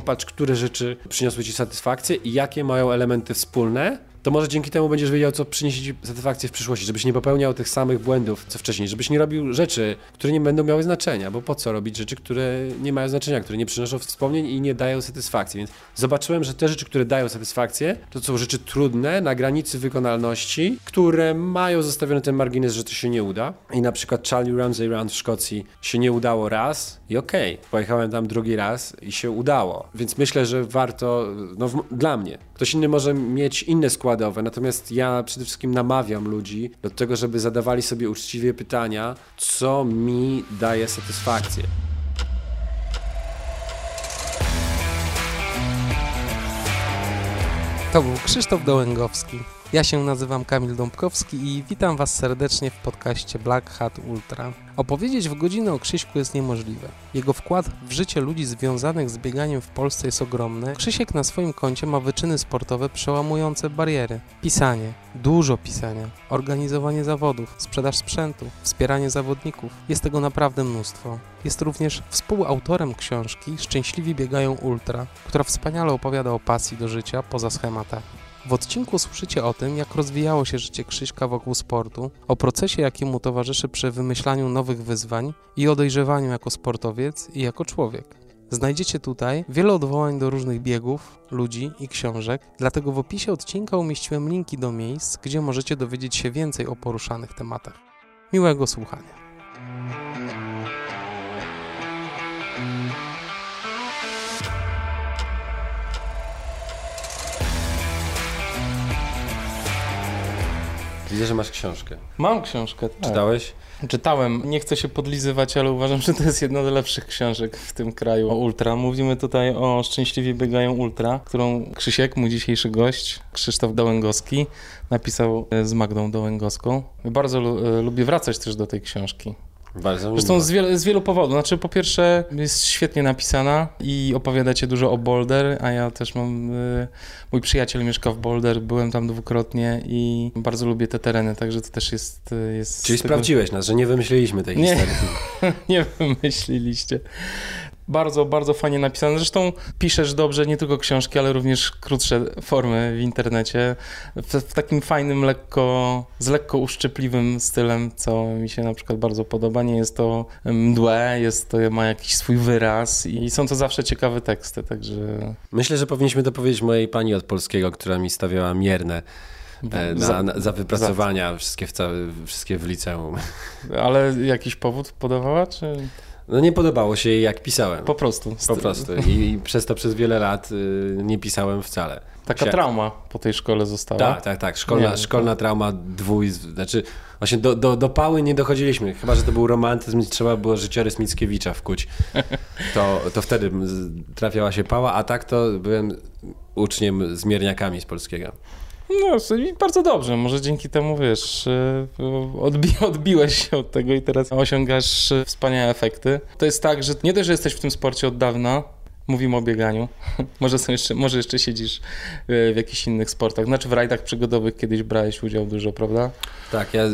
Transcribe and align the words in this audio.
popatrz, 0.00 0.24
które 0.24 0.56
rzeczy 0.56 0.96
przyniosły 1.08 1.44
ci 1.44 1.52
satysfakcję 1.52 2.16
i 2.16 2.32
jakie 2.32 2.64
mają 2.64 2.92
elementy 2.92 3.34
wspólne, 3.34 3.98
to 4.26 4.30
może 4.30 4.48
dzięki 4.48 4.70
temu 4.70 4.88
będziesz 4.88 5.10
wiedział, 5.10 5.32
co 5.32 5.44
przyniesie 5.44 5.82
ci 5.82 5.94
satysfakcję 6.02 6.48
w 6.48 6.52
przyszłości, 6.52 6.86
żebyś 6.86 7.04
nie 7.04 7.12
popełniał 7.12 7.54
tych 7.54 7.68
samych 7.68 8.00
błędów, 8.00 8.44
co 8.48 8.58
wcześniej, 8.58 8.88
żebyś 8.88 9.10
nie 9.10 9.18
robił 9.18 9.52
rzeczy, 9.52 9.96
które 10.12 10.32
nie 10.32 10.40
będą 10.40 10.64
miały 10.64 10.82
znaczenia, 10.82 11.30
bo 11.30 11.42
po 11.42 11.54
co 11.54 11.72
robić 11.72 11.96
rzeczy, 11.96 12.16
które 12.16 12.68
nie 12.82 12.92
mają 12.92 13.08
znaczenia, 13.08 13.40
które 13.40 13.58
nie 13.58 13.66
przynoszą 13.66 13.98
wspomnień 13.98 14.46
i 14.46 14.60
nie 14.60 14.74
dają 14.74 15.02
satysfakcji. 15.02 15.58
Więc 15.58 15.70
zobaczyłem, 15.94 16.44
że 16.44 16.54
te 16.54 16.68
rzeczy, 16.68 16.84
które 16.84 17.04
dają 17.04 17.28
satysfakcję, 17.28 17.96
to 18.10 18.20
są 18.20 18.38
rzeczy 18.38 18.58
trudne, 18.58 19.20
na 19.20 19.34
granicy 19.34 19.78
wykonalności, 19.78 20.78
które 20.84 21.34
mają 21.34 21.82
zostawiony 21.82 22.20
ten 22.20 22.34
margines, 22.34 22.72
że 22.72 22.84
to 22.84 22.90
się 22.90 23.08
nie 23.08 23.22
uda. 23.22 23.54
I 23.72 23.82
na 23.82 23.92
przykład 23.92 24.28
Charlie 24.28 24.56
Ramsey 24.56 24.88
Round 24.88 25.12
w 25.12 25.16
Szkocji 25.16 25.66
się 25.82 25.98
nie 25.98 26.12
udało 26.12 26.48
raz 26.48 27.00
i 27.10 27.16
okej, 27.16 27.54
okay, 27.54 27.70
pojechałem 27.70 28.10
tam 28.10 28.26
drugi 28.26 28.56
raz 28.56 28.96
i 29.02 29.12
się 29.12 29.30
udało. 29.30 29.88
Więc 29.94 30.18
myślę, 30.18 30.46
że 30.46 30.64
warto, 30.64 31.26
no 31.58 31.68
w, 31.68 31.84
dla 31.90 32.16
mnie, 32.16 32.38
ktoś 32.54 32.74
inny 32.74 32.88
może 32.88 33.14
mieć 33.14 33.62
inne 33.62 33.90
składy 33.90 34.15
Natomiast 34.42 34.92
ja 34.92 35.22
przede 35.22 35.44
wszystkim 35.44 35.74
namawiam 35.74 36.28
ludzi 36.28 36.70
do 36.82 36.90
tego, 36.90 37.16
żeby 37.16 37.40
zadawali 37.40 37.82
sobie 37.82 38.10
uczciwie 38.10 38.54
pytania, 38.54 39.14
co 39.36 39.84
mi 39.84 40.44
daje 40.60 40.88
satysfakcję. 40.88 41.64
To 47.92 48.02
był 48.02 48.12
Krzysztof 48.24 48.64
Dołęgowski. 48.64 49.55
Ja 49.76 49.84
się 49.84 50.04
nazywam 50.04 50.44
Kamil 50.44 50.76
Dąbkowski 50.76 51.36
i 51.36 51.62
witam 51.62 51.96
Was 51.96 52.14
serdecznie 52.14 52.70
w 52.70 52.76
podcaście 52.76 53.38
Black 53.38 53.70
Hat 53.70 53.98
Ultra. 54.08 54.52
Opowiedzieć 54.76 55.28
w 55.28 55.34
godzinę 55.34 55.72
o 55.72 55.78
Krzyśku 55.78 56.18
jest 56.18 56.34
niemożliwe. 56.34 56.88
Jego 57.14 57.32
wkład 57.32 57.66
w 57.88 57.92
życie 57.92 58.20
ludzi 58.20 58.44
związanych 58.44 59.10
z 59.10 59.18
bieganiem 59.18 59.60
w 59.60 59.68
Polsce 59.68 60.08
jest 60.08 60.22
ogromny. 60.22 60.76
Krzysiek 60.76 61.14
na 61.14 61.24
swoim 61.24 61.52
koncie 61.52 61.86
ma 61.86 62.00
wyczyny 62.00 62.38
sportowe 62.38 62.88
przełamujące 62.88 63.70
bariery. 63.70 64.20
Pisanie, 64.42 64.92
dużo 65.14 65.56
pisania, 65.56 66.10
organizowanie 66.30 67.04
zawodów, 67.04 67.54
sprzedaż 67.58 67.96
sprzętu, 67.96 68.46
wspieranie 68.62 69.10
zawodników. 69.10 69.72
Jest 69.88 70.02
tego 70.02 70.20
naprawdę 70.20 70.64
mnóstwo. 70.64 71.18
Jest 71.44 71.62
również 71.62 72.02
współautorem 72.10 72.94
książki 72.94 73.58
Szczęśliwi 73.58 74.14
biegają 74.14 74.52
ultra, 74.52 75.06
która 75.26 75.44
wspaniale 75.44 75.92
opowiada 75.92 76.30
o 76.30 76.40
pasji 76.40 76.76
do 76.76 76.88
życia 76.88 77.22
poza 77.22 77.50
schematami. 77.50 78.25
W 78.48 78.52
odcinku 78.52 78.98
słyszycie 78.98 79.44
o 79.44 79.54
tym, 79.54 79.76
jak 79.76 79.94
rozwijało 79.94 80.44
się 80.44 80.58
życie 80.58 80.84
Krzyśka 80.84 81.28
wokół 81.28 81.54
sportu, 81.54 82.10
o 82.28 82.36
procesie, 82.36 82.82
jaki 82.82 83.04
mu 83.04 83.20
towarzyszy 83.20 83.68
przy 83.68 83.90
wymyślaniu 83.90 84.48
nowych 84.48 84.84
wyzwań 84.84 85.32
i 85.56 85.68
o 85.68 85.76
dojrzewaniu 85.76 86.30
jako 86.30 86.50
sportowiec 86.50 87.30
i 87.34 87.40
jako 87.40 87.64
człowiek. 87.64 88.16
Znajdziecie 88.50 89.00
tutaj 89.00 89.44
wiele 89.48 89.72
odwołań 89.72 90.18
do 90.18 90.30
różnych 90.30 90.62
biegów, 90.62 91.18
ludzi 91.30 91.70
i 91.80 91.88
książek, 91.88 92.42
dlatego 92.58 92.92
w 92.92 92.98
opisie 92.98 93.32
odcinka 93.32 93.76
umieściłem 93.76 94.28
linki 94.28 94.58
do 94.58 94.72
miejsc, 94.72 95.16
gdzie 95.16 95.40
możecie 95.40 95.76
dowiedzieć 95.76 96.16
się 96.16 96.30
więcej 96.30 96.66
o 96.66 96.76
poruszanych 96.76 97.34
tematach. 97.34 97.78
Miłego 98.32 98.66
słuchania. 98.66 99.25
Widzę, 111.10 111.26
że 111.26 111.34
masz 111.34 111.50
książkę. 111.50 111.96
Mam 112.18 112.42
książkę, 112.42 112.88
tak. 112.88 113.00
Czytałeś? 113.08 113.52
Czytałem. 113.88 114.42
Nie 114.44 114.60
chcę 114.60 114.76
się 114.76 114.88
podlizywać, 114.88 115.56
ale 115.56 115.72
uważam, 115.72 116.00
że 116.00 116.14
to 116.14 116.22
jest 116.22 116.42
jedna 116.42 116.64
z 116.64 116.66
lepszych 116.66 117.06
książek 117.06 117.56
w 117.56 117.72
tym 117.72 117.92
kraju 117.92 118.30
o 118.30 118.34
ultra. 118.34 118.76
Mówimy 118.76 119.16
tutaj 119.16 119.54
o 119.56 119.82
Szczęśliwie 119.82 120.34
biegają 120.34 120.72
ultra, 120.72 121.20
którą 121.24 121.72
Krzysiek, 121.74 122.16
mój 122.16 122.30
dzisiejszy 122.30 122.70
gość, 122.70 123.20
Krzysztof 123.32 123.74
Dołęgowski, 123.74 124.46
napisał 124.90 125.46
z 125.62 125.72
Magdą 125.72 126.10
Dołęgowską. 126.10 126.82
Bardzo 127.04 127.40
lubię 127.82 128.04
wracać 128.04 128.38
też 128.38 128.56
do 128.56 128.66
tej 128.66 128.80
książki. 128.80 129.34
Bardzo 129.82 130.12
Zresztą 130.12 130.40
z 130.40 130.50
wielu, 130.50 130.78
z 130.78 130.84
wielu, 130.84 131.00
powodów. 131.00 131.32
Znaczy, 131.32 131.58
po 131.58 131.68
pierwsze, 131.68 132.24
jest 132.32 132.64
świetnie 132.64 133.02
napisana 133.02 133.68
i 133.80 134.12
opowiadacie 134.16 134.66
dużo 134.66 134.92
o 134.92 134.98
Boulder, 134.98 135.58
a 135.60 135.70
ja 135.70 135.90
też 135.90 136.14
mam. 136.14 136.50
Y, 136.54 136.88
mój 137.32 137.40
przyjaciel 137.40 137.84
mieszka 137.84 138.12
w 138.12 138.18
Boulder, 138.18 138.60
byłem 138.60 138.90
tam 138.90 139.06
dwukrotnie 139.06 139.82
i 139.86 140.32
bardzo 140.36 140.66
lubię 140.66 140.88
te 140.88 140.98
tereny, 140.98 141.36
także 141.36 141.60
to 141.60 141.68
też 141.68 141.92
jest. 141.92 142.32
Y, 142.32 142.56
jest 142.56 142.84
Czyli 142.84 142.98
tego... 142.98 143.08
sprawdziłeś 143.08 143.52
nas, 143.52 143.66
że 143.66 143.74
nie 143.74 143.86
wymyśliliśmy 143.86 144.42
tej 144.42 144.56
nie, 144.56 144.76
historii. 144.76 144.94
nie 145.68 145.84
wymyśliliście. 145.98 147.00
Bardzo, 147.88 148.24
bardzo 148.24 148.54
fajnie 148.54 148.78
napisane. 148.78 149.16
Zresztą 149.18 149.52
piszesz 149.78 150.14
dobrze 150.14 150.46
nie 150.46 150.56
tylko 150.56 150.78
książki, 150.78 151.18
ale 151.18 151.32
również 151.32 151.70
krótsze 151.70 152.24
formy 152.42 152.96
w 152.96 153.00
internecie. 153.00 153.76
W, 154.16 154.34
w, 154.34 154.52
takim 154.52 154.80
fajnym, 154.80 155.22
lekko, 155.22 156.04
z 156.18 156.28
lekko 156.28 156.58
uszczypliwym 156.58 157.40
stylem, 157.40 157.90
co 157.96 158.24
mi 158.24 158.48
się 158.48 158.62
na 158.62 158.74
przykład 158.74 158.98
bardzo 158.98 159.24
podoba. 159.24 159.62
Nie 159.62 159.76
jest 159.76 159.96
to 159.96 160.26
mdłe, 160.44 161.18
jest 161.20 161.48
to, 161.48 161.58
ma 161.70 161.86
jakiś 161.86 162.16
swój 162.16 162.36
wyraz 162.36 163.06
i 163.06 163.30
są 163.30 163.46
to 163.46 163.54
zawsze 163.54 163.84
ciekawe 163.84 164.20
teksty, 164.20 164.62
także... 164.62 165.34
Myślę, 165.52 165.76
że 165.76 165.86
powinniśmy 165.86 166.22
to 166.22 166.32
powiedzieć 166.32 166.62
mojej 166.62 166.88
pani 166.88 167.14
od 167.14 167.24
polskiego, 167.24 167.70
która 167.70 167.98
mi 167.98 168.10
stawiała 168.10 168.54
mierne 168.54 169.02
e, 169.72 169.94
na, 169.94 170.22
na, 170.22 170.40
za 170.40 170.52
wypracowania 170.52 171.32
za... 171.32 171.38
wszystkie 171.38 171.66
w, 171.66 171.72
całe, 171.72 171.94
wszystkie 172.26 172.58
w 172.58 172.66
liceum. 172.66 173.16
Ale 173.82 174.14
jakiś 174.22 174.56
powód 174.56 174.92
podawała, 174.92 175.46
czy... 175.46 175.88
No 176.28 176.40
nie 176.40 176.52
podobało 176.52 176.96
się 176.96 177.10
jej 177.10 177.22
jak 177.22 177.42
pisałem. 177.42 177.84
Po 177.84 177.94
prostu. 177.94 178.36
Po 178.48 178.56
prostu. 178.56 178.92
I, 178.96 179.10
i 179.10 179.38
przez 179.38 179.66
to 179.66 179.74
przez 179.74 179.94
wiele 179.94 180.18
lat 180.18 180.52
y, 180.52 180.98
nie 181.02 181.18
pisałem 181.18 181.62
wcale. 181.62 182.00
Taka 182.24 182.46
trauma 182.46 182.90
po 182.90 183.18
tej 183.18 183.32
szkole 183.32 183.66
została. 183.66 183.98
Tak, 183.98 184.22
tak, 184.22 184.38
tak. 184.38 184.56
Szkolna, 184.56 184.90
nie, 184.90 184.96
szkolna 184.96 185.30
to... 185.32 185.36
trauma 185.36 185.72
dwój, 185.72 186.30
znaczy 186.30 186.82
właśnie 187.18 187.38
do, 187.38 187.54
do, 187.54 187.76
do 187.76 187.88
pały 187.88 188.22
nie 188.22 188.34
dochodziliśmy. 188.34 188.94
Chyba, 188.94 189.14
że 189.14 189.22
to 189.22 189.32
był 189.32 189.46
romantyzm 189.46 190.00
i 190.00 190.06
trzeba 190.06 190.36
było 190.36 190.56
życiorys 190.56 190.98
Mickiewicza 190.98 191.54
wkuć. 191.54 191.88
To, 192.74 193.00
to 193.14 193.22
wtedy 193.22 193.50
trafiała 194.14 194.52
się 194.52 194.64
pała, 194.64 194.92
a 194.92 195.04
tak 195.04 195.24
to 195.24 195.46
byłem 195.58 195.96
uczniem 196.54 197.16
z 197.16 197.24
mierniakami 197.24 197.80
z 197.80 197.84
polskiego. 197.84 198.32
No, 198.90 199.16
bardzo 199.60 199.82
dobrze. 199.82 200.16
Może 200.16 200.40
dzięki 200.40 200.68
temu, 200.68 200.96
wiesz, 200.96 201.46
e, 201.46 201.86
odbi 202.40 202.68
odbiłeś 202.88 203.50
się 203.50 203.56
od 203.56 203.70
tego 203.70 203.94
i 203.94 204.02
teraz 204.02 204.32
osiągasz 204.32 205.12
e, 205.12 205.24
wspaniałe 205.24 205.70
efekty. 205.70 206.20
To 206.38 206.44
jest 206.44 206.62
tak, 206.62 206.82
że 206.82 206.92
nie 207.04 207.12
dość, 207.12 207.26
że 207.26 207.32
jesteś 207.32 207.52
w 207.52 207.60
tym 207.60 207.70
sporcie 207.70 208.08
od 208.08 208.18
dawna, 208.18 208.62
mówimy 209.06 209.36
o 209.36 209.42
bieganiu, 209.42 209.88
może, 210.40 210.58
są 210.58 210.72
jeszcze, 210.72 210.94
może 210.94 211.16
jeszcze 211.16 211.38
siedzisz 211.38 211.80
e, 212.28 212.52
w 212.52 212.56
jakichś 212.56 212.86
innych 212.86 213.10
sportach. 213.10 213.44
Znaczy 213.44 213.68
w 213.68 213.72
rajdach 213.72 214.02
przygodowych 214.02 214.56
kiedyś 214.56 214.82
brałeś 214.82 215.22
udział 215.22 215.46
dużo, 215.46 215.72
prawda? 215.72 216.10
Tak, 216.52 216.74
ja 216.74 216.84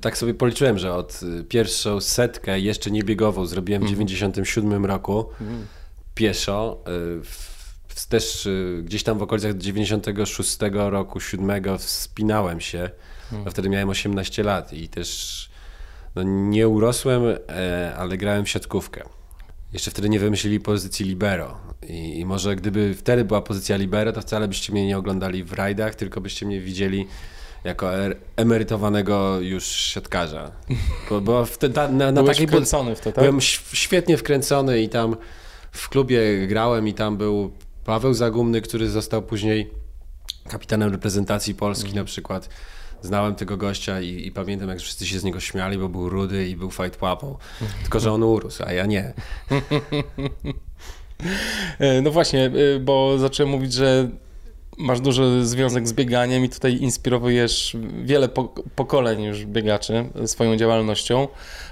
tak 0.00 0.18
sobie 0.18 0.34
policzyłem, 0.34 0.78
że 0.78 0.94
od 0.94 1.20
pierwszą 1.48 2.00
setkę, 2.00 2.60
jeszcze 2.60 2.90
nie 2.90 3.02
biegową, 3.02 3.46
zrobiłem 3.46 3.82
w 3.82 3.88
97 3.88 4.64
mhm. 4.64 4.86
roku 4.86 5.26
mm. 5.40 5.66
pieszo 6.14 6.78
w 7.24 7.51
też 8.08 8.46
y, 8.46 8.82
gdzieś 8.84 9.02
tam 9.02 9.18
w 9.18 9.22
okolicach 9.22 9.56
96 9.56 10.58
roku, 10.72 11.20
7 11.20 11.78
wspinałem 11.78 12.60
się, 12.60 12.90
hmm. 13.30 13.50
wtedy 13.50 13.68
miałem 13.68 13.88
18 13.88 14.42
lat 14.42 14.72
i 14.72 14.88
też 14.88 15.50
no, 16.14 16.22
nie 16.22 16.68
urosłem, 16.68 17.22
e, 17.48 17.94
ale 17.96 18.16
grałem 18.16 18.44
w 18.44 18.48
siatkówkę. 18.48 19.02
Jeszcze 19.72 19.90
wtedy 19.90 20.08
nie 20.08 20.18
wymyślili 20.18 20.60
pozycji 20.60 21.06
libero 21.06 21.56
I, 21.88 22.18
i 22.18 22.24
może 22.24 22.56
gdyby 22.56 22.94
wtedy 22.94 23.24
była 23.24 23.40
pozycja 23.40 23.76
libero, 23.76 24.12
to 24.12 24.20
wcale 24.20 24.48
byście 24.48 24.72
mnie 24.72 24.86
nie 24.86 24.98
oglądali 24.98 25.44
w 25.44 25.52
rajdach, 25.52 25.94
tylko 25.94 26.20
byście 26.20 26.46
mnie 26.46 26.60
widzieli 26.60 27.06
jako 27.64 27.94
er, 27.94 28.16
emerytowanego 28.36 29.40
już 29.40 29.64
siatkarza. 29.64 30.50
Bo, 31.10 31.20
bo 31.20 31.44
wtedy 31.44 31.74
na, 31.76 31.88
na, 31.88 32.12
na 32.12 32.22
takiej 32.22 32.46
wkręcony 32.46 32.96
w 32.96 33.00
to, 33.00 33.12
tak? 33.12 33.24
Byłem 33.24 33.40
świetnie 33.72 34.16
wkręcony 34.16 34.82
i 34.82 34.88
tam 34.88 35.16
w 35.72 35.88
klubie 35.88 36.46
grałem 36.46 36.88
i 36.88 36.94
tam 36.94 37.16
był 37.16 37.52
Paweł 37.84 38.14
Zagumny, 38.14 38.60
który 38.60 38.88
został 38.90 39.22
później 39.22 39.70
kapitanem 40.48 40.92
reprezentacji 40.92 41.54
Polski 41.54 41.90
mm. 41.90 41.96
na 41.96 42.04
przykład. 42.04 42.48
Znałem 43.02 43.34
tego 43.34 43.56
gościa 43.56 44.00
i, 44.00 44.26
i, 44.26 44.32
pamiętam, 44.32 44.68
jak 44.68 44.78
wszyscy 44.78 45.06
się 45.06 45.18
z 45.18 45.24
niego 45.24 45.40
śmiali, 45.40 45.78
bo 45.78 45.88
był 45.88 46.08
rudy 46.08 46.48
i 46.48 46.56
był 46.56 46.70
fight 46.70 47.02
łapą. 47.02 47.36
Tylko, 47.82 48.00
że 48.00 48.12
on 48.12 48.22
urósł, 48.22 48.62
a 48.66 48.72
ja 48.72 48.86
nie. 48.86 49.12
E, 51.78 52.02
no 52.02 52.10
właśnie, 52.10 52.46
e, 52.46 52.80
bo 52.80 53.18
zacząłem 53.18 53.50
mówić, 53.50 53.72
że 53.72 54.08
masz 54.78 55.00
duży 55.00 55.46
związek 55.46 55.88
z 55.88 55.92
bieganiem 55.92 56.44
i 56.44 56.48
tutaj 56.48 56.76
inspirujesz 56.76 57.76
wiele 58.04 58.28
pokoleń 58.76 59.22
już 59.22 59.46
biegaczy 59.46 60.04
swoją 60.26 60.56
działalnością, 60.56 61.28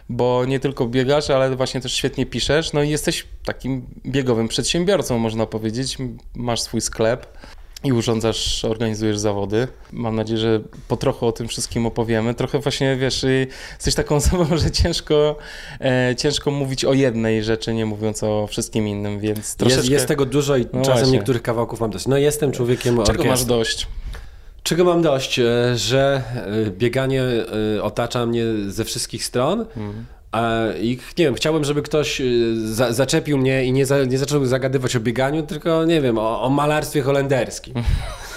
bo 0.08 0.44
nie 0.44 0.60
tylko 0.60 0.86
biegasz, 0.86 1.30
ale 1.30 1.56
właśnie 1.56 1.80
też 1.80 1.92
świetnie 1.92 2.26
piszesz, 2.26 2.72
no 2.72 2.82
i 2.82 2.90
jesteś 2.90 3.26
takim 3.44 3.86
biegowym 4.06 4.48
przedsiębiorcą, 4.48 5.18
można 5.18 5.46
powiedzieć. 5.46 5.98
Masz 6.36 6.60
swój 6.60 6.80
sklep. 6.80 7.38
I 7.84 7.92
urządzasz, 7.92 8.64
organizujesz 8.64 9.18
zawody. 9.18 9.68
Mam 9.92 10.16
nadzieję, 10.16 10.38
że 10.38 10.60
po 10.88 10.96
trochu 10.96 11.26
o 11.26 11.32
tym 11.32 11.48
wszystkim 11.48 11.86
opowiemy. 11.86 12.34
Trochę 12.34 12.58
właśnie, 12.58 12.96
wiesz, 12.96 13.26
jesteś 13.74 13.94
taką 13.94 14.16
osobą, 14.22 14.56
że 14.56 14.70
ciężko, 14.70 15.36
e, 15.80 16.16
ciężko 16.16 16.50
mówić 16.50 16.84
o 16.84 16.92
jednej 16.92 17.44
rzeczy, 17.44 17.74
nie 17.74 17.86
mówiąc 17.86 18.22
o 18.22 18.46
wszystkim 18.46 18.88
innym, 18.88 19.20
więc 19.20 19.54
troszeczkę... 19.54 19.80
Jest, 19.80 19.90
jest 19.90 20.06
tego 20.06 20.26
dużo 20.26 20.56
i 20.56 20.66
no 20.72 20.80
czasem 20.80 20.94
właśnie. 20.94 21.12
niektórych 21.12 21.42
kawałków 21.42 21.80
mam 21.80 21.90
dość. 21.90 22.06
No 22.06 22.16
jestem 22.16 22.52
człowiekiem 22.52 22.94
Czego 22.94 23.02
orkiestry. 23.02 23.30
masz 23.30 23.44
dość? 23.44 23.86
Czego 24.62 24.84
mam 24.84 25.02
dość? 25.02 25.38
E, 25.38 25.44
że 25.76 26.22
e, 26.66 26.70
bieganie 26.70 27.22
e, 27.76 27.82
otacza 27.82 28.26
mnie 28.26 28.44
ze 28.68 28.84
wszystkich 28.84 29.24
stron. 29.24 29.60
Mhm. 29.60 30.04
I 30.80 30.98
nie 31.18 31.24
wiem, 31.24 31.34
chciałbym, 31.34 31.64
żeby 31.64 31.82
ktoś 31.82 32.22
za, 32.64 32.92
zaczepił 32.92 33.38
mnie 33.38 33.64
i 33.64 33.72
nie, 33.72 33.86
za, 33.86 34.04
nie 34.04 34.18
zaczął 34.18 34.46
zagadywać 34.46 34.96
o 34.96 35.00
bieganiu, 35.00 35.42
tylko 35.42 35.84
nie 35.84 36.00
wiem, 36.00 36.18
o, 36.18 36.42
o 36.42 36.50
malarstwie 36.50 37.02
holenderskim. 37.02 37.74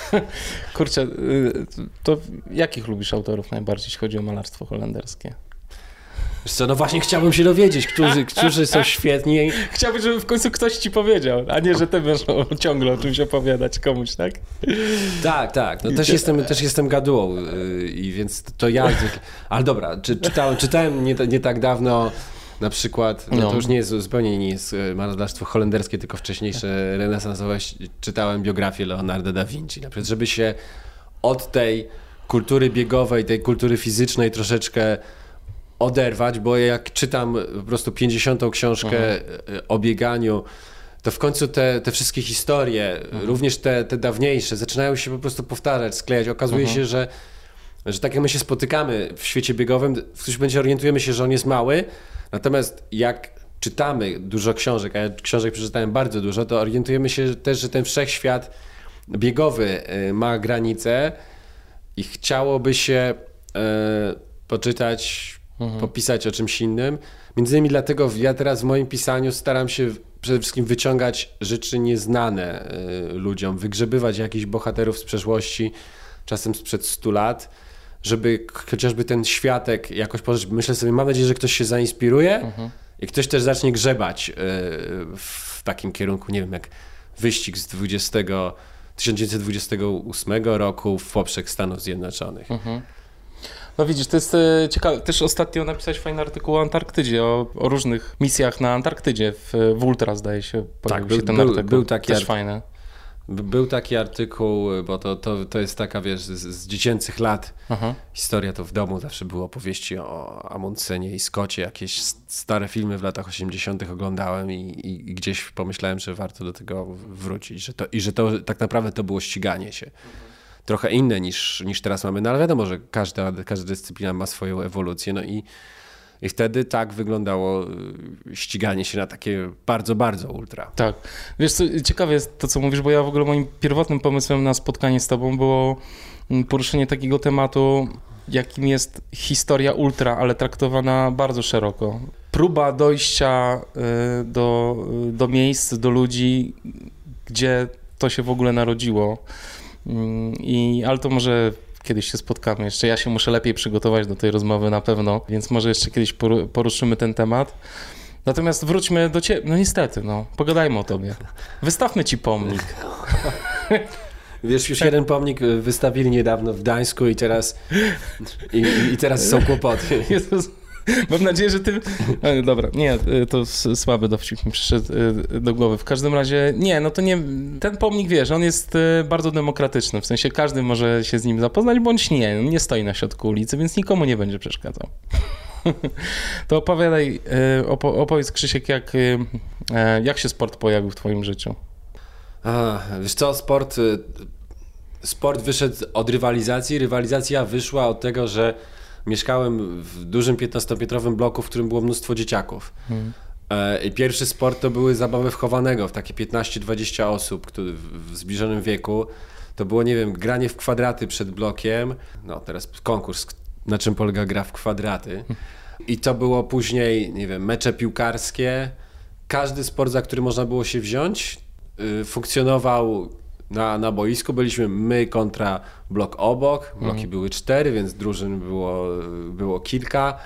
Kurczę, 0.76 1.08
to 2.04 2.18
jakich 2.52 2.88
lubisz 2.88 3.14
autorów 3.14 3.52
najbardziej, 3.52 3.86
jeśli 3.86 4.00
chodzi 4.00 4.18
o 4.18 4.22
malarstwo 4.22 4.66
holenderskie? 4.66 5.34
Wiesz 6.46 6.54
co, 6.54 6.68
no 6.68 6.76
właśnie 6.76 7.00
chciałbym 7.00 7.34
się 7.34 7.44
dowiedzieć, 7.44 7.88
którzy, 7.88 8.26
którzy 8.26 8.66
są 8.66 8.84
świetni. 8.84 9.52
Chciałbym, 9.72 10.02
żeby 10.02 10.20
w 10.20 10.26
końcu 10.26 10.52
ktoś 10.52 10.78
ci 10.78 10.92
powiedział, 10.92 11.46
a 11.50 11.60
nie, 11.60 11.76
że 11.76 11.88
ty 11.88 12.02
będziesz 12.02 12.26
ciągle 12.60 12.94
o 12.94 12.98
czymś 12.98 13.20
opowiadać 13.20 13.80
komuś, 13.80 14.16
tak? 14.16 14.34
Tak, 15.24 15.52
tak. 15.52 15.84
No 15.84 15.92
też, 15.92 16.10
jestem, 16.10 16.46
też 16.46 16.62
jestem 16.62 16.88
gadułą 16.88 17.36
yy, 17.36 17.88
i 17.88 18.12
więc 18.12 18.44
to 18.58 18.70
ja... 18.70 18.88
Ale 19.50 19.64
dobra, 19.64 19.98
czy, 19.98 20.16
czytałem, 20.16 20.58
czytałem 20.58 21.06
nie, 21.06 21.16
nie 21.28 21.40
tak 21.40 21.60
dawno 21.60 22.12
na 22.62 22.70
przykład, 22.70 23.28
no, 23.32 23.38
no. 23.38 23.50
to 23.50 23.56
już 23.56 23.68
nie 23.68 23.76
jest 23.76 23.90
zupełnie 23.90 24.38
nie 24.38 24.50
jest 24.50 24.74
y, 24.74 24.96
malarstwo 24.96 25.46
holenderskie, 25.46 25.98
tylko 25.98 26.18
wcześniejsze 26.18 26.98
renesansowe, 26.98 27.58
czytałem 28.02 28.44
biografię 28.44 28.86
Leonardo 28.86 29.34
da 29.34 29.46
Vinci, 29.46 29.82
na 29.82 29.90
przykład, 29.90 30.08
żeby 30.08 30.28
się 30.28 30.54
od 31.22 31.52
tej 31.52 31.88
kultury 32.28 32.70
biegowej, 32.70 33.26
tej 33.26 33.40
kultury 33.40 33.78
fizycznej 33.78 34.32
troszeczkę 34.32 34.98
oderwać, 35.84 36.40
bo 36.40 36.58
jak 36.58 36.94
czytam 36.94 37.38
po 37.56 37.64
prostu 37.64 37.92
50. 37.92 38.42
książkę 38.52 39.22
mhm. 39.22 39.62
o 39.68 39.80
bieganiu, 39.80 40.44
to 41.02 41.12
w 41.12 41.20
końcu 41.20 41.48
te, 41.48 41.82
te 41.82 41.92
wszystkie 41.92 42.22
historie, 42.22 43.02
mhm. 43.02 43.26
również 43.26 43.58
te, 43.58 43.84
te 43.84 43.98
dawniejsze, 43.98 44.58
zaczynają 44.58 44.96
się 44.96 45.12
po 45.12 45.20
prostu 45.20 45.44
powtarzać, 45.44 45.96
sklejać. 45.96 46.28
Okazuje 46.28 46.62
mhm. 46.62 46.76
się, 46.76 46.86
że, 46.86 47.08
że 47.86 48.00
tak 48.00 48.14
jak 48.14 48.24
my 48.24 48.30
się 48.30 48.40
spotykamy 48.40 49.10
w 49.16 49.24
świecie 49.26 49.54
biegowym, 49.54 49.96
w 49.96 50.22
którymś 50.22 50.38
momencie 50.38 50.60
orientujemy 50.60 51.00
się, 51.00 51.14
że 51.14 51.24
on 51.24 51.32
jest 51.32 51.46
mały, 51.46 51.84
natomiast 52.32 52.84
jak 52.92 53.30
czytamy 53.60 54.20
dużo 54.20 54.54
książek, 54.54 54.96
a 54.96 55.00
ja 55.00 55.10
książek 55.10 55.54
przeczytałem 55.54 55.92
bardzo 55.92 56.22
dużo, 56.22 56.46
to 56.46 56.60
orientujemy 56.60 57.10
się 57.10 57.36
też, 57.36 57.60
że 57.60 57.70
ten 57.70 57.84
wszechświat 57.84 58.52
biegowy 59.10 59.84
y, 60.10 60.14
ma 60.14 60.40
granice 60.40 61.12
i 61.98 62.04
chciałoby 62.04 62.74
się 62.74 63.14
e, 63.56 64.16
poczytać 64.48 65.34
mhm. 65.60 65.82
popisać 65.82 66.28
o 66.28 66.32
czymś 66.32 66.62
innym. 66.62 66.98
Między 67.38 67.54
innymi 67.56 67.70
dlatego 67.70 68.12
ja 68.18 68.34
teraz 68.34 68.62
w 68.62 68.64
moim 68.64 68.88
pisaniu 68.88 69.32
staram 69.32 69.70
się 69.70 69.90
przede 70.22 70.40
wszystkim 70.40 70.66
wyciągać 70.66 71.36
rzeczy 71.42 71.80
nieznane 71.80 72.72
y, 73.12 73.14
ludziom, 73.14 73.58
wygrzebywać 73.58 74.18
jakichś 74.18 74.46
bohaterów 74.46 74.98
z 74.98 75.04
przeszłości, 75.04 75.72
czasem 76.26 76.56
sprzed 76.56 76.86
100 76.86 77.12
lat, 77.12 77.50
żeby 78.04 78.48
chociażby 78.54 79.06
ten 79.06 79.26
światek 79.26 79.92
jakoś 79.92 80.22
pożyć. 80.22 80.52
Myślę 80.52 80.76
sobie, 80.76 80.92
mam 80.92 81.08
nadzieję, 81.08 81.28
że 81.28 81.34
ktoś 81.34 81.54
się 81.54 81.66
zainspiruje 81.66 82.36
mhm. 82.36 82.70
i 83.00 83.08
ktoś 83.08 83.28
też 83.28 83.42
zacznie 83.44 83.72
grzebać 83.72 84.30
y, 84.30 84.34
w 85.18 85.62
takim 85.64 85.92
kierunku, 85.92 86.32
nie 86.32 86.42
wiem, 86.42 86.54
jak 86.54 86.68
wyścig 87.20 87.58
z 87.58 87.68
20, 87.68 88.20
1928 88.96 90.44
roku 90.44 91.00
w 91.00 91.12
poprzek 91.12 91.50
Stanów 91.50 91.82
Zjednoczonych. 91.82 92.52
Mhm. 92.52 92.82
No 93.78 93.86
widzisz, 93.86 94.08
to 94.08 94.18
jest 94.18 94.36
e, 94.36 94.70
ciekawe. 94.70 95.02
Też 95.02 95.22
ostatnio 95.22 95.64
napisałeś 95.64 96.00
fajny 96.00 96.22
artykuł 96.22 96.56
o 96.56 96.62
Antarktydzie, 96.62 97.24
o, 97.24 97.48
o 97.56 97.70
różnych 97.70 98.16
misjach 98.20 98.62
na 98.62 98.74
Antarktydzie. 98.74 99.32
W, 99.32 99.74
w 99.76 99.84
Ultra 99.84 100.16
zdaje 100.16 100.42
się 100.42 100.66
tak, 100.82 101.06
był, 101.06 101.22
ten 101.22 101.36
był, 101.36 101.50
artykuł. 101.50 101.70
Był 101.70 101.86
taki 101.86 102.08
Też 102.08 102.26
fajny. 102.26 102.62
Był 103.30 103.68
taki 103.68 103.96
artykuł, 103.96 104.70
bo 104.86 104.98
to, 104.98 105.16
to, 105.16 105.46
to 105.46 105.60
jest 105.60 105.78
taka, 105.78 106.02
wiesz, 106.02 106.22
z, 106.22 106.56
z 106.56 106.68
dziecięcych 106.68 107.20
lat 107.20 107.54
Aha. 107.70 107.96
historia, 108.14 108.54
to 108.54 108.64
w 108.64 108.72
domu 108.72 109.00
zawsze 109.00 109.26
było 109.26 109.46
opowieści 109.46 109.98
o 109.98 110.48
Amundsenie 110.52 111.16
i 111.16 111.20
Scottie, 111.20 111.62
jakieś 111.62 112.02
stare 112.28 112.68
filmy 112.68 112.98
w 112.98 113.04
latach 113.04 113.28
80. 113.28 113.84
oglądałem 113.92 114.52
i, 114.52 114.56
i, 114.56 115.10
i, 115.12 115.16
gdzieś 115.16 115.52
pomyślałem, 115.52 116.00
że 116.00 116.14
warto 116.14 116.44
do 116.44 116.54
tego 116.54 116.86
wrócić, 116.96 117.66
że 117.66 117.74
to, 117.74 117.86
i 117.92 118.02
że 118.02 118.14
to 118.14 118.40
tak 118.40 118.60
naprawdę 118.60 118.92
to 118.92 119.04
było 119.04 119.20
ściganie 119.20 119.72
się. 119.72 119.86
Mhm 119.86 120.33
trochę 120.66 120.92
inne 120.92 121.22
niż, 121.22 121.64
niż 121.66 121.82
teraz 121.82 122.04
mamy, 122.04 122.22
no 122.22 122.30
ale 122.30 122.40
wiadomo, 122.40 122.66
że 122.66 122.80
każda, 122.92 123.32
każda 123.46 123.68
dyscyplina 123.68 124.14
ma 124.14 124.26
swoją 124.26 124.62
ewolucję, 124.62 125.14
no 125.14 125.24
i, 125.24 125.44
i 126.22 126.30
wtedy 126.30 126.66
tak 126.66 126.94
wyglądało 126.94 127.64
y, 128.32 128.36
ściganie 128.36 128.86
się 128.86 128.98
na 128.98 129.08
takie 129.08 129.50
bardzo, 129.66 129.96
bardzo 129.96 130.32
ultra. 130.32 130.72
Tak. 130.76 130.96
Wiesz 131.40 131.54
co, 131.54 131.64
ciekawe 131.84 132.14
jest 132.14 132.38
to, 132.38 132.48
co 132.48 132.60
mówisz, 132.60 132.82
bo 132.82 132.92
ja 132.92 133.04
w 133.04 133.08
ogóle 133.08 133.26
moim 133.26 133.48
pierwotnym 133.60 134.00
pomysłem 134.00 134.44
na 134.44 134.54
spotkanie 134.54 135.00
z 135.00 135.08
tobą 135.08 135.38
było 135.38 135.78
mm, 136.32 136.44
poruszenie 136.44 136.88
takiego 136.88 137.20
tematu, 137.20 137.88
jakim 138.28 138.68
jest 138.68 139.02
historia 139.16 139.72
ultra, 139.72 140.18
ale 140.18 140.36
traktowana 140.36 141.12
bardzo 141.12 141.42
szeroko. 141.42 142.00
Próba 142.32 142.72
dojścia 142.72 143.62
y, 144.22 144.24
do, 144.24 144.76
y, 145.10 145.12
do 145.12 145.28
miejsc, 145.28 145.74
do 145.74 145.90
ludzi, 145.90 146.54
gdzie 147.26 147.68
to 147.98 148.10
się 148.10 148.24
w 148.24 148.30
ogóle 148.30 148.54
narodziło. 148.54 149.18
Mm, 149.88 150.34
I, 150.34 150.84
ale 150.88 150.98
to 150.98 151.10
może 151.10 151.52
kiedyś 151.84 152.12
się 152.12 152.18
spotkamy. 152.18 152.66
Jeszcze 152.66 152.88
ja 152.88 152.98
się 152.98 153.10
muszę 153.10 153.32
lepiej 153.32 153.54
przygotować 153.54 154.08
do 154.08 154.16
tej 154.16 154.32
rozmowy 154.32 154.70
na 154.70 154.82
pewno, 154.82 155.22
więc 155.30 155.52
może 155.52 155.70
jeszcze 155.70 155.92
kiedyś 155.92 156.14
poruszymy 156.54 156.96
ten 156.96 157.14
temat. 157.14 157.58
Natomiast 158.26 158.66
wróćmy 158.66 159.10
do 159.10 159.22
ciebie. 159.22 159.42
No 159.46 159.58
niestety, 159.58 160.02
no, 160.04 160.26
pogadajmy 160.38 160.80
o 160.80 160.84
tobie. 160.84 161.16
Wystawmy 161.62 162.04
ci 162.04 162.18
pomnik. 162.18 162.64
Wiesz, 164.44 164.70
już 164.70 164.82
jeden 164.82 165.06
pomnik 165.06 165.40
wystawili 165.60 166.10
niedawno 166.10 166.54
w 166.54 166.62
Gdańsku 166.62 167.08
i 167.08 167.16
teraz 167.16 167.60
i, 168.54 168.66
i 168.94 168.98
teraz 168.98 169.30
są 169.30 169.46
kłopoty. 169.46 170.04
Jezus. 170.10 170.50
Mam 171.10 171.24
nadzieję, 171.24 171.50
że 171.50 171.60
ty... 171.60 171.82
dobra, 172.44 172.70
nie, 172.74 172.98
to 173.30 173.46
słaby 173.76 174.08
dowcip 174.08 174.46
mi 174.46 174.52
przyszedł 174.52 174.94
y, 175.34 175.42
do 175.42 175.54
głowy. 175.54 175.78
W 175.78 175.84
każdym 175.84 176.14
razie, 176.14 176.54
nie, 176.58 176.80
no 176.80 176.92
to 176.92 177.02
nie... 177.02 177.18
Ten 177.60 177.78
pomnik, 177.78 178.08
wiesz, 178.08 178.32
on 178.32 178.42
jest 178.42 178.76
y, 178.76 179.04
bardzo 179.04 179.32
demokratyczny, 179.32 180.02
w 180.02 180.06
sensie 180.06 180.30
każdy 180.30 180.62
może 180.62 181.04
się 181.04 181.20
z 181.20 181.26
nim 181.26 181.40
zapoznać, 181.40 181.80
bądź 181.80 182.12
nie, 182.12 182.44
nie 182.44 182.60
stoi 182.60 182.84
na 182.84 182.94
środku 182.94 183.28
ulicy, 183.28 183.58
więc 183.58 183.78
nikomu 183.78 184.06
nie 184.06 184.18
będzie 184.18 184.40
przeszkadzał. 184.40 184.90
To 186.48 186.58
opowiadaj, 186.58 187.20
opo 187.68 187.96
opowiedz 187.96 188.32
Krzysiek, 188.32 188.70
jak, 188.70 188.92
e, 188.96 190.02
jak 190.04 190.18
się 190.18 190.30
sport 190.30 190.56
pojawił 190.56 190.90
w 190.90 190.96
twoim 190.96 191.24
życiu? 191.24 191.56
A, 192.44 192.80
wiesz 193.02 193.14
co, 193.14 193.34
sport, 193.34 193.76
sport 195.04 195.42
wyszedł 195.42 195.76
od 195.94 196.10
rywalizacji, 196.10 196.78
rywalizacja 196.78 197.46
wyszła 197.46 197.88
od 197.88 198.02
tego, 198.02 198.28
że 198.28 198.54
mieszkałem 199.06 199.82
w 199.82 200.06
dużym 200.06 200.36
15-metrowym 200.36 201.16
bloku, 201.16 201.42
w 201.42 201.50
którym 201.50 201.70
było 201.70 201.82
mnóstwo 201.82 202.16
dzieciaków. 202.16 202.74
Hmm. 202.88 203.14
I 203.84 203.92
pierwszy 203.92 204.26
sport 204.26 204.62
to 204.62 204.70
były 204.70 204.96
zabawy 204.96 205.32
wchowanego, 205.32 205.88
w 205.88 205.92
takie 205.92 206.14
15-20 206.14 207.04
osób 207.04 207.48
który 207.48 207.74
w 207.74 208.18
zbliżonym 208.18 208.62
wieku. 208.62 209.06
To 209.56 209.66
było, 209.66 209.84
nie 209.84 209.96
wiem, 209.96 210.14
granie 210.14 210.50
w 210.50 210.56
kwadraty 210.56 211.08
przed 211.08 211.32
blokiem. 211.32 211.96
No 212.24 212.40
teraz 212.40 212.70
konkurs, 212.84 213.28
na 213.66 213.78
czym 213.78 213.96
polega 213.96 214.26
gra 214.26 214.44
w 214.44 214.52
kwadraty. 214.52 215.10
Hmm. 215.10 215.36
I 215.88 215.98
to 215.98 216.14
było 216.14 216.44
później, 216.44 217.14
nie 217.14 217.28
wiem, 217.28 217.46
mecze 217.46 217.74
piłkarskie. 217.74 218.72
Każdy 219.28 219.64
sport, 219.64 219.92
za 219.92 220.02
który 220.02 220.22
można 220.22 220.46
było 220.46 220.64
się 220.64 220.80
wziąć, 220.80 221.40
y, 222.02 222.06
funkcjonował 222.06 223.10
na, 223.54 223.78
na 223.78 223.92
boisku 223.92 224.34
byliśmy 224.34 224.68
my 224.68 225.08
kontra 225.08 225.60
blok 225.90 226.16
obok. 226.18 226.76
Bloki 226.80 226.92
mhm. 226.92 227.10
były 227.10 227.30
cztery, 227.30 227.72
więc 227.72 227.94
drużyn 227.94 228.40
było, 228.40 228.88
było 229.30 229.60
kilka. 229.60 230.18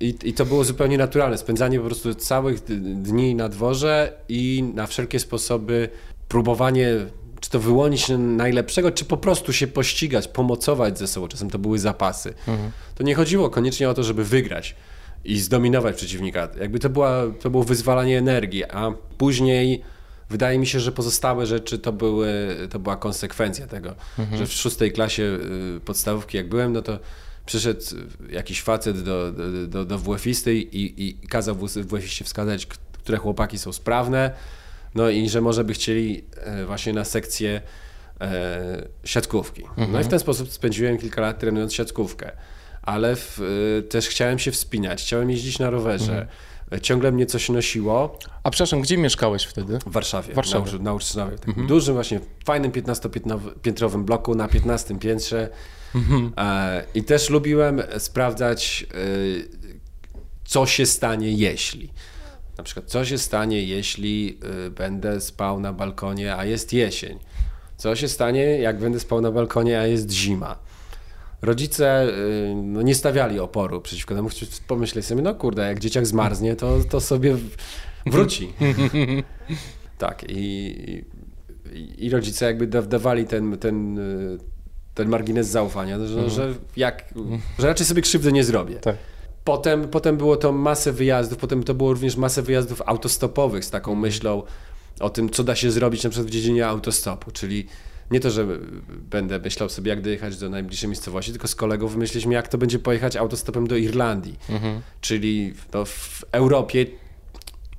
I, 0.00 0.14
I 0.24 0.32
to 0.32 0.46
było 0.46 0.64
zupełnie 0.64 0.98
naturalne. 0.98 1.38
Spędzanie 1.38 1.78
po 1.78 1.86
prostu 1.86 2.14
całych 2.14 2.64
dni 3.02 3.34
na 3.34 3.48
dworze 3.48 4.12
i 4.28 4.64
na 4.74 4.86
wszelkie 4.86 5.18
sposoby 5.18 5.88
próbowanie 6.28 6.88
czy 7.40 7.50
to 7.50 7.60
wyłonić 7.60 8.08
najlepszego, 8.18 8.90
czy 8.90 9.04
po 9.04 9.16
prostu 9.16 9.52
się 9.52 9.66
pościgać, 9.66 10.28
pomocować 10.28 10.98
ze 10.98 11.06
sobą. 11.06 11.28
Czasem 11.28 11.50
to 11.50 11.58
były 11.58 11.78
zapasy. 11.78 12.34
Mhm. 12.48 12.70
To 12.94 13.02
nie 13.02 13.14
chodziło 13.14 13.50
koniecznie 13.50 13.90
o 13.90 13.94
to, 13.94 14.02
żeby 14.02 14.24
wygrać 14.24 14.76
i 15.24 15.38
zdominować 15.38 15.96
przeciwnika. 15.96 16.48
Jakby 16.60 16.78
to, 16.78 16.90
była, 16.90 17.22
to 17.40 17.50
było 17.50 17.64
wyzwalanie 17.64 18.18
energii, 18.18 18.64
a 18.64 18.92
później 19.18 19.82
Wydaje 20.30 20.58
mi 20.58 20.66
się, 20.66 20.80
że 20.80 20.92
pozostałe 20.92 21.46
rzeczy 21.46 21.78
to, 21.78 21.92
były, 21.92 22.56
to 22.70 22.78
była 22.78 22.96
konsekwencja 22.96 23.66
tego, 23.66 23.94
mhm. 24.18 24.38
że 24.38 24.46
w 24.46 24.52
szóstej 24.52 24.92
klasie 24.92 25.22
y, 25.76 25.80
podstawówki 25.80 26.36
jak 26.36 26.48
byłem, 26.48 26.72
no 26.72 26.82
to 26.82 26.98
przyszedł 27.46 27.80
jakiś 28.30 28.62
facet 28.62 29.02
do, 29.02 29.32
do, 29.32 29.66
do, 29.66 29.84
do 29.84 29.98
WF-isty 29.98 30.54
i, 30.54 31.08
i, 31.08 31.28
kazał 31.28 31.54
WF-iście 31.54 32.24
wskazać, 32.24 32.66
które 32.92 33.18
chłopaki 33.18 33.58
są 33.58 33.72
sprawne, 33.72 34.30
no 34.94 35.10
i 35.10 35.28
że 35.28 35.40
może 35.40 35.64
by 35.64 35.72
chcieli 35.72 36.24
e, 36.36 36.64
właśnie 36.64 36.92
na 36.92 37.04
sekcję 37.04 37.62
e, 38.20 38.88
siatkówki. 39.04 39.62
No 39.76 39.84
i 39.84 39.86
Mhm. 39.86 40.04
w 40.04 40.08
ten 40.08 40.18
sposób 40.18 40.52
spędziłem 40.52 40.98
kilka 40.98 41.20
lat 41.20 41.38
trenując 41.38 41.74
siatkówkę. 41.74 42.32
Ale 42.82 43.16
w, 43.16 43.40
e, 43.78 43.82
też 43.82 44.08
chciałem 44.08 44.38
się 44.38 44.50
wspinać, 44.50 45.02
chciałem 45.02 45.30
jeździć 45.30 45.58
na 45.58 45.70
rowerze. 45.70 46.12
Mhm. 46.12 46.26
Ciągle 46.82 47.12
mnie 47.12 47.26
coś 47.26 47.48
nosiło 47.48 48.18
A 48.42 48.50
przepraszam, 48.50 48.80
gdzie 48.80 48.98
mieszkałeś 48.98 49.44
wtedy? 49.44 49.78
w 49.78 49.92
Warszawie. 49.92 50.32
W 50.32 50.36
Warszawie. 50.36 50.72
Na, 50.72 50.78
na 50.78 50.92
Urszynowie. 50.94 51.36
W 51.36 51.40
takim 51.40 51.66
dużym, 51.66 51.94
właśnie 51.94 52.20
fajnym 52.44 52.72
15-piętrowym 52.72 54.04
bloku 54.04 54.34
na 54.34 54.48
15 54.48 54.98
piętrze. 54.98 55.48
E, 56.36 56.84
I 56.94 57.04
też 57.04 57.30
lubiłem 57.30 57.82
sprawdzać, 57.98 58.86
e, 58.90 58.96
co 60.44 60.66
się 60.66 60.86
stanie, 60.86 61.32
jeśli. 61.32 61.92
Na 62.58 62.64
przykład, 62.64 62.86
co 62.86 63.04
się 63.04 63.18
stanie, 63.18 63.64
jeśli 63.64 64.38
e, 64.66 64.70
będę 64.70 65.20
spał 65.20 65.60
na 65.60 65.72
balkonie, 65.72 66.36
a 66.36 66.44
jest 66.44 66.72
jesień. 66.72 67.18
Co 67.76 67.96
się 67.96 68.08
stanie, 68.08 68.58
jak 68.58 68.78
będę 68.78 69.00
spał 69.00 69.20
na 69.20 69.32
balkonie, 69.32 69.80
a 69.80 69.86
jest 69.86 70.10
zima. 70.10 70.58
Rodzice 71.42 72.08
y, 72.08 72.54
no, 72.54 72.82
nie 72.82 72.94
stawiali 72.94 73.40
oporu 73.40 73.80
przeciwko 73.80 74.14
temu. 74.14 74.28
Pomyśleli 74.66 75.06
sobie, 75.06 75.22
no 75.22 75.34
kurde, 75.34 75.68
jak 75.68 75.78
dzieciak 75.78 76.06
zmarznie, 76.06 76.56
to, 76.56 76.78
to 76.90 77.00
sobie 77.00 77.36
wróci. 78.06 78.52
tak, 79.98 80.24
i, 80.28 81.04
i, 81.98 82.10
rodzice 82.10 82.44
jakby 82.44 82.66
da, 82.66 82.82
dawali 82.82 83.24
ten, 83.24 83.58
ten, 83.58 83.98
y, 83.98 84.38
ten 84.94 85.08
margines 85.08 85.48
zaufania, 85.48 86.06
że, 86.06 86.30
że, 86.30 86.54
jak, 86.76 87.14
że 87.58 87.66
raczej 87.66 87.86
sobie 87.86 88.02
krzywdy 88.02 88.32
nie 88.32 88.44
zrobię. 88.44 88.74
Tak. 88.74 88.96
Potem, 89.44 89.88
potem 89.88 90.16
było 90.16 90.36
to 90.36 90.52
masę 90.52 90.92
wyjazdów, 90.92 91.38
potem 91.38 91.62
to 91.62 91.74
było 91.74 91.92
również 91.92 92.16
masę 92.16 92.42
wyjazdów 92.42 92.82
autostopowych 92.86 93.64
z 93.64 93.70
taką 93.70 93.94
myślą 93.94 94.42
o 95.00 95.10
tym, 95.10 95.30
co 95.30 95.44
da 95.44 95.56
się 95.56 95.70
zrobić 95.70 96.04
na 96.04 96.10
przykład 96.10 96.28
w 96.28 96.32
dziedzinie 96.32 96.66
autostopu, 96.66 97.30
czyli 97.30 97.66
nie 98.10 98.20
to, 98.20 98.30
że 98.30 98.46
będę 98.88 99.38
myślał 99.38 99.68
sobie, 99.68 99.90
jak 99.90 100.02
dojechać 100.02 100.38
do 100.38 100.50
najbliższej 100.50 100.88
miejscowości, 100.88 101.32
tylko 101.32 101.48
z 101.48 101.54
kolegą 101.54 101.88
wymyśliliśmy, 101.88 102.34
jak 102.34 102.48
to 102.48 102.58
będzie 102.58 102.78
pojechać 102.78 103.16
autostopem 103.16 103.66
do 103.66 103.76
Irlandii. 103.76 104.38
Czyli 105.00 105.54
no, 105.74 105.84
w 105.84 106.24
Europie 106.32 106.86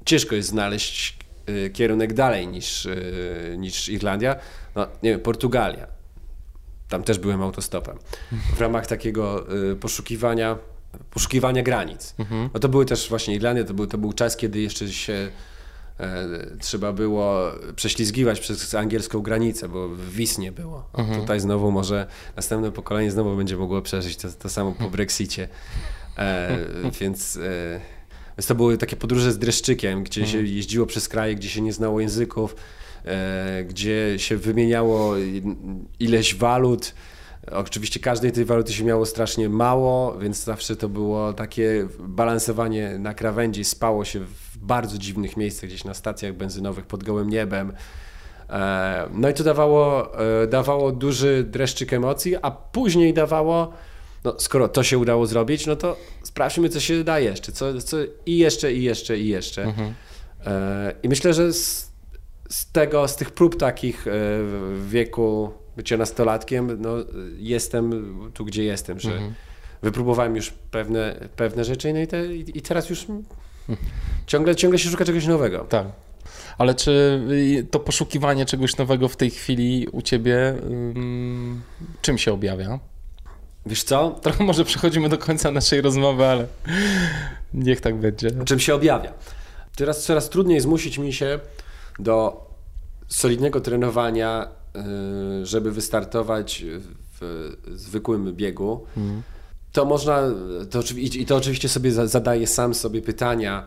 ciężko 0.05 0.35
jest 0.35 0.49
znaleźć 0.49 1.17
y, 1.49 1.69
kierunek 1.69 2.13
dalej 2.13 2.47
niż, 2.47 2.85
y, 2.85 3.55
niż 3.57 3.89
Irlandia. 3.89 4.35
No, 4.75 4.87
nie 5.03 5.09
wiem, 5.09 5.19
Portugalia. 5.19 5.87
Tam 6.89 7.03
też 7.03 7.19
byłem 7.19 7.41
autostopem. 7.41 7.97
W 8.55 8.61
ramach 8.61 8.87
takiego 8.87 9.53
y, 9.71 9.75
poszukiwania, 9.75 10.57
poszukiwania 11.11 11.63
granic. 11.63 12.15
No 12.53 12.59
to 12.59 12.69
były 12.69 12.85
też 12.85 13.09
właśnie 13.09 13.35
Irlandia, 13.35 13.63
to 13.63 13.73
był, 13.73 13.87
to 13.87 13.97
był 13.97 14.13
czas, 14.13 14.37
kiedy 14.37 14.59
jeszcze 14.59 14.87
się 14.87 15.31
trzeba 16.59 16.93
było 16.93 17.51
prześlizgiwać 17.75 18.39
przez 18.39 18.75
angielską 18.75 19.21
granicę, 19.21 19.69
bo 19.69 19.89
wis 19.95 20.37
nie 20.37 20.51
było. 20.51 20.89
A 20.93 21.03
Tutaj 21.03 21.39
znowu 21.39 21.71
może 21.71 22.07
następne 22.35 22.71
pokolenie 22.71 23.11
znowu 23.11 23.37
będzie 23.37 23.57
mogło 23.57 23.81
przeżyć 23.81 24.17
to, 24.17 24.31
to 24.31 24.49
samo 24.49 24.71
po 24.71 24.89
Brexicie. 24.89 25.47
E, 26.17 26.57
więc, 27.01 27.37
e, 27.37 27.79
więc 28.37 28.47
to 28.47 28.55
były 28.55 28.77
takie 28.77 28.95
podróże 28.95 29.31
z 29.31 29.37
dreszczykiem, 29.39 30.03
gdzie 30.03 30.27
się 30.27 30.37
jeździło 30.37 30.85
przez 30.85 31.07
kraje, 31.07 31.35
gdzie 31.35 31.49
się 31.49 31.61
nie 31.61 31.73
znało 31.73 31.99
języków, 31.99 32.55
e, 33.05 33.63
gdzie 33.63 34.13
się 34.17 34.37
wymieniało 34.37 35.15
ileś 35.99 36.35
walut. 36.35 36.93
Oczywiście 37.51 37.99
każdej 37.99 38.31
tej 38.31 38.45
waluty 38.45 38.73
się 38.73 38.83
miało 38.83 39.05
strasznie 39.05 39.49
mało, 39.49 40.17
więc 40.17 40.43
zawsze 40.43 40.75
to 40.75 40.89
było 40.89 41.33
takie 41.33 41.87
balansowanie 41.99 42.99
na 42.99 43.13
krawędzi. 43.13 43.63
Spało 43.63 44.05
się 44.05 44.19
w 44.19 44.57
bardzo 44.57 44.97
dziwnych 44.97 45.37
miejscach, 45.37 45.69
gdzieś 45.69 45.83
na 45.83 45.93
stacjach 45.93 46.33
benzynowych 46.33 46.85
pod 46.85 47.03
gołym 47.03 47.29
niebem. 47.29 47.73
E, 48.49 49.09
No 49.13 49.29
i 49.29 49.33
to 49.33 49.43
dawało, 49.43 50.13
e, 50.43 50.47
dawało 50.47 50.91
duży 50.91 51.43
dreszczyk 51.43 51.93
emocji, 51.93 52.35
a 52.41 52.51
później 52.51 53.13
dawało, 53.13 53.73
no 54.23 54.35
skoro 54.39 54.67
to 54.69 54.83
się 54.83 54.97
udało 54.97 55.25
zrobić, 55.27 55.65
no 55.65 55.75
to 55.75 55.97
sprawdźmy, 56.23 56.69
co 56.69 56.79
się 56.79 57.03
da 57.03 57.19
jeszcze. 57.19 57.51
Co, 57.51 57.81
co, 57.81 57.97
I 58.25 58.37
jeszcze, 58.37 58.73
i 58.73 58.83
jeszcze, 58.83 59.17
i 59.17 59.27
jeszcze. 59.27 59.73
E, 60.45 60.93
I 61.03 61.09
myślę, 61.09 61.33
że 61.33 61.53
z, 61.53 61.91
z 62.49 62.71
tego, 62.71 63.07
z 63.07 63.15
tych 63.15 63.31
prób 63.31 63.55
takich 63.55 64.05
w 64.05 64.87
wieku 64.89 65.53
bycia 65.77 65.97
nastolatkiem, 65.97 66.81
no, 66.81 66.95
jestem 67.37 67.91
tu, 68.33 68.45
gdzie 68.45 68.63
jestem, 68.63 68.99
że 68.99 69.19
wypróbowałem 69.81 70.35
już 70.35 70.53
pewne, 70.71 71.29
pewne 71.35 71.63
rzeczy 71.63 71.93
no 71.93 71.99
i, 71.99 72.07
te, 72.07 72.35
i 72.35 72.61
teraz 72.61 72.89
już 72.89 73.07
ciągle, 74.27 74.55
ciągle 74.55 74.79
się 74.79 74.89
szuka 74.89 75.05
czegoś 75.05 75.25
nowego. 75.25 75.59
Tak. 75.59 75.87
Ale 76.57 76.75
czy 76.75 77.21
y, 77.31 77.67
to 77.71 77.79
poszukiwanie 77.79 78.45
czegoś 78.45 78.77
nowego 78.77 79.07
w 79.07 79.15
tej 79.15 79.29
chwili 79.29 79.87
u 79.91 80.01
ciebie 80.01 80.55
ym, 80.65 81.61
czym 82.01 82.17
się 82.17 82.33
objawia? 82.33 82.79
Wiesz 83.65 83.83
co? 83.83 84.19
Trochę 84.21 84.43
może 84.43 84.65
przechodzimy 84.65 85.09
do 85.09 85.17
końca 85.17 85.51
naszej 85.51 85.81
rozmowy, 85.81 86.25
ale 86.25 86.47
niech 87.53 87.81
tak 87.81 87.95
będzie. 87.95 88.31
czym 88.45 88.59
się 88.59 88.75
objawia. 88.75 89.13
Teraz 89.75 90.03
coraz 90.03 90.29
trudniej 90.29 90.59
zmusić 90.59 90.97
mi 90.97 91.13
się 91.13 91.39
do 91.99 92.47
solidnego 93.07 93.61
trenowania, 93.61 94.47
żeby 95.43 95.71
wystartować 95.71 96.65
w 97.21 97.45
zwykłym 97.75 98.33
biegu. 98.33 98.85
To 99.71 99.85
można, 99.85 100.21
to, 100.69 100.81
i 100.97 101.25
to 101.25 101.35
oczywiście 101.35 101.69
sobie 101.69 101.91
za- 101.91 102.07
zadaję 102.07 102.47
sam 102.47 102.73
sobie 102.73 103.01
pytania, 103.01 103.65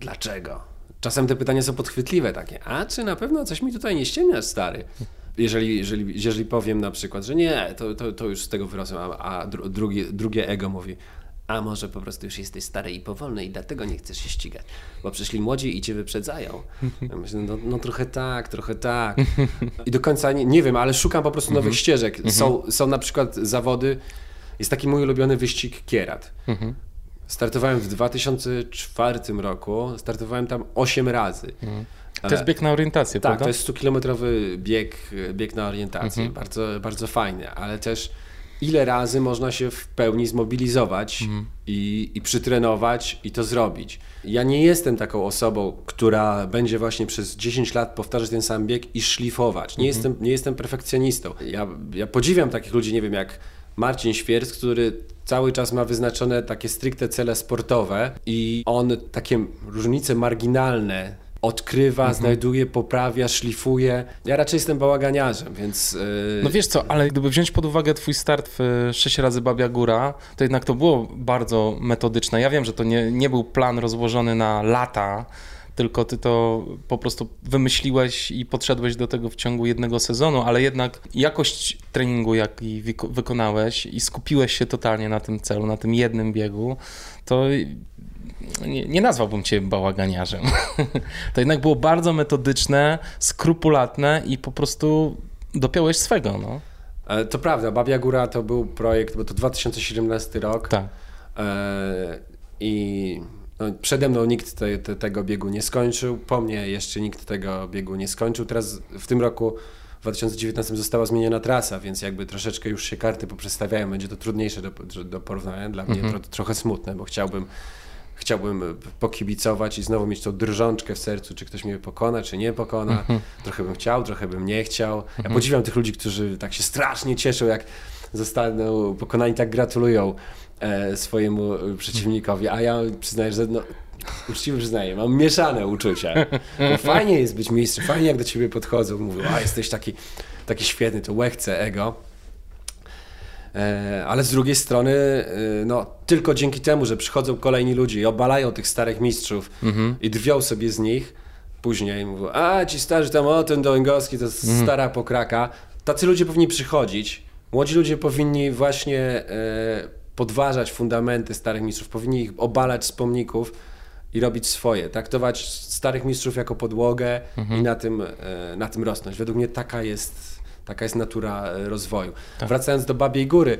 dlaczego? 0.00 0.60
Czasem 1.00 1.26
te 1.26 1.36
pytania 1.36 1.62
są 1.62 1.74
podchwytliwe 1.74 2.32
takie, 2.32 2.64
a 2.64 2.84
czy 2.86 3.04
na 3.04 3.16
pewno 3.16 3.44
coś 3.44 3.62
mi 3.62 3.72
tutaj 3.72 3.96
nie 3.96 4.06
ściemniasz, 4.06 4.44
stary? 4.44 4.84
Jeżeli, 5.38 5.78
jeżeli, 5.78 6.22
jeżeli 6.22 6.44
powiem 6.44 6.80
na 6.80 6.90
przykład, 6.90 7.24
że 7.24 7.34
nie, 7.34 7.74
to, 7.76 7.94
to, 7.94 8.12
to 8.12 8.26
już 8.26 8.42
z 8.42 8.48
tego 8.48 8.66
wyrosłem, 8.66 9.00
a, 9.12 9.18
a 9.18 9.46
dru, 9.46 9.68
drugie, 9.68 10.04
drugie 10.12 10.48
ego 10.48 10.68
mówi, 10.68 10.96
a 11.46 11.60
może 11.60 11.88
po 11.88 12.00
prostu 12.00 12.26
już 12.26 12.38
jesteś 12.38 12.64
stary 12.64 12.90
i 12.90 13.00
powolny 13.00 13.44
i 13.44 13.50
dlatego 13.50 13.84
nie 13.84 13.98
chcesz 13.98 14.18
się 14.18 14.28
ścigać, 14.28 14.62
bo 15.02 15.10
przyszli 15.10 15.40
młodzi 15.40 15.76
i 15.78 15.80
cię 15.80 15.94
wyprzedzają. 15.94 16.62
Ja 17.10 17.16
myślę, 17.16 17.40
no, 17.40 17.58
no 17.64 17.78
trochę 17.78 18.06
tak, 18.06 18.48
trochę 18.48 18.74
tak. 18.74 19.16
I 19.86 19.90
do 19.90 20.00
końca 20.00 20.32
nie, 20.32 20.44
nie 20.44 20.62
wiem, 20.62 20.76
ale 20.76 20.94
szukam 20.94 21.22
po 21.22 21.30
prostu 21.30 21.54
nowych 21.54 21.74
ścieżek. 21.76 22.20
Są, 22.30 22.62
są 22.70 22.86
na 22.86 22.98
przykład 22.98 23.34
zawody, 23.34 23.98
jest 24.58 24.70
taki 24.70 24.88
mój 24.88 25.02
ulubiony 25.02 25.36
wyścig 25.36 25.84
Kierat. 25.84 26.32
Startowałem 27.26 27.80
w 27.80 27.88
2004 27.88 29.20
roku, 29.38 29.92
startowałem 29.96 30.46
tam 30.46 30.64
8 30.74 31.08
razy. 31.08 31.52
To 32.22 32.28
jest 32.30 32.44
bieg 32.44 32.62
na 32.62 32.72
orientację, 32.72 33.20
Tak, 33.20 33.30
prawda? 33.30 33.44
to 33.44 33.48
jest 33.48 33.68
100-kilometrowy 33.68 34.56
bieg, 34.56 34.96
bieg 35.32 35.54
na 35.54 35.68
orientację, 35.68 36.30
bardzo, 36.30 36.80
bardzo 36.80 37.06
fajny, 37.06 37.50
ale 37.50 37.78
też 37.78 38.10
ile 38.60 38.84
razy 38.84 39.20
można 39.20 39.52
się 39.52 39.70
w 39.70 39.88
pełni 39.88 40.26
zmobilizować 40.26 41.24
i, 41.66 42.10
i 42.14 42.20
przytrenować 42.20 43.20
i 43.24 43.30
to 43.30 43.44
zrobić. 43.44 44.00
Ja 44.24 44.42
nie 44.42 44.62
jestem 44.62 44.96
taką 44.96 45.24
osobą, 45.24 45.76
która 45.86 46.46
będzie 46.46 46.78
właśnie 46.78 47.06
przez 47.06 47.36
10 47.36 47.74
lat 47.74 47.94
powtarzać 47.94 48.30
ten 48.30 48.42
sam 48.42 48.66
bieg 48.66 48.94
i 48.94 49.02
szlifować. 49.02 49.78
Nie, 49.78 49.86
jestem, 49.86 50.16
nie 50.20 50.30
jestem 50.30 50.54
perfekcjonistą. 50.54 51.34
Ja, 51.46 51.66
ja 51.94 52.06
podziwiam 52.06 52.50
takich 52.50 52.74
ludzi, 52.74 52.92
nie 52.92 53.02
wiem, 53.02 53.12
jak 53.12 53.38
Marcin 53.76 54.14
Świerc, 54.14 54.52
który 54.52 54.98
cały 55.24 55.52
czas 55.52 55.72
ma 55.72 55.84
wyznaczone 55.84 56.42
takie 56.42 56.68
stricte 56.68 57.08
cele 57.08 57.34
sportowe 57.34 58.10
i 58.26 58.62
on 58.66 58.96
takie 59.12 59.46
różnice 59.66 60.14
marginalne 60.14 61.25
odkrywa, 61.46 62.14
znajduje, 62.14 62.66
poprawia, 62.66 63.28
szlifuje. 63.28 64.04
Ja 64.24 64.36
raczej 64.36 64.56
jestem 64.56 64.78
bałaganiarzem, 64.78 65.54
więc... 65.54 65.92
Yy, 65.92 66.40
No 66.44 66.50
wiesz 66.50 66.66
co, 66.66 66.90
ale 66.90 67.08
gdyby 67.08 67.30
wziąć 67.30 67.50
pod 67.50 67.64
uwagę 67.64 67.94
twój 67.94 68.14
start 68.14 68.50
w 68.58 68.88
6 68.92 69.18
razy 69.18 69.40
Babia 69.40 69.68
Góra, 69.68 70.14
to 70.36 70.44
jednak 70.44 70.64
to 70.64 70.74
było 70.74 71.08
bardzo 71.16 71.76
metodyczne. 71.80 72.40
Ja 72.40 72.50
wiem, 72.50 72.64
że 72.64 72.72
to 72.72 72.84
nie, 72.84 73.12
nie 73.12 73.30
był 73.30 73.44
plan 73.44 73.78
rozłożony 73.78 74.34
na 74.34 74.62
lata, 74.62 75.26
tylko 75.74 76.04
ty 76.04 76.18
to 76.18 76.64
po 76.88 76.98
prostu 76.98 77.28
wymyśliłeś 77.42 78.30
i 78.30 78.46
podszedłeś 78.46 78.96
do 78.96 79.06
tego 79.06 79.28
w 79.28 79.34
ciągu 79.36 79.66
jednego 79.66 80.00
sezonu, 80.00 80.42
ale 80.42 80.62
jednak 80.62 81.00
jakość 81.14 81.78
treningu, 81.92 82.34
jaki 82.34 82.82
wyko- 82.82 83.08
wykonałeś 83.10 83.86
i 83.86 84.00
skupiłeś 84.00 84.52
się 84.52 84.66
totalnie 84.66 85.08
na 85.08 85.20
tym 85.20 85.40
celu, 85.40 85.66
na 85.66 85.76
tym 85.76 85.94
jednym 85.94 86.32
biegu, 86.32 86.76
to 87.24 87.44
nie, 88.66 88.84
nie 88.88 89.00
nazwałbym 89.00 89.42
cię 89.42 89.60
bałaganiarzem. 89.60 90.42
to 91.34 91.40
jednak 91.40 91.60
było 91.60 91.76
bardzo 91.76 92.12
metodyczne, 92.12 92.98
skrupulatne 93.18 94.22
i 94.26 94.38
po 94.38 94.52
prostu 94.52 95.16
dopiąłeś 95.54 95.96
swego, 95.96 96.38
no. 96.38 96.60
e, 97.06 97.24
to 97.24 97.38
prawda, 97.38 97.70
Babia 97.70 97.98
Góra 97.98 98.26
to 98.26 98.42
był 98.42 98.66
projekt, 98.66 99.16
bo 99.16 99.24
to 99.24 99.34
2017 99.34 100.40
rok 100.40 100.68
Tak. 100.68 100.84
e, 101.36 102.18
i 102.60 103.20
no, 103.60 103.66
przede 103.82 104.08
mną 104.08 104.24
nikt 104.24 104.54
te, 104.54 104.78
te, 104.78 104.96
tego 104.96 105.24
biegu 105.24 105.48
nie 105.48 105.62
skończył, 105.62 106.18
po 106.18 106.40
mnie 106.40 106.68
jeszcze 106.68 107.00
nikt 107.00 107.24
tego 107.24 107.68
biegu 107.68 107.96
nie 107.96 108.08
skończył. 108.08 108.46
Teraz 108.46 108.80
w 108.98 109.06
tym 109.06 109.20
roku 109.20 109.56
w 109.98 110.02
2019 110.02 110.76
została 110.76 111.06
zmieniona 111.06 111.40
trasa, 111.40 111.80
więc 111.80 112.02
jakby 112.02 112.26
troszeczkę 112.26 112.68
już 112.68 112.84
się 112.84 112.96
karty 112.96 113.26
poprzestawiają, 113.26 113.90
będzie 113.90 114.08
to 114.08 114.16
trudniejsze 114.16 114.62
do, 114.62 114.70
do 115.04 115.20
porównania. 115.20 115.68
Dla 115.68 115.84
mnie 115.84 116.12
to 116.12 116.18
trochę 116.18 116.54
smutne, 116.54 116.94
bo 116.94 117.04
chciałbym 117.04 117.46
chciałbym 118.16 118.76
pokibicować 119.00 119.78
i 119.78 119.82
znowu 119.82 120.06
mieć 120.06 120.20
tą 120.20 120.36
drżączkę 120.36 120.94
w 120.94 120.98
sercu, 120.98 121.34
czy 121.34 121.44
ktoś 121.44 121.64
mnie 121.64 121.78
pokona, 121.78 122.22
czy 122.22 122.38
nie 122.38 122.52
pokona. 122.52 123.00
Mhm. 123.00 123.20
Trochę 123.44 123.64
bym 123.64 123.74
chciał, 123.74 124.04
trochę 124.04 124.26
bym 124.26 124.46
nie 124.46 124.64
chciał. 124.64 125.02
Ja 125.24 125.30
podziwiam 125.30 125.62
tych 125.62 125.76
ludzi, 125.76 125.92
którzy 125.92 126.38
tak 126.38 126.54
się 126.54 126.62
strasznie 126.62 127.16
cieszą, 127.16 127.46
jak 127.46 127.64
zostaną 128.12 128.94
pokonani, 128.94 129.34
tak 129.34 129.50
gratulują 129.50 130.14
e, 130.60 130.96
swojemu 130.96 131.54
e, 131.54 131.76
przeciwnikowi, 131.76 132.48
a 132.48 132.60
ja 132.60 132.76
przyznaję, 133.00 133.32
że 133.32 133.46
no, 133.46 133.62
uczciwie 134.28 134.58
przyznaję, 134.58 134.96
mam 134.96 135.16
mieszane 135.16 135.66
uczucia. 135.66 136.14
Bo 136.70 136.76
fajnie 136.76 137.20
jest 137.20 137.36
być 137.36 137.50
mistrzem, 137.50 137.84
fajnie 137.84 138.06
jak 138.06 138.16
do 138.16 138.24
ciebie 138.24 138.48
podchodzą, 138.48 138.98
mówią, 138.98 139.24
a 139.34 139.40
jesteś 139.40 139.68
taki, 139.68 139.92
taki 140.46 140.64
świetny, 140.64 141.00
to 141.00 141.12
łechce 141.12 141.60
ego. 141.60 141.94
E, 143.56 144.04
Ale 144.06 144.24
z 144.24 144.30
drugiej 144.30 144.54
strony, 144.54 144.92
e, 144.92 145.24
no, 145.66 145.86
tylko 146.06 146.34
dzięki 146.34 146.60
temu, 146.60 146.86
że 146.86 146.96
przychodzą 146.96 147.36
kolejni 147.36 147.74
ludzie 147.74 148.00
i 148.00 148.06
obalają 148.06 148.52
tych 148.52 148.68
starych 148.68 149.00
mistrzów 149.00 149.50
i 150.00 150.10
drwią 150.10 150.42
sobie 150.42 150.70
z 150.70 150.78
nich, 150.78 151.14
później 151.62 152.06
mówią, 152.06 152.28
a 152.32 152.64
ci 152.64 152.80
starzy 152.80 153.10
tam, 153.10 153.26
o 153.26 153.44
ten 153.44 153.62
Dołęgowski 153.62 154.18
to 154.18 154.30
stara 154.30 154.88
pokraka. 154.88 155.48
Tacy 155.84 156.06
ludzie 156.06 156.26
powinni 156.26 156.46
przychodzić. 156.46 157.22
Młodzi 157.52 157.74
ludzie 157.74 157.96
powinni 157.96 158.50
właśnie 158.50 159.00
e, 159.00 159.88
podważać 160.16 160.72
fundamenty 160.72 161.34
starych 161.34 161.62
mistrzów, 161.62 161.88
powinni 161.88 162.22
ich 162.22 162.32
obalać 162.36 162.84
z 162.84 162.92
pomników 162.92 163.52
i 164.14 164.20
robić 164.20 164.46
swoje. 164.46 164.88
Traktować 164.88 165.48
starych 165.52 166.04
mistrzów 166.04 166.36
jako 166.36 166.54
podłogę 166.54 167.20
i 167.58 167.62
na 167.62 167.74
tym, 167.74 168.02
e, 168.02 168.56
na 168.56 168.68
tym 168.68 168.84
rosnąć. 168.84 169.16
Według 169.16 169.36
mnie 169.36 169.48
taka 169.48 169.82
jest, 169.82 170.35
taka 170.66 170.84
jest 170.84 170.94
natura 170.94 171.44
e, 171.44 171.68
rozwoju. 171.68 172.12
Wracając 172.40 172.84
do 172.84 172.94
Babiej 172.94 173.26
Góry, 173.26 173.58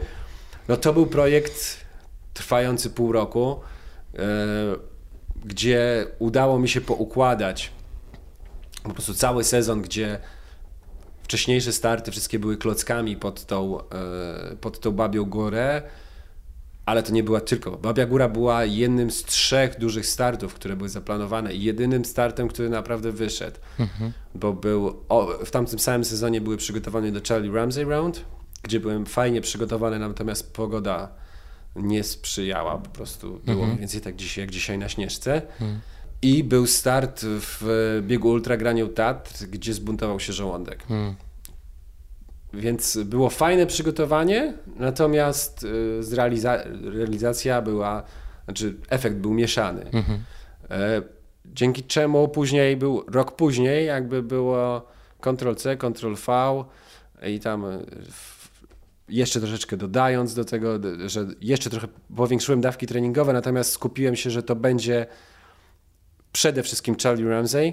no 0.69 0.77
to 0.77 0.93
był 0.93 1.07
projekt 1.07 1.87
trwający 2.35 2.91
pół 2.91 3.13
roku, 3.13 3.61
e, 4.15 4.19
gdzie 5.45 6.07
udało 6.19 6.59
mi 6.59 6.69
się 6.69 6.81
poukładać 6.81 7.73
po 8.83 8.93
prostu 8.93 9.15
cały 9.15 9.45
sezon, 9.45 9.83
gdzie 9.83 10.19
wcześniejsze 11.23 11.73
starty 11.73 12.11
wszystkie 12.11 12.39
były 12.39 12.57
klockami 12.57 13.17
pod 13.17 13.47
tą, 13.47 13.81
e, 13.81 13.85
pod 14.61 14.81
tą 14.81 14.93
Babią 14.93 15.25
Górę, 15.25 15.83
ale 16.87 17.03
to 17.03 17.13
nie 17.13 17.23
była 17.23 17.41
tylko. 17.41 17.71
Babia 17.71 18.07
Góra 18.07 18.29
była 18.29 18.65
jednym 18.65 19.11
z 19.11 19.25
trzech 19.25 19.79
dużych 19.79 20.07
startów, 20.07 20.55
które 20.55 20.77
były 20.77 20.89
zaplanowane 20.89 21.55
i 21.55 21.63
jedynym 21.63 22.05
startem, 22.05 22.49
który 22.49 22.71
naprawdę 22.71 23.13
wyszedł. 23.13 23.59
Bo 24.35 24.53
był, 24.53 24.97
o, 25.09 25.27
w 25.45 25.51
tamtym 25.51 25.79
samym 25.79 26.05
sezonie 26.05 26.41
były 26.41 26.57
przygotowane 26.57 27.13
do 27.13 27.21
Charlie 27.29 27.53
Ramsey 27.53 27.85
Round, 27.85 28.25
gdzie 28.63 28.81
byłem 28.81 29.07
fajnie 29.07 29.41
przygotowany, 29.41 29.99
natomiast 29.99 30.53
pogoda 30.53 31.09
nie 31.77 32.05
sprzyjała, 32.05 32.79
po 32.79 32.91
prostu 32.91 33.41
było 33.45 33.67
mniej 33.67 33.79
więcej 33.79 34.01
tak 34.01 34.17
dzisiaj, 34.17 34.43
jak 34.45 34.51
dzisiaj 34.51 34.79
na 34.79 34.89
Śnieżce. 34.89 35.43
I 36.23 36.45
był 36.45 36.67
start 36.67 37.21
w 37.25 37.63
biegu 38.07 38.29
Ultra 38.29 38.57
Graniu 38.57 38.89
Tatr, 38.89 39.45
gdzie 39.45 39.75
zbuntował 39.75 40.21
się 40.21 40.33
żołądek. 40.33 40.87
Więc 42.55 42.99
było 43.05 43.31
fajne 43.31 43.67
przygotowanie, 43.67 44.55
natomiast 44.77 45.63
y, 45.65 46.03
z 46.03 46.13
realiza- 46.13 46.91
realizacja 46.93 47.63
była, 47.63 48.03
znaczy 48.45 48.75
efekt 48.89 49.17
był 49.17 49.35
mieszany. 49.35 49.91
E, 50.71 51.03
Dzięki 51.55 51.83
czemu 51.85 52.29
później 52.29 52.77
był, 52.77 53.05
rok 53.09 53.37
później 53.37 53.87
jakby 53.87 54.23
było 54.23 54.87
Ctrl-C, 55.21 55.77
Ctrl-V 55.77 56.65
i 57.27 57.41
tam 57.41 57.65
y, 57.65 57.87
jeszcze 59.09 59.41
troszeczkę 59.41 59.77
dodając 59.77 60.35
do 60.35 60.45
tego, 60.45 60.79
że 61.07 61.27
jeszcze 61.41 61.71
trochę 61.71 61.89
powiększyłem 62.17 62.61
dawki 62.61 62.87
treningowe, 62.87 63.33
natomiast 63.33 63.73
skupiłem 63.73 64.17
się, 64.17 64.31
że 64.31 64.43
to 64.43 64.57
będzie 64.57 65.07
przede 66.33 66.63
wszystkim 66.63 66.97
Charlie 67.03 67.29
Ramsey 67.31 67.73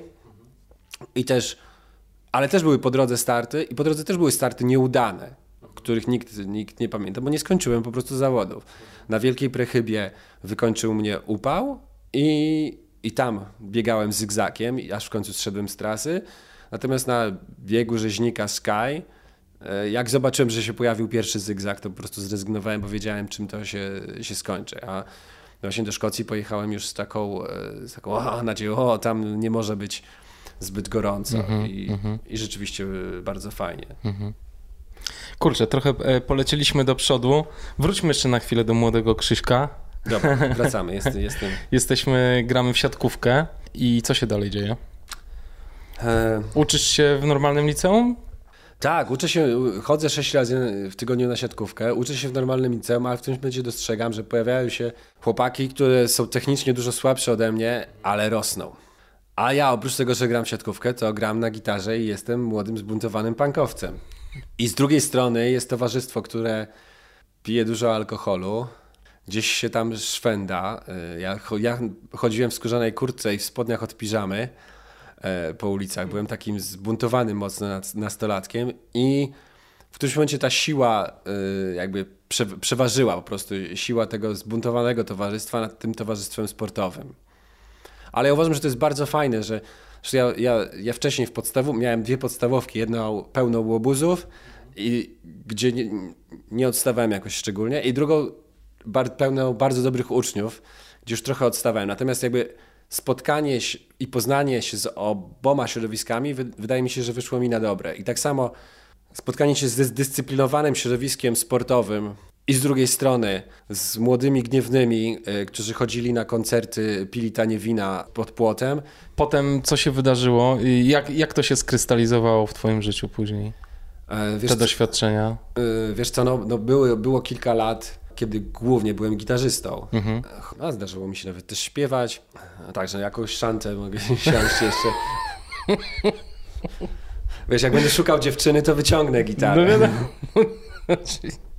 i 1.15 1.25
też, 1.25 1.57
ale 2.33 2.49
też 2.49 2.63
były 2.63 2.79
po 2.79 2.91
drodze 2.91 3.17
starty 3.17 3.63
i 3.63 3.75
po 3.75 3.83
drodze 3.83 4.03
też 4.03 4.17
były 4.17 4.31
starty 4.31 4.65
nieudane, 4.65 5.35
których 5.75 6.07
nikt, 6.07 6.37
nikt 6.37 6.79
nie 6.79 6.89
pamięta, 6.89 7.21
bo 7.21 7.29
nie 7.29 7.39
skończyłem 7.39 7.83
po 7.83 7.91
prostu 7.91 8.17
zawodów. 8.17 8.65
Na 9.09 9.19
Wielkiej 9.19 9.49
Prechybie 9.49 10.11
wykończył 10.43 10.93
mnie 10.93 11.19
upał 11.19 11.79
i, 12.13 12.77
i 13.03 13.11
tam 13.11 13.45
biegałem 13.61 14.13
zygzakiem, 14.13 14.77
aż 14.93 15.05
w 15.05 15.09
końcu 15.09 15.33
zszedłem 15.33 15.69
z 15.69 15.75
trasy. 15.75 16.21
Natomiast 16.71 17.07
na 17.07 17.37
biegu 17.59 17.97
rzeźnika 17.97 18.47
Sky, 18.47 19.01
e, 19.61 19.89
jak 19.89 20.09
zobaczyłem, 20.09 20.49
że 20.49 20.63
się 20.63 20.73
pojawił 20.73 21.07
pierwszy 21.07 21.39
zygzak, 21.39 21.79
to 21.79 21.89
po 21.89 21.95
prostu 21.95 22.21
zrezygnowałem, 22.21 22.81
bo 22.81 22.87
wiedziałem, 22.87 23.27
czym 23.27 23.47
to 23.47 23.65
się, 23.65 24.01
się 24.21 24.35
skończy. 24.35 24.85
A 24.85 25.03
właśnie 25.61 25.83
do 25.83 25.91
Szkocji 25.91 26.25
pojechałem 26.25 26.71
już 26.71 26.85
z 26.85 26.93
taką, 26.93 27.47
e, 27.47 27.87
z 27.87 27.93
taką 27.93 28.11
o, 28.11 28.43
nadzieją, 28.43 28.75
o, 28.75 28.97
tam 28.97 29.39
nie 29.39 29.49
może 29.49 29.75
być 29.75 30.03
zbyt 30.63 30.89
gorąco. 30.89 31.37
I, 31.67 31.97
I 32.27 32.37
rzeczywiście 32.37 32.85
bardzo 33.23 33.51
fajnie. 33.51 33.85
Kurczę, 35.39 35.67
trochę 35.67 35.89
e, 35.89 36.21
polecieliśmy 36.21 36.83
do 36.85 36.95
przodu. 36.95 37.45
Wróćmy 37.79 38.07
jeszcze 38.07 38.29
na 38.29 38.39
chwilę 38.39 38.63
do 38.63 38.73
młodego 38.73 39.15
Krzyśka. 39.15 39.69
Dobra, 40.05 40.35
wracamy. 40.57 40.93
Jest, 40.95 41.15
jestem. 41.15 41.49
Jesteśmy, 41.71 42.43
gramy 42.47 42.73
w 42.73 42.77
siatkówkę 42.77 43.45
i 43.73 44.01
co 44.01 44.13
się 44.13 44.27
dalej 44.27 44.49
dzieje? 44.49 44.75
E, 46.03 46.41
Uczysz 46.53 46.81
się 46.81 47.17
w 47.21 47.25
normalnym 47.25 47.67
liceum? 47.67 48.15
Tak, 48.79 49.11
uczę 49.11 49.29
się, 49.29 49.47
chodzę 49.83 50.09
6 50.09 50.33
razy 50.33 50.89
w 50.91 50.95
tygodniu 50.95 51.27
na 51.27 51.35
siatkówkę, 51.35 51.93
uczę 51.93 52.15
się 52.17 52.29
w 52.29 52.33
normalnym 52.33 52.73
liceum, 52.73 53.05
ale 53.05 53.17
w 53.17 53.21
którymś 53.21 53.39
momencie 53.41 53.63
dostrzegam, 53.63 54.13
że 54.13 54.23
pojawiają 54.23 54.69
się 54.69 54.91
chłopaki, 55.21 55.69
które 55.69 56.07
są 56.07 56.27
technicznie 56.27 56.73
dużo 56.73 56.91
słabsze 56.91 57.31
ode 57.31 57.51
mnie, 57.51 57.87
ale 58.03 58.29
rosną. 58.29 58.75
A 59.35 59.53
ja 59.53 59.71
oprócz 59.71 59.95
tego, 59.95 60.15
że 60.15 60.27
gram 60.27 60.45
siatkówkę, 60.45 60.93
to 60.93 61.13
gram 61.13 61.39
na 61.39 61.49
gitarze 61.51 61.99
i 61.99 62.05
jestem 62.07 62.43
młodym, 62.43 62.77
zbuntowanym 62.77 63.35
punkowcem. 63.35 63.99
I 64.57 64.67
z 64.67 64.75
drugiej 64.75 65.01
strony 65.01 65.51
jest 65.51 65.69
towarzystwo, 65.69 66.21
które 66.21 66.67
pije 67.43 67.65
dużo 67.65 67.95
alkoholu, 67.95 68.67
gdzieś 69.27 69.51
się 69.51 69.69
tam 69.69 69.97
szwenda. 69.97 70.83
Y, 71.17 71.21
Ja, 71.21 71.39
ja 71.59 71.79
chodziłem 72.15 72.51
w 72.51 72.53
skórzanej 72.53 72.93
kurtce 72.93 73.33
i 73.33 73.37
w 73.37 73.43
spodniach 73.43 73.83
od 73.83 73.97
piżamy 73.97 74.49
e, 75.21 75.53
po 75.53 75.69
ulicach. 75.69 76.07
Byłem 76.07 76.27
takim 76.27 76.59
zbuntowanym 76.59 77.37
mocno 77.37 77.67
nas- 77.67 77.95
nastolatkiem 77.95 78.71
i 78.93 79.31
w 79.91 79.95
którymś 79.95 80.15
momencie 80.15 80.39
ta 80.39 80.49
siła 80.49 81.11
y, 81.71 81.73
jakby 81.75 82.05
prze, 82.29 82.45
przeważyła 82.45 83.15
po 83.15 83.21
prostu 83.21 83.55
siła 83.75 84.05
tego 84.05 84.35
zbuntowanego 84.35 85.03
towarzystwa 85.03 85.61
nad 85.61 85.79
tym 85.79 85.95
towarzystwem 85.95 86.47
sportowym. 86.47 87.13
Ale 88.13 88.27
ja 88.27 88.33
uważam, 88.33 88.53
że 88.53 88.59
to 88.59 88.67
jest 88.67 88.77
bardzo 88.77 89.05
fajne, 89.05 89.43
że, 89.43 89.61
ja, 90.13 90.33
ja, 90.37 90.59
ja 90.79 90.93
wcześniej 90.93 91.27
w 91.27 91.31
podstawu 91.31 91.73
miałem 91.73 92.03
dwie 92.03 92.17
podstawówki, 92.17 92.79
jedną 92.79 93.23
pełną 93.23 93.61
łobuzów, 93.61 94.27
i, 94.75 95.15
gdzie 95.47 95.71
nie, 95.71 95.89
nie 96.51 96.67
odstawałem 96.67 97.11
jakoś 97.11 97.35
szczególnie, 97.35 97.81
i 97.81 97.93
drugą 97.93 98.31
bar, 98.85 99.17
pełną 99.17 99.53
bardzo 99.53 99.81
dobrych 99.81 100.11
uczniów, 100.11 100.61
gdzie 101.05 101.13
już 101.13 101.23
trochę 101.23 101.45
odstawałem. 101.45 101.87
Natomiast 101.87 102.23
jakby 102.23 102.53
spotkanie 102.89 103.61
się 103.61 103.79
i 103.99 104.07
poznanie 104.07 104.61
się 104.61 104.77
z 104.77 104.87
oboma 104.95 105.67
środowiskami 105.67 106.33
wy, 106.33 106.43
wydaje 106.43 106.81
mi 106.81 106.89
się, 106.89 107.03
że 107.03 107.13
wyszło 107.13 107.39
mi 107.39 107.49
na 107.49 107.59
dobre. 107.59 107.95
I 107.95 108.03
tak 108.03 108.19
samo 108.19 108.51
spotkanie 109.13 109.55
się 109.55 109.67
z 109.67 109.81
zdyscyplinowanym 109.81 110.75
środowiskiem 110.75 111.35
sportowym 111.35 112.15
i 112.47 112.53
z 112.53 112.61
drugiej 112.61 112.87
strony 112.87 113.41
z 113.69 113.97
młodymi 113.97 114.43
gniewnymi, 114.43 115.17
y, 115.41 115.45
którzy 115.45 115.73
chodzili 115.73 116.13
na 116.13 116.25
koncerty, 116.25 117.07
pili 117.11 117.31
tanie 117.31 117.57
wina 117.57 118.05
pod 118.13 118.31
płotem. 118.31 118.81
Potem 119.15 119.61
co 119.61 119.77
się 119.77 119.91
wydarzyło? 119.91 120.57
I 120.63 120.87
Jak, 120.87 121.09
jak 121.09 121.33
to 121.33 121.43
się 121.43 121.55
skrystalizowało 121.55 122.47
w 122.47 122.53
twoim 122.53 122.81
życiu 122.81 123.09
później? 123.09 123.53
E, 124.09 124.37
Wiesz, 124.39 124.51
Te 124.51 124.57
doświadczenia? 124.57 125.37
y, 125.91 125.93
wiesz 125.93 126.09
co, 126.09 126.23
no, 126.23 126.37
no 126.47 126.57
było, 126.57 126.95
było 126.97 127.21
kilka 127.21 127.53
lat, 127.53 127.99
kiedy 128.15 128.39
głównie 128.39 128.93
byłem 128.93 129.17
gitarzystą. 129.17 129.87
A 130.59 130.71
zdarzyło 130.71 131.07
mi 131.07 131.15
się 131.15 131.27
nawet 131.27 131.47
też 131.47 131.59
śpiewać. 131.59 132.21
Także 132.73 132.99
jakąś 132.99 133.31
szantę 133.31 133.75
mogę 133.75 133.99
siąść 134.25 134.25
jeszcze. 134.61 134.89
Wiesz, 137.49 137.61
jak 137.61 137.73
będę 137.73 137.89
szukał 137.89 138.19
dziewczyny, 138.19 138.61
to 138.61 138.75
wyciągnę 138.75 139.23
gitarę. 139.23 139.61
No 139.61 139.67
wiadomo. 139.67 139.93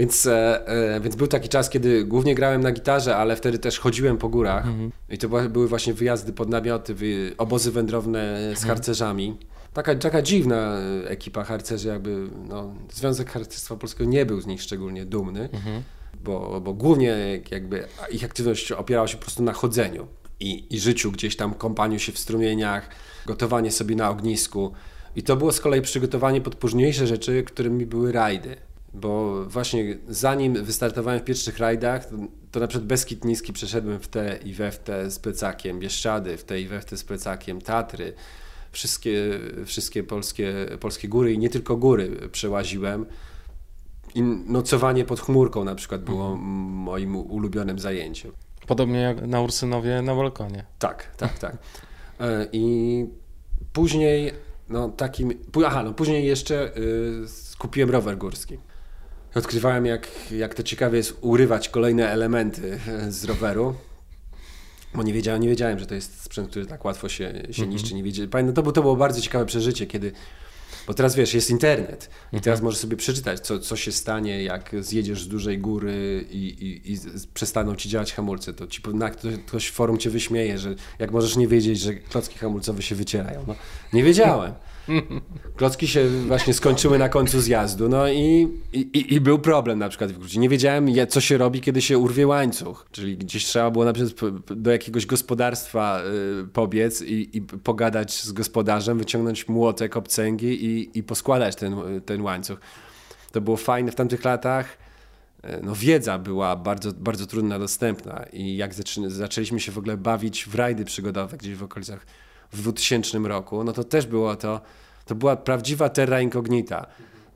Więc, 0.00 0.26
e, 0.26 0.66
e, 0.68 1.00
więc 1.00 1.16
był 1.16 1.26
taki 1.26 1.48
czas, 1.48 1.70
kiedy 1.70 2.04
głównie 2.04 2.34
grałem 2.34 2.60
na 2.60 2.72
gitarze, 2.72 3.16
ale 3.16 3.36
wtedy 3.36 3.58
też 3.58 3.78
chodziłem 3.78 4.18
po 4.18 4.28
górach. 4.28 4.66
I 5.08 5.18
to 5.18 5.28
były 5.28 5.68
właśnie 5.68 5.94
wyjazdy 5.94 6.32
pod 6.32 6.48
namioty, 6.48 6.94
wy, 6.94 7.34
obozy 7.38 7.72
wędrowne 7.72 8.38
z 8.56 8.64
harcerzami. 8.64 9.36
Taka, 9.72 9.94
taka 9.94 10.22
dziwna 10.22 10.78
e, 11.04 11.10
ekipa 11.10 11.44
harcerzy, 11.44 11.88
jakby 11.88 12.28
no, 12.48 12.74
Związek 12.92 13.30
Harcerstwa 13.30 13.76
Polskiego 13.76 14.10
nie 14.10 14.26
był 14.26 14.40
z 14.40 14.46
nich 14.46 14.62
szczególnie 14.62 15.04
dumny, 15.04 15.48
bo, 16.24 16.60
bo 16.60 16.74
głównie 16.74 17.40
jakby 17.50 17.86
ich 18.10 18.24
aktywność 18.24 18.72
opierała 18.72 19.08
się 19.08 19.16
po 19.16 19.22
prostu 19.22 19.42
na 19.42 19.52
chodzeniu 19.52 20.06
i, 20.40 20.74
i 20.74 20.80
życiu 20.80 21.12
gdzieś 21.12 21.36
tam, 21.36 21.54
kąpaniu 21.54 21.98
się 21.98 22.12
w 22.12 22.18
strumieniach, 22.18 22.88
gotowanie 23.26 23.70
sobie 23.70 23.96
na 23.96 24.10
ognisku. 24.10 24.72
I 25.16 25.22
to 25.22 25.36
było 25.36 25.52
z 25.52 25.60
kolei 25.60 25.82
przygotowanie 25.82 26.40
pod 26.40 26.54
późniejsze 26.54 27.06
rzeczy, 27.06 27.42
którymi 27.42 27.86
były 27.86 28.12
rajdy. 28.12 28.69
Bo 28.94 29.44
właśnie 29.44 29.96
zanim 30.08 30.64
wystartowałem 30.64 31.20
w 31.20 31.24
pierwszych 31.24 31.58
rajdach, 31.58 32.08
to, 32.50 32.60
na 32.60 32.66
przykład 32.66 32.88
Beskid 32.88 33.24
Niski 33.24 33.52
przeszedłem 33.52 34.00
w 34.00 34.08
te 34.08 34.38
i 34.44 34.54
we 34.54 34.72
w 34.72 34.78
te 34.78 35.10
z 35.10 35.18
plecakiem, 35.18 35.80
Bieszczady 35.80 36.36
w 36.36 36.44
te 36.44 36.60
i 36.60 36.68
we 36.68 36.80
w 36.80 36.84
te 36.84 36.96
z 36.96 37.04
plecakiem, 37.04 37.60
Tatry, 37.60 38.12
wszystkie, 38.72 39.38
wszystkie 39.66 40.02
polskie, 40.02 40.54
polskie 40.80 41.08
góry 41.08 41.32
i 41.32 41.38
nie 41.38 41.50
tylko 41.50 41.76
góry 41.76 42.28
przełaziłem. 42.32 43.06
I 44.14 44.22
nocowanie 44.22 45.04
pod 45.04 45.20
chmurką 45.20 45.64
na 45.64 45.74
przykład 45.74 46.04
było 46.04 46.36
moim 46.36 47.16
ulubionym 47.16 47.78
zajęciem. 47.78 48.32
Podobnie 48.66 49.00
jak 49.00 49.26
na 49.26 49.40
Ursynowie 49.40 50.02
na 50.02 50.14
balkonie. 50.14 50.64
Tak, 50.78 51.16
tak, 51.16 51.38
tak. 51.38 51.56
E, 52.20 52.46
I 52.52 53.06
później, 53.72 54.32
no 54.68 54.88
takim, 54.88 55.32
aha, 55.66 55.82
no 55.82 55.94
później 55.94 56.26
jeszcze 56.26 56.76
y, 56.76 57.56
kupiłem 57.58 57.90
rower 57.90 58.18
górski. 58.18 58.58
Odkrywałem, 59.34 59.86
jak, 59.86 60.08
jak 60.30 60.54
to 60.54 60.62
ciekawie 60.62 60.96
jest 60.96 61.18
urywać 61.20 61.68
kolejne 61.68 62.10
elementy 62.10 62.80
z 63.08 63.24
roweru. 63.24 63.74
Bo 64.94 65.02
nie 65.02 65.12
wiedziałem, 65.12 65.42
nie 65.42 65.48
wiedziałem, 65.48 65.78
że 65.78 65.86
to 65.86 65.94
jest 65.94 66.22
sprzęt, 66.22 66.50
który 66.50 66.66
tak 66.66 66.84
łatwo 66.84 67.08
się, 67.08 67.32
się 67.32 67.48
mhm. 67.48 67.70
niszczy. 67.70 67.94
Nie 67.94 68.02
wiedziałem. 68.02 68.30
Pamiętam, 68.30 68.54
to, 68.54 68.62
było, 68.62 68.72
to 68.72 68.82
było 68.82 68.96
bardzo 68.96 69.20
ciekawe 69.20 69.46
przeżycie, 69.46 69.86
kiedy 69.86 70.12
bo 70.86 70.94
teraz 70.94 71.14
wiesz, 71.14 71.34
jest 71.34 71.50
internet 71.50 72.10
i 72.32 72.40
teraz 72.40 72.58
mhm. 72.58 72.64
możesz 72.64 72.80
sobie 72.80 72.96
przeczytać, 72.96 73.40
co, 73.40 73.58
co 73.58 73.76
się 73.76 73.92
stanie, 73.92 74.44
jak 74.44 74.70
zjedziesz 74.80 75.22
z 75.22 75.28
dużej 75.28 75.58
góry 75.58 76.24
i, 76.30 76.36
i, 76.36 76.92
i 76.92 76.98
przestaną 77.34 77.74
ci 77.76 77.88
działać 77.88 78.12
hamulce. 78.12 78.52
To 78.52 78.66
ci 78.66 78.82
ktoś 79.46 79.66
w 79.66 79.72
forum 79.72 79.98
cię 79.98 80.10
wyśmieje, 80.10 80.58
że 80.58 80.74
jak 80.98 81.10
możesz 81.10 81.36
nie 81.36 81.48
wiedzieć, 81.48 81.80
że 81.80 81.94
klocki 81.94 82.38
hamulcowe 82.38 82.82
się 82.82 82.94
wycierają. 82.94 83.44
No, 83.46 83.54
nie 83.92 84.02
wiedziałem. 84.02 84.52
Klocki 85.56 85.88
się 85.88 86.08
właśnie 86.08 86.54
skończyły 86.54 86.98
na 86.98 87.08
końcu 87.08 87.40
zjazdu, 87.40 87.88
no 87.88 88.08
i, 88.08 88.48
i, 88.72 89.14
i 89.14 89.20
był 89.20 89.38
problem 89.38 89.78
na 89.78 89.88
przykład 89.88 90.12
w 90.12 90.18
Grudzie. 90.18 90.40
Nie 90.40 90.48
wiedziałem, 90.48 90.88
co 91.08 91.20
się 91.20 91.38
robi, 91.38 91.60
kiedy 91.60 91.82
się 91.82 91.98
urwie 91.98 92.26
łańcuch. 92.26 92.86
Czyli 92.92 93.16
gdzieś 93.16 93.44
trzeba 93.44 93.70
było 93.70 93.84
na 93.84 93.92
przykład 93.92 94.34
do 94.44 94.70
jakiegoś 94.70 95.06
gospodarstwa 95.06 96.02
y, 96.42 96.48
pobiec 96.48 97.02
i, 97.02 97.36
i 97.36 97.42
pogadać 97.42 98.22
z 98.22 98.32
gospodarzem, 98.32 98.98
wyciągnąć 98.98 99.48
młotek, 99.48 99.96
obcęgi 99.96 100.64
i, 100.64 100.98
i 100.98 101.02
poskładać 101.02 101.56
ten, 101.56 101.76
ten 102.06 102.20
łańcuch. 102.20 102.60
To 103.32 103.40
było 103.40 103.56
fajne 103.56 103.92
w 103.92 103.94
tamtych 103.94 104.24
latach. 104.24 104.78
Y, 105.44 105.60
no, 105.62 105.74
wiedza 105.74 106.18
była 106.18 106.56
bardzo, 106.56 106.92
bardzo 106.92 107.26
trudna 107.26 107.58
dostępna 107.58 108.24
i 108.32 108.56
jak 108.56 108.74
zaczęliśmy 109.06 109.60
się 109.60 109.72
w 109.72 109.78
ogóle 109.78 109.96
bawić 109.96 110.44
w 110.44 110.54
rajdy 110.54 110.84
przygodowe 110.84 111.36
gdzieś 111.36 111.54
w 111.54 111.62
okolicach 111.62 112.06
w 112.52 112.62
2000 112.62 113.18
roku, 113.18 113.64
no 113.64 113.72
to 113.72 113.84
też 113.84 114.06
było 114.06 114.36
to, 114.36 114.60
to 115.04 115.14
była 115.14 115.36
prawdziwa 115.36 115.88
terra 115.88 116.20
incognita. 116.20 116.86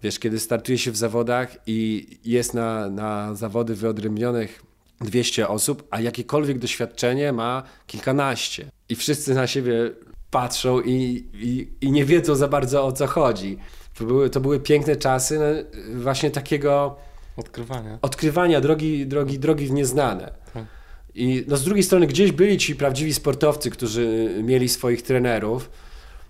Wiesz, 0.03 0.19
kiedy 0.19 0.41
startuje 0.41 0.79
się 0.79 0.91
w 0.91 0.97
zawodach 0.97 1.57
i 1.67 2.07
jest 2.25 2.55
na, 2.55 2.91
na 2.91 3.35
zawody 3.35 3.75
wyodrębnionych 3.75 4.63
200 5.01 5.49
osób, 5.49 5.89
a 5.91 6.01
jakiekolwiek 6.01 6.59
doświadczenie 6.59 7.33
ma 7.33 7.63
kilkanaście. 7.87 8.67
I 8.89 8.97
wszyscy 8.97 9.35
na 9.35 9.47
siebie 9.47 9.91
patrzą 10.31 10.81
i, 10.81 11.25
i, 11.35 11.69
i 11.81 11.93
nie 11.93 12.05
wiedzą 12.05 12.35
za 12.35 12.49
bardzo 12.49 12.85
o 12.85 12.93
co 12.93 13.07
chodzi. 13.07 13.59
To 13.95 14.05
były, 14.05 14.31
to 14.31 14.41
były 14.41 14.61
piękne 14.61 14.97
czasy 14.97 15.39
no, 15.39 16.01
właśnie 16.03 16.31
takiego 16.31 16.97
odkrywania, 17.37 17.99
odkrywania 18.03 18.61
drogi, 18.61 19.07
drogi, 19.07 19.39
drogi 19.39 19.67
w 19.67 19.73
nieznane. 19.73 20.44
I 21.15 21.45
no 21.49 21.57
z 21.57 21.65
drugiej 21.65 21.83
strony 21.83 22.07
gdzieś 22.07 22.33
byli 22.33 22.59
ci 22.59 22.77
prawdziwi 22.77 23.15
sportowcy, 23.15 23.71
którzy 23.71 24.35
mieli 24.43 24.69
swoich 24.69 25.03
trenerów, 25.03 25.71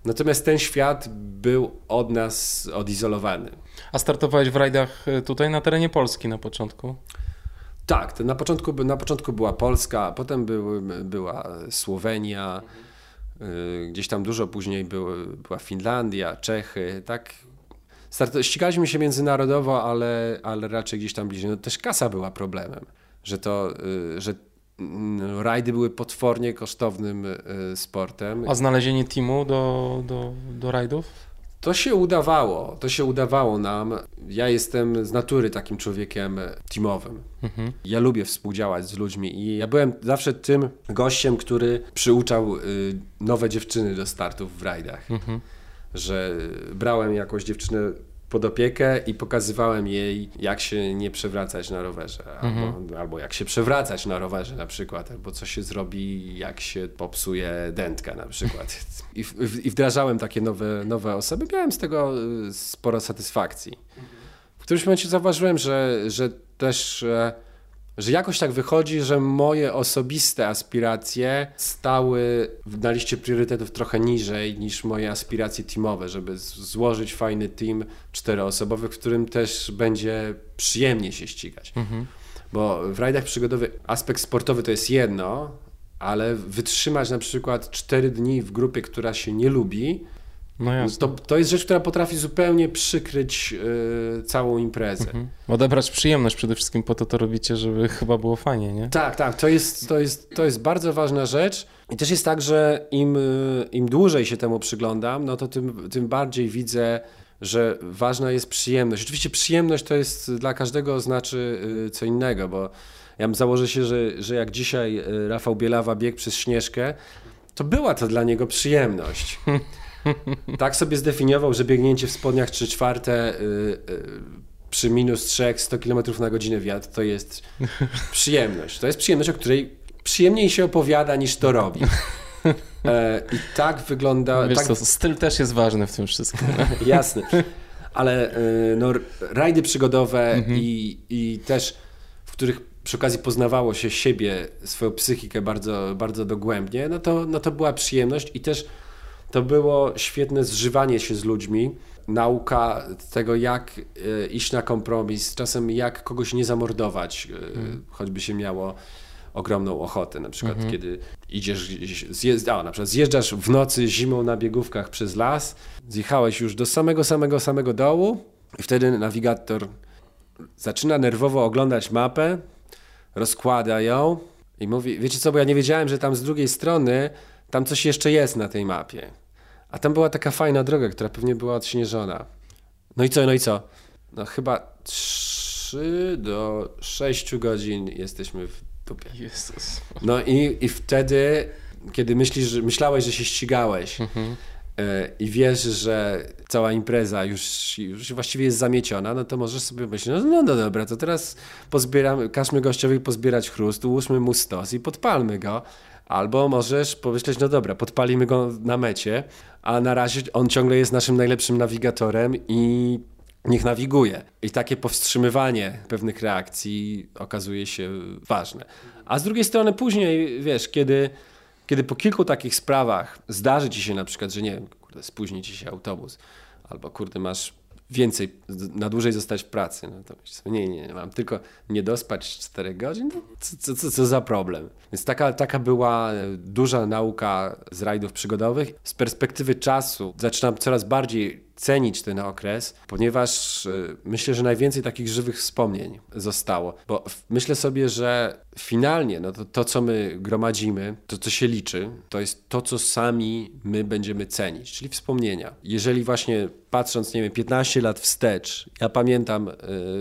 natomiast 0.05 0.45
ten 0.45 0.59
świat 0.59 1.09
był 1.17 1.71
od 1.87 2.09
nas 2.09 2.67
odizolowany. 2.73 3.51
A 3.91 3.99
startowałeś 3.99 4.49
w 4.49 4.55
rajdach 4.55 5.07
e, 5.07 5.21
tutaj 5.21 5.49
na 5.49 5.61
terenie 5.61 5.89
Polski 5.89 6.27
na 6.27 6.37
początku? 6.37 6.95
Tak, 7.85 8.19
na 8.19 8.35
początku, 8.35 8.83
na 8.83 8.97
początku 8.97 9.33
była 9.33 9.53
Polska, 9.53 10.11
potem 10.11 10.45
był, 10.45 10.81
była 11.03 11.49
Słowenia, 11.69 12.61
mhm. 13.41 13.91
gdzieś 13.91 14.07
tam 14.07 14.23
dużo 14.23 14.47
później 14.47 14.83
był, 14.83 15.07
była 15.47 15.59
Finlandia, 15.59 16.35
Czechy, 16.35 17.01
tak. 17.05 17.33
Start, 18.09 18.37
ścigaliśmy 18.41 18.87
się 18.87 18.99
międzynarodowo, 18.99 19.83
ale, 19.83 20.39
ale 20.43 20.67
raczej 20.67 20.99
gdzieś 20.99 21.13
tam 21.13 21.27
bliżej. 21.27 21.49
No, 21.49 21.57
też 21.57 21.77
kasa 21.77 22.09
była 22.09 22.31
problemem, 22.31 22.85
że 23.23 23.37
to, 23.37 23.73
y, 24.17 24.21
że 24.21 24.33
rajdy 25.39 25.71
były 25.71 25.89
potwornie 25.89 26.53
kosztownym 26.53 27.25
e, 27.25 27.75
sportem. 27.75 28.45
A 28.49 28.55
znalezienie 28.55 29.05
teamu 29.05 29.45
do, 29.45 30.03
do, 30.07 30.33
do 30.51 30.71
rajdów? 30.71 31.05
To 31.61 31.73
się 31.73 31.95
udawało, 31.95 32.77
to 32.79 32.89
się 32.89 33.05
udawało 33.05 33.57
nam. 33.57 33.93
Ja 34.27 34.49
jestem 34.49 35.05
z 35.05 35.11
natury 35.11 35.49
takim 35.49 35.77
człowiekiem 35.77 36.39
teamowym. 36.73 37.23
Mhm. 37.43 37.71
Ja 37.85 37.99
lubię 37.99 38.25
współdziałać 38.25 38.89
z 38.89 38.97
ludźmi 38.97 39.39
i 39.39 39.57
ja 39.57 39.67
byłem 39.67 39.93
zawsze 40.01 40.33
tym 40.33 40.69
gościem, 40.89 41.37
który 41.37 41.83
przyuczał 41.93 42.57
y, 42.57 42.61
nowe 43.19 43.49
dziewczyny 43.49 43.95
do 43.95 44.05
startów 44.05 44.59
w 44.59 44.63
rajdach. 44.63 45.11
Mhm. 45.11 45.39
Że 45.93 46.37
brałem 46.73 47.13
jakąś 47.13 47.43
dziewczynę 47.43 47.79
pod 48.29 48.45
opiekę 48.45 48.97
i 48.97 49.13
pokazywałem 49.13 49.87
jej, 49.87 50.29
jak 50.39 50.59
się 50.59 50.93
nie 50.93 51.11
przewracać 51.11 51.69
na 51.69 51.81
rowerze, 51.81 52.41
mhm. 52.41 52.73
albo, 52.75 52.99
albo 52.99 53.19
jak 53.19 53.33
się 53.33 53.45
przewracać 53.45 54.05
na 54.05 54.19
rowerze 54.19 54.55
na 54.55 54.65
przykład, 54.65 55.11
albo 55.11 55.31
co 55.31 55.45
się 55.45 55.63
zrobi, 55.63 56.37
jak 56.37 56.59
się 56.59 56.87
popsuje 56.87 57.53
dętka 57.73 58.15
na 58.15 58.25
przykład. 58.25 58.85
I, 59.15 59.23
w, 59.23 59.65
i 59.65 59.71
wdrażałem 59.71 60.19
takie 60.19 60.41
nowe, 60.41 60.83
nowe 60.85 61.15
osoby. 61.15 61.45
Miałem 61.53 61.71
z 61.71 61.77
tego 61.77 62.13
y, 62.47 62.53
sporo 62.53 62.99
satysfakcji. 62.99 63.73
W 64.57 64.61
którymś 64.63 64.85
momencie 64.85 65.09
zauważyłem, 65.09 65.57
że, 65.57 66.01
że 66.07 66.29
też 66.57 67.03
e, 67.03 67.33
że 67.97 68.11
jakoś 68.11 68.39
tak 68.39 68.51
wychodzi, 68.51 69.01
że 69.01 69.19
moje 69.19 69.73
osobiste 69.73 70.47
aspiracje 70.47 71.47
stały 71.57 72.51
na 72.81 72.91
liście 72.91 73.17
priorytetów 73.17 73.71
trochę 73.71 73.99
niżej 73.99 74.59
niż 74.59 74.83
moje 74.83 75.11
aspiracje 75.11 75.63
teamowe, 75.63 76.09
żeby 76.09 76.37
złożyć 76.37 77.13
fajny 77.13 77.49
team 77.49 77.85
czteroosobowy, 78.11 78.87
w 78.87 78.91
którym 78.99 79.25
też 79.25 79.71
będzie 79.71 80.33
przyjemnie 80.57 81.11
się 81.11 81.27
ścigać. 81.27 81.73
Mhm. 81.75 82.05
Bo 82.53 82.93
w 82.93 82.99
rajdach 82.99 83.23
przygodowych 83.23 83.71
aspekt 83.87 84.21
sportowy 84.21 84.63
to 84.63 84.71
jest 84.71 84.89
jedno, 84.89 85.51
ale 85.99 86.35
wytrzymać 86.35 87.09
na 87.09 87.17
przykład 87.17 87.71
cztery 87.71 88.11
dni 88.11 88.41
w 88.41 88.51
grupie, 88.51 88.81
która 88.81 89.13
się 89.13 89.33
nie 89.33 89.49
lubi, 89.49 90.03
no 90.59 90.85
to, 90.99 91.07
to 91.07 91.37
jest 91.37 91.49
rzecz, 91.49 91.65
która 91.65 91.79
potrafi 91.79 92.17
zupełnie 92.17 92.69
przykryć 92.69 93.51
yy, 93.51 94.23
całą 94.23 94.57
imprezę. 94.57 95.05
Mhm. 95.05 95.27
Odebrać 95.47 95.91
przyjemność 95.91 96.35
przede 96.35 96.55
wszystkim 96.55 96.83
po 96.83 96.95
to 96.95 97.05
to 97.05 97.17
robicie, 97.17 97.57
żeby 97.57 97.87
chyba 97.87 98.17
było 98.17 98.35
fajnie, 98.35 98.73
nie? 98.73 98.89
Tak, 98.89 99.15
tak. 99.15 99.37
To 99.37 99.47
jest, 99.47 99.87
to 99.87 99.99
jest, 99.99 100.29
to 100.35 100.45
jest 100.45 100.61
bardzo 100.61 100.93
ważna 100.93 101.25
rzecz. 101.25 101.67
I 101.89 101.97
też 101.97 102.09
jest 102.09 102.25
tak, 102.25 102.41
że 102.41 102.87
im, 102.91 103.17
y, 103.17 103.67
im 103.71 103.89
dłużej 103.89 104.25
się 104.25 104.37
temu 104.37 104.59
przyglądam, 104.59 105.25
no 105.25 105.37
to 105.37 105.47
tym, 105.47 105.89
tym 105.89 106.07
bardziej 106.07 106.49
widzę, 106.49 106.99
że 107.41 107.77
ważna 107.81 108.31
jest 108.31 108.49
przyjemność. 108.49 109.03
Oczywiście 109.03 109.29
przyjemność 109.29 109.83
to 109.83 109.95
jest 109.95 110.35
dla 110.35 110.53
każdego 110.53 110.99
znaczy 110.99 111.61
y, 111.87 111.89
co 111.89 112.05
innego, 112.05 112.47
bo 112.47 112.69
ja 113.17 113.33
założę 113.33 113.67
się, 113.67 113.83
że, 113.83 114.21
że 114.23 114.35
jak 114.35 114.51
dzisiaj 114.51 114.99
y, 114.99 115.27
Rafał 115.27 115.55
Bielawa 115.55 115.95
biegł 115.95 116.17
przez 116.17 116.35
Śnieżkę, 116.35 116.93
to 117.55 117.63
była 117.63 117.93
to 117.93 118.07
dla 118.07 118.23
niego 118.23 118.47
przyjemność. 118.47 119.39
tak 120.57 120.75
sobie 120.75 120.97
zdefiniował, 120.97 121.53
że 121.53 121.65
biegnięcie 121.65 122.07
w 122.07 122.11
spodniach 122.11 122.51
3 122.51 122.67
czwarte 122.67 123.39
y, 123.39 123.43
y, 123.89 124.03
przy 124.69 124.89
minus 124.89 125.25
3, 125.25 125.53
100 125.57 125.79
km 125.79 126.03
na 126.19 126.29
godzinę 126.29 126.59
wiatr 126.59 126.87
to 126.87 127.01
jest 127.01 127.43
przyjemność. 128.11 128.79
To 128.79 128.87
jest 128.87 128.99
przyjemność, 128.99 129.29
o 129.29 129.33
której 129.33 129.75
przyjemniej 130.03 130.49
się 130.49 130.65
opowiada 130.65 131.15
niż 131.15 131.37
to 131.37 131.51
robi. 131.51 131.79
E, 132.85 133.21
I 133.33 133.37
tak 133.55 133.81
wygląda... 133.81 134.47
Wiesz 134.47 134.57
tak... 134.57 134.67
co, 134.67 134.75
styl 134.75 135.15
też 135.15 135.39
jest 135.39 135.53
ważny 135.53 135.87
w 135.87 135.95
tym 135.95 136.07
wszystkim. 136.07 136.47
Jasne. 136.85 137.21
Ale 137.93 138.37
y, 138.37 138.75
no, 138.77 138.93
rajdy 139.21 139.61
przygodowe 139.61 140.33
mhm. 140.33 140.57
i, 140.57 140.97
i 141.09 141.39
też, 141.45 141.77
w 142.25 142.31
których 142.31 142.61
przy 142.83 142.97
okazji 142.97 143.19
poznawało 143.19 143.73
się 143.73 143.89
siebie, 143.89 144.47
swoją 144.63 144.91
psychikę 144.91 145.41
bardzo, 145.41 145.93
bardzo 145.95 146.25
dogłębnie, 146.25 146.89
no 146.89 146.99
to, 146.99 147.25
no 147.25 147.39
to 147.39 147.51
była 147.51 147.73
przyjemność 147.73 148.31
i 148.33 148.39
też 148.39 148.65
to 149.31 149.41
było 149.41 149.93
świetne 149.95 150.43
zżywanie 150.43 150.99
się 150.99 151.15
z 151.15 151.25
ludźmi, 151.25 151.75
nauka 152.07 152.87
tego, 153.13 153.35
jak 153.35 153.81
e, 154.23 154.27
iść 154.27 154.51
na 154.51 154.61
kompromis, 154.61 155.35
czasem 155.35 155.71
jak 155.71 156.03
kogoś 156.03 156.33
nie 156.33 156.45
zamordować, 156.45 157.27
hmm. 157.31 157.85
choćby 157.89 158.21
się 158.21 158.33
miało 158.33 158.75
ogromną 159.33 159.81
ochotę. 159.81 160.19
Na 160.19 160.29
przykład, 160.29 160.55
mhm. 160.55 160.71
kiedy 160.71 160.99
idziesz, 161.29 161.69
zjeżdż, 162.09 162.47
a, 162.47 162.63
na 162.63 162.71
przykład 162.71 162.89
zjeżdżasz 162.89 163.35
w 163.35 163.49
nocy 163.49 163.87
zimą 163.87 164.23
na 164.23 164.37
biegówkach 164.37 164.89
przez 164.89 165.15
las, 165.15 165.55
zjechałeś 165.89 166.41
już 166.41 166.55
do 166.55 166.65
samego, 166.65 167.03
samego, 167.03 167.39
samego 167.39 167.73
dołu 167.73 168.23
i 168.59 168.63
wtedy 168.63 168.99
nawigator 168.99 169.67
zaczyna 170.57 170.97
nerwowo 170.97 171.45
oglądać 171.45 171.91
mapę, 171.91 172.37
rozkłada 173.15 173.81
ją 173.81 174.17
i 174.59 174.67
mówi, 174.67 174.99
wiecie 174.99 175.19
co, 175.19 175.31
bo 175.31 175.37
ja 175.37 175.43
nie 175.43 175.55
wiedziałem, 175.55 175.87
że 175.87 175.97
tam 175.97 176.15
z 176.15 176.23
drugiej 176.23 176.47
strony 176.47 177.09
tam 177.55 177.65
coś 177.65 177.85
jeszcze 177.85 178.11
jest 178.11 178.35
na 178.35 178.49
tej 178.49 178.65
mapie. 178.65 179.11
A 179.69 179.79
tam 179.79 179.93
była 179.93 180.09
taka 180.09 180.31
fajna 180.31 180.63
droga, 180.63 180.89
która 180.89 181.09
pewnie 181.09 181.35
była 181.35 181.55
odśnieżona. 181.55 182.25
No 182.97 183.03
i 183.03 183.09
co, 183.09 183.25
no 183.25 183.33
i 183.33 183.39
co? 183.39 183.63
no 184.13 184.25
chyba 184.25 184.77
3 184.83 186.15
do 186.17 186.69
6 186.81 187.35
godzin 187.35 187.87
jesteśmy 187.87 188.47
w 188.47 188.61
dupie. 188.85 189.09
Jezus. 189.13 189.81
No 190.01 190.21
i, 190.21 190.57
i 190.61 190.69
wtedy, 190.69 191.49
kiedy 191.91 192.15
myślisz, 192.15 192.45
że, 192.47 192.61
myślałeś, 192.61 193.03
że 193.05 193.11
się 193.11 193.25
ścigałeś 193.25 194.01
Mhm. 194.01 194.35
e, 194.79 195.09
i 195.19 195.29
wiesz, 195.29 195.61
że 195.61 196.27
cała 196.47 196.71
impreza 196.71 197.25
już, 197.25 197.77
już 197.77 198.13
właściwie 198.13 198.45
jest 198.45 198.57
zamieciona, 198.57 199.13
no 199.13 199.25
to 199.25 199.37
możesz 199.37 199.61
sobie 199.61 199.87
myśleć, 199.87 200.15
no, 200.23 200.29
no, 200.29 200.43
no 200.43 200.55
dobra, 200.55 200.85
to 200.85 200.97
teraz 200.97 201.35
pozbieramy, 201.69 202.29
każmy 202.29 202.61
gościowi 202.61 202.99
pozbierać 202.99 203.49
chrust, 203.49 203.85
ułóżmy 203.85 204.19
mu 204.19 204.33
stos 204.33 204.73
i 204.73 204.79
podpalmy 204.79 205.39
go. 205.39 205.61
Albo 206.05 206.49
możesz 206.49 206.95
pomyśleć, 206.95 207.39
no 207.39 207.49
dobra, 207.49 207.75
podpalimy 207.75 208.25
go 208.25 208.49
na 208.61 208.77
mecie, 208.77 209.23
a 209.61 209.81
na 209.81 209.93
razie 209.93 210.21
on 210.33 210.47
ciągle 210.47 210.77
jest 210.77 210.91
naszym 210.91 211.17
najlepszym 211.17 211.57
nawigatorem 211.57 212.35
i 212.47 212.99
niech 213.45 213.63
nawiguje. 213.63 214.23
I 214.41 214.49
takie 214.49 214.77
powstrzymywanie 214.77 215.79
pewnych 215.87 216.21
reakcji 216.21 217.09
okazuje 217.15 217.65
się 217.65 217.89
ważne. 218.27 218.65
A 219.05 219.19
z 219.19 219.23
drugiej 219.23 219.43
strony 219.43 219.73
później, 219.73 220.41
wiesz, 220.41 220.69
kiedy, 220.69 221.09
kiedy 221.67 221.83
po 221.83 221.95
kilku 221.95 222.25
takich 222.25 222.55
sprawach 222.55 223.19
zdarzy 223.27 223.69
ci 223.69 223.81
się 223.81 223.93
na 223.93 224.05
przykład, 224.05 224.31
że 224.31 224.41
nie 224.41 224.61
kurde, 224.81 225.03
spóźni 225.03 225.41
ci 225.41 225.57
się 225.57 225.69
autobus, 225.69 226.17
albo 226.69 226.89
kurde, 226.89 227.19
masz 227.19 227.53
więcej, 227.89 228.33
na 228.75 228.89
dłużej 228.89 229.11
zostać 229.11 229.43
w 229.43 229.45
pracy, 229.45 229.87
no 229.87 230.03
to 230.05 230.13
myślisz 230.21 230.33
sobie, 230.33 230.51
nie, 230.51 230.67
nie, 230.67 230.93
mam 230.93 231.09
tylko 231.09 231.39
nie 231.69 231.83
dospać 231.83 232.37
4 232.37 232.73
godzin, 232.73 233.09
no, 233.15 233.21
co, 233.39 233.57
co, 233.57 233.75
co, 233.75 233.91
co 233.91 234.05
za 234.05 234.21
problem. 234.21 234.69
Więc 234.91 235.05
taka, 235.05 235.33
taka 235.33 235.59
była 235.59 236.11
e, 236.11 236.37
duża 236.37 236.85
nauka 236.85 237.55
z 237.71 237.81
rajdów 237.81 238.11
przygodowych. 238.11 238.73
Z 238.83 238.93
perspektywy 238.93 239.55
czasu 239.55 240.13
zaczynam 240.17 240.57
coraz 240.57 240.83
bardziej 240.83 241.44
cenić 241.55 242.01
ten 242.01 242.19
okres, 242.19 242.75
ponieważ 242.87 243.65
y, 243.65 243.97
myślę, 244.05 244.33
że 244.33 244.43
najwięcej 244.43 244.83
takich 244.83 245.07
żywych 245.07 245.37
wspomnień 245.37 245.99
zostało. 246.15 246.75
Bo 246.87 247.03
myślę 247.29 247.55
sobie, 247.55 247.89
że 247.89 248.37
finalnie 248.59 249.19
no 249.19 249.31
to, 249.31 249.45
to, 249.45 249.65
co 249.65 249.81
my 249.81 250.17
gromadzimy, 250.19 250.95
to, 251.07 251.17
co 251.17 251.29
się 251.29 251.47
liczy, 251.47 251.89
to 252.09 252.19
jest 252.19 252.49
to, 252.49 252.61
co 252.61 252.79
sami 252.79 253.51
my 253.63 253.83
będziemy 253.83 254.25
cenić, 254.25 254.71
czyli 254.71 254.89
wspomnienia. 254.89 255.53
Jeżeli 255.63 256.03
właśnie 256.03 256.49
patrząc, 256.69 257.13
nie 257.13 257.21
wiem, 257.21 257.31
15 257.31 257.81
lat 257.81 257.99
wstecz, 257.99 258.69
ja 258.81 258.89
pamiętam 258.89 259.47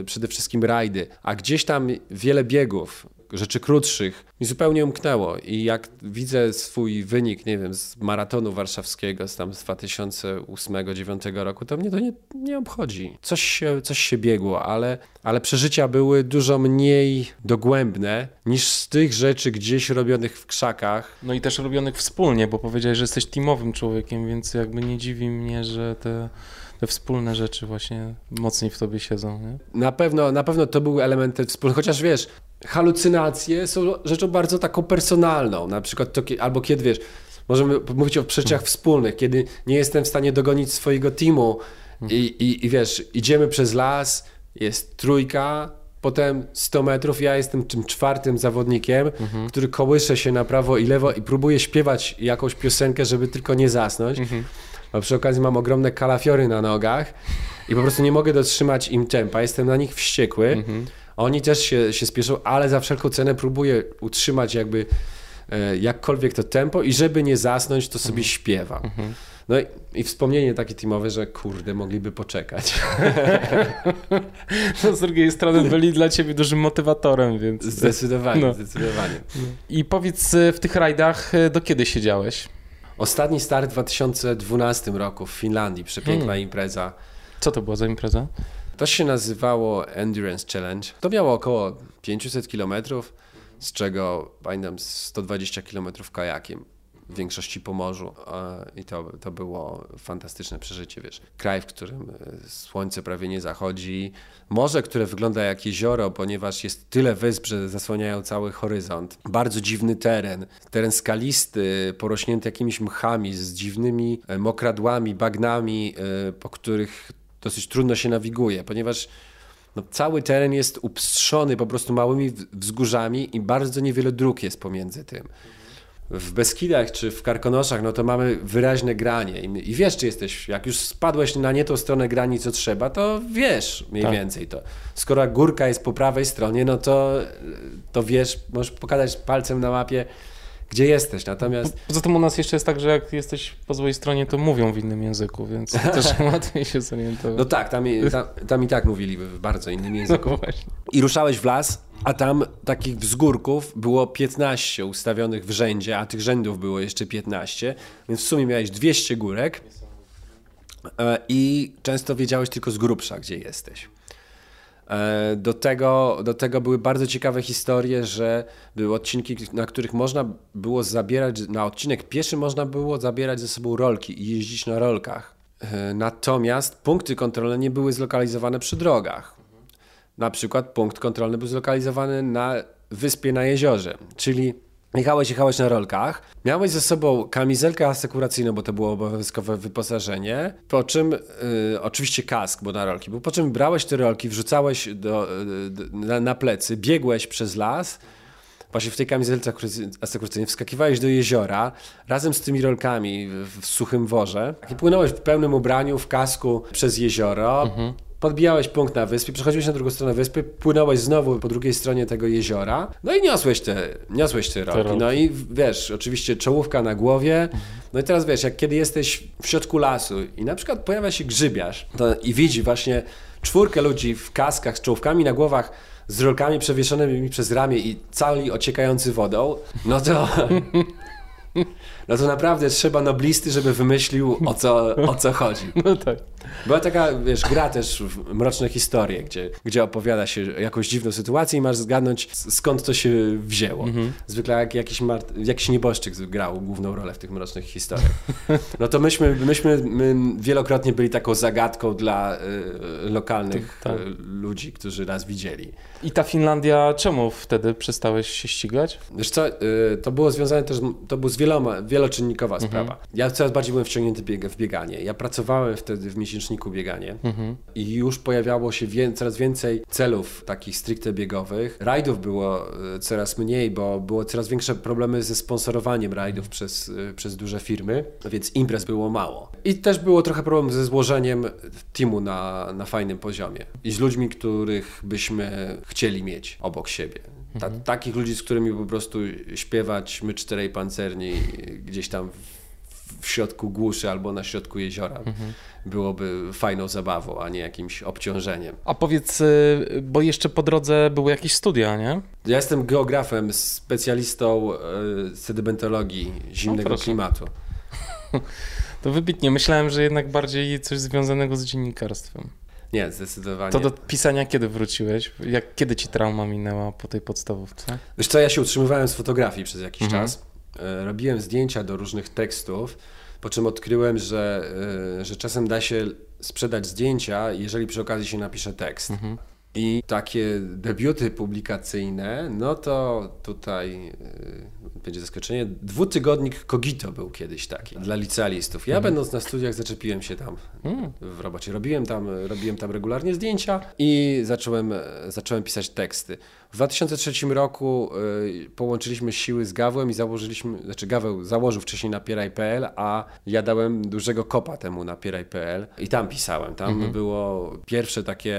y, 0.01 0.05
przede 0.05 0.29
wszystkim 0.29 0.64
rajdy, 0.64 1.07
a 1.23 1.35
gdzieś 1.35 1.64
tam 1.64 1.88
wiele 2.11 2.45
biegów, 2.45 3.07
rzeczy 3.38 3.61
krótszych 3.61 4.25
mi 4.40 4.47
zupełnie 4.47 4.85
umknęło 4.85 5.37
i 5.37 5.64
jak 5.64 5.88
widzę 6.03 6.53
swój 6.53 7.05
wynik, 7.05 7.47
nie 7.47 7.59
wiem, 7.59 7.75
z 7.75 7.97
maratonu 7.97 8.53
warszawskiego 8.53 9.29
z 9.29 9.37
tam 9.37 9.55
z 9.55 9.64
2008-2009 9.64 11.44
roku, 11.44 11.64
to 11.64 11.77
mnie 11.77 11.90
to 11.90 11.99
nie, 11.99 12.12
nie 12.35 12.59
obchodzi. 12.59 13.18
Coś 13.23 13.42
się, 13.42 13.83
coś 13.83 13.99
się 13.99 14.18
biegło, 14.18 14.62
ale, 14.62 14.99
ale 15.23 15.40
przeżycia 15.40 15.88
były 15.88 16.25
dużo 16.25 16.59
mniej 16.59 17.27
dogłębne 17.44 18.29
niż 18.47 18.68
z 18.68 18.88
tych 18.88 19.12
rzeczy 19.12 19.51
gdzieś 19.51 19.90
robionych 19.90 20.38
w 20.38 20.47
krzakach. 20.47 21.18
No 21.23 21.35
i 21.35 21.40
też 21.40 21.59
robionych 21.59 21.97
wspólnie, 21.97 22.49
bo 22.49 22.59
powiedziałeś, 22.59 22.99
że 22.99 23.05
jesteś 23.05 23.27
teamowym 23.27 23.73
człowiekiem, 23.73 24.29
więc 24.29 24.55
jakby 24.55 24.81
nie 24.81 24.99
dziwi 24.99 25.31
mnie, 25.31 25.64
że 25.64 25.97
te, 26.01 26.29
te 26.81 26.87
wspólne 26.87 27.35
rzeczy 27.35 27.66
właśnie 27.66 28.14
mocniej 28.31 28.70
w 28.70 28.79
tobie 28.79 29.01
siedzą, 29.01 29.40
nie? 29.40 29.81
Na 29.81 29.92
pewno, 29.92 30.33
na 30.33 30.44
pewno 30.44 30.66
to 30.66 30.81
były 30.81 31.05
elementy 31.05 31.47
wspólne, 31.47 31.75
chociaż 31.75 32.03
wiesz, 32.03 32.29
halucynacje 32.66 33.66
są 33.66 33.81
rzeczą 34.05 34.29
bardzo 34.29 34.59
taką 34.59 34.83
personalną, 34.83 35.66
na 35.66 35.81
przykład 35.81 36.12
to, 36.12 36.22
albo 36.38 36.61
kiedy 36.61 36.85
wiesz, 36.85 37.00
możemy 37.48 37.74
mówić 37.94 38.18
o 38.18 38.24
przeżyciach 38.24 38.62
wspólnych, 38.62 39.16
kiedy 39.16 39.44
nie 39.66 39.77
jestem 39.77 40.05
w 40.05 40.09
stanie 40.09 40.33
dogonić 40.33 40.72
swojego 40.72 41.11
teamu 41.11 41.59
i, 42.11 42.14
i, 42.14 42.66
i 42.66 42.68
wiesz, 42.68 43.05
idziemy 43.14 43.48
przez 43.48 43.74
las, 43.74 44.24
jest 44.55 44.96
trójka, 44.96 45.70
potem 46.00 46.46
100 46.53 46.83
metrów, 46.83 47.20
ja 47.20 47.37
jestem 47.37 47.64
tym 47.64 47.85
czwartym 47.85 48.38
zawodnikiem, 48.38 49.11
który 49.48 49.68
kołysze 49.68 50.16
się 50.16 50.33
na 50.33 50.44
prawo 50.44 50.79
i 50.79 50.87
lewo 50.87 51.12
i 51.12 51.22
próbuje 51.22 51.61
śpiewać 51.61 52.16
jakąś 52.18 52.55
piosenkę, 52.55 53.05
żeby 53.05 53.29
tylko 53.29 53.55
nie 53.55 53.68
zasnąć. 53.68 54.18
A 54.92 55.00
przy 55.00 55.14
okazji 55.14 55.42
mam 55.42 55.57
ogromne 55.57 55.90
kalafiory 55.92 56.48
na 56.48 56.62
nogach 56.62 57.14
i 57.68 57.74
po 57.74 57.83
prostu 57.83 58.03
nie 58.03 58.12
mogę 58.12 58.33
dotrzymać 58.33 58.88
im 58.88 59.07
tempa. 59.07 59.42
Jestem 59.42 59.66
na 59.66 59.77
nich 59.77 59.94
wściekły. 59.94 60.64
Oni 61.16 61.40
też 61.42 61.61
się, 61.62 61.92
się 61.92 62.07
spieszą, 62.07 62.42
ale 62.42 62.68
za 62.68 62.81
wszelką 62.81 63.09
cenę 63.11 63.35
próbuję 63.35 63.83
utrzymać 64.00 64.55
jakby 64.55 64.87
e, 65.50 65.77
jakkolwiek 65.77 66.33
to 66.33 66.42
tempo 66.42 66.83
i 66.83 66.92
żeby 66.92 67.22
nie 67.22 67.37
zasnąć, 67.37 67.88
to 67.88 67.98
sobie 67.98 68.24
śpiewam. 68.24 68.90
No 69.48 69.61
i, 69.61 69.66
i 69.94 70.03
wspomnienie 70.05 70.55
takie 70.55 70.74
teamowe, 70.74 71.11
że 71.11 71.27
kurde, 71.27 71.74
mogliby 71.74 72.12
poczekać. 72.12 72.74
No, 74.85 74.96
z 74.96 75.00
drugiej 75.00 75.31
strony 75.31 75.70
byli 75.70 75.92
dla 75.92 76.09
ciebie 76.09 76.35
dużym 76.35 76.59
motywatorem, 76.59 77.38
więc... 77.38 77.62
Zdecydowanie, 77.62 78.40
No. 78.40 78.55
zdecydowanie. 78.55 79.20
I 79.68 79.85
powiedz, 79.85 80.35
y, 80.35 80.53
w 80.53 80.61
tych 80.61 80.74
rajdach 80.77 81.35
y, 81.35 81.50
do 81.50 81.61
kiedy 81.61 81.87
siedziałeś? 81.87 82.48
Ostatni 82.98 83.40
start 83.40 83.70
w 83.70 83.72
2012 83.72 84.90
roku 84.90 85.27
w 85.27 85.31
Finlandii, 85.31 85.85
przepiękna 85.85 86.27
Hmm. 86.27 86.42
impreza. 86.42 86.92
Co 87.40 87.50
to 87.53 87.62
była 87.62 87.77
za 87.77 87.87
impreza? 87.87 88.27
To 88.77 88.87
się 88.87 89.05
nazywało 89.05 89.89
Endurance 89.89 90.47
Challenge. 90.53 90.89
To 91.01 91.11
miało 91.11 91.33
około 91.33 91.77
500 92.03 92.49
km, 92.49 92.75
z 93.59 93.73
czego 93.73 94.31
pamiętam 94.43 94.79
120 94.79 95.63
km 95.63 95.89
kajakiem. 96.13 96.65
W 97.09 97.17
większości 97.17 97.61
po 97.61 97.73
morzu 97.73 98.15
i 98.77 98.85
to, 98.85 99.11
to 99.21 99.31
było 99.31 99.89
fantastyczne 99.99 100.59
przeżycie, 100.59 101.01
wiesz. 101.01 101.21
Kraj, 101.37 101.61
w 101.61 101.67
którym 101.67 102.11
e, 102.45 102.49
słońce 102.49 103.03
prawie 103.03 103.29
nie 103.29 103.41
zachodzi, 103.41 104.13
morze, 104.49 104.83
które 104.83 105.07
wygląda 105.07 105.43
jak 105.43 105.67
jezioro, 105.67 106.11
ponieważ 106.11 106.65
jest 106.65 106.91
tyle 106.91 107.15
wysp, 107.15 107.47
że 107.47 107.69
zasłaniają 107.69 108.23
cały 108.23 108.53
horyzont. 108.53 109.19
Bardzo 109.29 109.61
dziwny 109.61 109.97
teren, 109.97 110.47
teren 110.71 110.93
skalisty, 110.93 111.95
porośnięty 111.99 112.49
jakimiś 112.49 112.81
mchami, 112.81 113.35
z 113.35 113.55
dziwnymi 113.55 114.21
e, 114.27 114.39
mokradłami, 114.39 115.15
bagnami, 115.15 115.95
e, 116.29 116.33
po 116.33 116.51
których 116.51 117.13
dosyć 117.44 117.68
trudno 117.68 117.94
się 117.94 118.09
nawiguje, 118.09 118.64
ponieważ 118.64 119.09
no, 119.76 119.83
cały 119.90 120.22
teren 120.22 120.52
jest 120.52 120.78
upstrzony 120.83 121.57
po 121.57 121.66
prostu 121.66 121.92
małymi 121.92 122.33
wzgórzami 122.52 123.37
i 123.37 123.40
bardzo 123.40 123.80
niewiele 123.80 124.12
dróg 124.12 124.42
jest 124.42 124.61
pomiędzy 124.61 125.04
tym. 125.04 125.28
W 126.11 126.33
Beskidach 126.33 126.92
czy 126.92 127.11
w 127.11 127.22
Karkonoszach, 127.22 127.83
no 127.83 127.92
to 127.92 128.04
mamy 128.04 128.37
wyraźne 128.37 128.94
granie 128.94 129.40
i, 129.40 129.70
i 129.70 129.74
wiesz, 129.74 129.96
czy 129.96 130.07
jesteś, 130.07 130.48
jak 130.48 130.66
już 130.66 130.78
spadłeś 130.78 131.37
na 131.37 131.52
nie 131.52 131.64
tą 131.64 131.76
stronę 131.76 132.09
grani, 132.09 132.38
co 132.38 132.50
trzeba, 132.50 132.90
to 132.90 133.20
wiesz 133.33 133.85
mniej 133.92 134.02
Tak. 134.02 134.12
więcej 134.12 134.46
to. 134.46 134.62
Skoro 134.94 135.28
górka 135.28 135.68
jest 135.68 135.85
po 135.85 135.92
prawej 135.92 136.24
stronie, 136.24 136.64
no 136.64 136.76
to, 136.76 137.20
to 137.92 138.02
wiesz, 138.02 138.40
możesz 138.52 138.72
pokazać 138.72 139.16
palcem 139.16 139.61
na 139.61 139.70
mapie, 139.70 140.04
gdzie 140.75 140.87
jesteś, 140.87 141.27
natomiast 141.27 141.77
Poza 141.89 142.01
tym 142.01 142.17
u 142.17 142.19
nas 142.19 142.39
jeszcze 142.39 142.57
jest 142.57 142.67
tak, 142.67 142.81
że 142.81 142.89
jak 142.89 143.13
jesteś 143.13 143.57
po 143.67 143.75
złej 143.75 143.95
stronie, 143.95 144.27
to 144.27 144.39
mówią 144.39 144.73
w 144.73 144.79
innym 144.79 145.03
języku, 145.03 145.47
więc 145.47 145.73
też 145.73 146.07
łatwiej 146.33 146.65
się 146.65 146.81
zorientować. 146.81 147.39
no 147.39 147.45
tak, 147.45 147.69
tam, 147.69 147.89
i- 147.89 148.11
tam, 148.11 148.25
tam 148.49 148.63
i 148.65 148.67
tak 148.69 148.85
mówili 148.85 149.17
w 149.17 149.39
bardzo 149.39 149.71
innym 149.71 149.95
języku. 149.97 150.31
No. 150.31 150.39
I 150.93 151.01
ruszałeś 151.01 151.39
w 151.39 151.45
las, 151.45 151.83
a 152.05 152.15
tam 152.15 152.45
takich 152.65 152.97
wzgórków 152.99 153.73
było 153.77 154.07
15 154.07 154.85
ustawionych 154.85 155.47
w 155.47 155.51
rzędzie, 155.51 155.99
a 155.99 156.07
tych 156.07 156.21
rzędów 156.21 156.59
było 156.59 156.81
jeszcze 156.81 157.07
15, 157.07 157.75
więc 158.09 158.21
w 158.21 158.25
sumie 158.27 158.47
miałeś 158.47 158.71
200 158.71 159.17
górek 159.17 159.61
e, 160.99 161.19
i 161.29 161.73
często 161.83 162.17
wiedziałeś 162.17 162.49
tylko 162.49 162.71
z 162.71 162.79
grubsza, 162.79 163.19
gdzie 163.19 163.39
jesteś. 163.39 163.89
E, 164.90 165.37
Do 165.37 165.55
tego, 165.55 166.18
do 166.25 166.35
tego 166.35 166.61
były 166.61 166.79
bardzo 166.79 167.07
ciekawe 167.07 167.42
historie, 167.42 168.05
że 168.05 168.44
były 168.77 168.94
odcinki, 168.94 169.37
na 169.53 169.66
których 169.66 169.92
można 169.92 170.25
było 170.55 170.83
zabierać, 170.83 171.49
na 171.49 171.64
odcinek 171.66 172.09
pieszy 172.09 172.37
można 172.37 172.66
było 172.66 173.01
zabierać 173.01 173.40
ze 173.40 173.49
sobą 173.49 173.77
rolki 173.77 174.23
i 174.23 174.37
jeździć 174.37 174.66
na 174.66 174.79
rolkach. 174.79 175.35
E, 175.61 175.94
Natomiast 175.94 176.77
punkty 176.83 177.16
kontrolne 177.16 177.59
nie 177.59 177.70
były 177.70 177.92
zlokalizowane 177.92 178.59
przy 178.59 178.77
drogach. 178.77 179.35
Na 180.18 180.31
przykład 180.31 180.68
punkt 180.68 180.99
kontrolny 180.99 181.38
był 181.38 181.49
zlokalizowany 181.49 182.23
na 182.23 182.55
wyspie 182.90 183.33
na 183.33 183.44
jeziorze, 183.44 183.99
czyli 184.16 184.55
jechałeś, 184.94 185.30
jechałeś 185.30 185.59
na 185.59 185.68
rolkach, 185.68 186.22
miałeś 186.44 186.70
ze 186.70 186.80
sobą 186.80 187.28
kamizelkę 187.28 187.88
asekuracyjną, 187.88 188.52
bo 188.52 188.62
to 188.62 188.72
było 188.72 188.92
obowiązkowe 188.92 189.57
wyposażenie, 189.57 190.54
po 190.68 190.85
czym 190.85 191.12
y, 191.12 191.18
oczywiście 191.83 192.22
kask, 192.22 192.62
bo 192.62 192.72
na 192.72 192.85
rolki 192.85 193.11
był, 193.11 193.20
po 193.20 193.30
czym 193.30 193.52
brałeś 193.52 193.85
te 193.85 193.96
rolki, 193.96 194.28
wrzucałeś 194.28 194.88
y, 194.88 194.94
do, 194.94 195.28
na, 195.92 196.20
na 196.20 196.35
plecy, 196.35 196.76
biegłeś 196.76 197.26
przez 197.26 197.57
las, 197.57 197.98
Właśnie 198.72 198.90
w 198.90 198.96
tej 198.96 199.07
kamizelce 199.07 199.52
asekuracy- 199.52 199.90
asekuracyjnej 200.00 200.46
wskakiwałeś 200.46 201.00
do 201.00 201.09
jeziora 201.09 201.72
razem 202.09 202.35
z 202.35 202.40
tymi 202.40 202.62
rolkami 202.62 203.28
w, 203.28 203.61
w 203.61 203.66
suchym 203.66 204.07
worze. 204.07 204.54
I 204.70 204.74
płynąłeś 204.74 205.11
w 205.11 205.20
pełnym 205.20 205.54
ubraniu, 205.54 205.98
w 205.98 206.09
kasku 206.09 206.62
przez 206.72 206.98
jezioro. 206.98 207.70
Podbijałeś 208.20 208.68
punkt 208.68 208.94
na 208.94 209.07
wyspie, 209.07 209.33
przechodziłeś 209.33 209.66
na 209.66 209.72
drugą 209.72 209.90
stronę 209.90 210.14
wyspy, 210.14 210.42
płynąłeś 210.42 211.00
znowu 211.00 211.38
po 211.38 211.48
drugiej 211.48 211.74
stronie 211.74 212.07
tego 212.07 212.27
jeziora, 212.27 212.90
no 213.05 213.14
i 213.14 213.22
niosłeś 213.22 213.61
te, 213.61 213.88
niosłeś 214.11 214.48
te 214.48 214.64
rolki. 214.64 214.96
No 214.98 215.12
i 215.12 215.31
wiesz, 215.50 215.90
oczywiście 215.90 216.37
czołówka 216.37 216.83
na 216.83 216.94
głowie, 216.94 217.48
no 217.92 218.00
i 218.00 218.03
teraz 218.03 218.27
wiesz, 218.27 218.42
jak 218.42 218.57
kiedy 218.57 218.74
jesteś 218.74 219.24
w 219.42 219.46
środku 219.46 219.79
lasu 219.79 220.14
i 220.37 220.44
na 220.44 220.55
przykład 220.55 220.79
pojawia 220.85 221.11
się 221.11 221.24
grzybiarz 221.24 221.87
to, 221.96 222.14
i 222.14 222.35
widzi 222.35 222.62
właśnie 222.62 223.03
czwórkę 223.42 223.83
ludzi 223.83 224.14
w 224.14 224.33
kaskach 224.33 224.79
z 224.79 224.81
czołówkami 224.81 225.24
na 225.24 225.33
głowach, 225.33 225.72
z 226.09 226.20
rolkami 226.20 226.59
przewieszonymi 226.59 227.29
przez 227.29 227.53
ramię 227.53 227.79
i 227.79 227.98
cali 228.11 228.50
ociekający 228.50 229.12
wodą, 229.12 229.57
no 229.85 230.00
to... 230.00 230.29
No 232.09 232.16
to 232.16 232.27
naprawdę 232.27 232.68
trzeba 232.70 233.03
noblisty, 233.03 233.50
żeby 233.50 233.72
wymyślił 233.72 234.37
o 234.46 234.55
co, 234.55 234.96
o 234.96 235.14
co 235.14 235.33
chodzi. 235.33 235.72
No 235.85 235.96
tak. 235.96 236.18
Była 236.66 236.80
taka, 236.80 237.18
wiesz, 237.18 237.40
gra 237.40 237.68
też 237.68 238.02
w 238.02 238.35
mroczne 238.35 238.68
historie, 238.68 239.22
gdzie, 239.22 239.50
gdzie 239.64 239.85
opowiada 239.85 240.26
się 240.26 240.42
jakąś 240.42 240.88
dziwną 240.88 241.12
sytuację 241.12 241.59
i 241.59 241.62
masz 241.62 241.76
zgadnąć 241.76 242.28
skąd 242.33 242.83
to 242.83 242.94
się 242.94 243.38
wzięło. 243.38 243.87
Zwykle 244.26 244.54
jak 244.54 244.74
jakiś, 244.74 245.00
mart- 245.00 245.46
jakiś 245.46 245.68
nieboszczyk 245.68 246.14
grał 246.14 246.61
główną 246.61 246.94
rolę 246.96 247.14
w 247.14 247.18
tych 247.18 247.30
mrocznych 247.30 247.64
historiach. 247.64 248.11
No 248.80 248.88
to 248.88 248.98
myśmy, 249.00 249.37
myśmy 249.37 249.78
my 249.85 250.14
wielokrotnie 250.40 250.92
byli 250.92 251.11
taką 251.11 251.35
zagadką 251.35 251.94
dla 251.94 252.37
y, 252.37 253.11
lokalnych 253.11 253.80
Tak. 253.83 254.00
y, 254.00 254.04
ludzi, 254.18 254.72
którzy 254.72 255.07
nas 255.07 255.24
widzieli. 255.24 255.72
I 256.02 256.11
ta 256.11 256.22
Finlandia, 256.22 256.94
czemu 256.96 257.30
wtedy 257.30 257.74
przestałeś 257.74 258.28
się 258.28 258.48
ścigać? 258.48 258.98
Wiesz 259.16 259.30
co, 259.30 259.48
y, 259.48 259.52
to 260.02 260.12
było 260.12 260.30
związane 260.30 260.62
też, 260.62 260.78
to 261.09 261.16
był 261.16 261.28
z 261.28 261.37
wieloma, 261.37 261.83
wieloczynnikowa 261.83 262.61
sprawa. 262.61 262.96
Ja 263.14 263.30
coraz 263.30 263.52
bardziej 263.52 263.72
byłem 263.72 263.85
wciągnięty 263.85 264.22
bieg, 264.22 264.46
w 264.48 264.57
bieganie. 264.57 265.00
Ja 265.00 265.14
pracowałem 265.14 265.76
wtedy 265.76 266.11
w 266.11 266.16
miesięczniku 266.35 266.70
bieganie 266.70 267.16
i 267.75 267.92
już 267.92 268.18
pojawiało 268.18 268.73
się 268.73 268.87
wię, 268.87 269.12
coraz 269.12 269.37
więcej 269.37 269.83
celów 269.88 270.44
takich 270.47 270.77
stricte 270.77 271.12
biegowych. 271.12 271.77
Rajdów 271.81 272.20
było 272.20 272.75
y, 272.97 272.99
coraz 272.99 273.38
mniej, 273.38 273.70
bo 273.70 274.01
było 274.01 274.25
coraz 274.25 274.49
większe 274.49 274.75
problemy 274.75 275.23
ze 275.23 275.35
sponsorowaniem 275.35 276.12
rajdów 276.12 276.49
przez, 276.49 276.88
y, 276.88 277.12
przez 277.16 277.37
duże 277.37 277.61
firmy, 277.61 278.05
więc 278.31 278.55
imprez 278.55 278.85
było 278.85 279.11
mało. 279.11 279.53
I 279.64 279.75
też 279.75 279.99
było 279.99 280.23
trochę 280.23 280.42
problem 280.42 280.73
ze 280.73 280.85
złożeniem 280.85 281.44
teamu 281.92 282.20
na, 282.20 282.73
na 282.73 282.85
fajnym 282.85 283.18
poziomie 283.18 283.66
i 283.85 283.90
z 283.90 284.01
ludźmi, 284.01 284.29
których 284.29 285.01
byśmy 285.05 285.77
chcieli 285.87 286.23
mieć 286.23 286.59
obok 286.61 286.88
siebie. 286.88 287.20
Ta, 287.61 287.70
takich 287.70 288.16
ludzi, 288.16 288.35
z 288.35 288.42
którymi 288.42 288.73
po 288.73 288.87
prostu 288.87 289.18
śpiewać 289.55 290.23
my 290.23 290.35
czterej 290.35 290.70
pancerni 290.70 291.33
gdzieś 291.85 292.09
tam 292.09 292.31
w, 292.31 292.54
w 293.21 293.27
środku 293.29 293.71
głuszy 293.71 294.11
albo 294.11 294.33
na 294.33 294.45
środku 294.45 294.79
jeziora 294.79 295.21
byłoby 295.87 296.53
fajną 296.53 296.88
zabawą, 296.88 297.40
a 297.43 297.49
nie 297.49 297.61
jakimś 297.61 298.03
obciążeniem. 298.03 298.77
A 298.85 298.95
powiedz, 298.95 299.40
y, 299.40 300.03
bo 300.03 300.21
jeszcze 300.21 300.49
po 300.49 300.62
drodze 300.62 301.11
były 301.11 301.31
jakieś 301.31 301.53
studia, 301.55 301.97
nie? 301.97 302.21
Ja 302.47 302.57
jestem 302.57 302.87
geografem, 302.87 303.53
specjalistą 303.53 304.73
e, 304.75 304.79
sedymentologii 305.37 306.33
zimnego 306.53 306.88
proszę. 306.88 307.05
klimatu. 307.05 307.45
To 309.03 309.12
wybitnie. 309.12 309.51
Myślałem, 309.51 309.90
że 309.90 310.03
jednak 310.03 310.31
bardziej 310.31 310.81
coś 310.81 310.99
związanego 311.01 311.57
z 311.57 311.64
dziennikarstwem. 311.64 312.49
Nie, 312.93 313.12
zdecydowanie. 313.12 313.73
To 313.73 313.81
do 313.81 313.90
pisania 313.90 314.47
kiedy 314.47 314.69
wróciłeś? 314.69 315.33
Jak, 315.47 315.75
kiedy 315.75 315.97
ci 315.97 316.09
trauma 316.09 316.47
minęła 316.47 316.93
po 316.93 317.09
tej 317.09 317.21
podstawówce? 317.21 317.99
Wiesz 318.19 318.27
co, 318.27 318.38
ja 318.38 318.49
się 318.49 318.61
utrzymywałem 318.61 319.09
z 319.09 319.14
fotografii 319.14 319.64
przez 319.64 319.81
jakiś 319.81 320.03
Mhm. 320.03 320.23
czas. 320.23 320.43
E, 320.79 321.05
Robiłem 321.05 321.41
zdjęcia 321.41 321.85
do 321.85 321.97
różnych 321.97 322.29
tekstów, 322.29 322.99
po 323.41 323.51
czym 323.51 323.67
odkryłem, 323.67 324.19
że, 324.19 324.65
e, 325.21 325.25
że 325.25 325.37
czasem 325.37 325.69
da 325.69 325.81
się 325.81 326.07
sprzedać 326.41 326.87
zdjęcia, 326.87 327.53
jeżeli 327.53 327.87
przy 327.87 328.01
okazji 328.01 328.27
się 328.27 328.39
napisze 328.39 328.73
tekst. 328.73 329.11
Mhm. 329.11 329.39
I 329.77 330.03
takie 330.07 330.61
debiuty 330.61 331.31
publikacyjne, 331.31 332.51
no 332.51 332.75
to 332.75 333.29
tutaj 333.43 334.09
e, 334.09 335.01
będzie 335.05 335.21
zaskoczenie. 335.21 335.67
Dwutygodnik 335.67 336.65
Kogito 336.65 337.13
był 337.13 337.31
kiedyś 337.31 337.67
taki 337.67 337.97
dla 337.97 338.15
licealistów. 338.17 338.87
Ja 338.89 339.01
będąc 339.01 339.33
na 339.33 339.41
studiach 339.41 339.75
zaczepiłem 339.75 340.23
się 340.23 340.37
tam 340.37 340.57
Mm. 340.85 341.13
w 341.21 341.41
robocie. 341.41 341.73
Robiłem 341.73 342.07
tam, 342.07 342.29
robiłem 342.47 342.77
tam 342.77 342.91
regularnie 342.91 343.35
zdjęcia 343.35 343.81
i 343.99 344.41
zacząłem, 344.45 344.93
zacząłem 345.29 345.63
pisać 345.63 345.89
teksty. 345.91 346.39
W 346.75 346.77
2003 346.77 347.47
roku 347.55 348.11
y, 348.67 348.71
połączyliśmy 348.77 349.33
siły 349.33 349.67
z 349.67 349.73
Gawłem 349.73 350.11
i 350.11 350.15
założyliśmy, 350.15 350.79
znaczy 350.79 351.07
Gaweł 351.07 351.45
założył 351.45 351.83
wcześniej 351.83 352.11
na 352.11 352.21
Pieraj.pl, 352.21 352.89
a 352.97 353.25
ja 353.47 353.63
dałem 353.63 354.09
dużego 354.09 354.45
kopa 354.45 354.77
temu 354.77 355.05
na 355.05 355.17
Pieraj.pl 355.17 355.87
i 355.99 356.09
tam 356.09 356.29
pisałem. 356.29 356.75
Tam 356.75 357.13
było 357.13 357.73
pierwsze 357.87 358.23
takie 358.23 358.59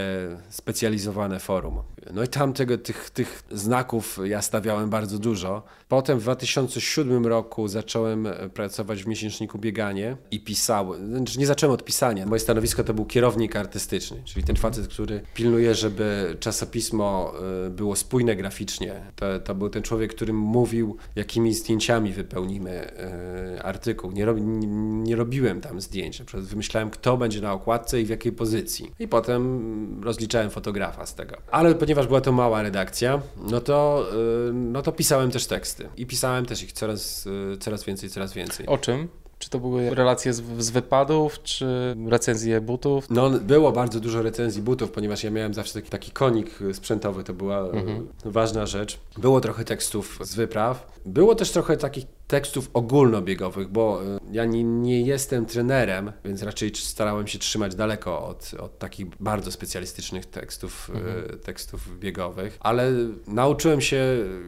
specjalizowane 0.49 1.39
forum. 1.39 1.81
No 2.13 2.23
i 2.23 2.27
tam 2.27 2.53
tego, 2.53 2.77
tych, 2.77 3.09
tych 3.09 3.43
znaków 3.51 4.19
ja 4.23 4.41
stawiałem 4.41 4.89
bardzo 4.89 5.19
dużo. 5.19 5.63
Potem 5.87 6.19
w 6.19 6.21
2007 6.21 7.25
roku 7.25 7.67
zacząłem 7.67 8.27
e, 8.27 8.49
pracować 8.49 9.03
w 9.03 9.07
miesięczniku 9.07 9.59
Bieganie 9.59 10.17
i 10.31 10.39
pisałem, 10.39 11.09
znaczy 11.17 11.39
nie 11.39 11.47
zacząłem 11.47 11.73
od 11.73 11.83
pisania. 11.83 12.25
Moje 12.25 12.39
stanowisko 12.39 12.83
to 12.83 12.93
był 12.93 13.05
kierownik 13.05 13.55
artystyczny, 13.55 14.21
czyli 14.25 14.45
ten 14.45 14.55
facet, 14.55 14.87
który 14.87 15.21
pilnuje, 15.33 15.75
żeby 15.75 16.37
czasopismo 16.39 17.33
e, 17.65 17.69
było 17.69 17.95
spójne 18.05 18.35
graficznie. 18.35 19.01
To, 19.15 19.39
to 19.39 19.55
był 19.55 19.69
ten 19.69 19.83
człowiek, 19.83 20.15
który 20.15 20.33
mówił, 20.33 20.97
jakimi 21.15 21.53
zdjęciami 21.53 22.13
wypełnimy 22.13 22.71
e, 22.71 23.63
artykuł. 23.63 24.11
Nie, 24.11 24.25
nie, 24.25 24.67
nie 25.03 25.15
robiłem 25.15 25.61
tam 25.61 25.81
zdjęć. 25.81 26.19
Na 26.19 26.25
przykład 26.25 26.45
wymyślałem, 26.45 26.89
kto 26.89 27.17
będzie 27.17 27.41
na 27.41 27.53
okładce 27.53 28.01
i 28.01 28.05
w 28.05 28.09
jakiej 28.09 28.31
pozycji. 28.31 28.91
I 28.99 29.07
potem 29.07 30.01
rozliczałem 30.03 30.49
fotografa 30.49 31.05
z 31.05 31.15
tego. 31.15 31.37
Ale 31.51 31.75
ponieważ 31.75 32.07
była 32.07 32.21
to 32.21 32.31
mała 32.31 32.61
redakcja, 32.61 33.21
no 33.51 33.61
to, 33.61 34.05
e, 34.49 34.53
no 34.53 34.81
to 34.81 34.91
pisałem 34.91 35.31
też 35.31 35.47
teksty. 35.47 35.89
I 35.97 36.05
pisałem 36.05 36.45
też 36.45 36.63
ich 36.63 36.71
coraz, 36.71 37.27
e, 37.53 37.57
coraz 37.57 37.83
więcej, 37.83 38.09
coraz 38.09 38.33
więcej. 38.33 38.65
O 38.65 38.77
czym? 38.77 39.07
Czy 39.39 39.49
to 39.49 39.59
były 39.59 39.89
relacje 39.89 40.33
z, 40.33 40.43
z 40.59 40.69
wypadów, 40.69 41.43
czy 41.43 41.95
recenzje 42.07 42.61
butów? 42.61 43.09
No, 43.09 43.29
było 43.29 43.71
bardzo 43.71 43.99
dużo 43.99 44.21
recenzji 44.21 44.61
butów, 44.61 44.91
ponieważ 44.91 45.23
ja 45.23 45.31
miałem 45.31 45.53
zawsze 45.53 45.73
taki, 45.73 45.89
taki 45.89 46.11
konik 46.11 46.59
sprzętowy, 46.73 47.23
to 47.23 47.33
była 47.33 47.59
e, 47.59 47.71
ważna 48.25 48.65
rzecz. 48.65 48.99
Było 49.17 49.41
trochę 49.41 49.65
tekstów 49.65 50.19
z 50.21 50.35
wypraw. 50.35 50.99
Było 51.05 51.35
też 51.35 51.51
trochę 51.51 51.77
takich 51.77 52.05
tekstów 52.27 52.69
ogólnobiegowych, 52.73 53.67
bo 53.67 54.03
e, 54.03 54.19
ja 54.31 54.45
nie, 54.45 54.63
nie 54.63 55.01
jestem 55.01 55.45
trenerem, 55.45 56.11
więc 56.25 56.43
raczej 56.43 56.71
starałem 56.75 57.27
się 57.27 57.39
trzymać 57.39 57.75
daleko 57.75 58.27
od, 58.27 58.51
od 58.59 58.79
takich 58.79 59.07
bardzo 59.19 59.51
specjalistycznych 59.51 60.25
tekstów, 60.25 60.91
e, 61.31 61.37
tekstów 61.37 61.99
biegowych, 61.99 62.57
ale 62.59 62.91
nauczyłem 63.27 63.81
się 63.81 64.03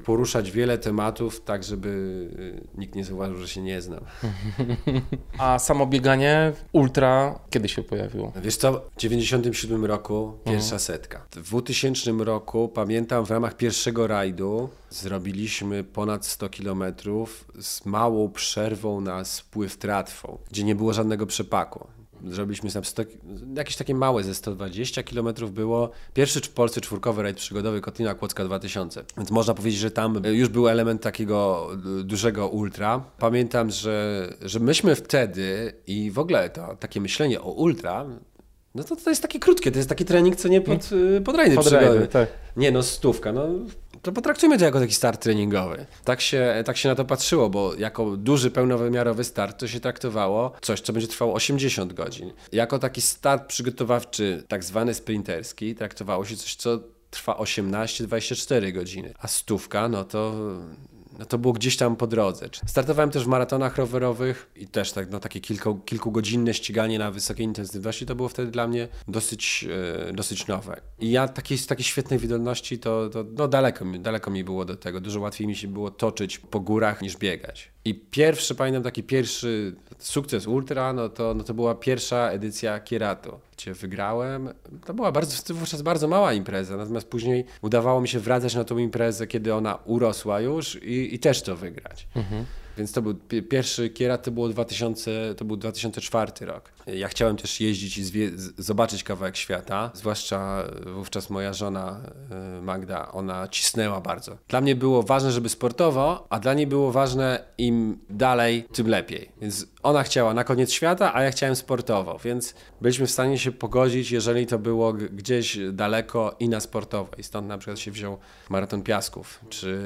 poruszać 0.05 0.51
wiele 0.51 0.77
tematów 0.77 1.41
tak, 1.41 1.63
żeby 1.63 1.89
e, 2.75 2.79
nikt 2.79 2.95
nie 2.95 3.05
zauważył, 3.05 3.37
że 3.37 3.47
się 3.47 3.61
nie 3.61 3.81
znam. 3.81 4.03
A 5.37 5.59
samo 5.59 5.87
bieganie 5.87 6.53
ultra 6.71 7.39
kiedy 7.49 7.69
się 7.69 7.83
pojawiło? 7.83 8.31
Wiesz 8.43 8.55
co, 8.55 8.71
w 8.97 8.99
97 8.99 9.85
roku 9.85 10.33
pierwsza 10.45 10.79
setka. 10.79 11.25
W 11.31 11.49
2000 11.49 12.11
roku, 12.11 12.69
pamiętam, 12.69 13.25
w 13.25 13.31
ramach 13.31 13.57
pierwszego 13.57 14.07
rajdu 14.07 14.69
zrobiliśmy 14.89 15.83
ponad 15.83 16.25
100 16.25 16.49
kilometrów 16.49 17.45
z 17.61 17.85
małą 17.85 18.29
przerwą 18.29 19.01
na 19.01 19.25
spływ 19.25 19.77
tratwą, 19.77 20.37
gdzie 20.51 20.63
nie 20.63 20.75
było 20.75 20.93
żadnego 20.93 21.25
przepaku. 21.25 21.87
Zrobiliśmy 22.25 22.71
tam 22.71 22.85
100, 22.85 23.03
jakieś 23.55 23.75
takie 23.75 23.95
małe 23.95 24.23
ze 24.23 24.35
120 24.35 25.03
km 25.03 25.27
było. 25.51 25.89
Pierwszy 26.13 26.41
w 26.41 26.49
Polsce 26.49 26.81
czwórkowy 26.81 27.23
rajd 27.23 27.37
przygodowy 27.37 27.81
Kotlina 27.81 28.15
Kłodzka 28.15 28.45
2000. 28.45 29.03
Więc 29.17 29.31
można 29.31 29.53
powiedzieć, 29.53 29.79
że 29.79 29.91
tam 29.91 30.21
już 30.25 30.49
był 30.49 30.67
element 30.67 31.01
takiego 31.01 31.69
y, 31.99 32.03
dużego 32.03 32.47
ultra. 32.47 33.03
Pamiętam, 33.19 33.71
że, 33.71 34.27
że 34.41 34.59
myśmy 34.59 34.95
wtedy 34.95 35.73
i 35.87 36.11
w 36.11 36.19
ogóle 36.19 36.49
to 36.49 36.75
takie 36.79 37.01
myślenie 37.01 37.41
o 37.41 37.51
ultra 37.51 38.05
no 38.77 38.83
to, 38.83 38.95
to 38.95 39.09
jest 39.09 39.21
takie 39.21 39.39
krótkie, 39.39 39.71
to 39.71 39.77
jest 39.77 39.89
taki 39.89 40.05
trening, 40.05 40.35
co 40.35 40.47
nie 40.47 40.61
pod, 40.61 40.91
y, 40.91 41.21
pod 41.21 41.35
rajdy 41.35 41.55
Pod 41.55 41.67
rajdy, 41.67 42.07
tak. 42.07 42.29
Nie 42.57 42.71
no, 42.71 42.83
stówka, 42.83 43.33
no 43.33 43.47
to 44.07 44.11
potraktujmy 44.11 44.57
to 44.57 44.65
jako 44.65 44.79
taki 44.79 44.93
start 44.93 45.21
treningowy. 45.21 45.85
Tak 46.03 46.21
się, 46.21 46.63
tak 46.65 46.77
się 46.77 46.89
na 46.89 46.95
to 46.95 47.05
patrzyło, 47.05 47.49
bo 47.49 47.75
jako 47.75 48.17
duży, 48.17 48.51
pełnowymiarowy 48.51 49.23
start 49.23 49.59
to 49.59 49.67
się 49.67 49.79
traktowało 49.79 50.51
coś, 50.61 50.81
co 50.81 50.93
będzie 50.93 51.07
trwało 51.07 51.33
80 51.33 51.93
godzin. 51.93 52.33
Jako 52.51 52.79
taki 52.79 53.01
start 53.01 53.47
przygotowawczy, 53.47 54.43
tak 54.47 54.63
zwany 54.63 54.93
sprinterski, 54.93 55.75
traktowało 55.75 56.25
się 56.25 56.35
coś, 56.35 56.55
co 56.55 56.79
trwa 57.09 57.33
18-24 57.33 58.73
godziny. 58.73 59.13
A 59.19 59.27
stówka, 59.27 59.89
no 59.89 60.03
to 60.03 60.33
no 61.19 61.25
to 61.25 61.37
było 61.37 61.53
gdzieś 61.53 61.77
tam 61.77 61.95
po 61.95 62.07
drodze. 62.07 62.49
Startowałem 62.65 63.11
też 63.11 63.23
w 63.23 63.27
maratonach 63.27 63.77
rowerowych 63.77 64.49
i 64.55 64.67
też 64.67 64.91
tak, 64.91 65.09
no, 65.09 65.19
takie 65.19 65.39
kilku, 65.39 65.75
kilkugodzinne 65.75 66.53
ściganie 66.53 66.99
na 66.99 67.11
wysokiej 67.11 67.45
intensywności 67.45 68.05
to 68.05 68.15
było 68.15 68.29
wtedy 68.29 68.51
dla 68.51 68.67
mnie 68.67 68.87
dosyć, 69.07 69.65
e, 70.09 70.13
dosyć 70.13 70.47
nowe. 70.47 70.81
I 70.99 71.11
ja 71.11 71.27
takiej, 71.27 71.59
takiej 71.59 71.85
świetnej 71.85 72.19
wydolności 72.19 72.79
to, 72.79 73.09
to 73.09 73.25
no, 73.37 73.47
daleko, 73.47 73.85
daleko 73.99 74.31
mi 74.31 74.43
było 74.43 74.65
do 74.65 74.75
tego. 74.75 75.01
Dużo 75.01 75.19
łatwiej 75.19 75.47
mi 75.47 75.55
się 75.55 75.67
było 75.67 75.91
toczyć 75.91 76.39
po 76.39 76.59
górach 76.59 77.01
niż 77.01 77.17
biegać. 77.17 77.71
I 77.87 77.93
pierwszy, 77.93 78.55
pamiętam 78.55 78.83
taki 78.83 79.03
pierwszy 79.03 79.75
sukces 79.99 80.47
Ultra, 80.47 80.93
no 80.93 81.09
to, 81.09 81.33
no 81.33 81.43
to 81.43 81.53
była 81.53 81.75
pierwsza 81.75 82.31
edycja 82.31 82.79
Kieratu, 82.79 83.39
gdzie 83.57 83.73
wygrałem. 83.73 84.49
To 84.85 84.93
była 84.93 85.11
bardzo, 85.11 85.53
wówczas 85.53 85.81
bardzo 85.81 86.07
mała 86.07 86.33
impreza, 86.33 86.77
natomiast 86.77 87.07
później 87.07 87.45
udawało 87.61 88.01
mi 88.01 88.07
się 88.07 88.19
wracać 88.19 88.55
na 88.55 88.63
tą 88.63 88.77
imprezę, 88.77 89.27
kiedy 89.27 89.53
ona 89.53 89.79
urosła 89.85 90.39
już 90.39 90.83
i, 90.83 91.15
i 91.15 91.19
też 91.19 91.41
to 91.41 91.55
wygrać. 91.55 92.07
Mhm. 92.15 92.45
Więc 92.77 92.91
to 92.91 93.01
był 93.01 93.15
pierwszy 93.49 93.89
Kierat, 93.89 94.23
to, 94.23 94.31
było 94.31 94.49
2000, 94.49 95.35
to 95.37 95.45
był 95.45 95.57
2004 95.57 96.31
rok. 96.45 96.71
Ja 96.95 97.07
chciałem 97.07 97.37
też 97.37 97.61
jeździć 97.61 97.97
i 97.97 98.31
zobaczyć 98.57 99.03
kawałek 99.03 99.37
świata, 99.37 99.91
zwłaszcza 99.93 100.63
wówczas 100.85 101.29
moja 101.29 101.53
żona 101.53 102.01
e, 102.31 102.61
Magda, 102.61 103.11
ona 103.11 103.47
cisnęła 103.47 104.01
bardzo. 104.01 104.37
Dla 104.47 104.61
mnie 104.61 104.75
było 104.75 105.03
ważne, 105.03 105.31
żeby 105.31 105.49
sportowo, 105.49 106.27
a 106.29 106.39
dla 106.39 106.53
niej 106.53 106.67
było 106.67 106.91
ważne 106.91 107.43
im 107.57 107.99
dalej, 108.09 108.67
tym 108.73 108.87
lepiej. 108.87 109.31
Więc 109.41 109.67
ona 109.83 110.03
chciała 110.03 110.33
na 110.33 110.43
koniec 110.43 110.71
świata, 110.71 111.13
a 111.13 111.23
ja 111.23 111.31
chciałem 111.31 111.55
sportowo, 111.55 112.19
więc 112.23 112.53
byliśmy 112.81 113.07
w 113.07 113.11
stanie 113.11 113.39
się 113.39 113.51
pogodzić, 113.51 114.11
jeżeli 114.11 114.47
to 114.47 114.59
było 114.59 114.93
gdzieś 114.93 115.59
daleko 115.71 116.35
i 116.39 116.49
na 116.49 116.59
sportowo. 116.59 117.09
I 117.17 117.23
stąd 117.23 117.47
na 117.47 117.57
przykład 117.57 117.79
się 117.79 117.91
wziął 117.91 118.17
Maraton 118.49 118.83
Piasków, 118.83 119.39
czy 119.49 119.83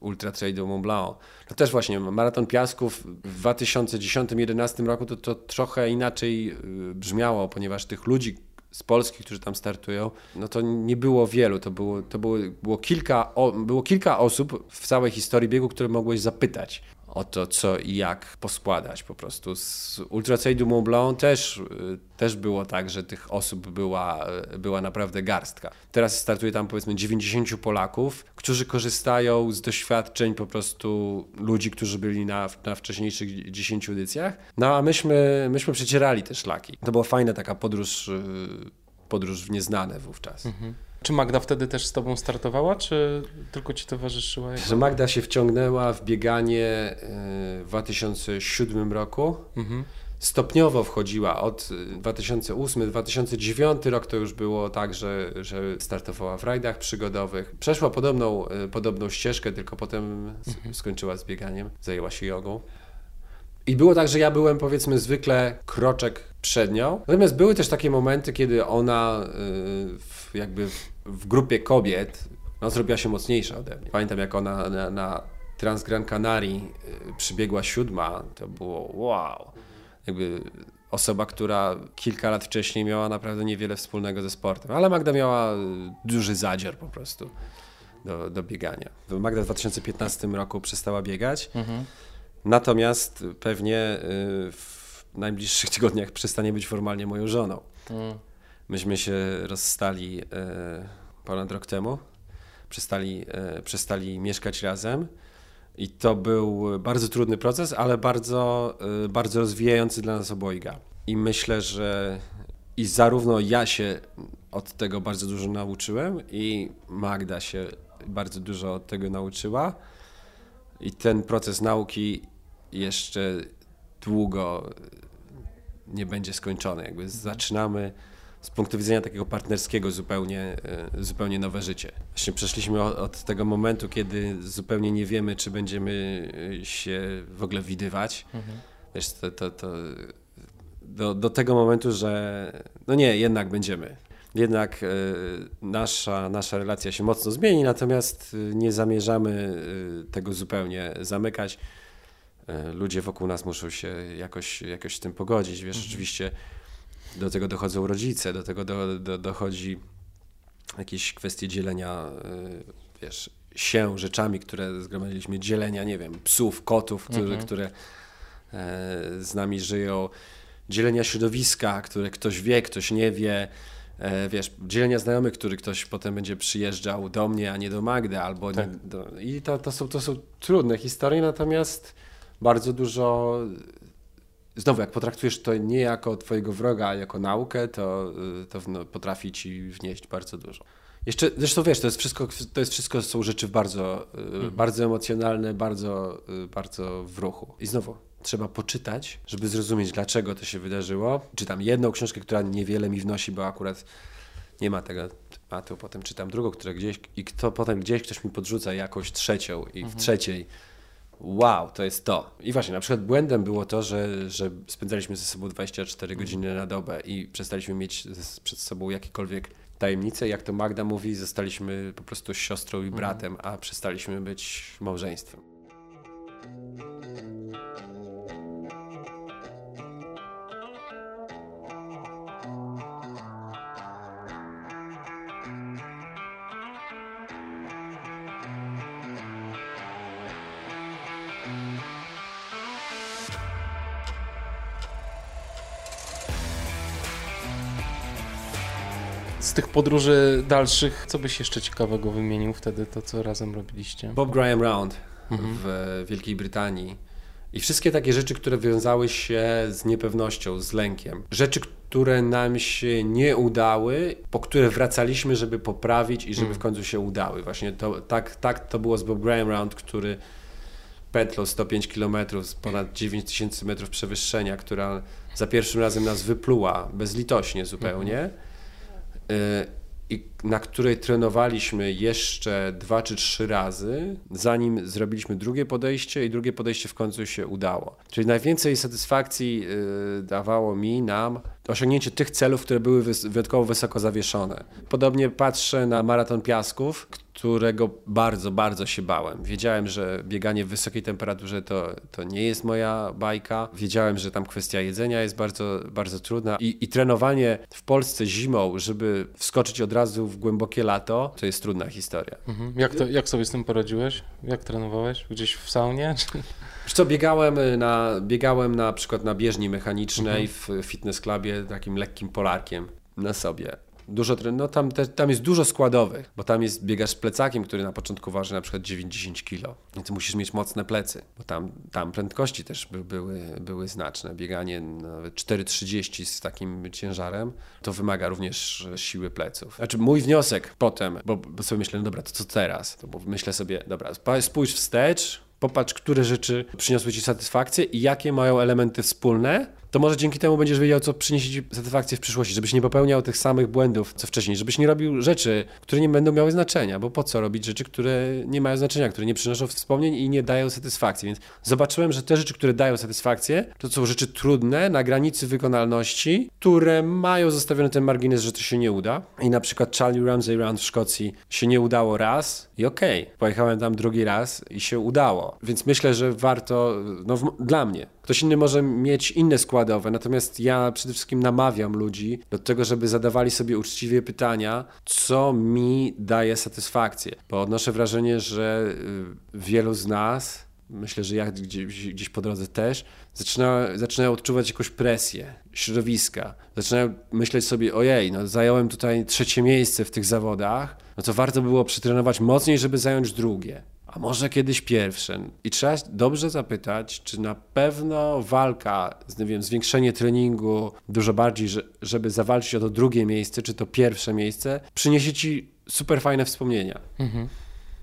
Ultra 0.00 0.32
Trail 0.32 0.54
de 0.54 0.62
Mont 0.62 0.82
Blanc. 0.82 1.16
To 1.48 1.54
też 1.54 1.70
właśnie 1.70 2.00
Maraton 2.00 2.46
Piasków 2.46 3.06
w 3.24 3.42
2010-2011 3.42 4.86
roku 4.86 5.06
to, 5.06 5.16
to 5.16 5.34
trochę 5.34 5.90
inaczej 5.90 6.21
y, 6.26 6.94
brzmiało, 6.94 7.48
ponieważ 7.48 7.84
tych 7.84 8.06
ludzi, 8.06 8.36
z 8.72 8.82
Polski, 8.82 9.24
którzy 9.24 9.40
tam 9.40 9.54
startują, 9.54 10.10
no 10.36 10.48
to 10.48 10.60
nie 10.60 10.96
było 10.96 11.26
wielu. 11.26 11.58
To 11.58 11.70
było, 11.70 12.02
to 12.02 12.18
było, 12.18 12.36
było, 12.62 12.78
kilka, 12.78 13.34
o, 13.34 13.52
było 13.52 13.82
kilka 13.82 14.18
osób 14.18 14.64
w 14.70 14.86
całej 14.86 15.10
historii 15.10 15.48
biegu, 15.48 15.68
które 15.68 15.88
mogłeś 15.88 16.20
zapytać 16.20 16.82
o 17.12 17.24
to, 17.24 17.46
co 17.46 17.78
i 17.78 17.96
jak 17.96 18.36
poskładać 18.40 19.02
po 19.02 19.14
prostu. 19.14 19.56
Z 19.56 20.00
Ultra 20.10 20.36
du 20.56 20.66
Mont 20.66 20.84
Blanc 20.84 21.20
też, 21.20 21.56
y, 21.56 21.98
też 22.16 22.36
było 22.36 22.66
tak, 22.66 22.90
że 22.90 23.04
tych 23.04 23.32
osób 23.32 23.70
była, 23.70 24.26
y, 24.54 24.58
była 24.58 24.80
naprawdę 24.80 25.22
garstka. 25.22 25.70
Teraz 25.92 26.18
startuje 26.18 26.52
tam 26.52 26.68
powiedzmy 26.68 26.94
90 26.94 27.56
Polaków, 27.56 28.24
którzy 28.36 28.66
korzystają 28.66 29.52
z 29.52 29.60
doświadczeń 29.60 30.34
po 30.34 30.46
prostu 30.46 31.28
ludzi, 31.36 31.70
którzy 31.70 31.98
byli 31.98 32.26
na, 32.26 32.48
na 32.64 32.74
wcześniejszych 32.74 33.50
10 33.50 33.88
edycjach. 33.88 34.36
No 34.56 34.76
a 34.76 34.82
myśmy, 34.82 35.48
myśmy 35.50 35.72
przecierali 35.72 36.22
te 36.22 36.34
szlaki. 36.34 36.78
To 36.84 36.92
była 36.92 37.04
fajna 37.04 37.32
taka 37.32 37.54
podróż, 37.54 38.08
y, 38.08 38.20
podróż 39.08 39.44
w 39.44 39.50
nieznane 39.50 39.98
wówczas. 39.98 40.46
Mhm. 40.46 40.74
Czy 41.02 41.12
Magda 41.12 41.40
wtedy 41.40 41.68
też 41.68 41.86
z 41.86 41.92
tobą 41.92 42.16
startowała, 42.16 42.76
czy 42.76 43.22
tylko 43.52 43.72
ci 43.72 43.86
towarzyszyła? 43.86 44.56
Że 44.56 44.76
Magda 44.76 45.08
się 45.08 45.22
wciągnęła 45.22 45.92
w 45.92 46.04
bieganie 46.04 46.66
e, 46.66 46.96
w 47.62 47.64
2007 47.68 48.92
roku. 48.92 49.36
Mhm. 49.56 49.84
Stopniowo 50.18 50.84
wchodziła 50.84 51.40
od 51.40 51.68
2008-2009 52.02 53.90
rok 53.90 54.06
to 54.06 54.16
już 54.16 54.32
było 54.32 54.70
tak, 54.70 54.94
że, 54.94 55.32
że 55.40 55.62
startowała 55.78 56.38
w 56.38 56.44
rajdach 56.44 56.78
przygodowych. 56.78 57.56
Przeszła 57.60 57.90
podobną, 57.90 58.48
e, 58.48 58.68
podobną 58.68 59.08
ścieżkę, 59.08 59.52
tylko 59.52 59.76
potem 59.76 60.28
mhm. 60.48 60.74
skończyła 60.74 61.16
z 61.16 61.24
bieganiem, 61.24 61.70
zajęła 61.80 62.10
się 62.10 62.26
jogą. 62.26 62.60
I 63.66 63.76
było 63.76 63.94
tak, 63.94 64.08
że 64.08 64.18
ja 64.18 64.30
byłem 64.30 64.58
powiedzmy 64.58 64.98
zwykle 64.98 65.58
kroczek 65.66 66.31
przed 66.42 66.72
nią. 66.72 67.00
Natomiast 67.08 67.36
były 67.36 67.54
też 67.54 67.68
takie 67.68 67.90
momenty, 67.90 68.32
kiedy 68.32 68.66
ona 68.66 69.26
y, 70.34 70.38
jakby 70.38 70.68
w 71.06 71.26
grupie 71.26 71.58
kobiet 71.58 72.24
no, 72.60 72.70
zrobiła 72.70 72.96
się 72.96 73.08
mocniejsza 73.08 73.58
ode 73.58 73.76
mnie. 73.76 73.90
Pamiętam 73.90 74.18
jak 74.18 74.34
ona 74.34 74.68
na, 74.68 74.90
na 74.90 75.22
Transgran 75.56 76.04
Canaria 76.04 76.56
y, 76.56 76.62
przybiegła 77.16 77.62
siódma, 77.62 78.24
to 78.34 78.48
było 78.48 78.90
wow. 78.94 79.52
Jakby 80.06 80.40
osoba, 80.90 81.26
która 81.26 81.76
kilka 81.94 82.30
lat 82.30 82.44
wcześniej 82.44 82.84
miała 82.84 83.08
naprawdę 83.08 83.44
niewiele 83.44 83.76
wspólnego 83.76 84.22
ze 84.22 84.30
sportem, 84.30 84.76
ale 84.76 84.88
Magda 84.88 85.12
miała 85.12 85.54
y, 85.54 85.56
duży 86.04 86.34
zadzier 86.34 86.78
po 86.78 86.86
prostu 86.86 87.30
do, 88.04 88.30
do 88.30 88.42
biegania. 88.42 88.88
Magda 89.10 89.42
w 89.42 89.44
2015 89.44 90.28
roku 90.28 90.60
przestała 90.60 91.02
biegać. 91.02 91.50
Mhm. 91.54 91.84
Natomiast 92.44 93.24
pewnie 93.40 93.98
w 94.52 94.81
najbliższych 95.14 95.70
tygodniach 95.70 96.10
przestanie 96.10 96.52
być 96.52 96.66
formalnie 96.66 97.06
moją 97.06 97.26
żoną. 97.26 97.60
Mm. 97.90 98.18
Myśmy 98.68 98.96
się 98.96 99.14
rozstali 99.42 100.20
y, 100.20 100.24
ponad 101.24 101.52
rok 101.52 101.66
temu. 101.66 101.98
Przestali, 102.68 103.24
y, 103.58 103.62
przestali 103.62 104.18
mieszkać 104.18 104.62
razem. 104.62 105.06
I 105.76 105.88
to 105.88 106.14
był 106.16 106.78
bardzo 106.78 107.08
trudny 107.08 107.38
proces, 107.38 107.72
ale 107.72 107.98
bardzo, 107.98 108.78
bardzo 109.08 109.40
rozwijający 109.40 110.02
dla 110.02 110.18
nas 110.18 110.30
obojga. 110.30 110.78
I 111.06 111.16
myślę, 111.16 111.60
że 111.60 112.18
i 112.76 112.86
zarówno 112.86 113.40
ja 113.40 113.66
się 113.66 114.00
od 114.50 114.72
tego 114.72 115.00
bardzo 115.00 115.26
dużo 115.26 115.48
nauczyłem, 115.48 116.20
i 116.30 116.70
Magda 116.88 117.40
się 117.40 117.66
bardzo 118.06 118.40
dużo 118.40 118.74
od 118.74 118.86
tego 118.86 119.10
nauczyła. 119.10 119.74
I 120.80 120.92
ten 120.92 121.22
proces 121.22 121.60
nauki 121.60 122.22
jeszcze 122.72 123.20
długo 124.04 124.70
nie 125.86 126.06
będzie 126.06 126.32
skończony. 126.32 126.84
Jakby 126.84 127.08
zaczynamy 127.08 127.92
z 128.40 128.50
punktu 128.50 128.78
widzenia 128.78 129.00
takiego 129.00 129.26
partnerskiego 129.26 129.90
zupełnie, 129.90 130.56
e, 130.98 131.04
zupełnie 131.04 131.38
nowe 131.38 131.62
życie. 131.62 131.92
Właśnie 132.08 132.32
przeszliśmy 132.32 132.82
od, 132.82 133.24
tego 133.24 133.44
momentu, 133.44 133.88
kiedy 133.88 134.42
zupełnie 134.42 134.92
nie 134.92 135.06
wiemy, 135.06 135.36
czy 135.36 135.50
będziemy 135.50 136.28
e, 136.60 136.64
się 136.64 137.00
w 137.28 137.42
ogóle 137.42 137.62
widywać. 137.62 138.26
Mhm. 138.34 138.58
Wiesz, 138.94 139.12
to, 139.12 139.30
to, 139.30 139.50
to 139.50 139.72
do, 140.82 141.14
do 141.14 141.30
tego 141.30 141.54
momentu, 141.54 141.92
że 141.92 142.62
no 142.86 142.94
nie, 142.94 143.16
jednak 143.16 143.48
będziemy. 143.48 143.96
Jednak 144.34 144.82
y, 144.82 144.88
nasza, 145.62 146.28
nasza 146.28 146.58
relacja 146.58 146.92
się 146.92 147.04
mocno 147.04 147.30
zmieni, 147.30 147.62
natomiast 147.62 148.36
nie 148.54 148.72
zamierzamy 148.72 149.62
tego 150.10 150.32
zupełnie 150.32 150.94
zamykać. 151.00 151.58
E, 152.52 152.72
ludzie 152.72 153.02
wokół 153.02 153.26
nas 153.26 153.44
muszą 153.44 153.70
się 153.70 153.88
jakoś, 154.18 154.62
jakoś 154.62 154.96
z 154.96 155.00
tym 155.00 155.12
pogodzić. 155.12 155.62
Wiesz, 155.62 155.76
mhm. 155.76 155.90
oczywiście 155.90 156.30
do 157.16 157.30
tego 157.30 157.48
dochodzą 157.48 157.86
rodzice, 157.86 158.32
do 158.32 158.42
tego 158.42 158.64
do, 158.64 158.98
do, 158.98 159.18
dochodzi 159.18 159.78
jakieś 160.78 161.14
kwestie 161.14 161.48
dzielenia, 161.48 162.10
e, 162.24 163.02
wiesz, 163.02 163.30
się 163.54 163.98
rzeczami, 163.98 164.40
które 164.40 164.82
zgromadziliśmy, 164.82 165.38
dzielenia, 165.38 165.84
nie 165.84 165.98
wiem, 165.98 166.14
psów, 166.24 166.64
kotów, 166.64 167.04
które, 167.04 167.22
mhm. 167.22 167.42
które 167.42 167.64
e, 167.64 167.70
z 169.20 169.34
nami 169.34 169.60
żyją, 169.60 170.08
dzielenia 170.68 171.04
środowiska, 171.04 171.82
które 171.82 172.10
ktoś 172.10 172.40
wie, 172.40 172.62
ktoś 172.62 172.90
nie 172.90 173.12
wie, 173.12 173.48
wiesz, 174.28 174.50
dzielenia 174.66 174.98
znajomych, 174.98 175.32
który 175.32 175.56
ktoś 175.56 175.84
potem 175.84 176.14
będzie 176.14 176.36
przyjeżdżał 176.36 177.08
do 177.08 177.28
mnie, 177.28 177.52
a 177.52 177.56
nie 177.56 177.70
do 177.70 177.82
Magdy, 177.82 178.20
albo 178.20 178.52
tak. 178.52 178.72
nie, 178.72 178.78
do, 178.84 179.10
i 179.20 179.42
to, 179.42 179.58
to, 179.58 179.72
są, 179.72 179.88
to 179.88 180.00
są 180.00 180.16
trudne 180.40 180.78
historie, 180.78 181.22
natomiast 181.22 181.94
bardzo 182.42 182.72
dużo. 182.72 183.38
Znowu, 184.56 184.80
jak 184.80 184.90
potraktujesz 184.90 185.42
to 185.42 185.56
nie 185.56 185.80
jako 185.80 186.16
twojego 186.16 186.52
wroga, 186.52 186.88
a 186.88 186.94
jako 186.94 187.18
naukę, 187.18 187.68
to, 187.68 188.12
to 188.48 188.60
no, 188.68 188.84
potrafi 188.84 189.32
ci 189.32 189.62
wnieść 189.62 190.06
bardzo 190.06 190.38
dużo. 190.38 190.64
Jeszcze, 191.06 191.30
zresztą 191.36 191.62
wiesz, 191.62 191.80
to 191.80 191.86
jest 191.86 191.98
wszystko, 191.98 192.28
to 192.52 192.60
jest 192.60 192.72
wszystko 192.72 193.02
są 193.02 193.22
rzeczy 193.22 193.48
bardzo, 193.48 194.06
mhm. 194.14 194.50
bardzo 194.50 194.84
emocjonalne, 194.84 195.54
bardzo, 195.54 196.22
bardzo 196.54 197.04
w 197.04 197.18
ruchu. 197.18 197.54
I 197.60 197.66
znowu, 197.66 197.96
trzeba 198.22 198.48
poczytać, 198.48 199.20
żeby 199.26 199.48
zrozumieć, 199.48 199.92
dlaczego 199.92 200.34
to 200.34 200.44
się 200.44 200.58
wydarzyło. 200.58 201.20
Czytam 201.36 201.62
jedną 201.62 201.92
książkę, 201.92 202.20
która 202.20 202.42
niewiele 202.42 202.90
mi 202.90 203.00
wnosi, 203.00 203.32
bo 203.32 203.46
akurat 203.46 203.84
nie 204.60 204.70
ma 204.70 204.82
tego 204.82 205.08
tematu. 205.48 205.76
Potem 205.76 206.02
czytam 206.02 206.30
drugą, 206.30 206.50
która 206.50 206.74
gdzieś, 206.74 207.00
i 207.16 207.24
kto, 207.24 207.52
potem 207.52 207.80
gdzieś 207.80 208.02
ktoś 208.02 208.24
mi 208.24 208.30
podrzuca 208.30 208.74
jakąś 208.74 209.12
trzecią, 209.12 209.64
i 209.74 209.78
mhm. 209.78 209.88
w 209.88 209.96
trzeciej 209.96 210.46
wow, 211.22 211.70
to 211.70 211.84
jest 211.84 212.04
to. 212.04 212.36
I 212.40 212.52
właśnie, 212.52 212.74
na 212.74 212.80
przykład 212.80 213.06
błędem 213.06 213.44
było 213.44 213.66
to, 213.66 213.82
że, 213.82 214.30
że 214.30 214.50
spędzaliśmy 214.66 215.16
ze 215.16 215.24
sobą 215.24 215.48
24 215.48 216.16
godziny 216.16 216.54
na 216.54 216.66
dobę 216.66 217.00
i 217.00 217.26
przestaliśmy 217.26 217.74
mieć 217.74 218.08
przed 218.44 218.58
sobą 218.58 218.90
jakiekolwiek 218.90 219.50
tajemnice. 219.78 220.28
Jak 220.28 220.42
to 220.42 220.52
Magda 220.52 220.84
mówi, 220.84 221.14
zostaliśmy 221.14 221.92
po 221.96 222.02
prostu 222.02 222.34
siostrą 222.34 222.82
i 222.82 222.90
bratem, 222.90 223.36
a 223.42 223.58
przestaliśmy 223.58 224.20
być 224.20 224.72
małżeństwem. 224.80 225.51
Z 249.52 249.54
tych 249.54 249.68
podróży 249.68 250.44
dalszych, 250.48 251.04
co 251.08 251.18
byś 251.18 251.38
jeszcze 251.38 251.60
ciekawego 251.60 252.10
wymienił 252.10 252.52
wtedy, 252.52 252.86
to 252.86 253.02
co 253.02 253.22
razem 253.22 253.54
robiliście? 253.54 254.08
Bob 254.08 254.30
Graham 254.30 254.62
Round 254.62 254.96
mhm. 255.30 255.58
w 255.62 256.04
Wielkiej 256.08 256.36
Brytanii. 256.36 256.96
I 257.52 257.60
wszystkie 257.60 257.90
takie 257.90 258.12
rzeczy, 258.12 258.34
które 258.34 258.58
wiązały 258.58 259.08
się 259.08 259.42
z 259.70 259.84
niepewnością, 259.84 260.60
z 260.60 260.72
lękiem. 260.72 261.22
Rzeczy, 261.30 261.60
które 261.60 262.22
nam 262.22 262.58
się 262.58 263.04
nie 263.04 263.36
udały, 263.36 264.16
po 264.30 264.40
które 264.40 264.70
wracaliśmy, 264.70 265.36
żeby 265.36 265.58
poprawić 265.58 266.24
i 266.24 266.34
żeby 266.34 266.46
mm. 266.46 266.58
w 266.58 266.62
końcu 266.62 266.84
się 266.84 267.00
udały. 267.00 267.42
Właśnie 267.42 267.72
to, 267.72 268.00
tak, 268.00 268.36
tak 268.36 268.68
to 268.68 268.78
było 268.78 268.98
z 268.98 269.02
Bob 269.02 269.20
Graham 269.20 269.48
Round, 269.48 269.74
który 269.74 270.16
petlą 271.12 271.46
105 271.46 271.88
km, 271.88 272.16
ponad 272.62 272.92
9000 272.92 273.66
metrów 273.66 273.90
przewyższenia, 273.90 274.56
która 274.56 275.02
za 275.34 275.46
pierwszym 275.46 275.80
razem 275.80 276.04
nas 276.04 276.22
wypluła 276.22 276.88
bezlitośnie 276.92 277.66
zupełnie. 277.66 278.18
Mm 278.18 278.51
i 280.12 280.24
na 280.44 280.58
której 280.60 280.96
trenowaliśmy 280.96 281.92
jeszcze 281.92 282.74
dwa 282.78 283.02
czy 283.02 283.16
trzy 283.16 283.46
razy, 283.46 284.16
zanim 284.30 284.86
zrobiliśmy 284.86 285.36
drugie 285.36 285.66
podejście 285.66 286.24
i 286.24 286.30
drugie 286.30 286.52
podejście 286.52 286.88
w 286.88 286.94
końcu 286.94 287.26
się 287.26 287.46
udało. 287.46 287.96
Czyli 288.10 288.26
najwięcej 288.26 288.76
satysfakcji 288.76 289.66
y, 290.18 290.22
dawało 290.22 290.76
mi, 290.76 291.02
nam 291.02 291.40
osiągnięcie 291.68 292.10
tych 292.10 292.30
celów, 292.30 292.62
które 292.62 292.80
były 292.80 293.02
wyjątkowo 293.02 293.64
wysoko 293.64 294.00
zawieszone. 294.00 294.64
Podobnie 294.88 295.30
patrzę 295.30 295.86
na 295.86 296.02
maraton 296.02 296.40
piasków, 296.40 297.08
którego 297.42 297.90
bardzo, 298.06 298.50
bardzo 298.50 298.86
się 298.86 299.02
bałem. 299.02 299.42
Wiedziałem, 299.42 299.88
że 299.88 300.22
bieganie 300.24 300.64
w 300.64 300.68
wysokiej 300.68 301.02
temperaturze 301.02 301.62
to, 301.62 301.96
to 302.10 302.24
nie 302.24 302.42
jest 302.42 302.64
moja 302.64 303.12
bajka. 303.14 303.68
Wiedziałem, 303.74 304.18
że 304.18 304.30
tam 304.30 304.46
kwestia 304.46 304.80
jedzenia 304.80 305.22
jest 305.22 305.36
bardzo, 305.36 305.80
bardzo 305.90 306.20
trudna 306.20 306.56
I, 306.60 306.78
i 306.80 306.88
trenowanie 306.88 307.58
w 307.74 307.82
Polsce 307.82 308.26
zimą, 308.26 308.78
żeby 308.78 309.26
wskoczyć 309.36 309.80
od 309.80 309.92
razu 309.92 310.26
w 310.26 310.36
głębokie 310.36 310.84
lato, 310.84 311.34
to 311.40 311.46
jest 311.46 311.62
trudna 311.62 311.86
historia. 311.86 312.36
Mhm. 312.48 312.74
Jak, 312.76 312.94
to, 312.94 313.06
jak 313.06 313.28
sobie 313.28 313.44
z 313.44 313.50
tym 313.50 313.64
poradziłeś? 313.64 314.24
Jak 314.42 314.64
trenowałeś? 314.64 315.26
Gdzieś 315.30 315.54
w 315.54 315.70
saunie? 315.70 316.14
Wiesz 316.84 316.92
co, 316.92 317.04
biegałem 317.04 317.78
na, 317.78 318.20
biegałem 318.20 318.74
na 318.74 318.92
przykład 318.92 319.24
na 319.24 319.34
bieżni 319.34 319.68
mechanicznej 319.68 320.42
mhm. 320.42 320.82
w 320.82 320.86
fitness 320.86 321.20
clubie 321.20 321.64
takim 321.68 321.96
lekkim 321.96 322.28
polarkiem 322.28 322.88
na 323.16 323.32
sobie 323.32 323.76
dużo, 324.08 324.36
no 324.52 324.68
tam, 324.68 324.92
te, 324.92 325.06
tam 325.06 325.30
jest 325.30 325.42
dużo 325.42 325.64
składowych, 325.64 326.32
bo 326.36 326.44
tam 326.44 326.62
jest 326.62 326.84
biegasz 326.84 327.10
z 327.10 327.14
plecakiem, 327.14 327.64
który 327.64 327.82
na 327.82 327.92
początku 327.92 328.30
waży 328.30 328.54
na 328.54 328.60
przykład 328.60 328.82
9-10 328.82 329.44
kg. 329.44 329.74
Więc 329.96 330.10
musisz 330.10 330.34
mieć 330.34 330.52
mocne 330.52 330.84
plecy, 330.84 331.22
bo 331.38 331.44
tam, 331.44 331.72
tam 331.92 332.12
prędkości 332.12 332.64
też 332.64 332.86
by, 332.86 333.04
były, 333.04 333.40
były 333.60 333.88
znaczne. 333.88 334.34
Bieganie 334.34 334.80
nawet 334.80 335.34
4,30 335.34 336.24
z 336.24 336.40
takim 336.40 336.90
ciężarem, 336.92 337.52
to 337.82 337.92
wymaga 337.92 338.28
również 338.28 338.88
siły 338.96 339.30
pleców. 339.30 339.76
Znaczy 339.76 339.98
mój 339.98 340.20
wniosek 340.20 340.74
potem, 340.78 341.18
bo, 341.24 341.36
bo 341.36 341.62
sobie 341.62 341.78
myślę, 341.78 341.98
no 341.98 342.04
dobra, 342.04 342.22
to 342.22 342.30
co 342.30 342.44
teraz? 342.44 342.96
To 342.96 343.08
myślę 343.26 343.52
sobie, 343.52 343.84
dobra, 343.86 344.10
spójrz 344.40 344.74
wstecz, 344.74 345.42
popatrz, 345.60 345.94
które 345.94 346.24
rzeczy 346.24 346.64
przyniosły 346.76 347.12
ci 347.12 347.20
satysfakcję 347.20 347.84
i 347.84 348.00
jakie 348.00 348.32
mają 348.32 348.60
elementy 348.60 349.02
wspólne, 349.02 349.66
to 349.92 349.98
może 349.98 350.16
dzięki 350.16 350.38
temu 350.38 350.56
będziesz 350.56 350.78
wiedział, 350.78 351.00
co 351.00 351.14
przyniesie 351.14 351.50
ci 351.50 351.62
satysfakcję 351.72 352.16
w 352.16 352.20
przyszłości, 352.20 352.54
żebyś 352.54 352.72
nie 352.72 352.82
popełniał 352.82 353.22
tych 353.22 353.36
samych 353.36 353.66
błędów, 353.66 354.14
co 354.14 354.26
wcześniej, 354.26 354.56
żebyś 354.56 354.78
nie 354.78 354.86
robił 354.86 355.22
rzeczy, 355.22 355.64
które 355.80 356.02
nie 356.02 356.08
będą 356.08 356.32
miały 356.32 356.52
znaczenia, 356.52 356.98
bo 356.98 357.10
po 357.10 357.24
co 357.24 357.40
robić 357.40 357.64
rzeczy, 357.64 357.84
które 357.84 358.28
nie 358.46 358.60
mają 358.60 358.76
znaczenia, 358.76 359.08
które 359.08 359.26
nie 359.26 359.34
przynoszą 359.34 359.66
wspomnień 359.66 360.14
i 360.14 360.28
nie 360.28 360.42
dają 360.42 360.70
satysfakcji. 360.70 361.26
Więc 361.26 361.38
zobaczyłem, 361.62 362.12
że 362.12 362.22
te 362.22 362.36
rzeczy, 362.36 362.54
które 362.54 362.74
dają 362.74 362.96
satysfakcję, 362.96 363.64
to 363.78 363.88
są 363.88 364.06
rzeczy 364.06 364.26
trudne, 364.26 364.90
na 364.90 365.04
granicy 365.04 365.46
wykonalności, 365.46 366.50
które 366.60 367.02
mają 367.02 367.50
zostawiony 367.50 367.90
ten 367.90 368.04
margines, 368.04 368.42
że 368.42 368.52
to 368.52 368.60
się 368.60 368.78
nie 368.78 368.92
uda. 368.92 369.22
I 369.40 369.50
na 369.50 369.60
przykład 369.60 369.96
Charlie 369.96 370.26
Ramsey 370.26 370.56
Round 370.56 370.80
w 370.80 370.84
Szkocji 370.84 371.34
się 371.50 371.66
nie 371.66 371.80
udało 371.80 372.16
raz 372.16 372.68
i 372.78 372.86
okej, 372.86 373.22
okay, 373.22 373.36
pojechałem 373.38 373.78
tam 373.78 373.94
drugi 373.94 374.24
raz 374.24 374.64
i 374.70 374.80
się 374.80 374.98
udało. 374.98 375.58
Więc 375.62 375.86
myślę, 375.86 376.14
że 376.14 376.32
warto, 376.32 376.96
no 377.26 377.36
w, 377.36 377.56
dla 377.60 377.84
mnie, 377.84 378.06
Ktoś 378.22 378.42
inny 378.42 378.56
może 378.56 378.82
mieć 378.82 379.30
inne 379.30 379.58
składowe, 379.58 380.10
natomiast 380.10 380.60
ja 380.60 380.92
przede 380.92 381.14
wszystkim 381.14 381.42
namawiam 381.42 381.92
ludzi 381.92 382.40
do 382.50 382.58
tego, 382.58 382.84
żeby 382.84 383.08
zadawali 383.08 383.50
sobie 383.50 383.78
uczciwie 383.78 384.22
pytania, 384.22 384.84
co 385.04 385.52
mi 385.52 386.14
daje 386.18 386.56
satysfakcję. 386.56 387.32
Bo 387.48 387.60
odnoszę 387.60 387.92
wrażenie, 387.92 388.40
że 388.40 388.94
y, 389.54 389.58
wielu 389.58 389.94
z 389.94 390.06
nas, 390.06 390.64
myślę, 390.90 391.24
że 391.24 391.36
ja 391.36 391.52
gdzieś, 391.52 392.08
gdzieś 392.08 392.28
po 392.28 392.42
drodze 392.42 392.66
też, 392.66 393.04
zaczyna, 393.34 393.86
zaczynają 393.94 394.32
odczuwać 394.32 394.70
jakąś 394.70 394.90
presję 394.90 395.54
środowiska. 395.72 396.54
Zaczynają 396.76 397.14
myśleć 397.32 397.64
sobie, 397.64 397.94
ojej, 397.94 398.32
no 398.32 398.46
zająłem 398.46 398.88
tutaj 398.88 399.26
trzecie 399.26 399.62
miejsce 399.62 400.04
w 400.04 400.10
tych 400.10 400.24
zawodach, 400.24 400.96
no 401.16 401.22
to 401.22 401.34
warto 401.34 401.62
było 401.62 401.84
przetrenować 401.84 402.40
mocniej, 402.40 402.78
żeby 402.78 402.98
zająć 402.98 403.32
drugie 403.32 403.82
a 404.12 404.18
może 404.18 404.48
kiedyś 404.48 404.80
pierwsze. 404.80 405.48
I 405.64 405.70
trzeba 405.70 405.96
dobrze 406.08 406.50
zapytać, 406.50 407.22
czy 407.22 407.40
na 407.40 407.54
pewno 407.54 408.42
walka, 408.42 409.14
nie 409.38 409.44
wiem, 409.44 409.62
zwiększenie 409.62 410.12
treningu 410.12 410.92
dużo 411.08 411.32
bardziej, 411.34 411.68
żeby 412.02 412.30
zawalczyć 412.30 412.74
o 412.74 412.80
to 412.80 412.90
drugie 412.90 413.26
miejsce, 413.26 413.62
czy 413.62 413.74
to 413.74 413.86
pierwsze 413.86 414.34
miejsce, 414.34 414.80
przyniesie 414.94 415.32
ci 415.32 415.68
super 415.88 416.20
fajne 416.20 416.44
wspomnienia. 416.44 417.00
Mhm. 417.18 417.48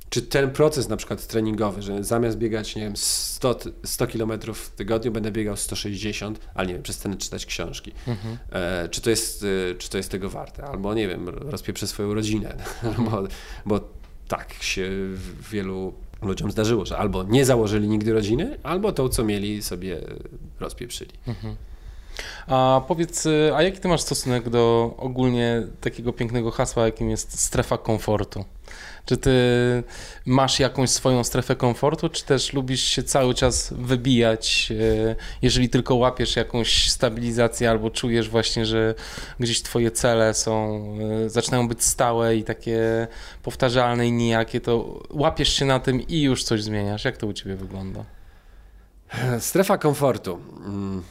Czy 0.10 0.22
ten 0.22 0.52
proces 0.52 0.90
na 0.90 0.98
przykład 0.98 1.28
treningowy, 1.28 1.82
że 1.82 2.04
zamiast 2.04 2.38
biegać, 2.38 2.76
nie 2.76 2.82
wiem, 2.82 2.98
100, 2.98 3.60
100 3.84 4.08
km 4.08 4.32
w 4.54 4.70
tygodniu, 4.70 5.12
będę 5.12 5.32
biegał 5.32 5.58
160, 5.58 6.40
ale 6.54 6.68
nie 6.68 6.74
wiem, 6.74 6.84
przestanę 6.84 7.18
czytać 7.18 7.46
książki. 7.46 7.92
Mhm. 8.08 8.38
E, 8.52 8.90
czy, 8.90 9.02
to 9.02 9.10
jest, 9.10 9.46
e, 9.72 9.76
czy 9.76 9.90
to 9.90 9.98
jest 9.98 10.12
tego 10.12 10.30
warte? 10.30 10.64
Albo, 10.64 10.94
nie 10.94 11.08
wiem, 11.08 11.30
rozpieprzę 11.30 11.88
swoją 11.88 12.14
rodzinę, 12.14 12.56
mhm. 12.84 13.10
bo, 13.10 13.24
bo 13.66 13.99
tak 14.30 14.54
się 14.54 14.90
wielu 15.52 15.94
ludziom 16.22 16.52
zdarzyło, 16.52 16.86
że 16.86 16.98
albo 16.98 17.24
nie 17.24 17.46
założyli 17.46 17.88
nigdy 17.88 18.14
rodziny, 18.14 18.58
albo 18.64 18.92
to, 18.92 19.10
co 19.10 19.24
mieli, 19.24 19.64
sobie 19.64 20.02
rozpieprzyli. 20.60 21.12
Mhm. 21.28 21.56
A 22.48 22.82
powiedz, 22.88 23.28
a 23.56 23.64
jaki 23.64 23.80
ty 23.80 23.88
masz 23.88 24.02
stosunek 24.02 24.50
do 24.50 24.94
ogólnie 24.98 25.68
takiego 25.82 26.14
pięknego 26.14 26.52
hasła, 26.52 26.86
jakim 26.86 27.10
jest 27.10 27.40
strefa 27.40 27.78
komfortu? 27.78 28.46
Czy 29.06 29.18
ty 29.18 29.34
masz 30.26 30.60
jakąś 30.60 30.90
swoją 30.90 31.24
strefę 31.24 31.56
komfortu, 31.56 32.10
czy 32.10 32.26
też 32.26 32.54
lubisz 32.54 32.84
się 32.84 33.04
cały 33.04 33.34
czas 33.34 33.74
wybijać, 33.78 34.72
e, 35.12 35.16
jeżeli 35.42 35.70
tylko 35.70 35.96
łapiesz 35.96 36.36
jakąś 36.36 36.92
stabilizację 36.92 37.70
albo 37.70 37.90
czujesz 37.90 38.30
właśnie, 38.30 38.66
że 38.66 38.96
gdzieś 39.40 39.62
twoje 39.62 39.92
cele 39.92 40.34
są, 40.34 40.84
e, 41.26 41.30
zaczynają 41.30 41.68
być 41.68 41.84
stałe 41.84 42.36
i 42.36 42.44
takie 42.44 43.08
powtarzalne 43.44 44.08
i 44.08 44.12
nijakie, 44.12 44.62
to 44.62 45.04
łapiesz 45.10 45.54
się 45.54 45.66
na 45.66 45.80
tym 45.80 46.02
i 46.02 46.22
już 46.22 46.44
coś 46.44 46.64
zmieniasz. 46.64 47.06
Jak 47.06 47.18
to 47.18 47.28
u 47.28 47.34
ciebie 47.34 47.56
wygląda? 47.56 48.04
Strefa 49.40 49.78
komfortu. 49.78 50.40
Mm, 50.66 51.04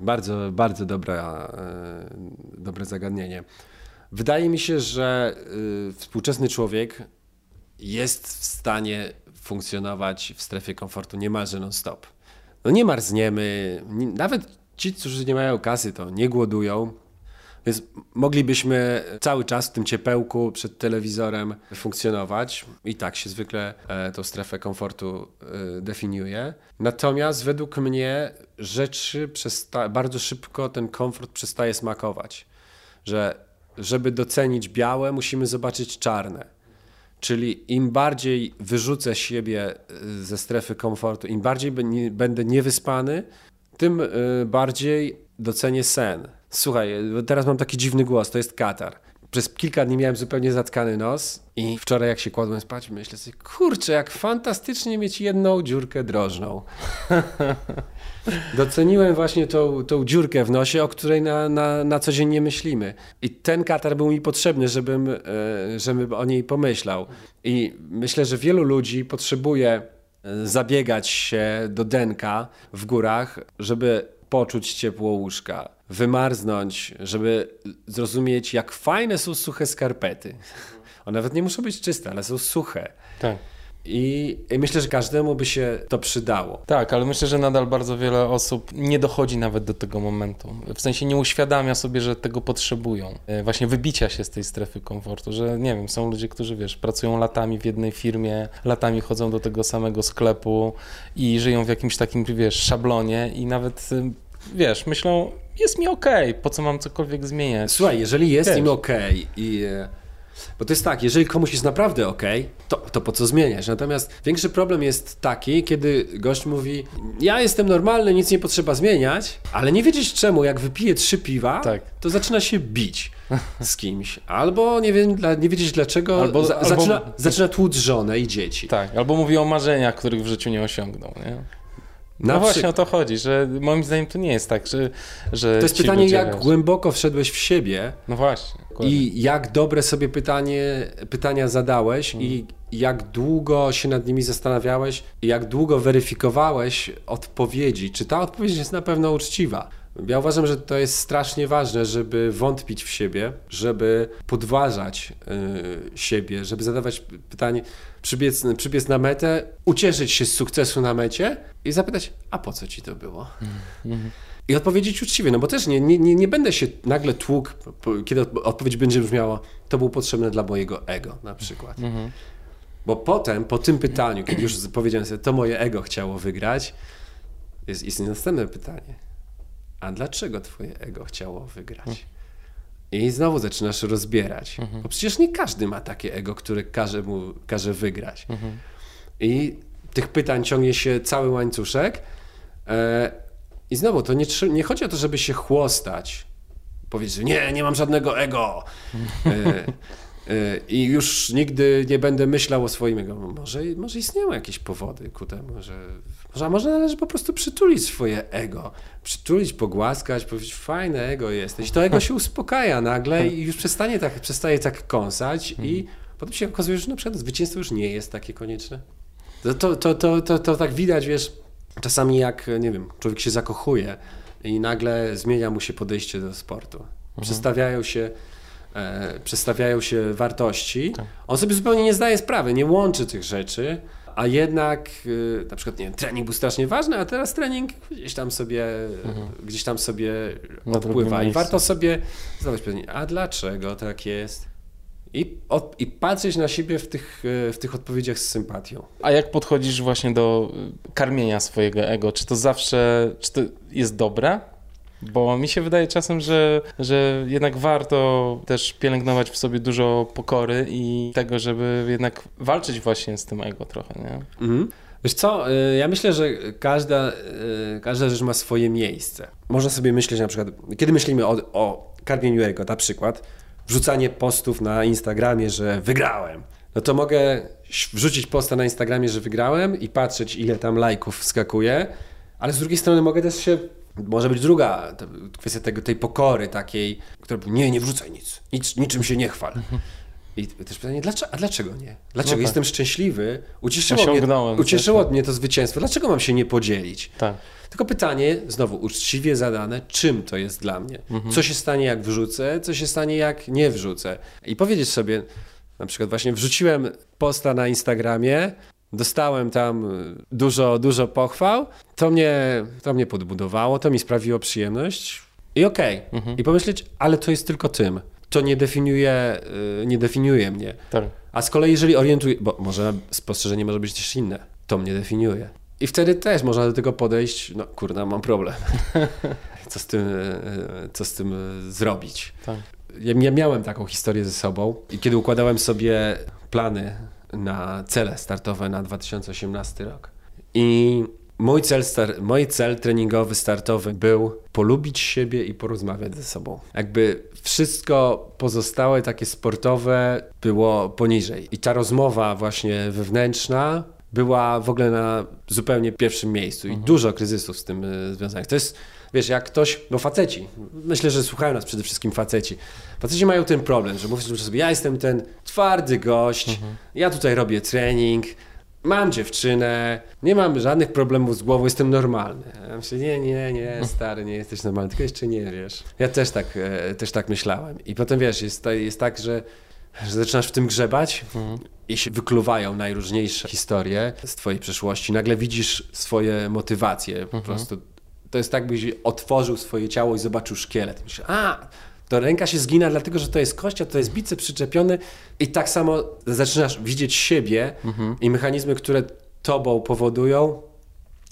bardzo, 0.00 0.52
bardzo 0.52 0.86
dobra, 0.86 1.48
e, 1.58 2.10
dobre 2.58 2.84
zagadnienie. 2.84 3.44
Wydaje 4.14 4.48
mi 4.48 4.58
się, 4.58 4.80
że 4.80 5.36
współczesny 5.96 6.48
człowiek 6.48 7.02
jest 7.78 8.28
w 8.28 8.44
stanie 8.44 9.12
funkcjonować 9.42 10.34
w 10.36 10.42
strefie 10.42 10.74
komfortu 10.74 11.16
niemalże 11.16 11.60
non-stop. 11.60 12.06
No 12.64 12.70
nie 12.70 12.84
marzniemy, 12.84 13.82
nawet 14.14 14.58
ci, 14.76 14.94
którzy 14.94 15.24
nie 15.24 15.34
mają 15.34 15.58
kasy, 15.58 15.92
to 15.92 16.10
nie 16.10 16.28
głodują, 16.28 16.92
więc 17.66 17.82
moglibyśmy 18.14 19.04
cały 19.20 19.44
czas 19.44 19.68
w 19.68 19.72
tym 19.72 19.84
ciepełku 19.84 20.52
przed 20.52 20.78
telewizorem 20.78 21.54
funkcjonować 21.74 22.64
i 22.84 22.94
tak 22.94 23.16
się 23.16 23.30
zwykle 23.30 23.74
e, 23.88 24.12
tą 24.12 24.22
strefę 24.22 24.58
komfortu 24.58 25.28
e, 25.78 25.80
definiuje. 25.80 26.54
Natomiast 26.78 27.44
według 27.44 27.76
mnie 27.78 28.34
rzeczy 28.58 29.30
bardzo 29.90 30.18
szybko 30.18 30.68
ten 30.68 30.88
komfort 30.88 31.30
przestaje 31.30 31.74
smakować, 31.74 32.46
że 33.04 33.53
żeby 33.78 34.12
docenić 34.12 34.68
białe, 34.68 35.12
musimy 35.12 35.46
zobaczyć 35.46 35.98
czarne. 35.98 36.46
Czyli 37.20 37.72
im 37.74 37.90
bardziej 37.90 38.54
wyrzucę 38.60 39.14
siebie 39.14 39.74
y, 40.20 40.24
ze 40.24 40.38
strefy 40.38 40.74
komfortu, 40.74 41.26
im 41.26 41.40
bardziej 41.40 41.72
będę 42.10 42.44
niewyspany, 42.44 43.22
tym 43.76 44.00
y, 44.00 44.46
bardziej 44.46 45.18
docenię 45.38 45.84
sen. 45.84 46.28
Słuchaj, 46.50 46.94
teraz 47.26 47.46
mam 47.46 47.56
taki 47.56 47.76
dziwny 47.76 48.04
głos, 48.04 48.30
to 48.30 48.38
jest 48.38 48.52
katar. 48.52 48.96
Przez 49.30 49.48
kilka 49.54 49.86
dni 49.86 49.96
miałem 49.96 50.16
zupełnie 50.16 50.52
zatkany 50.52 50.96
nos 50.96 51.42
i 51.56 51.78
wczoraj 51.78 52.08
jak 52.08 52.18
się 52.18 52.30
kładłem 52.30 52.60
spać, 52.60 52.90
myślę 52.90 53.18
sobie, 53.18 53.36
kurczę, 53.44 53.92
jak 53.92 54.10
fantastycznie 54.10 54.98
mieć 54.98 55.20
jedną 55.20 55.62
dziurkę 55.62 56.04
drożną. 56.04 56.62
Doceniłem 58.56 59.14
właśnie 59.14 59.46
tą, 59.46 59.84
tą 59.84 60.04
dziurkę 60.04 60.44
w 60.44 60.50
nosie, 60.50 60.82
o 60.82 60.88
której 60.88 61.22
na, 61.22 61.48
na, 61.48 61.84
na 61.84 61.98
co 61.98 62.12
dzień 62.12 62.28
nie 62.28 62.40
myślimy. 62.40 62.94
I 63.22 63.30
ten 63.30 63.64
katar 63.64 63.96
był 63.96 64.10
mi 64.10 64.20
potrzebny, 64.20 64.68
żebym, 64.68 65.08
e, 65.08 65.18
żebym 65.80 66.12
o 66.12 66.24
niej 66.24 66.44
pomyślał. 66.44 67.06
I 67.44 67.74
myślę, 67.90 68.24
że 68.24 68.38
wielu 68.38 68.62
ludzi 68.62 69.04
potrzebuje 69.04 69.82
e, 70.24 70.46
zabiegać 70.46 71.08
się 71.08 71.44
do 71.68 71.84
denka 71.84 72.48
w 72.72 72.84
górach, 72.84 73.38
żeby 73.58 74.08
poczuć 74.28 74.74
ciepło 74.74 75.10
łóżka, 75.10 75.68
wymarznąć, 75.88 76.94
żeby 77.00 77.48
zrozumieć, 77.86 78.54
jak 78.54 78.72
fajne 78.72 79.18
są 79.18 79.34
suche 79.34 79.66
skarpety. 79.66 80.34
One 81.06 81.18
nawet 81.18 81.34
nie 81.34 81.42
muszą 81.42 81.62
być 81.62 81.80
czyste, 81.80 82.10
ale 82.10 82.22
są 82.22 82.38
suche. 82.38 82.92
Tak. 83.20 83.36
I, 83.84 84.36
myślę, 84.58 84.80
że 84.80 84.88
każdemu 84.88 85.34
by 85.34 85.44
się 85.46 85.78
to 85.88 85.98
przydało. 85.98 86.62
Tak, 86.66 86.92
ale 86.92 87.04
myślę, 87.04 87.28
że 87.28 87.38
nadal 87.38 87.66
bardzo 87.66 87.98
wiele 87.98 88.26
osób 88.28 88.70
nie 88.72 88.98
dochodzi 88.98 89.36
nawet 89.38 89.64
do 89.64 89.74
tego 89.74 90.00
momentu. 90.00 90.48
W 90.74 90.80
sensie 90.80 91.06
nie 91.06 91.16
uświadamia 91.16 91.74
sobie, 91.74 92.00
że 92.00 92.16
tego 92.16 92.40
potrzebują. 92.40 93.14
E, 93.26 93.42
Właśnie 93.42 93.66
wybicia 93.66 94.08
się 94.08 94.24
z 94.24 94.30
tej 94.30 94.44
strefy 94.44 94.80
komfortu, 94.80 95.32
że 95.32 95.58
nie 95.58 95.74
wiem, 95.74 95.88
są 95.88 96.10
ludzie, 96.10 96.28
którzy 96.28 96.56
wiesz, 96.56 96.76
pracują 96.76 97.18
latami 97.18 97.58
w 97.58 97.64
jednej 97.64 97.92
firmie, 97.92 98.48
latami 98.64 99.00
chodzą 99.00 99.30
do 99.30 99.40
tego 99.40 99.64
samego 99.64 100.02
sklepu 100.02 100.72
i 101.16 101.40
żyją 101.40 101.64
w 101.64 101.68
jakimś 101.68 101.96
takim, 101.96 102.24
wiesz, 102.24 102.54
szablonie 102.54 103.30
i 103.34 103.46
nawet 103.46 103.88
y, 103.92 104.02
wiesz, 104.54 104.86
myślą, 104.86 105.30
jest 105.60 105.78
mi 105.78 105.88
okej, 105.88 106.34
po 106.34 106.50
co 106.50 106.62
mam 106.62 106.78
cokolwiek 106.78 107.26
zmieniać. 107.26 107.70
Słuchaj, 107.70 107.98
jeżeli 108.00 108.30
jest 108.30 108.50
Wiesz. 108.50 108.58
im 108.58 108.68
okej 108.68 109.26
i... 109.36 109.64
Bo 110.58 110.64
to 110.64 110.72
jest 110.72 110.84
tak, 110.84 111.02
jeżeli 111.02 111.26
komuś 111.26 111.52
jest 111.52 111.64
naprawdę 111.64 112.08
okej, 112.08 112.48
to, 112.68 112.76
to 112.76 113.00
po 113.00 113.12
co 113.12 113.26
zmieniać? 113.26 113.68
Natomiast 113.68 114.10
większy 114.24 114.48
problem 114.50 114.82
jest 114.82 115.20
taki, 115.20 115.64
kiedy 115.64 116.06
gość 116.14 116.46
mówi, 116.46 116.84
ja 117.20 117.40
jestem 117.40 117.68
normalny, 117.68 118.14
nic 118.14 118.30
nie 118.30 118.38
potrzeba 118.38 118.74
zmieniać, 118.74 119.38
ale 119.52 119.72
nie 119.72 119.82
wiedzieć 119.82 120.12
czemu, 120.12 120.44
jak 120.44 120.60
wypije 120.60 120.94
trzy 120.94 121.18
piwa, 121.18 121.60
Tak. 121.60 121.82
to 122.00 122.10
zaczyna 122.10 122.40
się 122.40 122.58
bić 122.58 123.12
z 123.60 123.76
kimś. 123.76 124.20
Albo 124.26 124.80
nie, 124.80 124.92
wiem, 124.92 125.14
dla, 125.14 125.34
nie 125.34 125.48
wiedzieć 125.48 125.72
dlaczego, 125.72 126.22
Albo- 126.22 126.44
za, 126.46 126.54
albo- 126.56 126.68
zaczyna, 126.68 127.00
zaczyna 127.16 127.48
tłuc 127.48 127.76
żonę 127.76 128.18
i 128.18 128.26
dzieci. 128.26 128.68
Tak, 128.68 128.96
albo 128.96 129.16
mówi 129.16 129.36
o 129.36 129.44
marzeniach, 129.44 129.94
których 129.94 130.22
w 130.22 130.26
życiu 130.26 130.50
nie 130.50 130.62
osiągnął, 130.62 131.14
nie? 131.16 131.36
No 132.20 132.34
Na 132.34 132.40
właśnie 132.40 132.62
przy- 132.62 132.68
o 132.68 132.72
to 132.72 132.84
chodzi, 132.84 133.18
że 133.18 133.48
moim 133.60 133.84
zdaniem 133.84 134.06
to 134.06 134.18
nie 134.18 134.32
jest 134.32 134.48
tak, 134.48 134.66
że, 134.66 134.90
że 135.32 135.56
To 135.58 135.62
jest 135.62 135.76
pytanie, 135.76 136.06
jak 136.08 136.34
wiesz- 136.34 136.42
głęboko 136.44 136.92
wszedłeś 136.92 137.30
w 137.30 137.36
siebie 137.36 137.92
No 138.08 138.16
właśnie. 138.16 138.60
i 138.80 139.22
jak 139.22 139.52
dobre 139.52 139.82
sobie 139.82 140.08
pytanie, 140.08 140.86
pytania 141.10 141.48
zadałeś 141.48 142.14
i 142.20 142.46
jak 142.72 143.02
długo 143.02 143.72
się 143.72 143.88
nad 143.88 144.06
nimi 144.06 144.22
zastanawiałeś 144.22 145.02
i 145.22 145.26
jak 145.26 145.44
długo 145.44 145.78
weryfikowałeś 145.78 146.90
odpowiedzi, 147.06 147.90
czy 147.90 148.04
ta 148.04 148.20
odpowiedź 148.20 148.56
jest 148.56 148.72
na 148.72 148.82
pewno 148.82 149.12
uczciwa. 149.12 149.68
Ja 150.06 150.18
uważam, 150.18 150.46
że 150.46 150.56
to 150.56 150.78
jest 150.78 150.98
strasznie 150.98 151.48
ważne, 151.48 151.84
żeby 151.86 152.32
wątpić 152.32 152.84
w 152.84 152.88
siebie, 152.90 153.32
żeby 153.48 154.08
podważać 154.26 155.12
y, 155.94 155.98
siebie, 155.98 156.44
żeby 156.44 156.64
zadawać 156.64 157.02
pytanie, 157.30 157.62
przybiec, 158.02 158.42
przybiec 158.56 158.88
na 158.88 158.98
metę, 158.98 159.46
ucieszyć 159.64 160.12
się 160.12 160.26
z 160.26 160.32
sukcesu 160.32 160.80
na 160.80 160.94
mecie 160.94 161.36
i 161.64 161.72
zapytać, 161.72 162.12
a 162.30 162.38
po 162.38 162.52
co 162.52 162.66
ci 162.66 162.82
to 162.82 162.94
było? 162.94 163.26
I 164.48 164.56
odpowiedzieć 164.56 165.02
uczciwie, 165.02 165.30
no 165.30 165.38
bo 165.38 165.46
też 165.46 165.66
nie, 165.66 165.80
nie, 165.80 165.98
nie, 165.98 166.14
nie 166.14 166.28
będę 166.28 166.52
się 166.52 166.66
nagle 166.84 167.14
tłukł, 167.14 167.50
kiedy 168.04 168.22
odpo- 168.22 168.40
odpowiedź 168.42 168.76
będzie 168.76 169.00
brzmiała, 169.00 169.40
to 169.68 169.78
był 169.78 169.90
potrzebne 169.90 170.30
dla 170.30 170.42
mojego 170.42 170.86
ego 170.86 171.18
na 171.22 171.34
przykład. 171.34 171.76
Bo 172.86 172.96
potem, 172.96 173.44
po 173.44 173.58
tym 173.58 173.78
pytaniu, 173.78 174.24
kiedy 174.24 174.42
już 174.42 174.68
powiedziałem 174.68 175.06
sobie, 175.06 175.18
to 175.18 175.32
moje 175.32 175.58
ego 175.60 175.82
chciało 175.82 176.18
wygrać, 176.18 176.74
jest, 177.66 177.82
jest 177.84 178.00
następne 178.00 178.46
pytanie. 178.48 178.94
A 179.84 179.92
dlaczego 179.92 180.40
twoje 180.40 180.78
ego 180.78 181.04
chciało 181.04 181.40
wygrać? 181.40 182.06
I 182.92 183.10
znowu 183.10 183.38
zaczynasz 183.38 183.82
rozbierać. 183.82 184.56
Bo 184.82 184.88
przecież 184.88 185.18
nie 185.18 185.32
każdy 185.32 185.66
ma 185.66 185.80
takie 185.80 186.14
ego, 186.14 186.34
które 186.34 186.62
każe 186.64 187.02
mu 187.02 187.34
każe 187.46 187.72
wygrać. 187.72 188.26
I 189.20 189.56
tych 189.92 190.08
pytań 190.08 190.44
ciągnie 190.44 190.74
się 190.74 191.00
cały 191.00 191.28
łańcuszek. 191.28 192.02
E, 192.66 193.12
I 193.70 193.76
znowu, 193.76 194.02
to 194.02 194.12
nie, 194.12 194.26
nie 194.50 194.62
chodzi 194.62 194.84
o 194.84 194.88
to, 194.88 194.96
żeby 194.96 195.18
się 195.18 195.32
chłostać. 195.32 196.26
Powiedzieć, 196.90 197.14
że 197.14 197.24
nie, 197.24 197.52
nie 197.52 197.62
mam 197.62 197.74
żadnego 197.74 198.18
ego. 198.18 198.64
E, 199.26 199.30
e, 200.28 200.56
I 200.68 200.84
już 200.84 201.30
nigdy 201.30 201.86
nie 201.88 201.98
będę 201.98 202.26
myślał 202.26 202.64
o 202.64 202.68
swoim 202.68 202.98
ego. 202.98 203.14
Może, 203.14 203.62
może 203.76 203.98
istnieją 203.98 204.32
jakieś 204.32 204.58
powody 204.58 205.08
ku 205.08 205.26
temu, 205.26 205.62
że 205.62 205.86
może, 206.34 206.50
może 206.50 206.70
należy 206.70 206.96
po 206.96 207.06
prostu 207.06 207.32
przytulić 207.32 207.86
swoje 207.86 208.30
ego. 208.30 208.72
Przytulić, 209.02 209.52
pogłaskać, 209.52 210.24
powiedzieć, 210.24 210.54
fajne 210.54 211.06
ego 211.06 211.30
jesteś. 211.30 211.70
To 211.70 211.84
ego 211.84 212.00
się 212.00 212.14
uspokaja 212.14 212.80
nagle 212.80 213.28
i 213.28 213.42
już 213.42 213.56
przestanie 213.56 213.98
tak, 213.98 214.20
przestaje 214.20 214.58
tak 214.58 214.86
kąsać 214.86 215.54
i 215.62 215.86
potem 216.18 216.32
się 216.32 216.48
okazuje, 216.48 216.78
że 216.78 216.88
na 216.88 216.96
przykład 216.96 217.16
zwycięstwo 217.18 217.58
już 217.58 217.70
nie 217.70 217.92
jest 217.92 218.12
takie 218.12 218.32
konieczne. 218.32 218.80
To, 219.42 219.54
to, 219.54 219.76
to, 219.76 219.94
to, 219.94 220.20
to, 220.20 220.38
to 220.38 220.56
tak 220.56 220.74
widać, 220.74 221.06
wiesz, 221.06 221.32
czasami 221.80 222.18
jak, 222.18 222.50
nie 222.60 222.72
wiem, 222.72 222.88
człowiek 222.98 223.20
się 223.20 223.30
zakochuje 223.30 223.96
i 224.44 224.60
nagle 224.60 225.16
zmienia 225.16 225.50
mu 225.50 225.60
się 225.60 225.72
podejście 225.72 226.20
do 226.20 226.34
sportu. 226.34 226.86
Przestawiają 227.20 227.82
się, 227.82 228.10
e, 228.74 229.20
przestawiają 229.24 229.80
się 229.80 230.14
wartości. 230.14 230.94
On 231.26 231.38
sobie 231.38 231.54
zupełnie 231.54 231.84
nie 231.84 231.94
zdaje 231.94 232.18
sprawy, 232.18 232.54
nie 232.54 232.66
łączy 232.66 233.06
tych 233.06 233.22
rzeczy, 233.22 233.80
a 234.16 234.26
jednak 234.26 234.90
y, 235.06 235.46
na 235.50 235.56
przykład, 235.56 235.78
nie 235.78 235.84
wiem, 235.84 235.94
trening 235.94 236.24
był 236.24 236.34
strasznie 236.34 236.66
ważny, 236.66 236.98
a 236.98 237.04
teraz 237.04 237.34
trening 237.34 237.70
gdzieś 237.90 238.14
tam 238.14 238.30
sobie, 238.30 238.64
gdzieś 239.42 239.64
tam 239.64 239.78
sobie 239.78 240.12
Na 240.66 240.78
odpływa 240.78 241.22
i 241.22 241.32
warto 241.32 241.60
sobie 241.60 241.98
zadać 242.40 242.60
pytanie, 242.60 242.90
a 242.90 243.06
dlaczego 243.06 243.76
tak 243.76 244.06
jest? 244.06 244.54
I, 245.14 245.38
od, 245.48 245.80
I 245.80 245.86
patrzeć 245.86 246.36
na 246.36 246.48
siebie 246.48 246.78
w 246.78 246.88
tych, 246.88 247.22
e, 247.48 247.52
w 247.52 247.58
tych 247.58 247.74
odpowiedziach 247.74 248.18
z 248.18 248.28
sympatią. 248.28 248.82
A 249.02 249.10
jak 249.10 249.30
podchodzisz 249.30 249.82
właśnie 249.82 250.12
do 250.12 250.52
y, 250.88 250.92
karmienia 250.94 251.40
swojego 251.40 251.80
ego? 251.80 252.12
Czy 252.12 252.26
to 252.26 252.36
zawsze, 252.36 253.10
czy 253.20 253.32
to 253.32 253.40
jest 253.70 253.96
dobre? 253.96 254.40
Bo 255.12 255.38
mi 255.38 255.48
się 255.48 255.62
wydaje 255.62 255.86
czasem, 255.86 256.20
że, 256.20 256.60
że 256.78 257.24
jednak 257.26 257.56
warto 257.56 258.40
też 258.46 258.72
pielęgnować 258.72 259.30
w 259.30 259.36
sobie 259.36 259.60
dużo 259.60 260.06
pokory 260.14 260.66
i 260.68 261.12
tego, 261.14 261.38
żeby 261.38 261.86
jednak 261.88 262.22
walczyć 262.38 262.80
właśnie 262.80 263.18
z 263.18 263.24
tym 263.24 263.40
ego 263.40 263.64
trochę, 263.64 263.94
nie? 264.00 264.46
Mhm. 264.46 264.70
Wiesz 265.04 265.14
co, 265.14 265.50
y, 265.50 265.76
ja 265.76 265.88
myślę, 265.88 266.12
że 266.12 266.30
każda, 266.58 267.12
y, 267.76 267.80
każda 267.80 268.08
rzecz 268.08 268.20
ma 268.20 268.34
swoje 268.34 268.70
miejsce. 268.70 269.26
Można 269.48 269.70
sobie 269.70 269.92
myśleć 269.92 270.20
na 270.20 270.28
przykład, 270.28 270.48
kiedy 270.78 270.92
myślimy 270.92 271.26
o, 271.26 271.36
o 271.52 271.94
karmieniu 272.04 272.42
ego, 272.42 272.64
na 272.64 272.76
przykład 272.76 273.22
wrzucanie 273.66 274.10
postów 274.10 274.60
na 274.60 274.84
Instagramie, 274.84 275.50
że 275.50 275.80
wygrałem, 275.80 276.42
no 276.74 276.80
to 276.80 276.94
mogę 276.94 277.42
wrzucić 277.92 278.26
posta 278.26 278.56
na 278.56 278.64
Instagramie, 278.64 279.08
że 279.08 279.20
wygrałem 279.20 279.80
i 279.80 279.88
patrzeć 279.88 280.36
ile 280.36 280.56
tam 280.56 280.76
lajków 280.76 281.18
wskakuje, 281.18 281.86
ale 282.38 282.52
z 282.52 282.58
drugiej 282.58 282.78
strony 282.78 283.02
mogę 283.02 283.22
też 283.22 283.36
się, 283.36 283.58
może 283.96 284.28
być 284.28 284.40
druga 284.40 284.92
to 284.92 285.06
kwestia 285.38 285.60
tego, 285.60 285.82
tej 285.82 285.96
pokory 285.96 286.48
takiej, 286.48 286.98
która 287.20 287.38
mówi, 287.38 287.50
nie, 287.50 287.70
nie 287.70 287.80
wrzucaj 287.80 288.10
nic, 288.10 288.40
nic 288.52 288.76
niczym 288.76 289.02
się 289.04 289.16
nie 289.16 289.28
chwal. 289.28 289.62
I 290.36 290.46
też 290.46 290.78
pytanie, 290.78 291.00
dlaczego, 291.00 291.34
a 291.34 291.36
dlaczego 291.36 291.76
nie? 291.76 291.96
Dlaczego 292.14 292.36
tak. 292.36 292.42
jestem 292.42 292.64
szczęśliwy? 292.64 293.42
Ucieszyło, 293.60 294.06
mnie, 294.06 294.56
ucieszyło 294.58 295.10
mnie 295.10 295.22
to 295.22 295.32
zwycięstwo. 295.32 295.80
Dlaczego 295.80 296.08
mam 296.08 296.20
się 296.20 296.32
nie 296.32 296.44
podzielić? 296.44 297.10
Tak. 297.18 297.34
Tylko 297.68 297.84
pytanie, 297.84 298.36
znowu 298.48 298.76
uczciwie 298.76 299.36
zadane, 299.36 299.80
czym 299.88 300.22
to 300.22 300.36
jest 300.36 300.60
dla 300.60 300.80
mnie? 300.80 300.98
Co 301.30 301.42
się 301.42 301.54
stanie, 301.54 301.84
jak 301.84 302.02
wrzucę? 302.02 302.60
Co 302.60 302.74
się 302.74 302.86
stanie, 302.86 303.16
jak 303.16 303.48
nie 303.48 303.70
wrzucę? 303.70 304.18
I 304.46 304.56
powiedzieć 304.56 304.88
sobie, 304.88 305.22
na 305.78 305.86
przykład 305.86 306.10
właśnie 306.10 306.32
wrzuciłem 306.32 306.88
posta 307.18 307.54
na 307.54 307.68
Instagramie, 307.68 308.52
dostałem 308.94 309.50
tam 309.50 309.84
y, 309.84 310.14
dużo, 310.32 310.78
dużo 310.78 311.08
pochwał, 311.08 311.66
to 311.96 312.10
mnie, 312.10 312.64
to 312.82 312.94
mnie 312.94 313.06
podbudowało, 313.06 313.78
to 313.78 313.90
mi 313.90 313.98
sprawiło 313.98 314.38
przyjemność 314.38 315.22
i 315.54 315.64
okej. 315.64 316.02
I 316.36 316.42
pomyśleć, 316.42 316.84
ale 316.98 317.18
to 317.18 317.30
jest 317.30 317.46
tylko 317.46 317.68
tym. 317.68 318.00
To 318.30 318.40
nie 318.40 318.56
definiuje, 318.56 319.40
y, 319.82 319.86
nie 319.86 319.98
definiuje 319.98 320.50
mnie. 320.50 320.74
Tak. 320.90 321.04
A 321.32 321.42
z 321.42 321.50
kolei, 321.50 321.70
jeżeli 321.70 321.96
orientuje, 321.96 322.36
bo 322.40 322.56
może 322.58 322.92
spostrzeżenie 323.10 323.64
może 323.64 323.80
być 323.80 323.92
też 323.92 324.16
inne, 324.16 324.38
to 324.66 324.78
mnie 324.78 324.94
definiuje. 324.94 325.48
I 325.80 325.86
wtedy 325.86 326.14
też 326.14 326.42
można 326.42 326.66
do 326.66 326.72
tego 326.72 326.92
podejść, 326.92 327.54
no 327.54 327.66
kurna, 327.66 328.06
mam 328.06 328.20
problem. 328.20 328.54
Co 329.68 329.78
z 329.78 329.86
tym, 329.86 330.08
e, 330.08 330.88
co 330.92 331.04
z 331.04 331.12
tym 331.12 331.34
zrobić? 331.72 332.32
Tak. 332.46 332.56
Ja 333.00 333.30
miałem 333.30 333.62
taką 333.62 333.86
historię 333.86 334.24
ze 334.24 334.32
sobą 334.32 334.74
i 334.90 334.98
kiedy 334.98 335.16
układałem 335.16 335.58
sobie 335.58 336.18
plany 336.50 336.96
na 337.36 337.84
cele 337.88 338.18
startowe 338.18 338.68
na 338.68 338.82
2018 338.82 339.84
rok 339.84 340.10
i 340.54 341.04
mój 341.38 341.62
cel, 341.62 341.84
star, 341.84 342.22
mój 342.22 342.46
cel 342.46 342.76
treningowy, 342.76 343.34
startowy 343.34 343.94
był 343.94 344.40
polubić 344.52 344.98
siebie 344.98 345.44
i 345.44 345.54
porozmawiać 345.54 346.16
ze 346.16 346.24
sobą. 346.24 346.60
Jakby 346.74 347.22
wszystko 347.42 348.28
pozostałe, 348.38 349.02
takie 349.02 349.26
sportowe, 349.26 350.22
było 350.42 350.88
poniżej. 350.88 351.48
I 351.52 351.58
ta 351.58 351.72
rozmowa 351.72 352.34
właśnie 352.34 352.90
wewnętrzna 352.90 353.84
była 354.12 354.60
w 354.60 354.70
ogóle 354.70 354.90
na 354.90 355.26
zupełnie 355.48 355.92
pierwszym 355.92 356.32
miejscu 356.32 356.68
i 356.68 356.76
dużo 356.76 357.12
kryzysów 357.12 357.58
z 357.58 357.64
tym 357.64 357.84
y, 357.84 358.14
związanych. 358.14 358.46
To 358.46 358.54
jest, 358.54 358.76
wiesz, 359.14 359.28
jak 359.28 359.44
ktoś, 359.44 359.80
bo 359.90 359.98
faceci, 359.98 360.48
myślę, 360.84 361.10
że 361.10 361.22
słuchają 361.22 361.54
nas 361.54 361.64
przede 361.64 361.82
wszystkim 361.82 362.12
faceci. 362.12 362.56
Faceci 363.00 363.26
mają 363.26 363.44
ten 363.44 363.60
problem, 363.60 363.98
że 363.98 364.08
mówią 364.08 364.36
sobie, 364.36 364.58
ja 364.58 364.70
jestem 364.70 364.98
ten 364.98 365.22
twardy 365.44 365.98
gość, 365.98 366.60
ja 366.94 367.10
tutaj 367.10 367.34
robię 367.34 367.60
trening, 367.60 368.24
mam 368.82 369.12
dziewczynę, 369.12 370.00
nie 370.22 370.34
mam 370.34 370.60
żadnych 370.60 370.92
problemów 370.92 371.36
z 371.36 371.42
głową, 371.42 371.64
jestem 371.64 371.90
normalny. 371.90 372.44
Ja 372.68 372.76
myślę, 372.76 372.98
nie, 372.98 373.18
nie, 373.18 373.52
nie, 373.52 373.80
stary, 373.84 374.24
nie 374.24 374.36
jesteś 374.36 374.62
normalny, 374.62 374.88
tylko 374.88 375.02
jeszcze 375.02 375.26
nie 375.26 375.44
wiesz. 375.44 375.82
Ja 375.98 376.08
też 376.08 376.30
tak, 376.30 376.46
e, 376.56 376.94
też 376.94 377.12
tak 377.12 377.28
myślałem. 377.28 377.84
I 377.84 377.94
potem 377.94 378.18
wiesz, 378.18 378.42
jest, 378.42 378.66
jest 378.66 379.00
tak, 379.00 379.18
że 379.18 379.42
że 380.02 380.10
zaczynasz 380.10 380.46
w 380.46 380.52
tym 380.52 380.66
grzebać 380.66 381.24
i 381.88 381.96
się 381.96 382.10
wykluwają 382.10 382.76
najróżniejsze 382.76 383.48
historie 383.48 384.12
z 384.24 384.34
twojej 384.34 384.60
przeszłości. 384.60 385.12
Nagle 385.12 385.36
widzisz 385.36 385.88
swoje 385.92 386.48
motywacje. 386.48 387.26
Po 387.26 387.40
prostu 387.40 387.80
to 388.34 388.38
jest 388.38 388.52
tak, 388.52 388.66
byś 388.66 388.86
otworzył 389.04 389.56
swoje 389.56 389.88
ciało 389.88 390.14
i 390.14 390.18
zobaczył 390.18 390.56
szkielet. 390.56 391.02
Myślisz, 391.04 391.26
a, 391.26 391.66
to 392.08 392.20
ręka 392.20 392.46
się 392.46 392.58
zgina 392.58 392.90
dlatego, 392.90 393.18
że 393.18 393.28
to 393.28 393.38
jest 393.38 393.54
kość, 393.54 393.82
a 393.82 393.86
to 393.86 393.98
jest 393.98 394.12
bicep 394.12 394.38
przyczepiony 394.38 394.98
i 395.40 395.48
tak 395.48 395.68
samo 395.68 396.04
zaczynasz 396.26 396.82
widzieć 396.82 397.14
siebie 397.14 397.74
i 398.20 398.30
mechanizmy, 398.30 398.74
które 398.74 399.02
tobą 399.42 399.80
powodują 399.80 400.62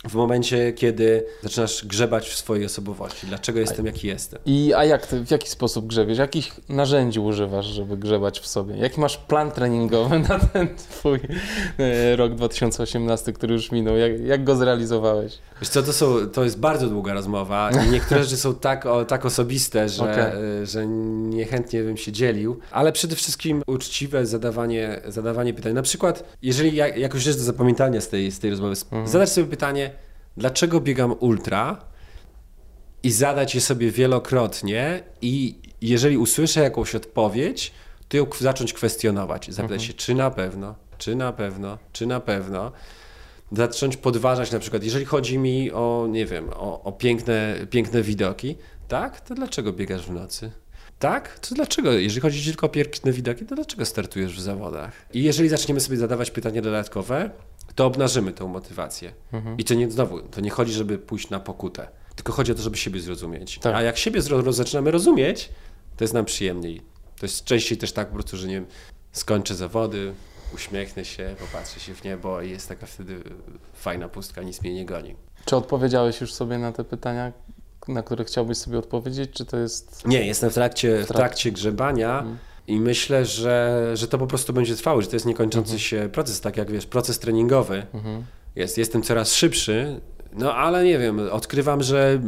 w 0.09 0.14
momencie, 0.14 0.72
kiedy 0.72 1.24
zaczynasz 1.42 1.86
grzebać 1.86 2.28
w 2.28 2.36
swojej 2.36 2.64
osobowości. 2.64 3.26
Dlaczego 3.26 3.61
jestem, 3.61 3.86
jaki 3.86 4.07
jestem. 4.07 4.40
I 4.46 4.72
a 4.76 4.84
jak 4.84 5.07
ty, 5.07 5.24
w 5.26 5.30
jaki 5.30 5.48
sposób 5.48 5.86
grzebiesz? 5.86 6.18
Jakich 6.18 6.61
narzędzi 6.68 7.20
używasz, 7.20 7.66
żeby 7.66 7.96
grzebać 7.96 8.40
w 8.40 8.46
sobie? 8.46 8.76
Jaki 8.76 9.00
masz 9.00 9.16
plan 9.16 9.50
treningowy 9.50 10.18
na 10.28 10.38
ten 10.38 10.76
twój 10.76 11.20
e, 11.78 12.16
rok 12.16 12.34
2018, 12.34 13.32
który 13.32 13.55
już 13.55 13.72
minął? 13.72 13.96
Jak, 13.96 14.20
jak 14.20 14.44
go 14.44 14.57
zrealizowałeś? 14.57 15.38
Wiesz 15.62 15.68
co, 15.68 15.82
to, 15.82 15.92
są, 15.92 16.28
to 16.28 16.44
jest 16.44 16.58
bardzo 16.58 16.88
długa 16.88 17.12
rozmowa 17.14 17.70
i 17.70 17.90
niektóre 17.92 18.24
rzeczy 18.24 18.36
są 18.36 18.54
tak, 18.54 18.86
o, 18.86 19.04
tak 19.04 19.26
osobiste, 19.26 19.88
że, 19.88 20.02
Okej. 20.02 20.62
y, 20.62 20.66
że 20.66 20.86
niechętnie 20.86 21.82
bym 21.82 21.96
się 21.96 22.12
dzielił, 22.12 22.58
ale 22.70 22.92
przede 22.92 23.16
wszystkim 23.16 23.62
uczciwe 23.66 24.26
zadawanie, 24.26 25.00
zadawanie 25.06 25.54
pytań. 25.54 25.72
Na 25.72 25.82
przykład, 25.82 26.36
jeżeli 26.42 26.76
ja, 26.76 26.88
jakąś 26.88 27.22
rzecz 27.22 27.36
do 27.36 27.42
zapamiętania 27.42 28.00
z 28.00 28.08
tej, 28.08 28.30
z 28.30 28.38
tej 28.38 28.50
rozmowy, 28.50 28.74
zadać 29.04 29.32
sobie 29.32 29.46
pytanie, 29.46 29.90
dlaczego 30.36 30.80
biegam 30.80 31.14
ultra 31.20 31.84
i 33.02 33.12
zadać 33.12 33.54
je 33.54 33.60
sobie 33.60 33.90
wielokrotnie 33.90 35.02
i 35.20 35.58
jeżeli 35.80 36.16
usłyszę 36.16 36.60
jakąś 36.60 36.94
odpowiedź, 36.94 37.72
to 38.08 38.16
ją 38.16 38.26
zacząć 38.38 38.72
kwestionować. 38.72 39.46
Zapytać 39.50 39.82
się, 39.82 39.92
czy 39.92 40.14
na 40.14 40.30
pewno, 40.30 40.74
czy 40.98 41.16
na 41.16 41.32
pewno, 41.32 41.78
czy 41.92 42.06
na 42.06 42.20
pewno 42.20 42.72
zacząć 43.57 43.96
podważać 43.96 44.53
na 44.53 44.59
przykład, 44.59 44.84
jeżeli 44.84 45.05
chodzi 45.05 45.38
mi 45.38 45.72
o, 45.72 46.07
nie 46.11 46.26
wiem, 46.26 46.50
o, 46.50 46.82
o 46.82 46.92
piękne, 46.92 47.66
piękne 47.70 48.03
widoki, 48.03 48.57
tak, 48.88 49.20
to 49.20 49.34
dlaczego 49.34 49.72
biegasz 49.72 50.07
w 50.07 50.11
nocy? 50.11 50.50
Tak? 50.98 51.38
To 51.38 51.55
dlaczego, 51.55 51.92
jeżeli 51.92 52.20
chodzi 52.20 52.44
tylko 52.44 52.66
o 52.66 52.68
piękne 52.68 53.12
widoki, 53.12 53.46
to 53.46 53.55
dlaczego 53.55 53.84
startujesz 53.84 54.36
w 54.36 54.40
zawodach? 54.40 54.92
I 55.14 55.22
jeżeli 55.22 55.48
zaczniemy 55.48 55.80
sobie 55.80 55.96
zadawać 55.96 56.30
pytania 56.30 56.62
dodatkowe, 56.62 57.30
to 57.74 57.86
obnażymy 57.86 58.32
tą 58.32 58.48
motywację. 58.48 59.12
I 59.59 59.64
to 59.64 59.74
nie, 59.74 59.90
znowu, 59.90 60.20
to 60.20 60.40
nie 60.40 60.50
chodzi, 60.50 60.72
żeby 60.72 60.98
pójść 60.98 61.30
na 61.30 61.40
pokutę, 61.40 61.88
tylko 62.16 62.32
chodzi 62.32 62.53
o 62.53 62.55
to, 62.55 62.62
żeby 62.62 62.76
siebie 62.76 63.00
zrozumieć. 63.00 63.59
Tak. 63.59 63.74
A 63.74 63.82
jak 63.82 63.98
siebie 63.98 64.22
zro, 64.22 64.53
zaczynamy 64.53 64.90
rozumieć, 64.90 65.48
to 65.96 66.05
jest 66.05 66.14
nam 66.14 66.24
przyjemniej. 66.24 66.80
To 67.18 67.26
jest 67.26 67.44
częściej 67.44 67.78
też 67.78 67.92
tak 67.92 68.09
po 68.09 68.14
prostu, 68.14 68.36
że 68.36 68.48
nie 68.48 68.55
wiem, 68.55 68.66
skończę 69.12 69.55
zawody, 69.55 70.14
uśmiechnę 70.55 71.05
się, 71.05 71.34
popatrzę 71.40 71.80
się 71.80 71.94
w 71.94 72.05
niebo 72.05 72.42
i 72.42 72.50
jest 72.50 72.68
taka 72.68 72.86
wtedy 72.86 73.22
fajna 73.74 74.09
pustka, 74.09 74.42
nic 74.42 74.62
mnie 74.62 74.74
nie 74.74 74.86
goni. 74.86 75.16
Czy 75.44 75.57
odpowiedziałeś 75.57 76.20
już 76.20 76.34
sobie 76.34 76.59
na 76.59 76.72
te 76.72 76.84
pytania, 76.84 77.32
na 77.88 78.03
które 78.03 78.24
chciałbyś 78.24 78.59
sobie 78.59 78.78
odpowiedzieć, 78.78 79.30
czy 79.30 79.44
to 79.44 79.57
jest... 79.57 80.07
Nie, 80.07 80.26
jestem 80.26 80.50
w 80.50 80.55
trakcie, 80.55 80.98
w 81.05 81.09
trak- 81.09 81.16
trakcie 81.16 81.53
grzebania 81.53 82.24
i 82.66 82.80
myślę, 82.80 83.26
że, 83.26 83.90
że 83.94 84.09
to 84.09 84.18
po 84.18 84.26
prostu 84.26 84.53
będzie 84.53 84.76
trwało, 84.76 85.03
że 85.03 85.09
to 85.09 85.16
jest 85.16 85.26
niekończący 85.26 85.78
się 85.78 86.09
proces, 86.12 86.40
tak 86.40 86.57
jak 86.57 86.70
wiesz, 86.70 86.86
proces 86.86 87.18
treningowy. 87.18 87.86
Jest, 88.57 88.78
jestem 88.78 89.03
coraz 89.03 89.34
szybszy, 89.34 90.00
no 90.32 90.55
ale 90.55 90.84
nie 90.84 90.98
wiem, 90.98 91.28
odkrywam, 91.32 91.82
że 91.82 92.20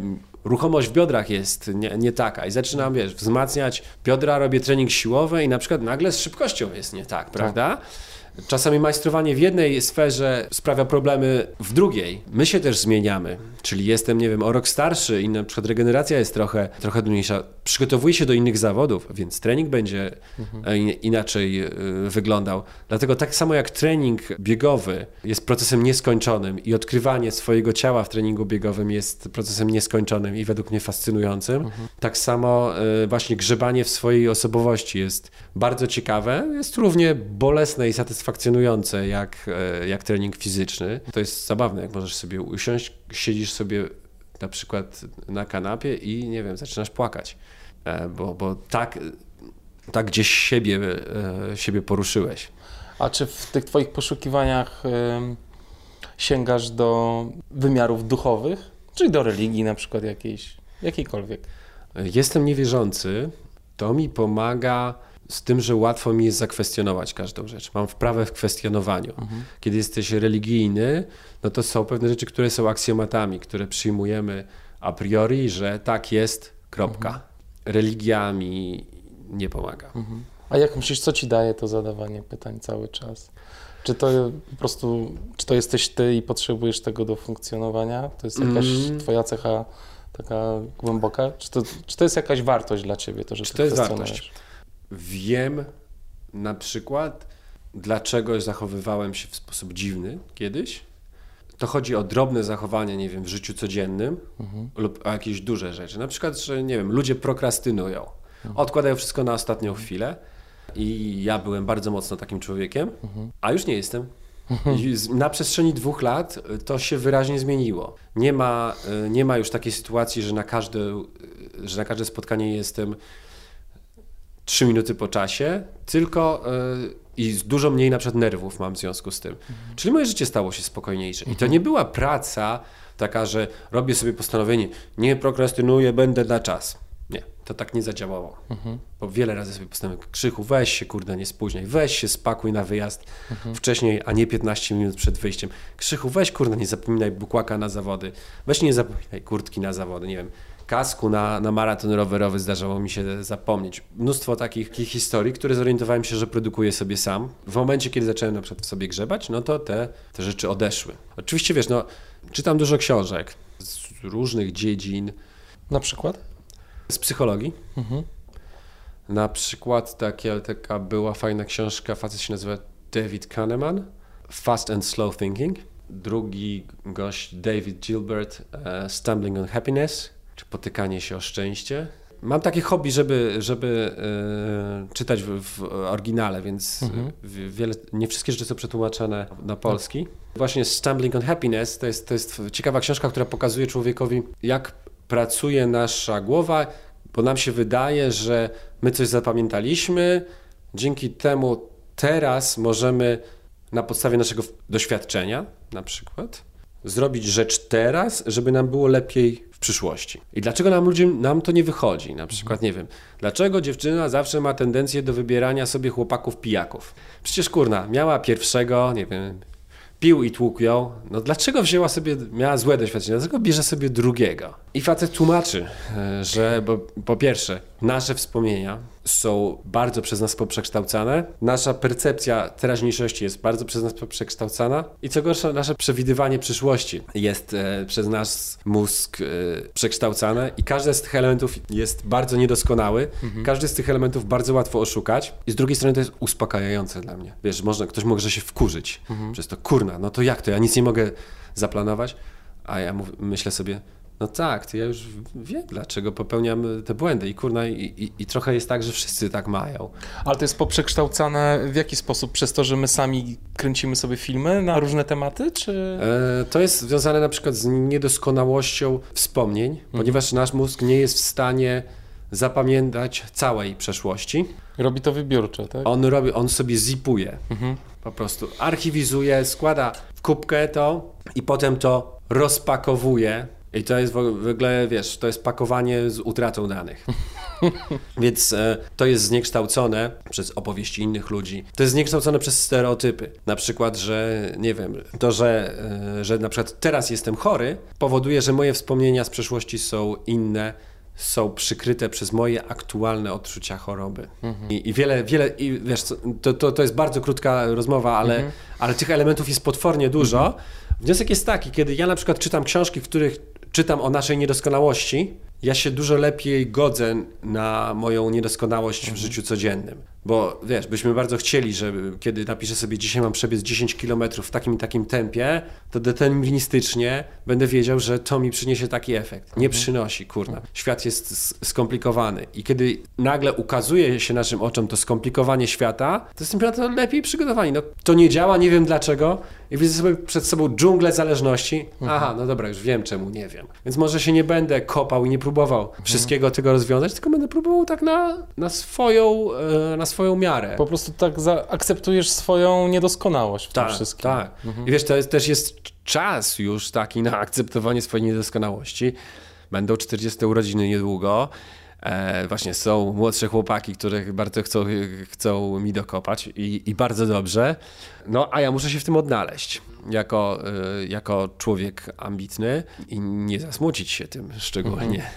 ruchomość 0.44 0.88
w 0.88 0.92
biodrach 0.92 1.30
jest 1.30 1.70
nie, 1.74 1.90
nie 1.98 2.12
taka 2.12 2.46
i 2.46 2.50
zaczynam, 2.50 2.94
wiesz, 2.94 3.14
wzmacniać 3.14 3.82
biodra, 4.04 4.38
robię 4.38 4.60
trening 4.60 4.90
siłowy 4.90 5.44
i 5.44 5.48
na 5.48 5.58
przykład 5.58 5.82
nagle 5.82 6.12
z 6.12 6.20
szybkością 6.20 6.72
jest 6.74 6.92
nie 6.92 7.06
tak, 7.06 7.30
prawda? 7.30 7.78
Czasami 8.48 8.80
majstrowanie 8.80 9.34
w 9.34 9.38
jednej 9.38 9.82
sferze 9.82 10.46
sprawia 10.52 10.84
problemy 10.84 11.46
w 11.60 11.72
drugiej. 11.72 12.20
My 12.32 12.46
się 12.46 12.60
też 12.60 12.78
zmieniamy, 12.78 13.36
czyli 13.62 13.86
jestem, 13.86 14.18
nie 14.18 14.28
wiem, 14.28 14.42
o 14.42 14.52
rok 14.52 14.68
starszy 14.68 15.22
i 15.22 15.28
na 15.28 15.44
przykład 15.44 15.66
regeneracja 15.66 16.18
jest 16.18 16.34
trochę, 16.34 16.68
trochę 16.80 17.02
trudniejsza. 17.02 17.42
Przygotowuję 17.64 18.14
się 18.14 18.26
do 18.26 18.32
innych 18.32 18.58
zawodów, 18.58 19.08
więc 19.14 19.40
trening 19.40 19.68
będzie 19.68 20.16
e, 20.66 20.78
in- 20.78 20.90
inaczej 20.90 21.60
e, 21.60 21.70
wyglądał. 22.08 22.62
Dlatego 22.88 23.16
tak 23.16 23.34
samo 23.34 23.54
jak 23.54 23.70
trening 23.70 24.20
biegowy 24.40 25.06
jest 25.24 25.46
procesem 25.46 25.82
nieskończonym 25.82 26.64
i 26.64 26.74
odkrywanie 26.74 27.30
swojego 27.30 27.72
ciała 27.72 28.04
w 28.04 28.08
treningu 28.08 28.46
biegowym 28.46 28.90
jest 28.90 29.28
procesem 29.28 29.70
nieskończonym 29.70 30.36
i 30.36 30.44
według 30.44 30.70
mnie 30.70 30.80
fascynującym, 30.80 31.70
tak 32.00 32.18
samo 32.18 32.78
e, 32.78 33.06
właśnie 33.06 33.36
grzebanie 33.36 33.84
w 33.84 33.88
swojej 33.88 34.28
osobowości 34.28 34.98
jest 34.98 35.30
bardzo 35.56 35.86
ciekawe, 35.86 36.48
jest 36.54 36.76
równie 36.76 37.14
bolesne 37.14 37.88
i 37.88 37.92
satysfakcjonujące 37.92 38.23
jak, 39.08 39.36
e, 39.82 39.88
jak 39.88 40.02
trening 40.02 40.36
fizyczny. 40.36 41.00
To 41.12 41.20
jest 41.20 41.46
zabawne, 41.46 41.82
jak 41.82 41.94
możesz 41.94 42.14
sobie 42.14 42.40
usiąść, 42.40 42.92
siedzisz 43.12 43.52
sobie 43.52 43.88
na 44.40 44.48
przykład 44.48 45.00
na 45.28 45.44
kanapie 45.44 45.94
i 45.94 46.28
nie 46.28 46.42
wiem, 46.42 46.56
zaczynasz 46.56 46.90
płakać, 46.90 47.36
e, 47.84 48.08
bo, 48.08 48.34
bo 48.34 48.54
tak, 48.54 48.98
tak 49.92 50.06
gdzieś 50.06 50.30
siebie, 50.30 50.78
e, 51.52 51.56
siebie 51.56 51.82
poruszyłeś. 51.82 52.48
A 52.98 53.10
czy 53.10 53.26
w 53.26 53.50
tych 53.52 53.64
twoich 53.64 53.90
poszukiwaniach 53.90 54.82
sięgasz 56.18 56.70
do 56.70 57.26
wymiarów 57.50 58.08
duchowych, 58.08 58.70
czyli 58.94 59.10
do 59.10 59.22
religii 59.22 59.64
na 59.64 59.74
przykład 59.74 60.04
jakiejś, 60.04 60.56
jakiejkolwiek? 60.82 61.40
Jestem 61.94 62.44
niewierzący, 62.44 63.30
to 63.76 63.94
mi 63.94 64.08
pomaga 64.08 64.94
z 65.28 65.42
tym, 65.42 65.60
że 65.60 65.74
łatwo 65.76 66.12
mi 66.12 66.24
jest 66.24 66.38
zakwestionować 66.38 67.14
każdą 67.14 67.48
rzecz. 67.48 67.74
Mam 67.74 67.88
wprawę 67.88 68.26
w 68.26 68.32
kwestionowaniu. 68.32 69.12
Kiedy 69.60 69.76
jesteś 69.76 70.12
religijny, 70.12 71.04
no 71.42 71.50
to 71.50 71.62
są 71.62 71.84
pewne 71.84 72.08
rzeczy, 72.08 72.26
które 72.26 72.50
są 72.50 72.68
aksjomatami, 72.68 73.40
które 73.40 73.66
przyjmujemy 73.66 74.44
a 74.80 74.92
priori, 74.92 75.50
że 75.50 75.78
tak 75.78 76.12
jest, 76.12 76.52
kropka. 76.70 77.20
Religia 77.64 78.32
mi 78.32 78.86
nie 79.30 79.48
pomaga. 79.48 79.92
A 80.50 80.58
jak 80.58 80.76
myślisz, 80.76 81.00
co 81.00 81.12
ci 81.12 81.26
daje 81.26 81.54
to 81.54 81.68
zadawanie 81.68 82.22
pytań 82.22 82.60
cały 82.60 82.88
czas? 82.88 83.30
Czy 83.84 83.94
to 83.94 84.30
po 84.50 84.56
prostu, 84.56 85.14
czy 85.36 85.46
to 85.46 85.54
jesteś 85.54 85.88
ty 85.88 86.14
i 86.14 86.22
potrzebujesz 86.22 86.80
tego 86.80 87.04
do 87.04 87.16
funkcjonowania? 87.16 88.10
To 88.18 88.26
jest 88.26 88.38
jakaś 88.38 88.66
Mm. 88.66 89.00
twoja 89.00 89.22
cecha 89.22 89.64
taka 90.12 90.60
głęboka? 90.78 91.30
Czy 91.38 91.50
to, 91.50 91.62
czy 91.86 91.96
to 91.96 92.04
jest 92.04 92.16
jakaś 92.16 92.42
wartość 92.42 92.82
dla 92.82 92.96
ciebie, 92.96 93.24
to, 93.24 93.36
że 93.36 93.44
Czy 93.44 93.54
to 93.54 93.64
jest 93.64 93.76
wartość? 93.76 94.32
Wiem 94.92 95.64
na 96.34 96.54
przykład, 96.54 97.26
dlaczego 97.74 98.40
zachowywałem 98.40 99.14
się 99.14 99.28
w 99.28 99.36
sposób 99.36 99.72
dziwny 99.72 100.18
kiedyś. 100.34 100.80
To 101.58 101.66
chodzi 101.66 101.96
o 101.96 102.04
drobne 102.04 102.44
zachowania, 102.44 102.94
nie 102.94 103.08
wiem, 103.08 103.22
w 103.22 103.28
życiu 103.28 103.54
codziennym 103.54 104.16
lub 104.76 105.06
o 105.06 105.12
jakieś 105.12 105.40
duże 105.40 105.74
rzeczy. 105.74 105.98
Na 105.98 106.08
przykład, 106.08 106.38
że 106.38 106.62
nie 106.62 106.76
wiem, 106.76 106.92
ludzie 106.92 107.14
prokrastynują, 107.14 108.06
odkładają 108.54 108.96
wszystko 108.96 109.24
na 109.24 109.32
ostatnią 109.34 109.74
chwilę 109.74 110.16
i 110.76 111.18
ja 111.24 111.38
byłem 111.38 111.66
bardzo 111.66 111.90
mocno 111.90 112.16
takim 112.16 112.40
człowiekiem, 112.40 112.90
a 113.40 113.52
już 113.52 113.66
nie 113.66 113.74
jestem. 113.74 114.06
Z- 114.94 115.08
na 115.08 115.30
przestrzeni 115.30 115.74
dwóch 115.74 116.02
lat 116.02 116.38
to 116.64 116.78
się 116.78 116.98
wyraźnie 116.98 117.38
zmieniło. 117.38 117.94
Nie 118.16 118.32
ma, 118.32 118.74
y, 119.06 119.10
nie 119.10 119.24
ma 119.24 119.38
już 119.38 119.50
takiej 119.50 119.72
sytuacji, 119.72 120.22
że 120.22 120.34
na 120.34 120.42
każde, 120.42 120.78
y, 120.78 121.68
że 121.68 121.76
na 121.76 121.84
każde 121.84 122.04
spotkanie 122.04 122.56
jestem 122.56 122.96
trzy 124.44 124.66
minuty 124.66 124.94
po 124.94 125.08
czasie, 125.08 125.62
tylko 125.86 126.44
y, 126.84 126.94
i 127.16 127.32
z 127.32 127.44
dużo 127.44 127.70
mniej 127.70 127.90
na 127.90 127.98
przykład 127.98 128.20
nerwów 128.20 128.60
mam 128.60 128.74
w 128.74 128.78
związku 128.78 129.10
z 129.10 129.20
tym. 129.20 129.36
Czyli 129.76 129.92
moje 129.92 130.06
życie 130.06 130.26
stało 130.26 130.52
się 130.52 130.62
spokojniejsze. 130.62 131.24
I 131.30 131.36
to 131.36 131.46
nie 131.46 131.60
była 131.60 131.84
praca 131.84 132.60
taka, 132.96 133.26
że 133.26 133.46
robię 133.72 133.94
sobie 133.94 134.12
postanowienie, 134.12 134.68
nie 134.98 135.16
prokrastynuję, 135.16 135.92
będę 135.92 136.24
na 136.24 136.40
czas. 136.40 136.78
Nie, 137.10 137.22
to 137.44 137.54
tak 137.54 137.74
nie 137.74 137.82
zadziałało. 137.82 138.36
Bo 139.00 139.08
wiele 139.10 139.34
razy 139.34 139.52
sobie 139.54 139.66
postanowiłem, 139.66 140.08
Krzychu, 140.10 140.42
weź 140.42 140.72
się 140.72 140.86
kurde, 140.86 141.16
nie 141.16 141.26
spóźniaj, 141.26 141.66
weź 141.66 141.98
się 141.98 142.08
spakuj 142.08 142.52
na 142.52 142.64
wyjazd 142.64 143.04
wcześniej, 143.54 144.00
a 144.06 144.12
nie 144.12 144.26
15 144.26 144.74
minut 144.74 144.96
przed 144.96 145.18
wyjściem. 145.18 145.50
Krzychu, 145.76 146.08
weź 146.08 146.32
kurde, 146.32 146.56
nie 146.56 146.66
zapominaj 146.66 147.10
bukłaka 147.10 147.58
na 147.58 147.68
zawody, 147.68 148.12
weź 148.46 148.62
nie 148.62 148.72
zapominaj 148.72 149.22
kurtki 149.24 149.60
na 149.60 149.72
zawody, 149.72 150.06
nie 150.06 150.16
wiem, 150.16 150.30
kasku 150.74 151.08
na, 151.10 151.40
na 151.40 151.52
maraton 151.52 151.90
rowerowy 151.92 152.38
zdarzało 152.38 152.80
mi 152.80 152.90
się 152.90 153.24
zapomnieć. 153.24 153.82
Mnóstwo 153.96 154.36
takich, 154.36 154.68
takich 154.68 154.88
historii, 154.88 155.32
które 155.32 155.54
zorientowałem 155.54 156.04
się, 156.04 156.16
że 156.16 156.26
produkuję 156.26 156.72
sobie 156.72 156.96
sam. 156.96 157.28
W 157.46 157.56
momencie, 157.56 157.90
kiedy 157.90 158.06
zacząłem 158.06 158.34
na 158.34 158.42
przykład 158.42 158.62
w 158.62 158.66
sobie 158.66 158.88
grzebać, 158.88 159.28
no 159.28 159.42
to 159.42 159.58
te, 159.58 159.88
te 160.12 160.22
rzeczy 160.22 160.50
odeszły. 160.50 160.94
Oczywiście, 161.16 161.54
wiesz, 161.54 161.68
no, 161.68 161.84
czytam 162.32 162.58
dużo 162.58 162.78
książek 162.78 163.34
z 163.58 163.88
różnych 164.02 164.52
dziedzin, 164.52 165.12
Na 165.70 165.80
przykład? 165.80 166.18
z 166.88 166.98
psychologii. 166.98 167.52
Na 169.08 169.28
przykład 169.28 169.98
takie, 169.98 170.40
taka 170.40 170.78
była 170.78 171.12
fajna 171.14 171.44
książka, 171.44 171.94
facet 171.94 172.20
się 172.20 172.32
nazywa 172.32 172.58
David 172.92 173.26
Kahneman, 173.26 173.84
Fast 174.32 174.70
and 174.70 174.84
Slow 174.86 175.16
Thinking. 175.16 175.58
Drugi 175.90 176.66
gość, 176.86 177.34
David 177.34 177.80
Gilbert, 177.80 178.42
e, 178.64 178.88
Stumbling 178.88 179.38
on 179.38 179.46
Happiness, 179.46 180.10
czy 180.54 180.58
Potykanie 180.58 181.00
się 181.00 181.16
o 181.16 181.20
szczęście. 181.20 181.86
mam 182.22 182.40
takie 182.40 182.60
hobby, 182.60 182.92
żeby, 182.92 183.36
żeby 183.38 183.96
e, 184.90 184.94
czytać 184.94 185.22
w, 185.22 185.40
w 185.42 185.62
oryginale, 185.62 186.42
więc 186.42 186.82
Mhm. 186.82 187.12
w- 187.22 187.54
wiele, 187.56 187.74
nie 187.92 188.08
wszystkie 188.08 188.32
rzeczy 188.32 188.44
są 188.44 188.54
przetłumaczone 188.54 189.26
na 189.42 189.56
polski. 189.56 190.06
Właśnie 190.36 190.64
Stumbling 190.64 191.14
on 191.14 191.22
Happiness 191.22 191.78
to 191.78 191.86
jest, 191.86 192.08
to 192.08 192.14
jest 192.14 192.42
ciekawa 192.52 192.80
książka, 192.80 193.08
która 193.08 193.26
pokazuje 193.26 193.66
człowiekowi, 193.66 194.22
jak 194.42 194.72
pracuje 195.08 195.66
nasza 195.66 196.20
głowa, 196.20 196.66
bo 197.14 197.22
nam 197.22 197.36
się 197.36 197.52
wydaje, 197.52 198.12
że 198.12 198.50
my 198.82 198.90
coś 198.90 199.08
zapamiętaliśmy, 199.08 200.24
dzięki 200.74 201.10
temu 201.10 201.68
teraz 201.96 202.58
możemy 202.58 203.18
na 203.72 203.82
podstawie 203.82 204.16
naszego 204.18 204.42
doświadczenia 204.70 205.46
na 205.72 205.82
przykład 205.82 206.42
zrobić 206.84 207.24
rzecz 207.24 207.68
teraz, 207.68 208.24
żeby 208.26 208.52
nam 208.52 208.68
było 208.68 208.86
lepiej 208.88 209.44
w 209.50 209.58
przyszłości. 209.58 210.20
I 210.32 210.40
dlaczego 210.40 210.70
nam 210.70 210.84
ludzie, 210.84 211.06
nam 211.06 211.42
to 211.42 211.52
nie 211.52 211.64
wychodzi? 211.64 212.14
Na 212.14 212.26
przykład, 212.26 212.62
nie 212.62 212.72
wiem, 212.72 212.86
dlaczego 213.18 213.60
dziewczyna 213.60 214.08
zawsze 214.08 214.40
ma 214.40 214.54
tendencję 214.54 215.02
do 215.02 215.12
wybierania 215.12 215.66
sobie 215.66 215.90
chłopaków 215.90 216.36
pijaków? 216.36 216.94
Przecież 217.22 217.50
kurna, 217.50 217.86
miała 217.86 218.18
pierwszego, 218.18 218.92
nie 218.92 219.06
wiem, 219.06 219.40
pił 220.00 220.22
i 220.22 220.30
tłukł 220.30 220.62
ją. 220.62 220.90
No 221.10 221.20
dlaczego 221.20 221.62
wzięła 221.62 221.88
sobie, 221.88 222.16
miała 222.32 222.56
złe 222.56 222.78
doświadczenie, 222.78 223.18
dlaczego 223.18 223.38
bierze 223.38 223.62
sobie 223.62 223.90
drugiego? 223.90 224.54
I 224.74 224.80
facet 224.80 225.12
tłumaczy, 225.12 225.66
e, 225.96 226.24
że 226.24 226.62
bo, 226.66 226.78
po 227.04 227.16
pierwsze, 227.16 227.60
nasze 227.82 228.14
wspomnienia 228.14 228.78
są 229.04 229.58
bardzo 229.64 230.02
przez 230.02 230.20
nas 230.20 230.36
poprzekształcane, 230.36 231.24
nasza 231.42 231.74
percepcja 231.74 232.48
teraźniejszości 232.48 233.24
jest 233.24 233.40
bardzo 233.40 233.64
przez 233.64 233.82
nas 233.82 233.92
poprzekształcana. 233.92 234.84
I 235.02 235.08
co 235.08 235.22
gorsza, 235.22 235.52
nasze 235.52 235.74
przewidywanie 235.74 236.38
przyszłości 236.38 237.00
jest 237.14 237.54
e, 237.54 237.84
przez 237.86 238.08
nasz 238.08 238.28
mózg 238.64 239.20
e, 239.20 239.24
przekształcane. 239.74 240.50
I 240.56 240.64
każdy 240.64 240.94
z 240.94 241.02
tych 241.02 241.14
elementów 241.14 241.54
jest 241.70 242.06
bardzo 242.06 242.36
niedoskonały, 242.36 243.08
każdy 243.44 243.68
z 243.68 243.74
tych 243.74 243.90
elementów 243.90 244.28
bardzo 244.28 244.54
łatwo 244.54 244.80
oszukać. 244.80 245.34
I 245.46 245.50
z 245.50 245.54
drugiej 245.54 245.76
strony 245.76 245.92
to 245.92 246.00
jest 246.00 246.12
uspokajające 246.20 247.00
dla 247.00 247.16
mnie. 247.16 247.34
Wiesz, 247.44 247.62
można, 247.62 247.86
ktoś 247.86 248.04
może 248.04 248.30
się 248.30 248.40
wkurzyć 248.40 249.00
przez 249.32 249.46
to, 249.46 249.56
kurna, 249.56 249.98
no 249.98 250.10
to 250.10 250.22
jak 250.22 250.42
to, 250.42 250.50
ja 250.50 250.58
nic 250.58 250.76
nie 250.76 250.82
mogę 250.82 251.10
zaplanować, 251.54 252.16
a 252.64 252.80
ja 252.80 252.92
mów, 252.92 253.12
myślę 253.18 253.52
sobie, 253.52 253.80
no 254.20 254.26
tak, 254.28 254.66
to 254.66 254.76
ja 254.76 254.84
już 254.84 255.06
wiem, 255.34 255.62
dlaczego 255.68 256.12
popełniam 256.12 256.82
te 256.86 256.94
błędy 256.94 257.28
i 257.28 257.34
kurna, 257.34 257.66
i, 257.66 257.72
i, 257.96 258.12
i 258.22 258.26
trochę 258.26 258.54
jest 258.54 258.68
tak, 258.68 258.82
że 258.82 258.92
wszyscy 258.92 259.30
tak 259.30 259.48
mają. 259.48 259.90
Ale 260.24 260.36
to 260.36 260.44
jest 260.44 260.58
poprzekształcane 260.58 261.60
w 261.72 261.76
jaki 261.76 261.96
sposób? 261.96 262.32
Przez 262.32 262.52
to, 262.52 262.64
że 262.64 262.76
my 262.76 262.88
sami 262.88 263.36
kręcimy 263.56 263.96
sobie 263.96 264.16
filmy 264.16 264.62
na 264.62 264.78
różne 264.80 265.04
tematy, 265.04 265.50
czy... 265.50 265.98
E, 266.40 266.44
To 266.44 266.60
jest 266.60 266.80
związane 266.80 267.20
na 267.20 267.28
przykład 267.28 267.54
z 267.54 267.64
niedoskonałością 267.66 269.00
wspomnień, 269.14 269.80
ponieważ 269.92 270.32
nasz 270.32 270.52
mózg 270.52 270.82
nie 270.82 270.96
jest 270.96 271.16
w 271.16 271.20
stanie 271.20 271.82
zapamiętać 272.30 273.24
całej 273.32 273.74
przeszłości. 273.74 274.44
Robi 274.78 275.00
to 275.00 275.12
wybiórczo, 275.12 275.68
tak? 275.68 275.80
On 275.84 276.04
robi, 276.04 276.32
on 276.32 276.48
sobie 276.48 276.76
zipuje, 276.76 277.38
Mhm. 277.50 277.76
po 278.02 278.12
prostu 278.12 278.48
archiwizuje, 278.58 279.44
składa 279.44 279.92
w 280.14 280.22
kubkę 280.22 280.68
to 280.68 281.12
i 281.34 281.42
potem 281.42 281.76
to 281.76 282.18
rozpakowuje. 282.30 283.46
I 283.74 283.84
to 283.84 283.98
jest 283.98 284.12
w 284.12 284.48
ogóle, 284.48 284.88
wiesz, 284.88 285.18
to 285.18 285.26
jest 285.26 285.44
pakowanie 285.44 286.10
z 286.10 286.20
utratą 286.20 286.68
danych. 286.68 287.06
Więc 288.20 288.52
e, 288.52 288.76
to 288.96 289.06
jest 289.06 289.24
zniekształcone 289.24 290.10
przez 290.30 290.50
opowieści 290.50 291.02
innych 291.02 291.30
ludzi. 291.30 291.64
To 291.76 291.82
jest 291.82 291.92
zniekształcone 291.92 292.38
przez 292.38 292.62
stereotypy. 292.62 293.30
Na 293.46 293.56
przykład, 293.56 293.96
że 293.96 294.50
nie 294.58 294.74
wiem, 294.74 294.94
to, 295.18 295.32
że, 295.32 295.74
e, 296.18 296.24
że 296.24 296.38
na 296.38 296.48
przykład 296.48 296.80
teraz 296.80 297.10
jestem 297.10 297.36
chory, 297.36 297.76
powoduje, 297.98 298.42
że 298.42 298.52
moje 298.52 298.72
wspomnienia 298.72 299.24
z 299.24 299.30
przeszłości 299.30 299.78
są 299.78 300.14
inne, 300.26 300.74
są 301.14 301.50
przykryte 301.50 302.08
przez 302.08 302.32
moje 302.32 302.64
aktualne 302.64 303.32
odczucia 303.32 303.78
choroby. 303.78 304.28
I, 304.70 304.88
I 304.88 304.92
wiele, 304.92 305.24
wiele, 305.24 305.48
i 305.48 305.80
wiesz, 305.80 306.02
to, 306.42 306.52
to, 306.52 306.72
to 306.72 306.82
jest 306.82 306.94
bardzo 306.94 307.20
krótka 307.20 307.66
rozmowa, 307.66 308.18
ale, 308.18 308.50
ale 308.78 308.94
tych 308.94 309.10
elementów 309.10 309.48
jest 309.48 309.64
potwornie 309.64 310.10
dużo. 310.10 310.56
Wniosek 311.00 311.30
jest 311.30 311.46
taki, 311.46 311.70
kiedy 311.70 311.94
ja 311.94 312.06
na 312.06 312.16
przykład 312.16 312.38
czytam 312.38 312.64
książki, 312.64 313.00
w 313.00 313.04
których 313.04 313.38
czytam 313.74 314.00
o 314.00 314.10
naszej 314.10 314.38
niedoskonałości, 314.38 315.34
ja 315.62 315.74
się 315.74 315.90
dużo 315.90 316.16
lepiej 316.16 316.70
godzę 316.70 317.24
na 317.42 317.94
moją 317.94 318.30
niedoskonałość 318.30 319.10
w 319.10 319.16
życiu 319.16 319.42
codziennym. 319.42 320.13
Bo 320.26 320.60
wiesz, 320.62 320.86
byśmy 320.86 321.14
bardzo 321.14 321.36
chcieli, 321.36 321.74
żeby 321.74 322.18
kiedy 322.20 322.44
napiszę 322.44 322.74
sobie 322.74 322.98
dzisiaj 322.98 323.22
mam 323.22 323.32
przebiec 323.32 323.62
10 323.62 323.94
km 323.94 324.24
w 324.42 324.50
takim 324.50 324.74
i 324.74 324.76
takim 324.76 325.06
tempie, 325.06 325.62
to 325.90 326.00
deterministycznie 326.00 327.24
będę 327.46 327.66
wiedział, 327.66 328.00
że 328.00 328.18
to 328.18 328.38
mi 328.38 328.50
przyniesie 328.50 328.88
taki 328.88 329.14
efekt. 329.14 329.56
Nie 329.56 329.68
przynosi, 329.68 330.26
kurna. 330.26 330.60
Świat 330.74 331.04
jest 331.04 331.54
skomplikowany. 331.64 332.46
I 332.54 332.64
kiedy 332.64 332.98
nagle 333.18 333.52
ukazuje 333.52 334.20
się 334.20 334.34
naszym 334.34 334.62
oczom 334.62 334.88
to 334.88 334.96
skomplikowanie 334.96 335.66
świata, 335.66 336.20
to 336.20 336.44
jesteśmy 336.44 336.66
na 336.66 336.72
to 336.72 336.90
lepiej 336.90 337.22
przygotowani. 337.22 337.72
No, 337.72 337.82
to 338.04 338.14
nie 338.14 338.28
działa, 338.28 338.56
nie 338.56 338.70
wiem 338.70 338.84
dlaczego. 338.84 339.38
I 339.70 339.76
widzę 339.76 339.94
sobie 339.94 340.16
przed 340.16 340.46
sobą 340.46 340.68
dżunglę 340.68 341.12
zależności. 341.12 341.86
Aha, 342.06 342.34
no 342.38 342.46
dobra, 342.46 342.68
już 342.68 342.80
wiem 342.80 343.02
czemu, 343.02 343.30
nie 343.30 343.48
wiem. 343.48 343.66
Więc 343.84 343.96
może 343.96 344.20
się 344.20 344.32
nie 344.32 344.44
będę 344.44 344.80
kopał 344.80 345.24
i 345.24 345.30
nie 345.30 345.38
próbował 345.38 345.92
wszystkiego 346.02 346.50
tego 346.50 346.72
rozwiązać, 346.72 347.12
tylko 347.12 347.30
będę 347.30 347.48
próbował 347.48 347.84
tak 347.84 348.02
na, 348.02 348.46
na, 348.56 348.68
swoją, 348.68 349.48
e, 349.92 349.96
na 349.96 350.06
swoją 350.06 350.13
miarę. 350.36 350.74
Po 350.76 350.86
prostu 350.86 351.12
tak 351.12 351.40
zaakceptujesz 351.40 352.30
swoją 352.30 352.88
niedoskonałość 352.88 353.66
w 353.66 353.72
tym 353.72 353.84
Tak, 353.84 353.92
wszystkim. 353.92 354.22
tak. 354.22 354.50
I 354.86 354.90
wiesz, 354.90 355.04
to 355.04 355.16
jest, 355.16 355.30
też 355.30 355.48
jest 355.48 355.76
czas 356.04 356.58
już 356.58 356.90
taki 356.90 357.22
na 357.22 357.38
akceptowanie 357.38 358.02
swojej 358.02 358.26
niedoskonałości. 358.26 359.12
Będą 359.70 359.96
40 359.96 360.44
urodziny 360.46 360.88
niedługo. 360.88 361.48
E, 362.00 362.48
właśnie 362.48 362.74
są 362.74 363.12
młodsze 363.12 363.46
chłopaki, 363.48 363.92
które 363.92 364.32
bardzo 364.32 364.62
chcą, 364.62 364.84
chcą 365.30 365.80
mi 365.80 365.92
dokopać 365.92 366.46
i, 366.56 366.82
i 366.86 366.94
bardzo 366.94 367.26
dobrze. 367.26 367.76
No, 368.26 368.48
a 368.52 368.60
ja 368.60 368.70
muszę 368.70 368.90
się 368.90 369.00
w 369.00 369.04
tym 369.04 369.16
odnaleźć 369.16 369.82
jako, 370.10 370.58
e, 371.00 371.06
jako 371.06 371.48
człowiek 371.58 372.14
ambitny 372.16 372.82
i 373.08 373.20
nie 373.20 373.60
zasmucić 373.60 374.10
się 374.10 374.28
tym 374.28 374.52
szczególnie. 374.58 375.30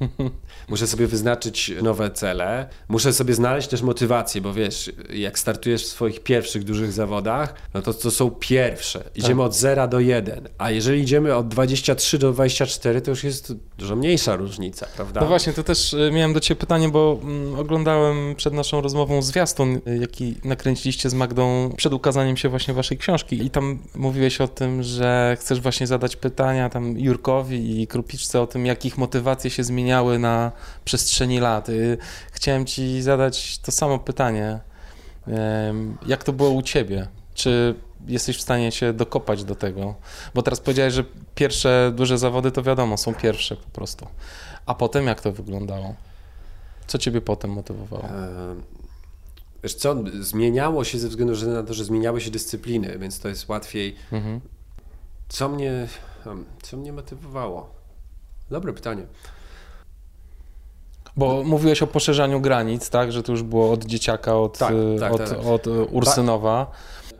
Muszę 0.68 0.86
sobie 0.86 1.06
wyznaczyć 1.06 1.72
nowe 1.82 2.10
cele. 2.10 2.68
Muszę 2.88 3.12
sobie 3.12 3.34
znaleźć 3.34 3.68
też 3.68 3.82
motywację, 3.82 4.40
bo 4.40 4.54
wiesz, 4.54 4.92
jak 5.12 5.38
startujesz 5.38 5.82
w 5.82 5.86
swoich 5.86 6.20
pierwszych 6.20 6.64
dużych 6.64 6.92
zawodach, 6.92 7.54
no 7.74 7.82
to 7.82 7.94
to 7.94 8.10
są 8.10 8.30
pierwsze. 8.30 9.10
Idziemy 9.14 9.42
od 9.42 9.54
0 9.54 9.88
do 9.88 10.00
1. 10.00 10.48
A 10.58 10.70
jeżeli 10.70 11.02
idziemy 11.02 11.34
od 11.34 11.48
23 11.48 12.18
do 12.18 12.32
24, 12.32 13.00
to 13.00 13.10
już 13.10 13.24
jest 13.24 13.52
dużo 13.78 13.96
mniejsza 13.96 14.36
różnica, 14.36 14.86
prawda? 14.96 15.20
No 15.20 15.26
właśnie, 15.26 15.52
to 15.52 15.62
też 15.62 15.92
y, 15.92 16.10
miałem 16.12 16.32
do 16.32 16.40
Ciebie 16.40 16.60
pytanie, 16.60 16.88
bo 16.88 17.20
mm, 17.22 17.58
oglądałem 17.58 18.34
przed 18.34 18.54
naszą 18.54 18.80
rozmową 18.80 19.22
zwiastun, 19.22 19.80
y, 19.88 19.98
jaki 20.00 20.34
nakręciliście 20.44 21.10
z 21.10 21.14
Magdą 21.14 21.72
przed 21.76 21.92
ukazaniem 21.92 22.36
się 22.36 22.48
właśnie 22.48 22.74
Waszej 22.74 22.98
książki 22.98 23.46
i 23.46 23.50
tam 23.50 23.78
mówiłeś 23.94 24.40
o 24.40 24.48
tym, 24.48 24.82
że 24.82 25.36
chcesz 25.40 25.60
właśnie 25.60 25.86
zadać 25.86 26.16
pytania 26.16 26.70
tam 26.70 26.98
Jurkowi 26.98 27.82
i 27.82 27.86
Krupiczce 27.86 28.40
o 28.40 28.46
tym, 28.46 28.66
jak 28.66 28.84
ich 28.84 28.98
motywacje 28.98 29.50
się 29.50 29.64
zmieniały 29.84 30.18
na 30.18 30.52
przestrzeni 30.84 31.40
lat. 31.40 31.68
Y, 31.68 31.98
Chciałem 32.32 32.66
Ci 32.66 33.02
zadać 33.02 33.58
to 33.58 33.72
samo 33.72 33.98
pytanie. 33.98 34.60
Jak 36.06 36.24
to 36.24 36.32
było 36.32 36.50
u 36.50 36.62
Ciebie? 36.62 37.08
Czy 37.34 37.74
jesteś 38.06 38.36
w 38.38 38.40
stanie 38.40 38.72
się 38.72 38.92
dokopać 38.92 39.44
do 39.44 39.54
tego? 39.54 39.94
Bo 40.34 40.42
teraz 40.42 40.60
powiedziałeś, 40.60 40.94
że 40.94 41.04
pierwsze 41.34 41.92
duże 41.96 42.18
zawody 42.18 42.50
to 42.50 42.62
wiadomo, 42.62 42.96
są 42.96 43.14
pierwsze 43.14 43.56
po 43.56 43.70
prostu. 43.70 44.06
A 44.66 44.74
potem 44.74 45.06
jak 45.06 45.20
to 45.20 45.32
wyglądało? 45.32 45.94
Co 46.86 46.98
ciebie 46.98 47.20
potem 47.20 47.50
motywowało? 47.50 48.08
Wiesz 49.62 49.74
co, 49.74 49.96
zmieniało 50.20 50.84
się 50.84 50.98
ze 50.98 51.08
względu 51.08 51.46
na 51.46 51.62
to, 51.62 51.74
że 51.74 51.84
zmieniały 51.84 52.20
się 52.20 52.30
dyscypliny, 52.30 52.98
więc 52.98 53.20
to 53.20 53.28
jest 53.28 53.48
łatwiej. 53.48 53.94
Mhm. 54.12 54.40
Co 55.28 55.48
mnie, 55.48 55.88
co 56.62 56.76
mnie 56.76 56.92
motywowało? 56.92 57.74
Dobre 58.50 58.72
pytanie. 58.72 59.06
Bo 61.16 61.42
mówiłeś 61.44 61.82
o 61.82 61.86
poszerzaniu 61.86 62.40
granic, 62.40 62.90
tak? 62.90 63.12
Że 63.12 63.22
to 63.22 63.32
już 63.32 63.42
było 63.42 63.72
od 63.72 63.84
dzieciaka, 63.84 64.36
od, 64.36 64.58
Tak, 64.58 64.72
y, 64.72 64.96
tak, 65.00 65.12
od, 65.12 65.28
tak, 65.28 65.46
od 65.46 65.66
y, 65.66 65.84
Ursynowa, 65.84 66.70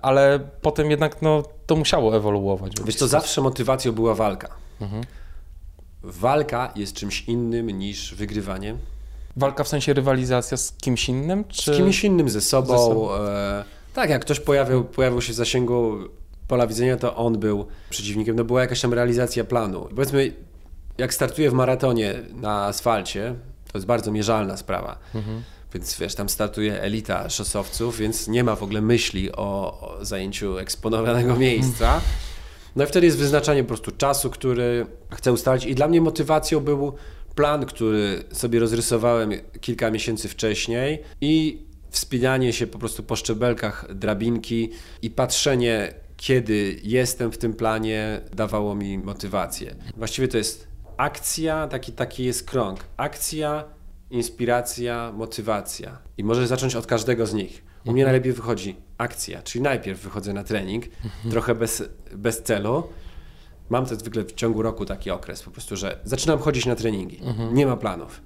ale 0.03 0.41
potem 0.63 0.91
jednak 0.91 1.23
no, 1.23 1.43
to 1.67 1.77
musiało 1.77 2.17
ewoluować. 2.17 2.73
Wiesz 2.85 2.95
sposób. 2.95 3.09
zawsze 3.09 3.41
motywacją 3.41 3.93
była 3.93 4.15
walka. 4.15 4.49
Mhm. 4.81 5.05
Walka 6.03 6.73
jest 6.77 6.95
czymś 6.95 7.25
innym 7.29 7.71
niż 7.71 8.15
wygrywanie. 8.15 8.77
Walka 9.37 9.65
w 9.65 9.69
sensie 9.69 9.93
rywalizacja 9.93 10.57
z 10.57 10.73
kimś 10.73 11.09
innym? 11.09 11.45
Czy... 11.49 11.75
Z 11.75 11.77
kimś 11.77 12.05
innym, 12.05 12.29
ze 12.29 12.41
sobą. 12.41 12.79
Ze 12.79 12.85
sobą. 12.85 13.15
E, 13.15 13.65
tak, 13.95 14.11
jak 14.11 14.23
ktoś 14.23 14.41
pojawił, 14.41 14.85
pojawił 14.85 15.23
się 15.23 15.33
w 15.33 15.37
zasięgu 15.37 15.97
pola 16.49 16.67
widzenia, 16.67 16.97
to 16.97 17.17
on 17.17 17.39
był 17.39 17.67
przeciwnikiem. 17.91 18.37
No 18.37 18.45
była 18.45 18.61
jakaś 18.61 18.81
tam 18.81 18.95
realizacja 18.95 19.45
planu. 19.45 19.89
Powiedzmy, 19.95 20.33
jak 20.99 21.15
startuję 21.15 21.51
w 21.51 21.53
maratonie 21.53 22.15
na 22.33 22.65
asfalcie, 22.65 23.35
to 23.75 23.79
jest 23.79 23.87
bardzo 23.87 24.13
mierzalna 24.13 24.57
sprawa. 24.57 24.99
Mhm. 25.15 25.43
Więc 25.75 25.99
wiesz, 25.99 26.15
tam 26.15 26.29
startuje 26.29 26.83
elita 26.83 27.31
szosowców, 27.31 27.99
więc 27.99 28.29
nie 28.29 28.45
ma 28.45 28.57
w 28.57 28.63
ogóle 28.63 28.81
myśli 28.81 29.33
o, 29.33 29.81
o 29.81 30.05
zajęciu 30.05 30.59
eksponowanego 30.59 31.37
miejsca. 31.37 32.01
No 32.77 32.85
i 32.85 32.87
wtedy 32.87 33.07
jest 33.07 33.19
wyznaczanie 33.19 33.63
po 33.63 33.69
prostu 33.69 33.91
czasu, 33.91 34.31
który 34.31 34.87
chcę 35.15 35.33
ustalić. 35.33 35.65
I 35.65 35.75
dla 35.75 35.89
mnie 35.89 36.01
motywacją 36.01 36.61
był 36.61 36.95
plan, 37.35 37.67
który 37.67 38.25
sobie 38.33 38.61
rozrysowałem 38.61 39.33
kilka 39.61 39.91
miesięcy 39.91 40.29
wcześniej 40.29 41.03
i 41.21 41.63
wspinanie 41.91 42.53
się 42.53 42.67
po 42.67 42.79
prostu 42.79 43.03
po 43.03 43.17
szczebelkach 43.17 43.95
drabinki 43.95 44.71
i 45.03 45.11
patrzenie, 45.11 45.95
kiedy 46.17 46.81
jestem 46.83 47.33
w 47.33 47.39
tym 47.39 47.55
planie, 47.55 48.21
dawało 48.33 48.75
mi 48.75 48.99
motywację. 48.99 49.75
Właściwie 49.97 50.29
to 50.29 50.39
jest 50.39 50.74
akcja, 50.97 51.69
taki, 51.69 51.93
taki 51.93 52.25
jest 52.25 52.51
krąg. 52.51 52.81
Akcja, 52.97 53.65
inspiracja, 54.11 55.13
motywacja. 55.13 55.99
I 56.19 56.25
możesz 56.25 56.49
zacząć 56.49 56.77
od 56.77 56.87
każdego 56.87 57.27
z 57.27 57.35
nich. 57.35 57.65
U 57.87 57.93
mnie 57.93 58.05
najlepiej 58.05 58.33
wychodzi 58.33 58.77
akcja, 58.99 59.43
czyli 59.43 59.63
najpierw 59.63 60.01
wychodzę 60.01 60.33
na 60.33 60.45
trening, 60.45 60.85
trochę 61.31 61.55
bez, 61.55 61.83
bez 62.13 62.43
celu. 62.43 62.83
Mam 63.71 63.87
to 63.87 63.97
zwykle 63.97 64.25
w 64.25 64.33
ciągu 64.33 64.63
roku 64.63 64.85
taki 64.85 65.11
okres, 65.11 65.43
po 65.43 65.51
prostu, 65.51 65.77
że 65.77 66.01
zaczynam 66.05 66.39
chodzić 66.39 66.67
na 66.67 66.75
treningi. 66.77 67.21
Nie 67.53 67.67
ma 67.67 67.77
planów. 67.77 68.21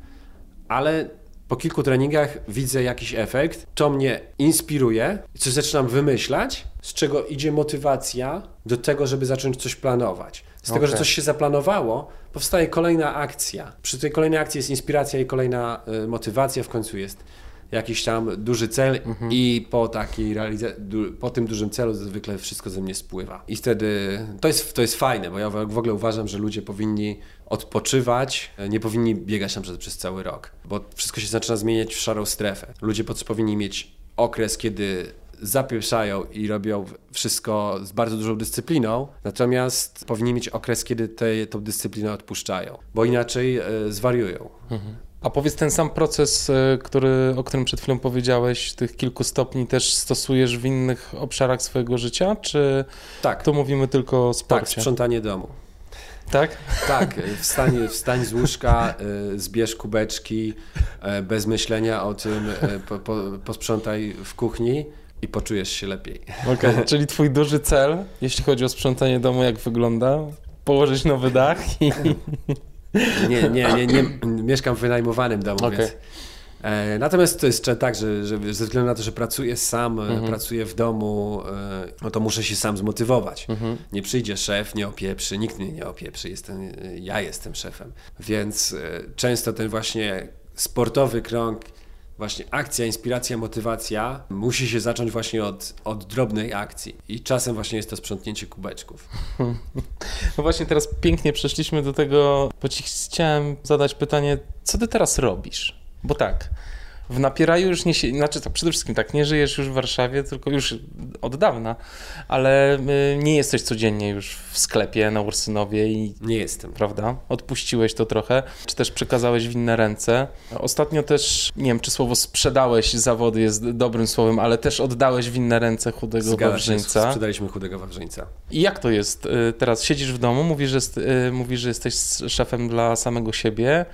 Ale 0.68 1.10
po 1.48 1.56
kilku 1.56 1.82
treningach 1.82 2.38
widzę 2.48 2.82
jakiś 2.82 3.14
efekt, 3.14 3.66
to 3.74 3.90
mnie 3.90 4.20
inspiruje, 4.38 5.18
coś 5.38 5.52
zaczynam 5.52 5.88
wymyślać, 5.88 6.64
z 6.82 6.94
czego 6.94 7.26
idzie 7.26 7.52
motywacja 7.52 8.42
do 8.66 8.76
tego, 8.76 9.06
żeby 9.06 9.26
zacząć 9.26 9.56
coś 9.56 9.76
planować. 9.76 10.44
Z 10.62 10.72
tego, 10.72 10.86
że 10.86 10.96
coś 10.96 11.08
się 11.08 11.22
zaplanowało, 11.22 12.08
powstaje 12.32 12.66
kolejna 12.66 13.14
akcja. 13.14 13.72
Przy 13.82 13.98
tej 13.98 14.10
kolejnej 14.10 14.40
akcji 14.40 14.58
jest 14.58 14.70
inspiracja 14.70 15.20
i 15.20 15.26
kolejna 15.26 15.80
y, 16.04 16.08
motywacja, 16.08 16.62
w 16.62 16.68
końcu 16.68 16.98
jest 16.98 17.24
jakiś 17.72 18.04
tam 18.04 18.44
duży 18.44 18.68
cel 18.68 19.00
i 19.30 19.66
po 19.70 19.88
takiej 19.88 20.34
realiza- 20.34 20.72
du- 20.78 21.12
po 21.12 21.30
tym 21.30 21.46
dużym 21.46 21.70
celu 21.70 21.94
zwykle 21.94 22.38
wszystko 22.38 22.70
ze 22.70 22.80
mnie 22.80 22.94
spływa. 22.94 23.44
I 23.48 23.56
wtedy 23.56 24.18
to 24.40 24.48
jest, 24.48 24.74
to 24.74 24.82
jest 24.82 24.94
fajne, 24.94 25.30
bo 25.30 25.38
ja 25.38 25.50
w 25.50 25.78
ogóle 25.78 25.94
uważam, 25.94 26.28
że 26.28 26.38
ludzie 26.38 26.62
powinni 26.62 27.18
odpoczywać, 27.46 28.50
nie 28.68 28.80
powinni 28.80 29.14
biegać 29.14 29.52
przykład 29.62 29.80
przez 29.80 29.96
cały 29.98 30.22
rok, 30.22 30.50
bo 30.64 30.80
wszystko 30.94 31.20
się 31.20 31.26
zaczyna 31.26 31.56
zmieniać 31.56 31.94
w 31.94 31.98
szarą 32.00 32.26
strefę. 32.26 32.74
Ludzie 32.82 33.04
po- 33.04 33.14
powinni 33.26 33.56
mieć 33.56 33.92
okres, 34.16 34.58
kiedy 34.58 35.12
zapieprzają 35.42 36.24
i 36.24 36.48
robią 36.48 36.84
wszystko 37.12 37.80
z 37.82 37.92
bardzo 37.92 38.16
dużą 38.16 38.36
dyscypliną, 38.38 39.08
natomiast 39.24 40.04
powinni 40.04 40.34
mieć 40.34 40.48
okres, 40.48 40.84
kiedy 40.84 41.08
tę 41.08 41.60
dyscyplinę 41.60 42.12
odpuszczają, 42.12 42.78
bo 42.94 43.04
inaczej 43.04 43.56
e, 43.58 43.62
zwariują. 43.88 44.48
A 45.20 45.30
powiedz, 45.30 45.54
ten 45.54 45.70
sam 45.70 45.90
proces, 45.90 46.50
y, 46.50 46.78
który, 46.84 47.34
o 47.36 47.44
którym 47.44 47.64
przed 47.64 47.80
chwilą 47.80 47.98
powiedziałeś, 47.98 48.72
tych 48.72 48.96
kilku 48.96 49.24
stopni 49.24 49.66
też 49.66 49.94
stosujesz 49.94 50.58
w 50.58 50.64
innych 50.64 51.14
obszarach 51.18 51.62
swojego 51.62 51.98
życia, 51.98 52.36
czy 52.36 52.84
Tak, 53.22 53.42
tu 53.42 53.54
mówimy 53.54 53.88
tylko 53.88 54.28
o 54.28 54.32
tak, 54.34 54.40
sporcie? 54.40 54.80
sprzątanie 54.80 55.20
domu. 55.20 55.48
Tak? 56.30 56.56
Tak, 56.88 57.20
wstań, 57.40 57.88
wstań 57.88 58.24
z 58.24 58.32
łóżka, 58.32 58.94
y, 59.34 59.38
zbierz 59.40 59.76
kubeczki, 59.76 60.54
bez 61.22 61.46
myślenia 61.46 62.02
o 62.04 62.14
tym, 62.14 62.50
po, 62.88 62.98
po, 62.98 63.14
posprzątaj 63.44 64.16
w 64.24 64.34
kuchni 64.34 64.86
i 65.22 65.28
poczujesz 65.28 65.68
się 65.70 65.86
lepiej. 65.86 66.20
Okej, 66.52 66.74
czyli 66.88 67.06
twój 67.06 67.30
duży 67.30 67.60
cel, 67.60 67.96
jeśli 68.22 68.44
chodzi 68.44 68.64
o 68.64 68.68
sprzątanie 68.68 69.20
domu, 69.20 69.42
jak 69.42 69.58
wygląda? 69.58 70.18
Położyć 70.64 71.04
nowy 71.04 71.30
dach 71.30 71.82
i... 71.82 71.92
Nie, 73.28 73.42
nie, 73.42 73.72
nie, 73.74 73.86
nie 73.86 74.02
mieszkam 74.42 74.76
w 74.76 74.78
wynajmowanym 74.78 75.42
domu, 75.42 75.58
Okej. 75.64 75.78
więc... 75.78 75.92
E, 76.62 76.98
Natomiast 76.98 77.40
to 77.40 77.46
jest 77.46 77.70
tak, 77.78 77.94
że, 77.94 78.24
że 78.26 78.54
ze 78.54 78.64
względu 78.64 78.86
na 78.86 78.94
to, 78.94 79.02
że 79.02 79.12
pracuję 79.12 79.56
sam, 79.56 80.00
e, 80.00 80.26
pracuję 80.26 80.64
w 80.64 80.74
domu, 80.74 81.42
e, 81.46 81.88
no 82.02 82.10
to 82.10 82.20
muszę 82.20 82.42
się 82.42 82.56
sam 82.56 82.76
zmotywować. 82.76 83.46
Nie 83.92 84.02
przyjdzie 84.02 84.36
szef, 84.36 84.74
nie 84.74 84.88
opieprzy, 84.88 85.38
nikt 85.38 85.58
mnie 85.58 85.72
nie 85.72 85.86
opieprzy, 85.86 86.28
jestem, 86.30 86.72
ja 87.00 87.20
jestem 87.20 87.54
szefem. 87.54 87.92
Więc 88.20 88.74
często 89.16 89.52
ten 89.52 89.68
właśnie 89.68 90.28
sportowy 90.54 91.22
krąg, 91.22 91.60
właśnie 92.18 92.44
akcja, 92.50 92.86
inspiracja, 92.86 93.36
motywacja 93.36 94.20
musi 94.30 94.68
się 94.68 94.80
zacząć 94.80 95.10
właśnie 95.10 95.44
od, 95.44 95.74
od 95.84 96.04
drobnej 96.04 96.54
akcji. 96.54 96.96
I 97.08 97.20
czasem 97.20 97.54
właśnie 97.54 97.76
jest 97.76 97.90
to 97.90 97.96
sprzątnięcie 97.96 98.46
kubeczków. 98.46 99.08
No 100.38 100.42
właśnie 100.42 100.66
teraz 100.66 100.88
pięknie 101.00 101.32
przeszliśmy 101.32 101.82
do 101.82 101.92
tego, 101.92 102.50
bo 102.62 102.68
ci 102.68 102.82
chciałem 102.82 103.56
zadać 103.62 103.94
pytanie, 103.94 104.38
co 104.62 104.78
ty 104.78 104.88
teraz 104.88 105.18
robisz? 105.18 105.80
Bo 106.04 106.14
tak, 106.14 106.50
w 107.10 107.18
Napieraju 107.18 107.68
już 107.68 107.84
nie 107.84 107.94
się, 107.94 108.10
znaczy 108.10 108.40
tak, 108.40 108.52
przede 108.52 108.72
wszystkim 108.72 108.94
tak, 108.94 109.14
nie 109.14 109.24
żyjesz 109.24 109.58
już 109.58 109.68
w 109.68 109.72
Warszawie, 109.72 110.22
tylko 110.24 110.50
już 110.50 110.74
od 111.22 111.36
dawna, 111.36 111.76
ale 112.28 112.78
y, 112.78 113.18
nie 113.22 113.36
jesteś 113.36 113.62
codziennie 113.62 114.08
już 114.08 114.36
w 114.52 114.58
sklepie 114.58 115.10
na 115.10 115.20
Ursynowie 115.20 115.86
i 115.88 116.14
Nie 116.20 116.36
jestem. 116.36 116.72
prawda? 116.72 117.16
Odpuściłeś 117.28 117.94
to 117.94 118.06
trochę, 118.06 118.42
czy 118.66 118.76
też 118.76 118.90
przekazałeś 118.90 119.48
w 119.48 119.52
inne 119.52 119.76
ręce. 119.76 120.26
Ostatnio 120.58 121.02
też, 121.02 121.50
nie 121.56 121.64
wiem, 121.70 121.80
czy 121.80 121.90
słowo 121.90 122.16
sprzedałeś 122.16 122.92
zawody 122.92 123.40
jest 123.40 123.70
dobrym 123.70 124.06
słowem, 124.06 124.38
ale 124.38 124.58
też 124.58 124.80
oddałeś 124.80 125.30
w 125.30 125.36
inne 125.36 125.58
ręce 125.58 125.92
chudego 125.92 126.24
Zgadza 126.24 126.44
się, 126.44 126.50
Wawrzyńca. 126.50 127.02
sprzedaliśmy 127.06 127.48
chudego 127.48 127.78
Wawrzyńca. 127.78 128.26
I 128.50 128.60
jak 128.60 128.78
to 128.78 128.90
jest? 128.90 129.26
y, 129.26 129.52
Teraz 129.58 129.84
siedzisz 129.84 130.12
w 130.12 130.18
domu, 130.18 130.44
mówisz, 130.44 130.70
że, 130.70 130.76
jest, 130.76 130.98
y, 130.98 131.32
mówisz, 131.32 131.60
że 131.60 131.68
jesteś 131.68 131.94
szefem 132.28 132.68
dla 132.68 132.96
samego 132.96 133.32
siebie 133.32 133.86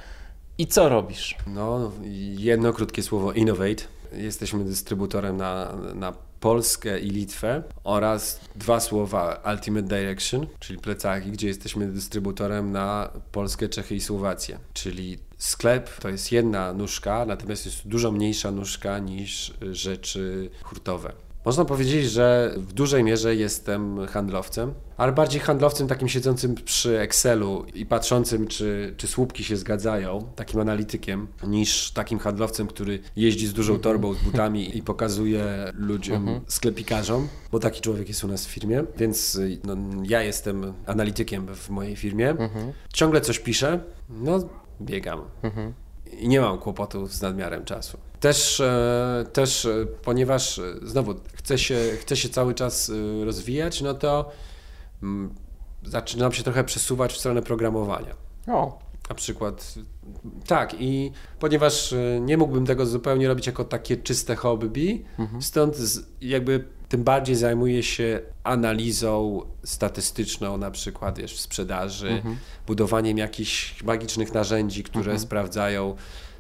i 0.59 0.67
co 0.67 0.89
robisz? 0.89 1.37
No, 1.47 1.93
jedno 2.39 2.73
krótkie 2.73 3.03
słowo 3.03 3.33
innovate. 3.33 3.83
Jesteśmy 4.13 4.65
dystrybutorem 4.65 5.37
na, 5.37 5.77
na 5.95 6.13
Polskę 6.41 7.01
i 7.01 7.11
Litwę 7.11 7.63
oraz 7.85 8.41
dwa 8.57 8.81
słowa 8.81 9.43
Ultimate 9.53 9.89
Direction, 9.89 10.47
czyli 10.61 10.79
plecaki, 10.79 11.31
gdzie 11.31 11.49
jesteśmy 11.49 11.87
dystrybutorem 11.87 12.73
na 12.73 13.11
Polskę, 13.33 13.69
Czechy 13.69 13.95
i 13.95 14.01
Słowację. 14.01 14.59
Czyli 14.73 15.19
sklep 15.39 16.01
to 16.01 16.09
jest 16.09 16.33
jedna 16.33 16.73
nóżka, 16.73 17.27
natomiast 17.27 17.67
jest 17.67 17.89
dużo 17.89 18.13
mniejsza 18.13 18.51
nóżka 18.51 18.99
niż 18.99 19.55
rzeczy 19.73 20.51
hurtowe. 20.63 21.13
Można 21.45 21.65
powiedzieć, 21.65 22.11
że 22.11 22.55
w 22.57 22.73
dużej 22.73 23.05
mierze 23.05 23.37
jestem 23.37 24.07
handlowcem, 24.07 24.75
ale 24.97 25.13
bardziej 25.13 25.41
handlowcem 25.41 25.89
takim 25.89 26.09
siedzącym 26.09 26.55
przy 26.55 26.99
Excelu 27.01 27.65
i 27.75 27.87
patrzącym, 27.87 28.47
czy, 28.47 28.95
czy 28.97 29.07
słupki 29.07 29.45
się 29.45 29.57
zgadzają, 29.57 30.27
takim 30.37 30.61
analitykiem, 30.61 31.27
niż 31.47 31.91
takim 31.91 32.19
handlowcem, 32.19 32.67
który 32.67 32.99
jeździ 33.17 33.47
z 33.47 33.53
dużą 33.53 33.79
torbą, 33.79 34.15
z 34.15 34.23
butami 34.23 34.79
i 34.79 34.83
pokazuje 34.83 35.73
ludziom, 35.75 36.41
sklepikarzom, 36.47 37.29
bo 37.53 37.59
taki 37.59 37.81
człowiek 37.81 38.09
jest 38.09 38.25
u 38.25 38.29
nas 38.29 38.47
w 38.47 38.51
firmie, 38.51 38.85
więc 38.99 39.41
no, 39.65 39.77
ja 40.03 40.23
jestem 40.23 40.75
analitykiem 40.87 41.55
w 41.55 41.71
mojej 41.71 41.97
firmie. 41.97 42.35
Ciągle 42.93 43.21
coś 43.21 43.39
piszę, 43.39 43.81
no 44.11 44.49
biegam. 44.81 45.21
I 46.19 46.29
nie 46.29 46.41
mam 46.41 46.59
kłopotu 46.59 47.07
z 47.07 47.23
nadmiarem 47.23 47.65
czasu. 47.65 47.99
Też, 48.25 48.61
e, 48.61 49.25
też 49.33 49.67
e, 49.67 49.87
ponieważ 50.03 50.59
e, 50.59 50.63
znowu 50.83 51.15
chcę 51.35 51.59
się, 51.59 51.77
chcę 52.01 52.17
się 52.17 52.29
cały 52.29 52.55
czas 52.55 52.93
rozwijać, 53.25 53.81
no 53.81 53.95
to 53.95 54.31
mm, 55.03 55.35
zaczynam 55.83 56.33
się 56.33 56.43
trochę 56.43 56.65
przesuwać 56.65 57.13
w 57.13 57.17
stronę 57.17 57.43
programowania. 57.43 58.15
O, 58.47 58.79
Na 59.09 59.15
przykład 59.15 59.75
tak 60.47 60.77
i 60.81 61.13
ponieważ 61.39 61.95
nie 62.21 62.37
mógłbym 62.37 62.67
tego 62.67 62.87
zupełnie 62.87 63.29
robić 63.29 63.47
jako 63.47 63.65
takie 63.65 63.97
czyste 63.97 64.37
hobby, 64.37 65.05
stąd 65.41 65.77
z, 65.77 66.07
jakby 66.21 66.65
tym 66.89 67.05
bardziej 67.05 67.37
zajmuję 67.37 67.83
się 67.83 68.21
analizą 68.45 69.43
statystyczną 69.65 70.57
na 70.57 70.71
przykład 70.71 71.19
wiesz, 71.19 71.35
w 71.35 71.41
sprzedaży, 71.41 72.23
budowaniem 72.67 73.19
jakichś 73.19 73.83
magicznych 73.83 74.35
narzędzi, 74.35 74.83
które 74.83 75.19
sprawdzają 75.19 75.97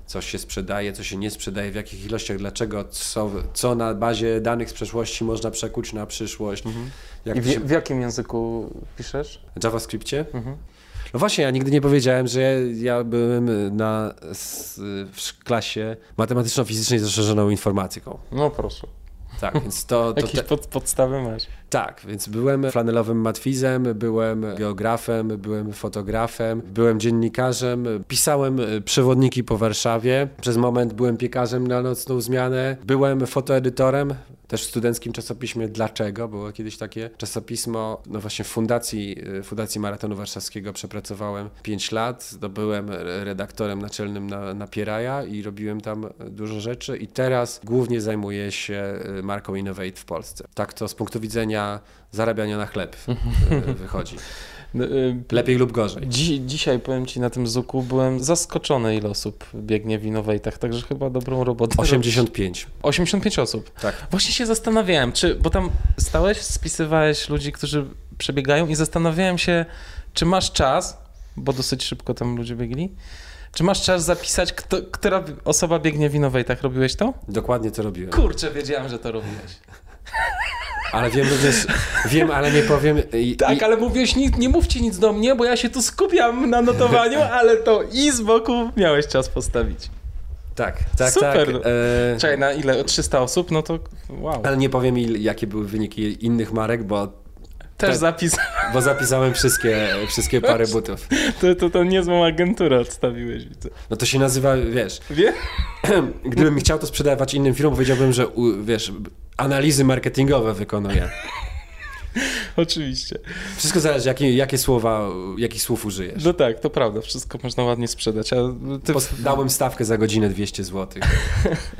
co 0.07 0.21
się 0.21 0.39
sprzedaje, 0.39 0.93
co 0.93 1.05
się 1.05 1.17
nie 1.17 1.31
sprzedaje, 1.31 1.71
w 1.71 1.75
jakich 1.75 2.07
ilościach, 2.07 2.37
dlaczego, 2.39 2.85
co, 2.85 3.31
co 3.55 3.75
na 3.75 3.95
bazie 3.95 4.41
danych 4.41 4.71
z 4.71 4.73
przeszłości 4.73 5.25
można 5.25 5.51
przekuć 5.51 5.93
na 5.93 6.07
przyszłość. 6.07 6.65
Jak 7.25 7.37
i 7.37 7.41
to 7.41 7.49
się- 7.51 7.61
w, 7.61 7.67
w 7.67 7.71
jakim 7.71 8.01
języku 8.01 8.71
piszesz? 8.99 9.41
w 9.61 9.65
JavaScriptie? 9.65 10.25
No 11.15 11.21
właśnie, 11.21 11.45
ja 11.45 11.51
nigdy 11.51 11.71
nie 11.71 11.81
powiedziałem, 11.81 12.27
że 12.27 12.61
ja, 12.75 13.05
byłem 13.05 13.77
na 13.77 14.15
w 15.13 15.45
klasie 15.45 15.97
matematyczno-fizycznej 16.17 16.99
z 16.99 17.03
rozszerzoną 17.05 17.51
informatyką. 17.51 18.19
No 18.33 18.51
proszę, 18.51 18.87
Tak, 19.41 19.61
więc 19.63 19.87
to, 19.87 20.13
to 20.13 20.21
jakieś 20.27 20.35
te, 20.41 20.43
pod, 20.43 20.67
podstawy 20.67 21.23
masz. 21.23 21.43
Tak, 21.75 22.01
więc 22.09 22.29
byłem 22.29 22.71
flanelowym 22.71 23.21
matwizem, 23.21 23.83
byłem 23.95 24.47
geografem, 24.59 25.29
byłem 25.29 25.73
fotografem, 25.73 26.63
byłem 26.75 27.01
dziennikarzem, 27.01 27.87
pisałem 28.09 28.59
przewodniki 28.85 29.45
po 29.45 29.59
Warszawie, 29.59 30.29
przez 30.41 30.57
moment 30.57 30.93
byłem 30.93 31.17
piekarzem 31.17 31.67
na 31.67 31.83
nocną 31.83 32.21
zmianę, 32.21 32.77
byłem 32.87 33.27
fotoedytorem, 33.27 34.15
też 34.49 34.65
w 34.67 34.69
studenckim 34.69 35.13
czasopiśmie 35.13 35.69
Dlaczego, 35.69 36.29
było 36.29 36.53
kiedyś 36.53 36.77
takie 36.77 37.11
czasopismo, 37.17 38.03
no 38.07 38.21
właśnie 38.21 38.45
w 38.45 38.49
fundacji, 38.49 39.17
e, 39.39 39.43
fundacji 39.43 39.81
Maratonu 39.81 40.17
Warszawskiego 40.17 40.73
przepracowałem 40.73 41.51
5 41.63 41.93
lat, 41.93 42.35
byłem 42.51 42.91
re- 42.91 43.25
redaktorem 43.25 43.83
naczelnym 43.83 44.27
na, 44.27 44.55
na 44.55 44.67
Pieraja 44.67 45.25
i 45.25 45.43
robiłem 45.43 45.81
tam 45.81 46.07
dużo 46.31 46.61
rzeczy. 46.61 46.97
I 46.97 47.07
teraz 47.07 47.61
głównie 47.65 48.01
zajmuję 48.01 48.53
się 48.53 48.99
e, 49.19 49.23
marką 49.23 49.55
Innovate 49.55 49.97
w 49.97 50.05
Polsce. 50.05 50.45
Tak 50.55 50.73
to 50.73 50.89
z 50.89 50.95
punktu 50.95 51.21
widzenia 51.21 51.64
zarabiania 52.11 52.57
na 52.57 52.67
chleb 52.67 52.97
e, 53.51 53.61
wychodzi. 53.75 54.17
No, 54.75 54.85
y, 54.85 55.17
Lepiej 55.33 55.57
lub 55.57 55.73
gorzej. 55.73 56.07
Dzi 56.07 56.43
dzisiaj 56.47 56.79
powiem 56.79 57.07
ci 57.07 57.21
na 57.21 57.31
tym 57.31 57.47
Zuku, 57.47 57.83
byłem 57.83 58.25
zaskoczony 58.25 58.97
ile 58.97 59.09
osób 59.09 59.45
biegnie 59.55 59.99
w 59.99 60.05
Innovatach, 60.05 60.59
także 60.59 60.83
chyba 60.83 61.11
dobrą 61.11 61.45
robotę. 61.45 61.75
85. 61.79 62.67
85 62.83 63.39
osób. 63.39 63.71
Tak. 63.71 64.07
Właśnie 64.11 64.33
się 64.33 64.47
zastanawiałem, 64.47 65.13
czy, 65.13 65.35
bo 65.35 65.51
tam 65.51 65.71
stałeś, 65.99 66.39
spisywałeś 66.39 67.29
ludzi, 67.29 67.53
którzy 67.53 67.87
przebiegają 68.19 68.67
i 68.67 68.75
zastanawiałem 68.75 69.39
się, 69.39 69.65
czy 70.15 70.27
masz 70.27 70.53
czas, 70.53 70.99
bo 71.37 71.53
dosyć 71.53 71.85
szybko 71.85 72.15
tam 72.15 72.37
ludzie 72.37 72.57
biegli, 72.57 72.95
czy 73.53 73.65
masz 73.65 73.83
czas 73.83 74.05
zapisać, 74.05 74.53
kto, 74.53 74.77
która 74.91 75.25
osoba 75.45 75.79
biegnie 75.79 76.11
w 76.11 76.15
Innovatach? 76.15 76.63
Robiłeś 76.63 76.95
to? 76.95 77.15
Dokładnie 77.29 77.71
to 77.71 77.83
robiłem. 77.83 78.11
Kurczę, 78.11 78.51
wiedziałem, 78.51 78.89
że 78.89 78.99
to 78.99 79.13
robiłeś. 79.13 79.53
Ale 80.95 81.11
wiem 81.11 81.29
również, 81.29 81.67
wiem, 82.07 82.31
ale 82.31 82.53
nie 82.53 82.63
powiem. 82.63 82.97
I, 83.13 83.37
Tak, 83.37 83.59
i, 83.59 83.63
ale 83.63 83.77
mówiłeś, 83.77 84.17
nie, 84.17 84.29
nie 84.31 84.49
mówcie 84.49 84.81
nic 84.81 84.99
do 84.99 85.13
mnie, 85.13 85.35
bo 85.35 85.45
ja 85.45 85.57
się 85.57 85.71
tu 85.71 85.83
skupiam 85.83 86.51
na 86.51 86.63
notowaniu, 86.63 87.21
ale 87.23 87.57
to 87.57 87.83
i 87.93 88.11
z 88.11 88.21
boku 88.21 88.71
miałeś 88.77 89.07
czas 89.07 89.29
postawić. 89.29 89.91
tak, 90.55 90.77
tak, 90.99 91.13
Super. 91.13 91.47
tak. 91.47 91.57
E, 91.67 92.21
Czekaj, 92.21 92.39
na 92.39 92.53
ile? 92.53 92.85
300 92.85 93.21
osób? 93.21 93.51
No 93.51 93.63
to 93.63 93.79
wow. 94.11 94.41
ale 94.45 94.57
nie 94.57 94.69
powiem, 94.71 94.99
jakie 94.99 95.47
były 95.47 95.65
wyniki 95.67 96.27
innych 96.27 96.53
marek, 96.53 96.85
bo, 96.85 97.09
Też 97.77 97.91
tak. 97.91 97.99
zapis. 97.99 98.37
bo 98.73 98.83
zapisałem 98.83 99.35
wszystkie, 99.35 99.89
wszystkie 100.09 100.41
pary 100.41 100.67
butów. 100.67 101.09
To, 101.41 101.55
to, 101.55 101.71
to 101.71 101.85
niezłą 101.85 102.25
agenturę 102.25 102.81
odstawiłeś, 102.81 103.45
widzę. 103.45 103.69
No 103.91 103.97
to 103.97 104.07
się 104.07 104.19
nazywa, 104.19 104.57
wiesz, 104.57 105.01
Wie? 105.11 105.33
gdybym 106.25 106.59
chciał 106.59 106.79
to 106.79 106.87
sprzedawać 106.87 107.35
innym 107.35 107.55
firmom, 107.55 107.75
powiedziałbym, 107.75 108.13
że 108.13 108.27
wiesz, 108.65 108.93
analizy 109.37 109.85
marketingowe 109.85 110.55
wykonuję. 110.55 111.11
Oczywiście. 112.57 113.19
Wszystko 113.57 113.81
zależy, 113.81 114.09
jakie, 114.09 114.37
jakie 114.37 114.59
słowa, 114.59 115.09
jakich 115.39 115.63
słów 115.63 115.87
użyjesz. 115.87 116.25
No 116.25 116.33
tak, 116.33 116.61
to 116.61 116.71
prawda, 116.71 117.01
wszystko 117.01 117.39
można 117.43 117.63
ładnie 117.63 117.89
sprzedać. 117.89 118.33
A, 118.33 118.37
ty, 118.85 118.93
Dałem 119.19 119.51
stawkę 119.51 119.85
za 119.85 119.99
godzinę 119.99 120.29
200 120.29 120.65
zł. 120.65 121.03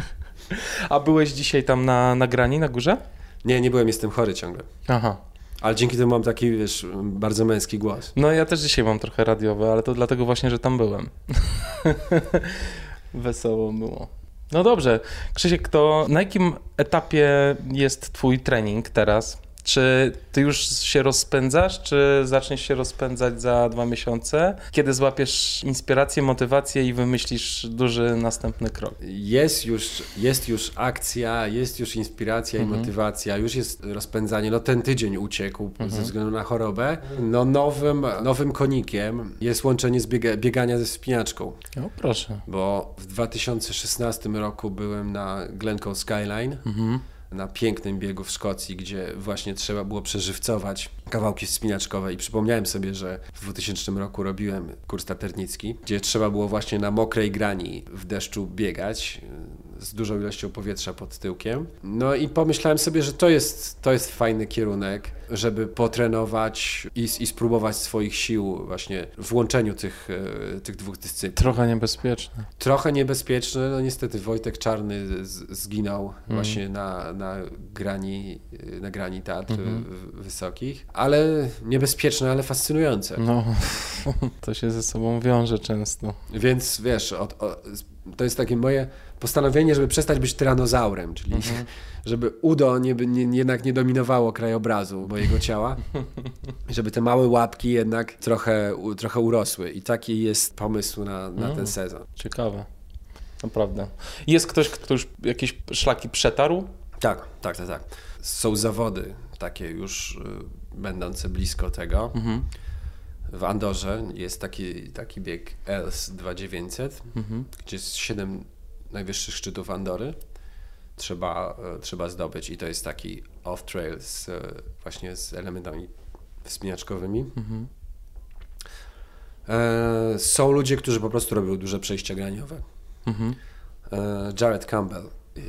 a 0.91 1.01
byłeś 1.01 1.31
dzisiaj 1.31 1.65
tam 1.65 1.85
na 1.85 2.15
nagrani 2.15 2.59
na 2.59 2.69
górze? 2.69 2.97
Nie, 3.45 3.61
nie 3.61 3.71
byłem, 3.71 3.87
jestem 3.87 4.11
chory 4.11 4.35
ciągle. 4.35 4.63
Aha. 4.89 5.17
Ale 5.61 5.75
dzięki 5.75 5.97
temu 5.97 6.11
mam 6.11 6.23
taki, 6.23 6.51
wiesz, 6.51 6.87
bardzo 7.03 7.45
męski 7.45 7.79
głos. 7.79 8.13
No 8.17 8.33
ja 8.33 8.47
też 8.47 8.61
dzisiaj 8.61 8.85
mam 8.85 8.99
trochę 8.99 9.25
radiowe, 9.25 9.73
ale 9.73 9.83
to 9.83 9.95
dlatego 9.95 10.25
właśnie, 10.25 10.51
że 10.51 10.59
tam 10.59 10.79
byłem. 10.79 11.09
Wesoło 13.15 13.73
było. 13.73 14.09
No 14.53 14.63
dobrze. 14.63 15.01
Krzysiek, 15.35 15.69
to 15.69 16.07
na 16.09 16.21
jakim 16.21 16.53
etapie 16.77 17.57
jest 17.73 18.13
twój 18.13 18.39
trening 18.39 18.89
teraz? 18.89 19.44
Czy 19.65 20.13
ty 20.33 20.41
już 20.41 20.59
się 20.79 21.03
rozpędzasz, 21.03 21.83
czy 21.83 22.23
zaczniesz 22.25 22.61
się 22.61 22.75
rozpędzać 22.75 23.43
za 23.43 23.69
dwa 23.69 23.87
miesiące? 23.87 24.57
Kiedy 24.71 24.95
złapiesz 24.95 25.65
inspirację, 25.65 26.23
motywację 26.23 26.85
i 26.85 26.93
wymyślisz 26.93 27.67
duży 27.67 28.17
następny 28.17 28.71
krok? 28.71 28.95
Jest 29.09 29.67
już, 29.67 30.03
jest 30.17 30.49
już 30.49 30.73
akcja, 30.75 31.47
jest 31.47 31.81
już 31.81 31.97
inspiracja 31.97 32.61
Mhm. 32.61 32.77
i 32.77 32.81
motywacja, 32.81 33.37
już 33.37 33.55
jest 33.55 33.85
rozpędzanie. 33.85 34.51
No 34.51 34.61
ten 34.61 34.83
tydzień 34.83 35.17
uciekł 35.17 35.65
Mhm. 35.67 35.91
ze 35.91 36.03
względu 36.03 36.31
na 36.31 36.43
chorobę. 36.43 36.99
No 37.19 37.45
nowym, 37.45 38.07
nowym 38.23 38.53
konikiem 38.53 39.35
jest 39.41 39.65
łączenie 39.65 40.01
z 40.01 40.07
biega, 40.07 40.37
biegania 40.37 40.79
ze 40.79 40.85
wspinaczką. 40.85 41.53
No 41.77 41.91
proszę. 41.97 42.41
Bo 42.47 42.95
w 42.99 43.07
2016 43.07 44.29
roku 44.29 44.71
byłem 44.71 45.13
na 45.13 45.47
Glencoe 45.53 45.95
Skyline. 45.95 46.57
Mhm. 46.67 46.99
Na 47.33 47.49
pięknym 47.49 47.99
biegu 47.99 48.25
w 48.25 48.31
Szkocji, 48.31 48.77
gdzie 48.77 49.13
właśnie 49.17 49.55
trzeba 49.55 49.85
było 49.85 50.03
przeżywcować 50.03 50.91
kawałki 51.11 51.47
wspinaczkowe. 51.47 52.13
I 52.13 52.17
przypomniałem 52.17 52.67
sobie, 52.67 52.95
że 52.95 53.21
w 53.35 53.41
2000 53.41 53.93
roku 53.93 54.23
robiłem 54.23 54.73
kurs 54.87 55.05
taternicki, 55.05 55.75
gdzie 55.83 56.01
trzeba 56.01 56.31
było 56.31 56.49
właśnie 56.49 56.79
na 56.79 56.91
mokrej 56.91 57.31
grani 57.31 57.85
w 57.93 58.05
deszczu 58.05 58.47
biegać 58.47 59.21
z 59.85 59.95
dużą 59.95 60.21
ilością 60.21 60.51
powietrza 60.51 60.95
pod 60.95 61.19
tyłkiem. 61.19 61.67
No 61.83 62.15
i 62.15 62.29
pomyślałem 62.29 62.79
sobie, 62.79 63.03
że 63.03 63.13
to 63.13 63.29
jest, 63.29 63.83
to 63.83 63.93
jest 63.93 64.11
fajny 64.11 64.47
kierunek, 64.47 65.11
żeby 65.31 65.67
potrenować 65.67 66.87
i, 66.95 67.09
i 67.21 67.27
spróbować 67.27 67.77
swoich 67.77 68.15
sił 68.15 68.67
właśnie 68.67 69.07
w 69.19 69.33
łączeniu 69.35 69.75
tych, 69.75 70.09
y, 70.57 70.61
tych 70.61 70.77
dwóch 70.77 70.97
dyscyplin. 70.99 71.35
Trochę 71.35 71.69
niebezpieczne. 71.69 72.45
Trochę 72.59 72.93
niebezpieczne, 72.93 73.71
no 73.71 73.81
niestety 73.81 74.19
Wojtek 74.19 74.59
Czarny 74.59 75.25
z, 75.27 75.59
zginął 75.59 76.15
właśnie 76.29 76.69
na, 76.69 77.13
na 77.13 77.37
grani, 77.75 78.41
na 78.81 78.91
grani 78.91 79.23
Tatr 79.23 79.55
w- 79.55 80.23
wysokich, 80.23 80.87
ale 80.93 81.49
niebezpieczne, 81.65 82.31
ale 82.31 82.43
fascynujące. 82.43 83.17
No, 83.19 83.45
to 84.41 84.55
się 84.55 84.71
ze 84.71 84.83
sobą 84.83 85.21
wiąże 85.21 85.59
często. 85.59 86.15
Więc 86.33 86.81
wiesz, 86.81 87.13
od, 87.13 87.43
o, 87.43 87.57
to 88.17 88.25
jest 88.25 88.37
takie 88.37 88.57
moje 88.57 88.89
postanowienie, 89.29 89.75
żeby 89.75 89.89
przestać 89.89 90.19
być 90.19 90.35
tyranozaurem, 90.35 91.15
czyli 91.15 91.35
żeby 92.07 92.33
udo 92.43 92.79
nie, 92.79 92.95
nie, 92.95 93.37
jednak 93.39 93.65
nie 93.65 93.73
dominowało 93.73 94.33
krajobrazu 94.33 95.09
mojego 95.09 95.39
ciała, 95.39 95.77
żeby 96.69 96.91
te 96.91 97.01
małe 97.01 97.27
łapki 97.29 97.71
jednak 97.71 98.13
trochę, 98.13 98.75
u- 98.77 98.95
trochę 98.95 99.21
urosły 99.21 99.71
i 99.71 99.83
taki 99.83 100.23
jest 100.23 100.57
pomysł 100.57 101.05
na, 101.05 101.31
na 101.31 101.55
ten 101.55 101.67
sezon. 101.67 102.03
Ciekawe. 102.15 102.65
Naprawdę. 103.43 103.87
Jest 104.27 104.47
ktoś, 104.47 104.69
kto 104.69 104.95
już 104.95 105.09
jakieś 105.23 105.59
szlaki 105.73 106.09
przetarł? 106.09 106.69
Tak, 107.01 107.25
tak, 107.41 107.57
tak, 107.57 107.67
tak. 107.67 107.83
Są 108.21 108.57
zawody 108.57 109.15
takie 109.39 109.71
już 109.71 110.17
y, 110.75 110.79
będące 110.79 111.29
blisko 111.29 111.71
tego. 111.71 112.11
Mhm. 112.15 112.43
W 113.33 113.45
Andorze 113.45 114.03
jest 114.15 114.41
taki, 114.41 114.89
taki 114.89 115.21
bieg 115.21 115.51
ELS 115.67 116.11
2900, 116.11 117.03
Mhm. 117.17 117.45
gdzie 117.67 117.77
jest 117.77 117.97
7 117.97 118.45
najwyższych 118.95 119.35
szczytów 119.35 119.71
Andory. 119.71 120.15
Trzeba, 120.97 121.57
y, 121.77 121.81
trzeba 121.81 122.09
zdobyć 122.09 122.51
i 122.51 122.57
to 122.57 122.67
jest 122.67 122.85
taki 122.85 123.23
off-trail 123.45 124.01
z, 124.01 124.29
y, 124.29 124.63
właśnie 124.83 125.17
z 125.17 125.35
elementami 125.35 125.89
wspinaczkowymi. 126.45 127.21
Mhm. 127.37 127.67
E, 129.49 130.19
są 130.19 130.53
ludzie, 130.53 130.77
którzy 130.77 131.01
po 131.01 131.11
prostu 131.11 131.35
robią 131.35 131.57
duże 131.57 131.81
przejścia 131.81 132.15
graniowe. 132.15 132.61
Mhm. 133.07 133.35
E, 133.93 134.33
Jared 134.41 134.67
Campbell, 134.67 135.07
e, 135.37 135.41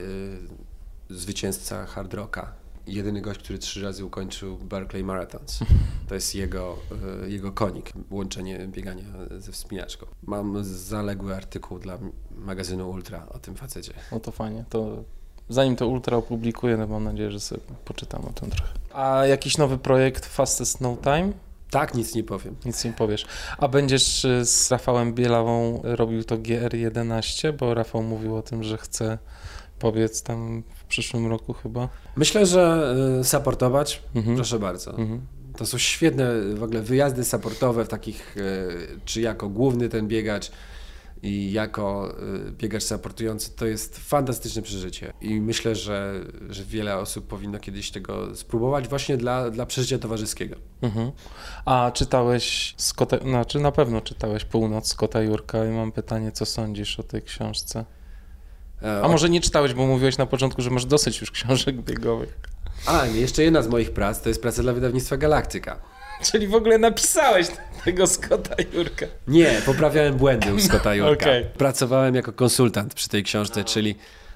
zwycięzca 1.09 1.85
Hard 1.85 2.13
Rocka, 2.13 2.53
jedyny 2.87 3.21
gość, 3.21 3.39
który 3.39 3.59
trzy 3.59 3.83
razy 3.83 4.05
ukończył 4.05 4.57
Berkeley 4.57 5.03
Marathons. 5.03 5.59
To 6.07 6.15
jest 6.15 6.35
jego, 6.35 6.77
e, 7.23 7.29
jego 7.29 7.51
konik, 7.51 7.93
łączenie 8.11 8.67
biegania 8.67 9.03
ze 9.37 9.51
wspinaczką. 9.51 10.05
Mam 10.23 10.63
zaległy 10.63 11.35
artykuł 11.35 11.79
dla 11.79 11.97
magazynu 12.31 12.89
Ultra 12.89 13.27
o 13.29 13.39
tym 13.39 13.55
facecie. 13.55 13.93
No 14.11 14.19
to 14.19 14.31
fajnie. 14.31 14.65
To 14.69 15.03
zanim 15.49 15.75
to 15.75 15.87
ultra 15.87 16.17
opublikuję, 16.17 16.77
no 16.77 16.87
mam 16.87 17.03
nadzieję, 17.03 17.31
że 17.31 17.39
sobie 17.39 17.61
poczytam 17.85 18.25
o 18.25 18.33
tym 18.33 18.49
trochę. 18.49 18.73
A 18.93 19.25
jakiś 19.25 19.57
nowy 19.57 19.77
projekt 19.77 20.25
Fastest 20.25 20.81
No 20.81 20.97
Time? 21.03 21.31
Tak, 21.69 21.95
nic 21.95 22.15
nie 22.15 22.23
powiem. 22.23 22.55
Nic 22.65 22.85
nie 22.85 22.93
powiesz. 22.93 23.25
A 23.57 23.67
będziesz 23.67 24.25
y, 24.25 24.45
z 24.45 24.71
Rafałem 24.71 25.13
Bielawą 25.13 25.81
robił 25.83 26.23
to 26.23 26.37
GR11, 26.37 27.53
bo 27.53 27.73
Rafał 27.73 28.03
mówił 28.03 28.35
o 28.35 28.41
tym, 28.41 28.63
że 28.63 28.77
chce 28.77 29.17
pobiec 29.79 30.23
tam 30.23 30.63
przyszłym 30.95 31.27
roku 31.27 31.53
chyba. 31.53 31.89
Myślę, 32.15 32.45
że 32.45 32.95
e, 33.19 33.23
supportować, 33.23 34.01
Mhm. 34.15 34.35
proszę 34.35 34.59
bardzo. 34.59 34.91
Mhm. 34.91 35.21
To 35.57 35.65
są 35.65 35.77
świetne 35.77 36.41
w 36.55 36.63
ogóle 36.63 36.81
wyjazdy 36.81 37.23
supportowe 37.23 37.85
w 37.85 37.87
takich, 37.87 38.35
e, 38.37 38.41
czy 39.05 39.21
jako 39.21 39.49
główny 39.49 39.89
ten 39.89 40.07
biegacz 40.07 40.51
i 41.23 41.51
jako 41.51 42.15
e, 42.47 42.51
biegacz 42.51 42.83
supportujący, 42.83 43.55
to 43.55 43.65
jest 43.65 43.97
fantastyczne 43.99 44.61
przeżycie. 44.61 45.13
I 45.21 45.41
myślę, 45.41 45.75
że, 45.75 46.21
że 46.49 46.63
wiele 46.63 46.97
osób 46.97 47.27
powinno 47.27 47.59
kiedyś 47.59 47.91
tego 47.91 48.35
spróbować 48.35 48.87
właśnie 48.87 49.17
dla, 49.17 49.49
dla 49.51 49.65
przeżycia 49.65 49.99
towarzyskiego. 49.99 50.55
Mhm. 50.81 51.11
A 51.65 51.91
czytałeś 51.93 52.73
Scotta, 52.77 53.17
znaczy 53.17 53.59
na 53.59 53.71
pewno 53.71 54.01
czytałeś 54.01 54.45
Północ 54.45 54.87
Scotta 54.87 55.21
Jurka 55.21 55.65
i 55.65 55.69
mam 55.69 55.91
pytanie, 55.91 56.31
co 56.31 56.45
sądzisz 56.45 56.99
o 56.99 57.03
tej 57.03 57.21
książce? 57.21 57.85
E, 58.85 59.01
A 59.03 59.07
może 59.07 59.29
nie 59.29 59.41
czytałeś, 59.41 59.73
bo 59.73 59.85
mówiłeś 59.87 60.17
na 60.17 60.25
początku, 60.25 60.61
że 60.61 60.69
masz 60.69 60.85
dosyć 60.85 61.21
już 61.21 61.31
książek 61.31 61.75
biegowych. 61.75 62.37
A, 62.85 63.05
i 63.05 63.19
jeszcze 63.21 63.43
jedna 63.43 63.61
z 63.61 63.67
moich 63.67 63.91
prac 63.91 64.21
to 64.21 64.29
jest 64.29 64.41
praca 64.41 64.61
dla 64.61 64.73
wydawnictwa 64.73 65.17
Galaktyka. 65.17 65.79
Czyli 66.23 66.47
w 66.47 66.55
ogóle 66.55 66.77
napisałeś 66.77 67.47
tego 67.85 68.07
Scotta 68.07 68.55
Jurka. 68.73 69.05
Nie, 69.27 69.61
poprawiałem 69.65 70.15
błędy 70.15 70.53
u 70.53 70.59
Scotta 70.59 70.95
Jurka. 70.95 71.13
Okej. 71.25 71.45
Pracowałem 71.57 72.15
jako 72.15 72.33
konsultant 72.33 72.93
przy 72.93 73.09
tej 73.09 73.23
książce, 73.23 73.63
czyli 73.63 73.95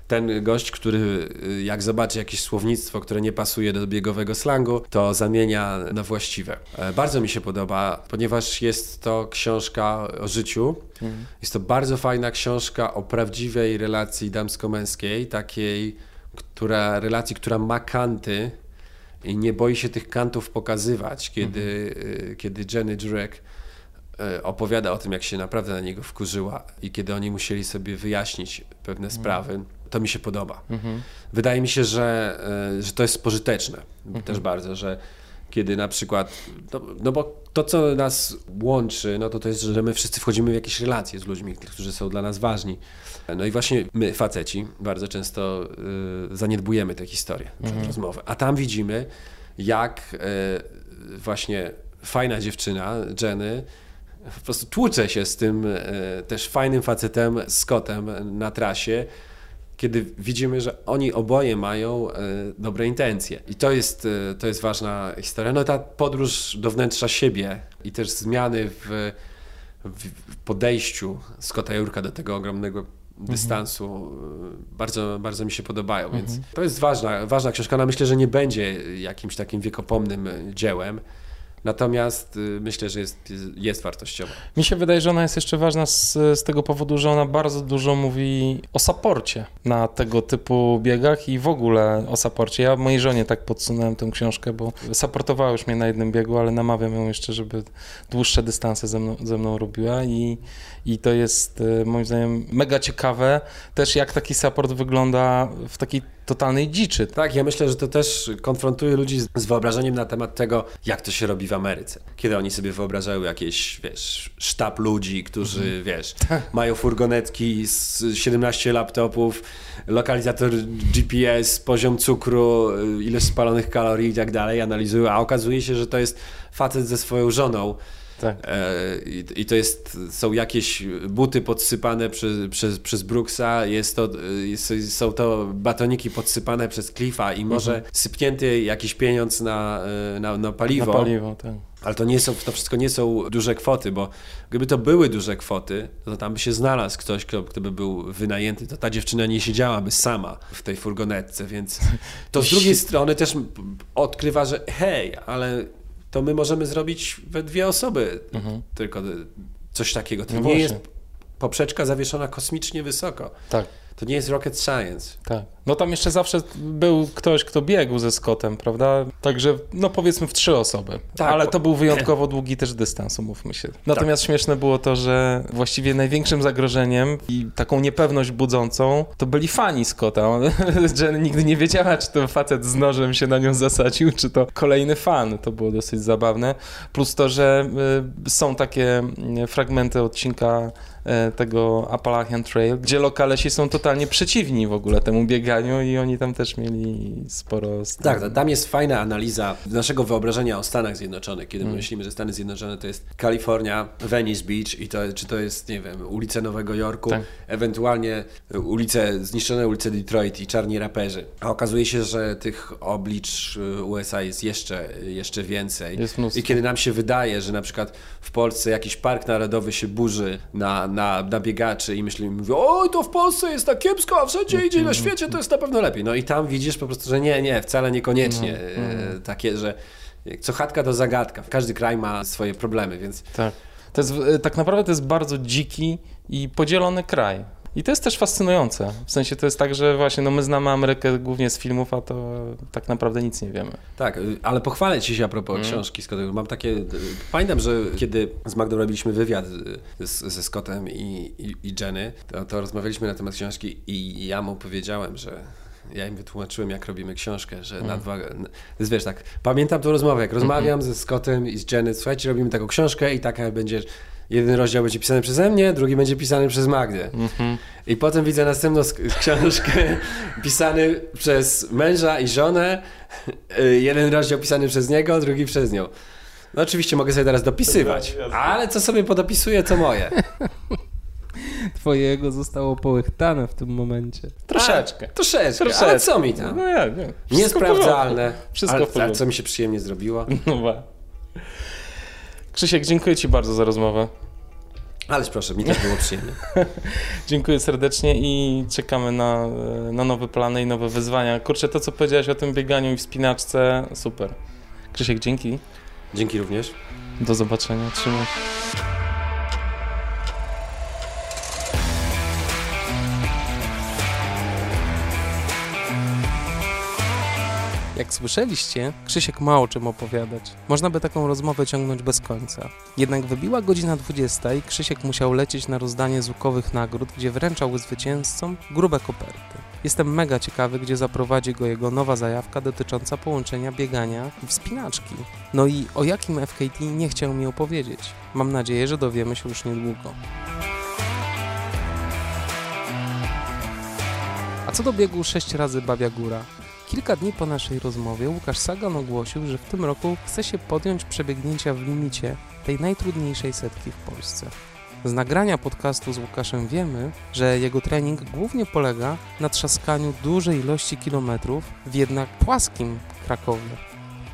ten 0.10 0.44
gość, 0.44 0.72
który 0.72 1.30
y, 1.44 1.64
jak 1.64 1.84
zobaczy 1.84 2.18
jakieś 2.18 2.42
słownictwo, 2.42 3.00
które 3.00 3.22
nie 3.22 3.32
pasuje 3.32 3.74
do 3.74 3.88
biegowego 3.88 4.36
slangu, 4.36 4.82
to 4.90 5.14
zamienia 5.14 5.80
na 5.94 6.04
właściwe. 6.04 6.58
E, 6.78 6.94
Bardzo 6.94 7.22
mi 7.22 7.30
się 7.30 7.42
podoba, 7.42 8.04
ponieważ 8.10 8.62
jest 8.62 9.02
to 9.02 9.28
książka 9.32 10.08
o 10.22 10.28
życiu. 10.28 10.76
Jest 11.42 11.54
to 11.54 11.60
bardzo 11.60 11.98
fajna 11.98 12.32
książka 12.32 12.94
o 12.94 13.02
prawdziwej 13.02 13.78
relacji 13.78 14.32
damsko-męskiej, 14.32 15.28
takiej, 15.28 15.96
która, 16.36 17.00
relacji, 17.00 17.36
która 17.36 17.58
ma 17.58 17.80
kanty 17.80 18.52
i 19.24 19.38
nie 19.38 19.54
boi 19.54 19.76
się 19.76 19.90
tych 19.90 20.10
kantów 20.10 20.50
pokazywać, 20.50 21.32
kiedy, 21.32 21.96
mhm. 21.98 22.36
kiedy 22.36 22.66
Jenny 22.74 22.98
Jurek 23.04 23.42
e, 24.20 24.44
opowiada 24.44 24.92
o 24.92 24.98
tym, 24.98 25.12
jak 25.12 25.24
się 25.24 25.38
naprawdę 25.38 25.72
na 25.72 25.80
niego 25.80 26.04
wkurzyła 26.04 26.64
i 26.82 26.92
kiedy 26.92 27.16
oni 27.16 27.32
musieli 27.32 27.64
sobie 27.64 27.96
wyjaśnić 27.96 28.62
pewne 28.84 29.08
mhm. 29.08 29.22
sprawy, 29.22 29.60
to 29.90 30.00
mi 30.00 30.08
się 30.08 30.20
podoba. 30.20 30.62
Mhm. 30.70 31.02
Wydaje 31.34 31.62
mi 31.62 31.68
się, 31.68 31.84
że, 31.84 32.40
e, 32.78 32.82
że 32.82 32.92
to 32.92 33.04
jest 33.04 33.24
pożyteczne 33.24 33.82
mhm. 34.06 34.26
też 34.26 34.40
bardzo, 34.40 34.76
że 34.76 35.00
kiedy 35.50 35.78
na 35.78 35.88
przykład, 35.88 36.34
no, 36.74 36.82
no, 37.04 37.12
bo 37.12 37.44
to, 37.54 37.64
co 37.64 37.96
nas 37.96 38.38
łączy, 38.64 39.18
no 39.20 39.30
to 39.30 39.40
to 39.40 39.50
jest, 39.50 39.62
że 39.62 39.82
my 39.82 39.94
wszyscy 39.94 40.20
wchodzimy 40.20 40.52
w 40.52 40.54
jakieś 40.54 40.80
relacje 40.80 41.20
z 41.20 41.28
ludźmi, 41.28 41.54
którzy 41.54 41.92
są 41.92 42.10
dla 42.10 42.22
nas 42.22 42.38
ważni. 42.38 42.78
No 43.38 43.46
i 43.46 43.52
właśnie 43.52 43.86
my, 43.94 44.14
faceci, 44.14 44.68
bardzo 44.80 45.08
często 45.08 45.70
y, 46.34 46.38
zaniedbujemy 46.38 46.96
tę 46.96 47.06
historię, 47.06 47.52
mhm. 47.62 47.86
rozmowę. 47.86 48.22
A 48.26 48.36
tam 48.36 48.56
widzimy, 48.56 49.06
jak 49.58 50.16
y, 51.14 51.18
właśnie 51.18 51.72
fajna 52.04 52.40
dziewczyna, 52.40 52.96
Jenny, 53.22 53.64
po 54.36 54.42
prostu 54.46 54.66
tłucze 54.66 55.10
się 55.10 55.26
z 55.26 55.36
tym 55.36 55.66
y, 55.66 55.78
też 56.28 56.48
fajnym 56.48 56.82
facetem, 56.82 57.40
Scottem 57.48 58.38
na 58.38 58.52
trasie, 58.52 59.06
kiedy 59.80 60.06
widzimy, 60.18 60.62
że 60.62 60.86
oni 60.86 61.14
oboje 61.14 61.56
mają 61.56 62.12
e, 62.12 62.16
dobre 62.58 62.88
intencje. 62.88 63.42
I 63.48 63.56
to 63.56 63.72
jest, 63.72 64.08
e, 64.32 64.36
to 64.36 64.48
jest 64.48 64.62
ważna 64.62 65.14
historia. 65.22 65.54
No 65.54 65.64
ta 65.64 65.80
podróż 65.80 66.58
do 66.58 66.72
wnętrza 66.72 67.08
siebie 67.08 67.62
i 67.84 67.92
też 67.92 68.10
zmiany 68.10 68.70
w, 68.70 69.12
w 69.86 70.36
podejściu 70.36 71.20
Scotta 71.40 71.74
Jurka 71.74 72.02
do 72.02 72.12
tego 72.12 72.36
ogromnego 72.36 72.86
dystansu 73.18 73.96
mhm. 73.96 74.66
bardzo, 74.72 75.20
bardzo 75.22 75.46
mi 75.46 75.52
się 75.52 75.64
podobają, 75.64 76.06
mhm. 76.06 76.26
więc 76.26 76.40
to 76.54 76.64
jest 76.64 76.80
ważna, 76.80 77.26
ważna 77.26 77.52
książka. 77.52 77.76
Ona 77.76 77.86
myślę, 77.86 78.06
że 78.06 78.16
nie 78.16 78.28
będzie 78.28 78.98
jakimś 78.98 79.36
takim 79.36 79.62
wiekopomnym 79.62 80.30
dziełem, 80.54 81.00
Natomiast 81.64 82.38
y, 82.38 82.40
myślę, 82.40 82.90
że 82.90 83.00
jest, 83.00 83.34
jest 83.56 83.84
wartościowa. 83.84 84.32
Mi 84.58 84.64
się 84.64 84.76
wydaje, 84.76 85.02
że 85.02 85.10
ona 85.10 85.22
jest 85.22 85.36
jeszcze 85.36 85.58
ważna 85.58 85.86
z, 85.86 86.14
z 86.14 86.44
tego 86.44 86.64
powodu, 86.64 86.98
że 86.98 87.10
ona 87.10 87.26
bardzo 87.26 87.62
dużo 87.62 87.96
mówi 87.96 88.62
o 88.74 88.80
saporcie 88.80 89.46
na 89.66 89.88
tego 89.88 90.22
typu 90.22 90.80
biegach 90.84 91.30
i 91.30 91.40
w 91.40 91.48
ogóle 91.48 92.06
o 92.08 92.18
saporcie. 92.18 92.64
Ja 92.64 92.76
mojej 92.76 93.00
żonie 93.00 93.26
tak 93.26 93.46
podsunąłem 93.46 93.96
tę 93.96 94.10
książkę, 94.12 94.54
bo 94.54 94.74
saportowała 94.94 95.52
już 95.52 95.68
mnie 95.68 95.76
na 95.76 95.88
jednym 95.88 96.12
biegu, 96.12 96.38
ale 96.38 96.52
namawiam 96.52 96.94
ją 96.94 97.08
jeszcze, 97.08 97.34
żeby 97.34 97.64
dłuższe 98.10 98.44
dystanse 98.44 98.88
ze 98.88 99.00
mną, 99.00 99.16
ze 99.24 99.38
mną 99.38 99.58
robiła 99.58 100.04
i, 100.04 100.38
i 100.86 100.98
to 100.98 101.10
jest 101.10 101.62
y, 101.62 101.86
moim 101.86 102.06
zdaniem 102.06 102.46
mega 102.52 102.80
ciekawe 102.80 103.42
też 103.76 103.96
jak 103.96 104.14
taki 104.14 104.34
support 104.34 104.74
wygląda 104.74 105.50
w 105.70 105.78
takiej 105.78 106.02
totalnej 106.30 106.70
dziczy. 106.70 107.08
Tak, 107.08 107.36
ja 107.36 107.44
myślę, 107.44 107.70
że 107.70 107.76
to 107.76 107.88
też 107.88 108.32
konfrontuje 108.42 108.96
ludzi 108.96 109.20
z 109.36 109.46
wyobrażeniem 109.46 109.96
na 109.96 110.06
temat 110.06 110.36
tego, 110.36 110.66
jak 110.86 111.02
to 111.02 111.12
się 111.12 111.28
robi 111.28 111.48
w 111.48 111.54
Ameryce. 111.54 112.00
Kiedy 112.16 112.38
oni 112.38 112.52
sobie 112.52 112.72
wyobrażają 112.72 113.22
jakieś, 113.22 113.82
wiesz, 113.84 114.30
sztab 114.38 114.80
ludzi, 114.80 115.24
którzy, 115.24 115.64
mhm. 115.64 115.84
wiesz, 115.84 116.16
mają 116.54 116.76
furgonetki 116.76 117.68
z 117.68 118.04
17 118.14 118.74
laptopów, 118.74 119.44
lokalizator 119.88 120.52
GPS, 120.94 121.60
poziom 121.60 121.98
cukru, 121.98 122.72
ilość 123.02 123.26
spalonych 123.26 123.70
kalorii 123.70 124.10
i 124.10 124.14
tak 124.14 124.32
dalej, 124.32 124.62
analizują, 124.62 125.12
a 125.12 125.18
okazuje 125.18 125.62
się, 125.62 125.76
że 125.76 125.88
to 125.88 125.98
jest 125.98 126.20
facet 126.52 126.88
ze 126.88 126.98
swoją 126.98 127.32
żoną, 127.32 127.76
tak. 128.20 128.38
E, 128.48 128.98
I, 129.36 129.46
to 129.46 129.56
jest, 129.56 129.98
są 130.12 130.34
jakieś 130.34 130.84
buty 131.10 131.42
podsypane 131.42 132.10
przez, 132.10 132.50
przez, 132.50 132.80
przez 132.80 133.04
Brooksa, 133.04 133.66
jest 133.66 133.96
to, 133.96 134.10
jest, 134.46 134.98
są 134.98 135.12
to 135.12 135.48
batoniki 135.54 136.10
podsypane 136.10 136.68
przez 136.68 136.94
Cliffa 136.94 137.34
i 137.34 137.46
może 137.46 137.76
mhm. 137.76 137.92
sypnięty 137.94 138.62
jakiś 138.62 138.94
pieniądz 138.94 139.42
na, 139.42 139.82
e, 140.16 140.20
na, 140.20 140.38
na 140.38 140.52
paliwo. 140.52 140.94
Na 140.94 141.00
paliwo, 141.00 141.36
tak. 141.36 141.54
Ale 141.82 141.96
to, 141.96 142.04
nie 142.04 142.20
są, 142.20 142.36
to 142.46 142.52
wszystko 142.52 142.76
nie 142.76 142.90
są 142.90 143.30
duże 143.30 143.56
kwoty, 143.56 143.92
bo 143.92 144.10
gdyby 144.50 144.66
to 144.66 144.78
były 144.78 145.10
duże 145.10 145.38
kwoty, 145.38 145.90
to 146.06 146.18
tam 146.18 146.34
by 146.34 146.40
się 146.40 146.54
znalazł 146.54 147.00
ktoś, 147.00 147.26
kto, 147.26 147.44
kto 147.44 147.62
by 147.62 147.72
był 147.72 148.14
wynajęty, 148.14 148.68
to 148.68 148.78
ta 148.78 148.90
dziewczyna 148.90 149.26
nie 149.26 149.42
siedziałaby 149.42 149.92
sama 149.92 150.38
w 150.52 150.62
tej 150.62 150.76
furgonetce, 150.78 151.46
więc 151.46 151.80
to 152.32 152.42
z 152.42 152.50
drugiej 152.54 152.76
strony 152.76 153.16
też 153.16 153.34
odkrywa, 153.96 154.46
że 154.46 154.64
hej, 154.68 155.14
ale 155.26 155.66
to 156.12 156.22
my 156.22 156.34
możemy 156.34 156.66
zrobić 156.66 157.22
we 157.28 157.44
dwie 157.44 157.68
osoby 157.68 158.20
mhm. 158.34 158.62
tylko 158.76 159.02
coś 159.72 159.94
takiego. 159.94 160.26
To 160.26 160.34
no 160.34 160.40
nie 160.40 160.44
właśnie. 160.44 160.62
jest 160.62 160.76
poprzeczka 161.40 161.86
zawieszona 161.86 162.28
kosmicznie 162.28 162.84
wysoko. 162.84 163.32
Tak. 163.50 163.66
To 164.00 164.06
nie 164.06 164.16
jest 164.16 164.30
rocket 164.30 164.60
science. 164.60 165.18
Tak. 165.26 165.44
No 165.66 165.76
tam 165.76 165.92
jeszcze 165.92 166.12
zawsze 166.12 166.42
był 166.56 167.10
ktoś, 167.16 167.44
kto 167.44 167.62
biegł 167.62 168.00
ze 168.00 168.12
Scottem, 168.12 168.58
prawda? 168.58 169.06
Także, 169.22 169.58
no 169.74 169.90
powiedzmy 169.90 170.28
w 170.28 170.34
trzy 170.34 170.56
osoby. 170.56 171.00
Tak, 171.16 171.34
Ale 171.34 171.48
to 171.48 171.60
był 171.60 171.76
wyjątkowo 171.76 172.28
długi 172.28 172.58
też 172.58 172.74
dystans, 172.74 173.20
umówmy 173.20 173.54
się. 173.54 173.70
Natomiast 173.88 174.24
tak. 174.24 174.28
śmieszne 174.28 174.56
było 174.56 174.78
to, 174.78 174.96
że 174.96 175.44
właściwie 175.54 175.94
największym 175.94 176.42
zagrożeniem 176.42 177.18
i 177.28 177.46
taką 177.56 177.80
niepewność 177.80 178.32
budzącą 178.32 179.06
to 179.18 179.26
byli 179.26 179.48
fani 179.48 179.86
Scotta. 179.86 180.40
Jen 181.02 181.22
nigdy 181.24 181.44
nie 181.44 181.58
wiedziała, 181.58 181.98
czy 181.98 182.12
to 182.12 182.28
facet 182.28 182.66
z 182.66 182.76
nożem 182.76 183.14
się 183.14 183.28
na 183.28 183.38
nią 183.38 183.54
zasadził, 183.54 184.12
czy 184.12 184.30
to 184.30 184.48
kolejny 184.54 184.96
fan. 184.96 185.38
To 185.38 185.52
było 185.52 185.72
dosyć 185.72 186.02
zabawne. 186.02 186.56
Plus 186.94 187.16
to, 187.16 187.30
że 187.30 187.70
y, 188.28 188.30
są 188.30 188.56
takie 188.56 189.04
y, 189.44 189.48
fragmenty 189.48 190.02
odcinka 190.02 190.72
y, 191.28 191.32
tego 191.32 191.88
Appalachian 191.92 192.44
Trail, 192.44 192.78
gdzie 192.78 193.00
lokalesi 193.00 193.50
są 193.50 193.70
totalnie 193.70 193.89
przeciwni 194.08 194.68
w 194.68 194.74
ogóle 194.74 195.02
temu 195.02 195.26
bieganiu 195.26 195.82
i 195.82 195.98
oni 195.98 196.18
tam 196.18 196.34
też 196.34 196.58
mieli 196.58 197.16
sporo... 197.28 197.70
Tak, 198.04 198.34
tam 198.34 198.50
jest 198.50 198.68
fajna 198.68 199.00
analiza 199.00 199.56
naszego 199.66 200.04
wyobrażenia 200.04 200.58
o 200.60 200.64
Stanach 200.64 200.98
Zjednoczonych, 200.98 201.48
kiedy 201.48 201.64
mm. 201.64 201.76
myślimy, 201.76 202.04
że 202.04 202.12
Stany 202.12 202.34
Zjednoczone 202.34 202.78
to 202.78 202.88
jest 202.88 203.06
Kalifornia, 203.18 203.90
Venice 204.00 204.44
Beach 204.44 204.80
i 204.80 204.88
to, 204.88 205.14
czy 205.16 205.26
to 205.26 205.40
jest, 205.40 205.70
nie 205.70 205.82
wiem, 205.82 206.08
ulice 206.08 206.42
Nowego 206.42 206.74
Jorku, 206.74 207.10
tak. 207.10 207.22
ewentualnie 207.48 208.24
ulice, 208.64 209.26
zniszczone 209.26 209.68
ulice 209.68 209.92
Detroit 209.92 210.40
i 210.40 210.48
czarni 210.48 210.80
raperzy. 210.80 211.26
A 211.40 211.50
okazuje 211.50 211.86
się, 211.86 212.04
że 212.04 212.36
tych 212.36 212.84
oblicz 212.84 213.58
y, 213.58 213.84
USA 213.84 214.22
jest 214.22 214.44
jeszcze, 214.44 214.90
jeszcze 215.04 215.44
więcej. 215.44 216.00
Jest 216.00 216.18
I 216.36 216.44
kiedy 216.44 216.62
nam 216.62 216.78
się 216.78 216.92
wydaje, 216.92 217.42
że 217.42 217.54
na 217.54 217.62
przykład 217.62 217.94
w 218.22 218.32
Polsce 218.32 218.70
jakiś 218.70 218.96
park 218.96 219.28
narodowy 219.28 219.72
się 219.72 219.88
burzy 219.88 220.40
na, 220.54 220.88
na, 220.88 221.24
na 221.24 221.40
biegaczy 221.40 221.96
i 221.96 222.04
myślimy, 222.04 222.36
mówią, 222.36 222.56
oj, 222.58 222.90
to 222.90 223.04
w 223.04 223.10
Polsce 223.10 223.52
jest 223.52 223.66
tak 223.66 223.79
kiepsko, 223.80 224.22
a 224.22 224.26
wszędzie 224.26 224.66
idzie 224.66 224.82
na 224.82 224.94
świecie 224.94 225.30
to 225.30 225.38
jest 225.38 225.52
na 225.52 225.58
pewno 225.58 225.82
lepiej. 225.82 226.04
No 226.04 226.16
i 226.16 226.24
tam 226.24 226.48
widzisz 226.48 226.78
po 226.78 226.86
prostu, 226.86 227.10
że 227.10 227.22
nie, 227.22 227.42
nie, 227.42 227.62
wcale 227.62 227.92
niekoniecznie 227.92 228.60
no. 228.78 229.20
takie, 229.20 229.58
że 229.58 229.74
co 230.40 230.54
chatka 230.54 230.84
to 230.84 230.94
zagadka. 230.94 231.44
Każdy 231.50 231.74
kraj 231.74 231.98
ma 231.98 232.24
swoje 232.24 232.54
problemy, 232.54 232.98
więc... 232.98 233.24
Tak. 233.24 233.54
To 233.94 234.02
jest, 234.02 234.14
e, 234.36 234.40
tak 234.40 234.58
naprawdę 234.58 234.84
to 234.84 234.92
jest 234.92 235.06
bardzo 235.06 235.38
dziki 235.38 235.98
i 236.30 236.50
podzielony 236.50 237.04
kraj. 237.04 237.46
I 237.76 237.84
to 237.84 237.92
jest 237.92 238.04
też 238.04 238.18
fascynujące. 238.18 238.94
W 239.06 239.12
sensie 239.12 239.36
to 239.36 239.46
jest 239.46 239.60
tak, 239.60 239.76
że 239.76 239.98
właśnie 239.98 240.24
no 240.24 240.32
my 240.32 240.44
znamy 240.44 240.70
Amerykę 240.70 241.20
głównie 241.20 241.50
z 241.50 241.58
filmów, 241.58 241.94
a 241.94 242.02
to 242.02 242.46
tak 242.72 242.88
naprawdę 242.88 243.24
nic 243.24 243.42
nie 243.42 243.52
wiemy. 243.52 243.72
Tak, 243.98 244.18
y, 244.18 244.38
ale 244.44 244.62
pochwalę 244.62 245.02
ci 245.02 245.16
się 245.16 245.26
a 245.26 245.28
propos 245.28 245.56
mm. 245.56 245.68
książki 245.68 246.02
Scottem. 246.02 246.34
Mam 246.34 246.48
takie. 246.48 246.70
Y, 246.70 246.86
pamiętam, 247.32 247.60
że 247.60 247.72
kiedy 247.98 248.32
z 248.46 248.56
Magdą 248.56 248.78
robiliśmy 248.78 249.14
wywiad 249.14 249.46
y, 250.02 250.08
z, 250.08 250.20
ze 250.20 250.44
Scottem 250.44 250.90
i, 250.90 251.34
i, 251.38 251.68
i 251.68 251.76
Jenny, 251.80 252.12
to, 252.28 252.46
to 252.46 252.62
rozmawialiśmy 252.62 253.08
na 253.08 253.16
temat 253.16 253.34
książki 253.34 253.78
i 253.88 254.28
ja 254.28 254.42
mu 254.42 254.56
powiedziałem, 254.56 255.18
że 255.18 255.44
ja 255.94 256.08
im 256.08 256.16
wytłumaczyłem, 256.16 256.70
jak 256.70 256.86
robimy 256.86 257.14
książkę, 257.14 257.64
że 257.64 257.76
mm. 257.76 257.88
nadwaga. 257.88 258.26
Wiesz, 258.80 259.04
tak, 259.04 259.24
pamiętam 259.44 259.82
tą 259.82 259.92
rozmowę, 259.92 260.22
jak 260.22 260.34
rozmawiam 260.34 260.80
mm 260.80 260.80
-hmm. 260.80 260.84
ze 260.84 260.96
Scottem 260.96 261.48
i 261.48 261.58
z 261.58 261.72
Jenny, 261.72 261.94
słuchajcie, 261.94 262.30
robimy 262.30 262.50
taką 262.50 262.68
książkę 262.68 263.14
i 263.14 263.20
taka 263.20 263.52
będzie 263.52 263.82
jeden 264.30 264.56
rozdział 264.56 264.84
będzie 264.84 265.00
pisany 265.00 265.22
przeze 265.22 265.50
mnie, 265.50 265.74
drugi 265.74 265.96
będzie 265.96 266.16
pisany 266.16 266.48
przez 266.48 266.68
Magdę. 266.68 267.10
Mm-hmm. 267.10 267.58
I 267.88 267.98
potem 267.98 268.26
widzę 268.26 268.46
następną 268.46 268.82
książkę 269.20 269.98
pisany 270.44 271.02
przez 271.14 271.72
męża 271.72 272.20
i 272.20 272.28
żonę, 272.28 272.82
y, 273.60 273.80
jeden 273.82 274.14
rozdział 274.14 274.40
pisany 274.40 274.68
przez 274.68 274.90
niego, 274.90 275.20
drugi 275.20 275.46
przez 275.46 275.72
nią. 275.72 275.88
No 276.54 276.62
oczywiście 276.62 276.96
mogę 276.96 277.14
sobie 277.14 277.26
teraz 277.26 277.44
dopisywać, 277.44 278.18
ale 278.32 278.68
co 278.68 278.82
sobie 278.82 279.04
podopisuję, 279.04 279.64
to 279.64 279.78
moje. 279.78 280.10
Twojego 281.76 282.32
zostało 282.32 282.76
połychtane 282.76 283.48
w 283.48 283.54
tym 283.54 283.70
momencie. 283.70 284.28
Troszeczkę. 284.48 285.06
A, 285.06 285.14
troszeczkę, 285.14 285.54
troszeczkę, 285.54 285.86
ale 285.86 286.00
co 286.00 286.20
mi 286.20 286.34
tam? 286.34 286.58
No 286.58 286.68
ja, 286.68 286.88
nie. 286.88 287.14
Niesprawdzalne. 287.32 288.34
Wszystko 288.54 288.78
ale, 288.96 289.04
ale 289.04 289.12
co 289.12 289.26
mi 289.26 289.34
się 289.34 289.44
przyjemnie 289.44 289.80
zrobiło? 289.80 290.26
No 290.46 290.58
ba. 290.58 290.84
Krzysiek, 292.54 292.86
dziękuję 292.86 293.16
Ci 293.16 293.28
bardzo 293.28 293.54
za 293.54 293.64
rozmowę. 293.64 294.08
Ależ 295.08 295.30
proszę, 295.30 295.56
mi 295.56 295.64
też 295.64 295.80
było 295.80 295.96
przyjemnie. 295.98 296.34
dziękuję 297.28 297.60
serdecznie 297.60 298.16
i 298.16 298.66
czekamy 298.70 299.12
na, 299.12 299.48
na 299.92 300.04
nowe 300.04 300.28
plany 300.28 300.62
i 300.62 300.66
nowe 300.66 300.90
wyzwania. 300.90 301.40
Kurczę, 301.40 301.70
to 301.70 301.80
co 301.80 301.92
powiedziałeś 301.92 302.30
o 302.30 302.36
tym 302.36 302.54
bieganiu 302.54 302.94
i 302.94 302.98
wspinaczce, 302.98 303.88
super. 303.94 304.34
Krzysiek, 304.94 305.20
dzięki. 305.20 305.60
Dzięki 306.14 306.40
również. 306.40 306.74
Do 307.22 307.36
zobaczenia, 307.36 307.92
trzymaj 307.92 308.26
Jak 318.00 318.14
słyszeliście, 318.14 318.94
Krzysiek 319.06 319.42
ma 319.42 319.60
o 319.60 319.68
czym 319.68 319.88
opowiadać. 319.88 320.52
Można 320.68 320.90
by 320.90 321.00
taką 321.00 321.28
rozmowę 321.28 321.66
ciągnąć 321.68 322.04
bez 322.04 322.22
końca. 322.22 322.70
Jednak 322.98 323.26
wybiła 323.26 323.62
godzina 323.62 323.96
20 323.96 324.54
i 324.54 324.62
Krzysiek 324.62 325.04
musiał 325.04 325.34
lecieć 325.34 325.68
na 325.68 325.78
rozdanie 325.78 326.22
złukowych 326.22 326.74
nagród, 326.74 327.10
gdzie 327.18 327.32
wręczał 327.32 327.78
zwycięzcom 327.78 328.58
grube 328.72 329.00
koperty. 329.00 329.58
Jestem 329.84 330.14
mega 330.14 330.40
ciekawy, 330.40 330.80
gdzie 330.80 330.98
zaprowadzi 330.98 331.54
go 331.54 331.66
jego 331.66 331.92
nowa 331.92 332.16
zajawka 332.16 332.62
dotycząca 332.62 333.18
połączenia 333.18 333.72
biegania 333.72 334.32
i 334.44 334.48
wspinaczki. 334.48 335.16
No 335.54 335.68
i 335.68 335.86
o 335.96 336.04
jakim 336.04 336.46
FKT 336.46 336.82
nie 336.82 337.10
chciał 337.10 337.34
mi 337.34 337.46
opowiedzieć. 337.46 338.00
Mam 338.34 338.52
nadzieję, 338.52 338.88
że 338.88 338.98
dowiemy 338.98 339.36
się 339.36 339.50
już 339.50 339.66
niedługo. 339.66 340.14
A 344.68 344.72
co 344.72 344.84
do 344.84 344.94
biegu 344.94 345.24
6 345.24 345.54
razy 345.54 345.82
Babia 345.82 346.10
Góra? 346.10 346.44
Kilka 346.90 347.16
dni 347.16 347.34
po 347.34 347.46
naszej 347.46 347.80
rozmowie 347.80 348.30
Łukasz 348.30 348.58
Sagan 348.58 348.96
ogłosił, 348.96 349.48
że 349.48 349.58
w 349.58 349.62
tym 349.66 349.86
roku 349.86 350.18
chce 350.26 350.44
się 350.44 350.58
podjąć 350.58 351.04
przebiegnięcia 351.04 351.74
w 351.74 351.82
limicie 351.82 352.36
tej 352.66 352.80
najtrudniejszej 352.80 353.54
setki 353.54 353.92
w 353.92 353.96
Polsce. 353.96 354.50
Z 355.06 355.14
nagrania 355.14 355.58
podcastu 355.58 356.14
z 356.14 356.18
Łukaszem 356.18 356.68
wiemy, 356.68 357.12
że 357.34 357.60
jego 357.60 357.82
trening 357.82 358.24
głównie 358.24 358.66
polega 358.66 359.18
na 359.40 359.50
trzaskaniu 359.50 360.14
dużej 360.24 360.60
ilości 360.60 360.98
kilometrów 360.98 361.64
w 361.86 361.96
jednak 361.96 362.30
płaskim 362.30 363.00
Krakowie. 363.26 363.78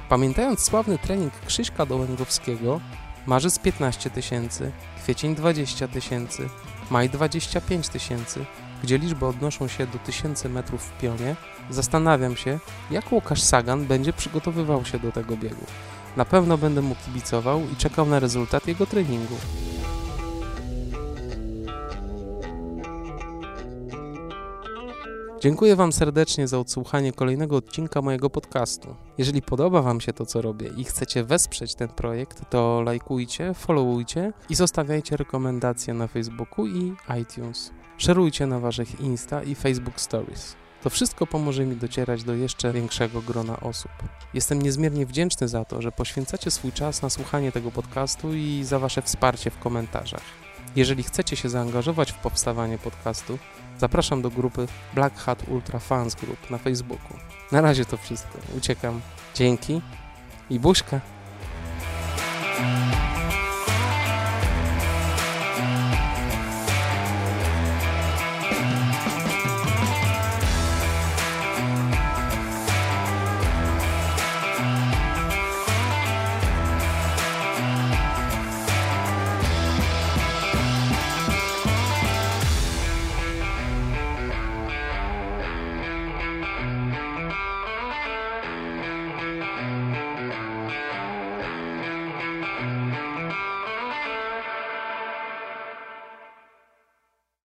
Pamiętając 0.10 0.60
sławny 0.60 0.98
trening 0.98 1.34
Krzyśka 1.46 1.86
Dołęgowskiego, 1.86 2.82
marzec 3.26 3.60
15 3.60 4.10
tysięcy, 4.10 4.72
kwiecień 5.04 5.36
20 5.36 5.88
tysięcy, 5.88 6.50
maj 6.90 7.10
25 7.10 7.90
tysięcy, 7.90 8.46
gdzie 8.84 8.98
liczby 8.98 9.26
odnoszą 9.26 9.68
się 9.68 9.88
do 9.88 10.00
tysięcy 10.00 10.50
metrów 10.50 10.84
w 10.84 10.98
pionie, 11.02 11.36
zastanawiam 11.70 12.36
się, 12.36 12.60
jak 12.92 13.12
Łukasz 13.12 13.42
Sagan 13.42 13.86
będzie 13.86 14.14
przygotowywał 14.14 14.86
się 14.86 15.00
do 15.00 15.12
tego 15.12 15.38
biegu. 15.38 15.66
Na 16.18 16.26
pewno 16.26 16.58
będę 16.58 16.82
mu 16.82 16.96
kibicował 17.06 17.62
i 17.74 17.76
czekał 17.76 18.06
na 18.06 18.20
rezultat 18.20 18.68
jego 18.68 18.86
treningu. 18.86 19.36
Dziękuję 25.46 25.76
Wam 25.76 25.94
serdecznie 25.94 26.48
za 26.48 26.60
odsłuchanie 26.60 27.14
kolejnego 27.14 27.56
odcinka 27.56 28.02
mojego 28.02 28.30
podcastu. 28.30 28.96
Jeżeli 29.18 29.42
podoba 29.42 29.82
Wam 29.82 30.02
się 30.02 30.14
to, 30.14 30.26
co 30.26 30.42
robię 30.42 30.70
i 30.78 30.84
chcecie 30.84 31.24
wesprzeć 31.24 31.76
ten 31.76 31.88
projekt, 31.88 32.50
to 32.50 32.82
lajkujcie, 32.86 33.54
followujcie 33.54 34.34
i 34.50 34.56
zostawiajcie 34.56 35.18
rekomendacje 35.18 35.94
na 35.94 36.08
Facebooku 36.08 36.68
i 36.68 36.96
iTunes. 37.22 37.72
Szerujcie 37.98 38.48
na 38.48 38.60
Waszych 38.60 39.02
Insta 39.02 39.44
i 39.44 39.56
Facebook 39.56 40.02
Stories. 40.02 40.65
To 40.86 40.90
wszystko 40.90 41.28
pomoże 41.28 41.66
mi 41.66 41.76
docierać 41.76 42.24
do 42.24 42.36
jeszcze 42.36 42.74
większego 42.74 43.22
grona 43.22 43.60
osób. 43.60 43.92
Jestem 44.34 44.62
niezmiernie 44.62 45.06
wdzięczny 45.06 45.48
za 45.48 45.66
to, 45.66 45.82
że 45.82 45.92
poświęcacie 45.92 46.52
swój 46.52 46.72
czas 46.72 47.02
na 47.02 47.10
słuchanie 47.10 47.52
tego 47.52 47.72
podcastu 47.72 48.34
i 48.34 48.64
za 48.64 48.80
Wasze 48.80 49.02
wsparcie 49.02 49.52
w 49.52 49.60
komentarzach. 49.60 50.22
Jeżeli 50.76 51.04
chcecie 51.04 51.36
się 51.36 51.50
zaangażować 51.50 52.12
w 52.12 52.16
powstawanie 52.16 52.78
podcastu, 52.78 53.38
zapraszam 53.78 54.22
do 54.22 54.30
grupy 54.30 54.68
Black 54.94 55.18
Hat 55.18 55.44
Ultra 55.48 55.80
Fans 55.80 56.16
Group 56.16 56.50
na 56.50 56.58
Facebooku. 56.58 57.18
Na 57.52 57.62
razie 57.62 57.86
to 57.86 57.98
wszystko. 57.98 58.38
Uciekam. 58.58 59.02
Dzięki 59.36 59.82
i 60.50 60.60
buźka. 60.60 61.15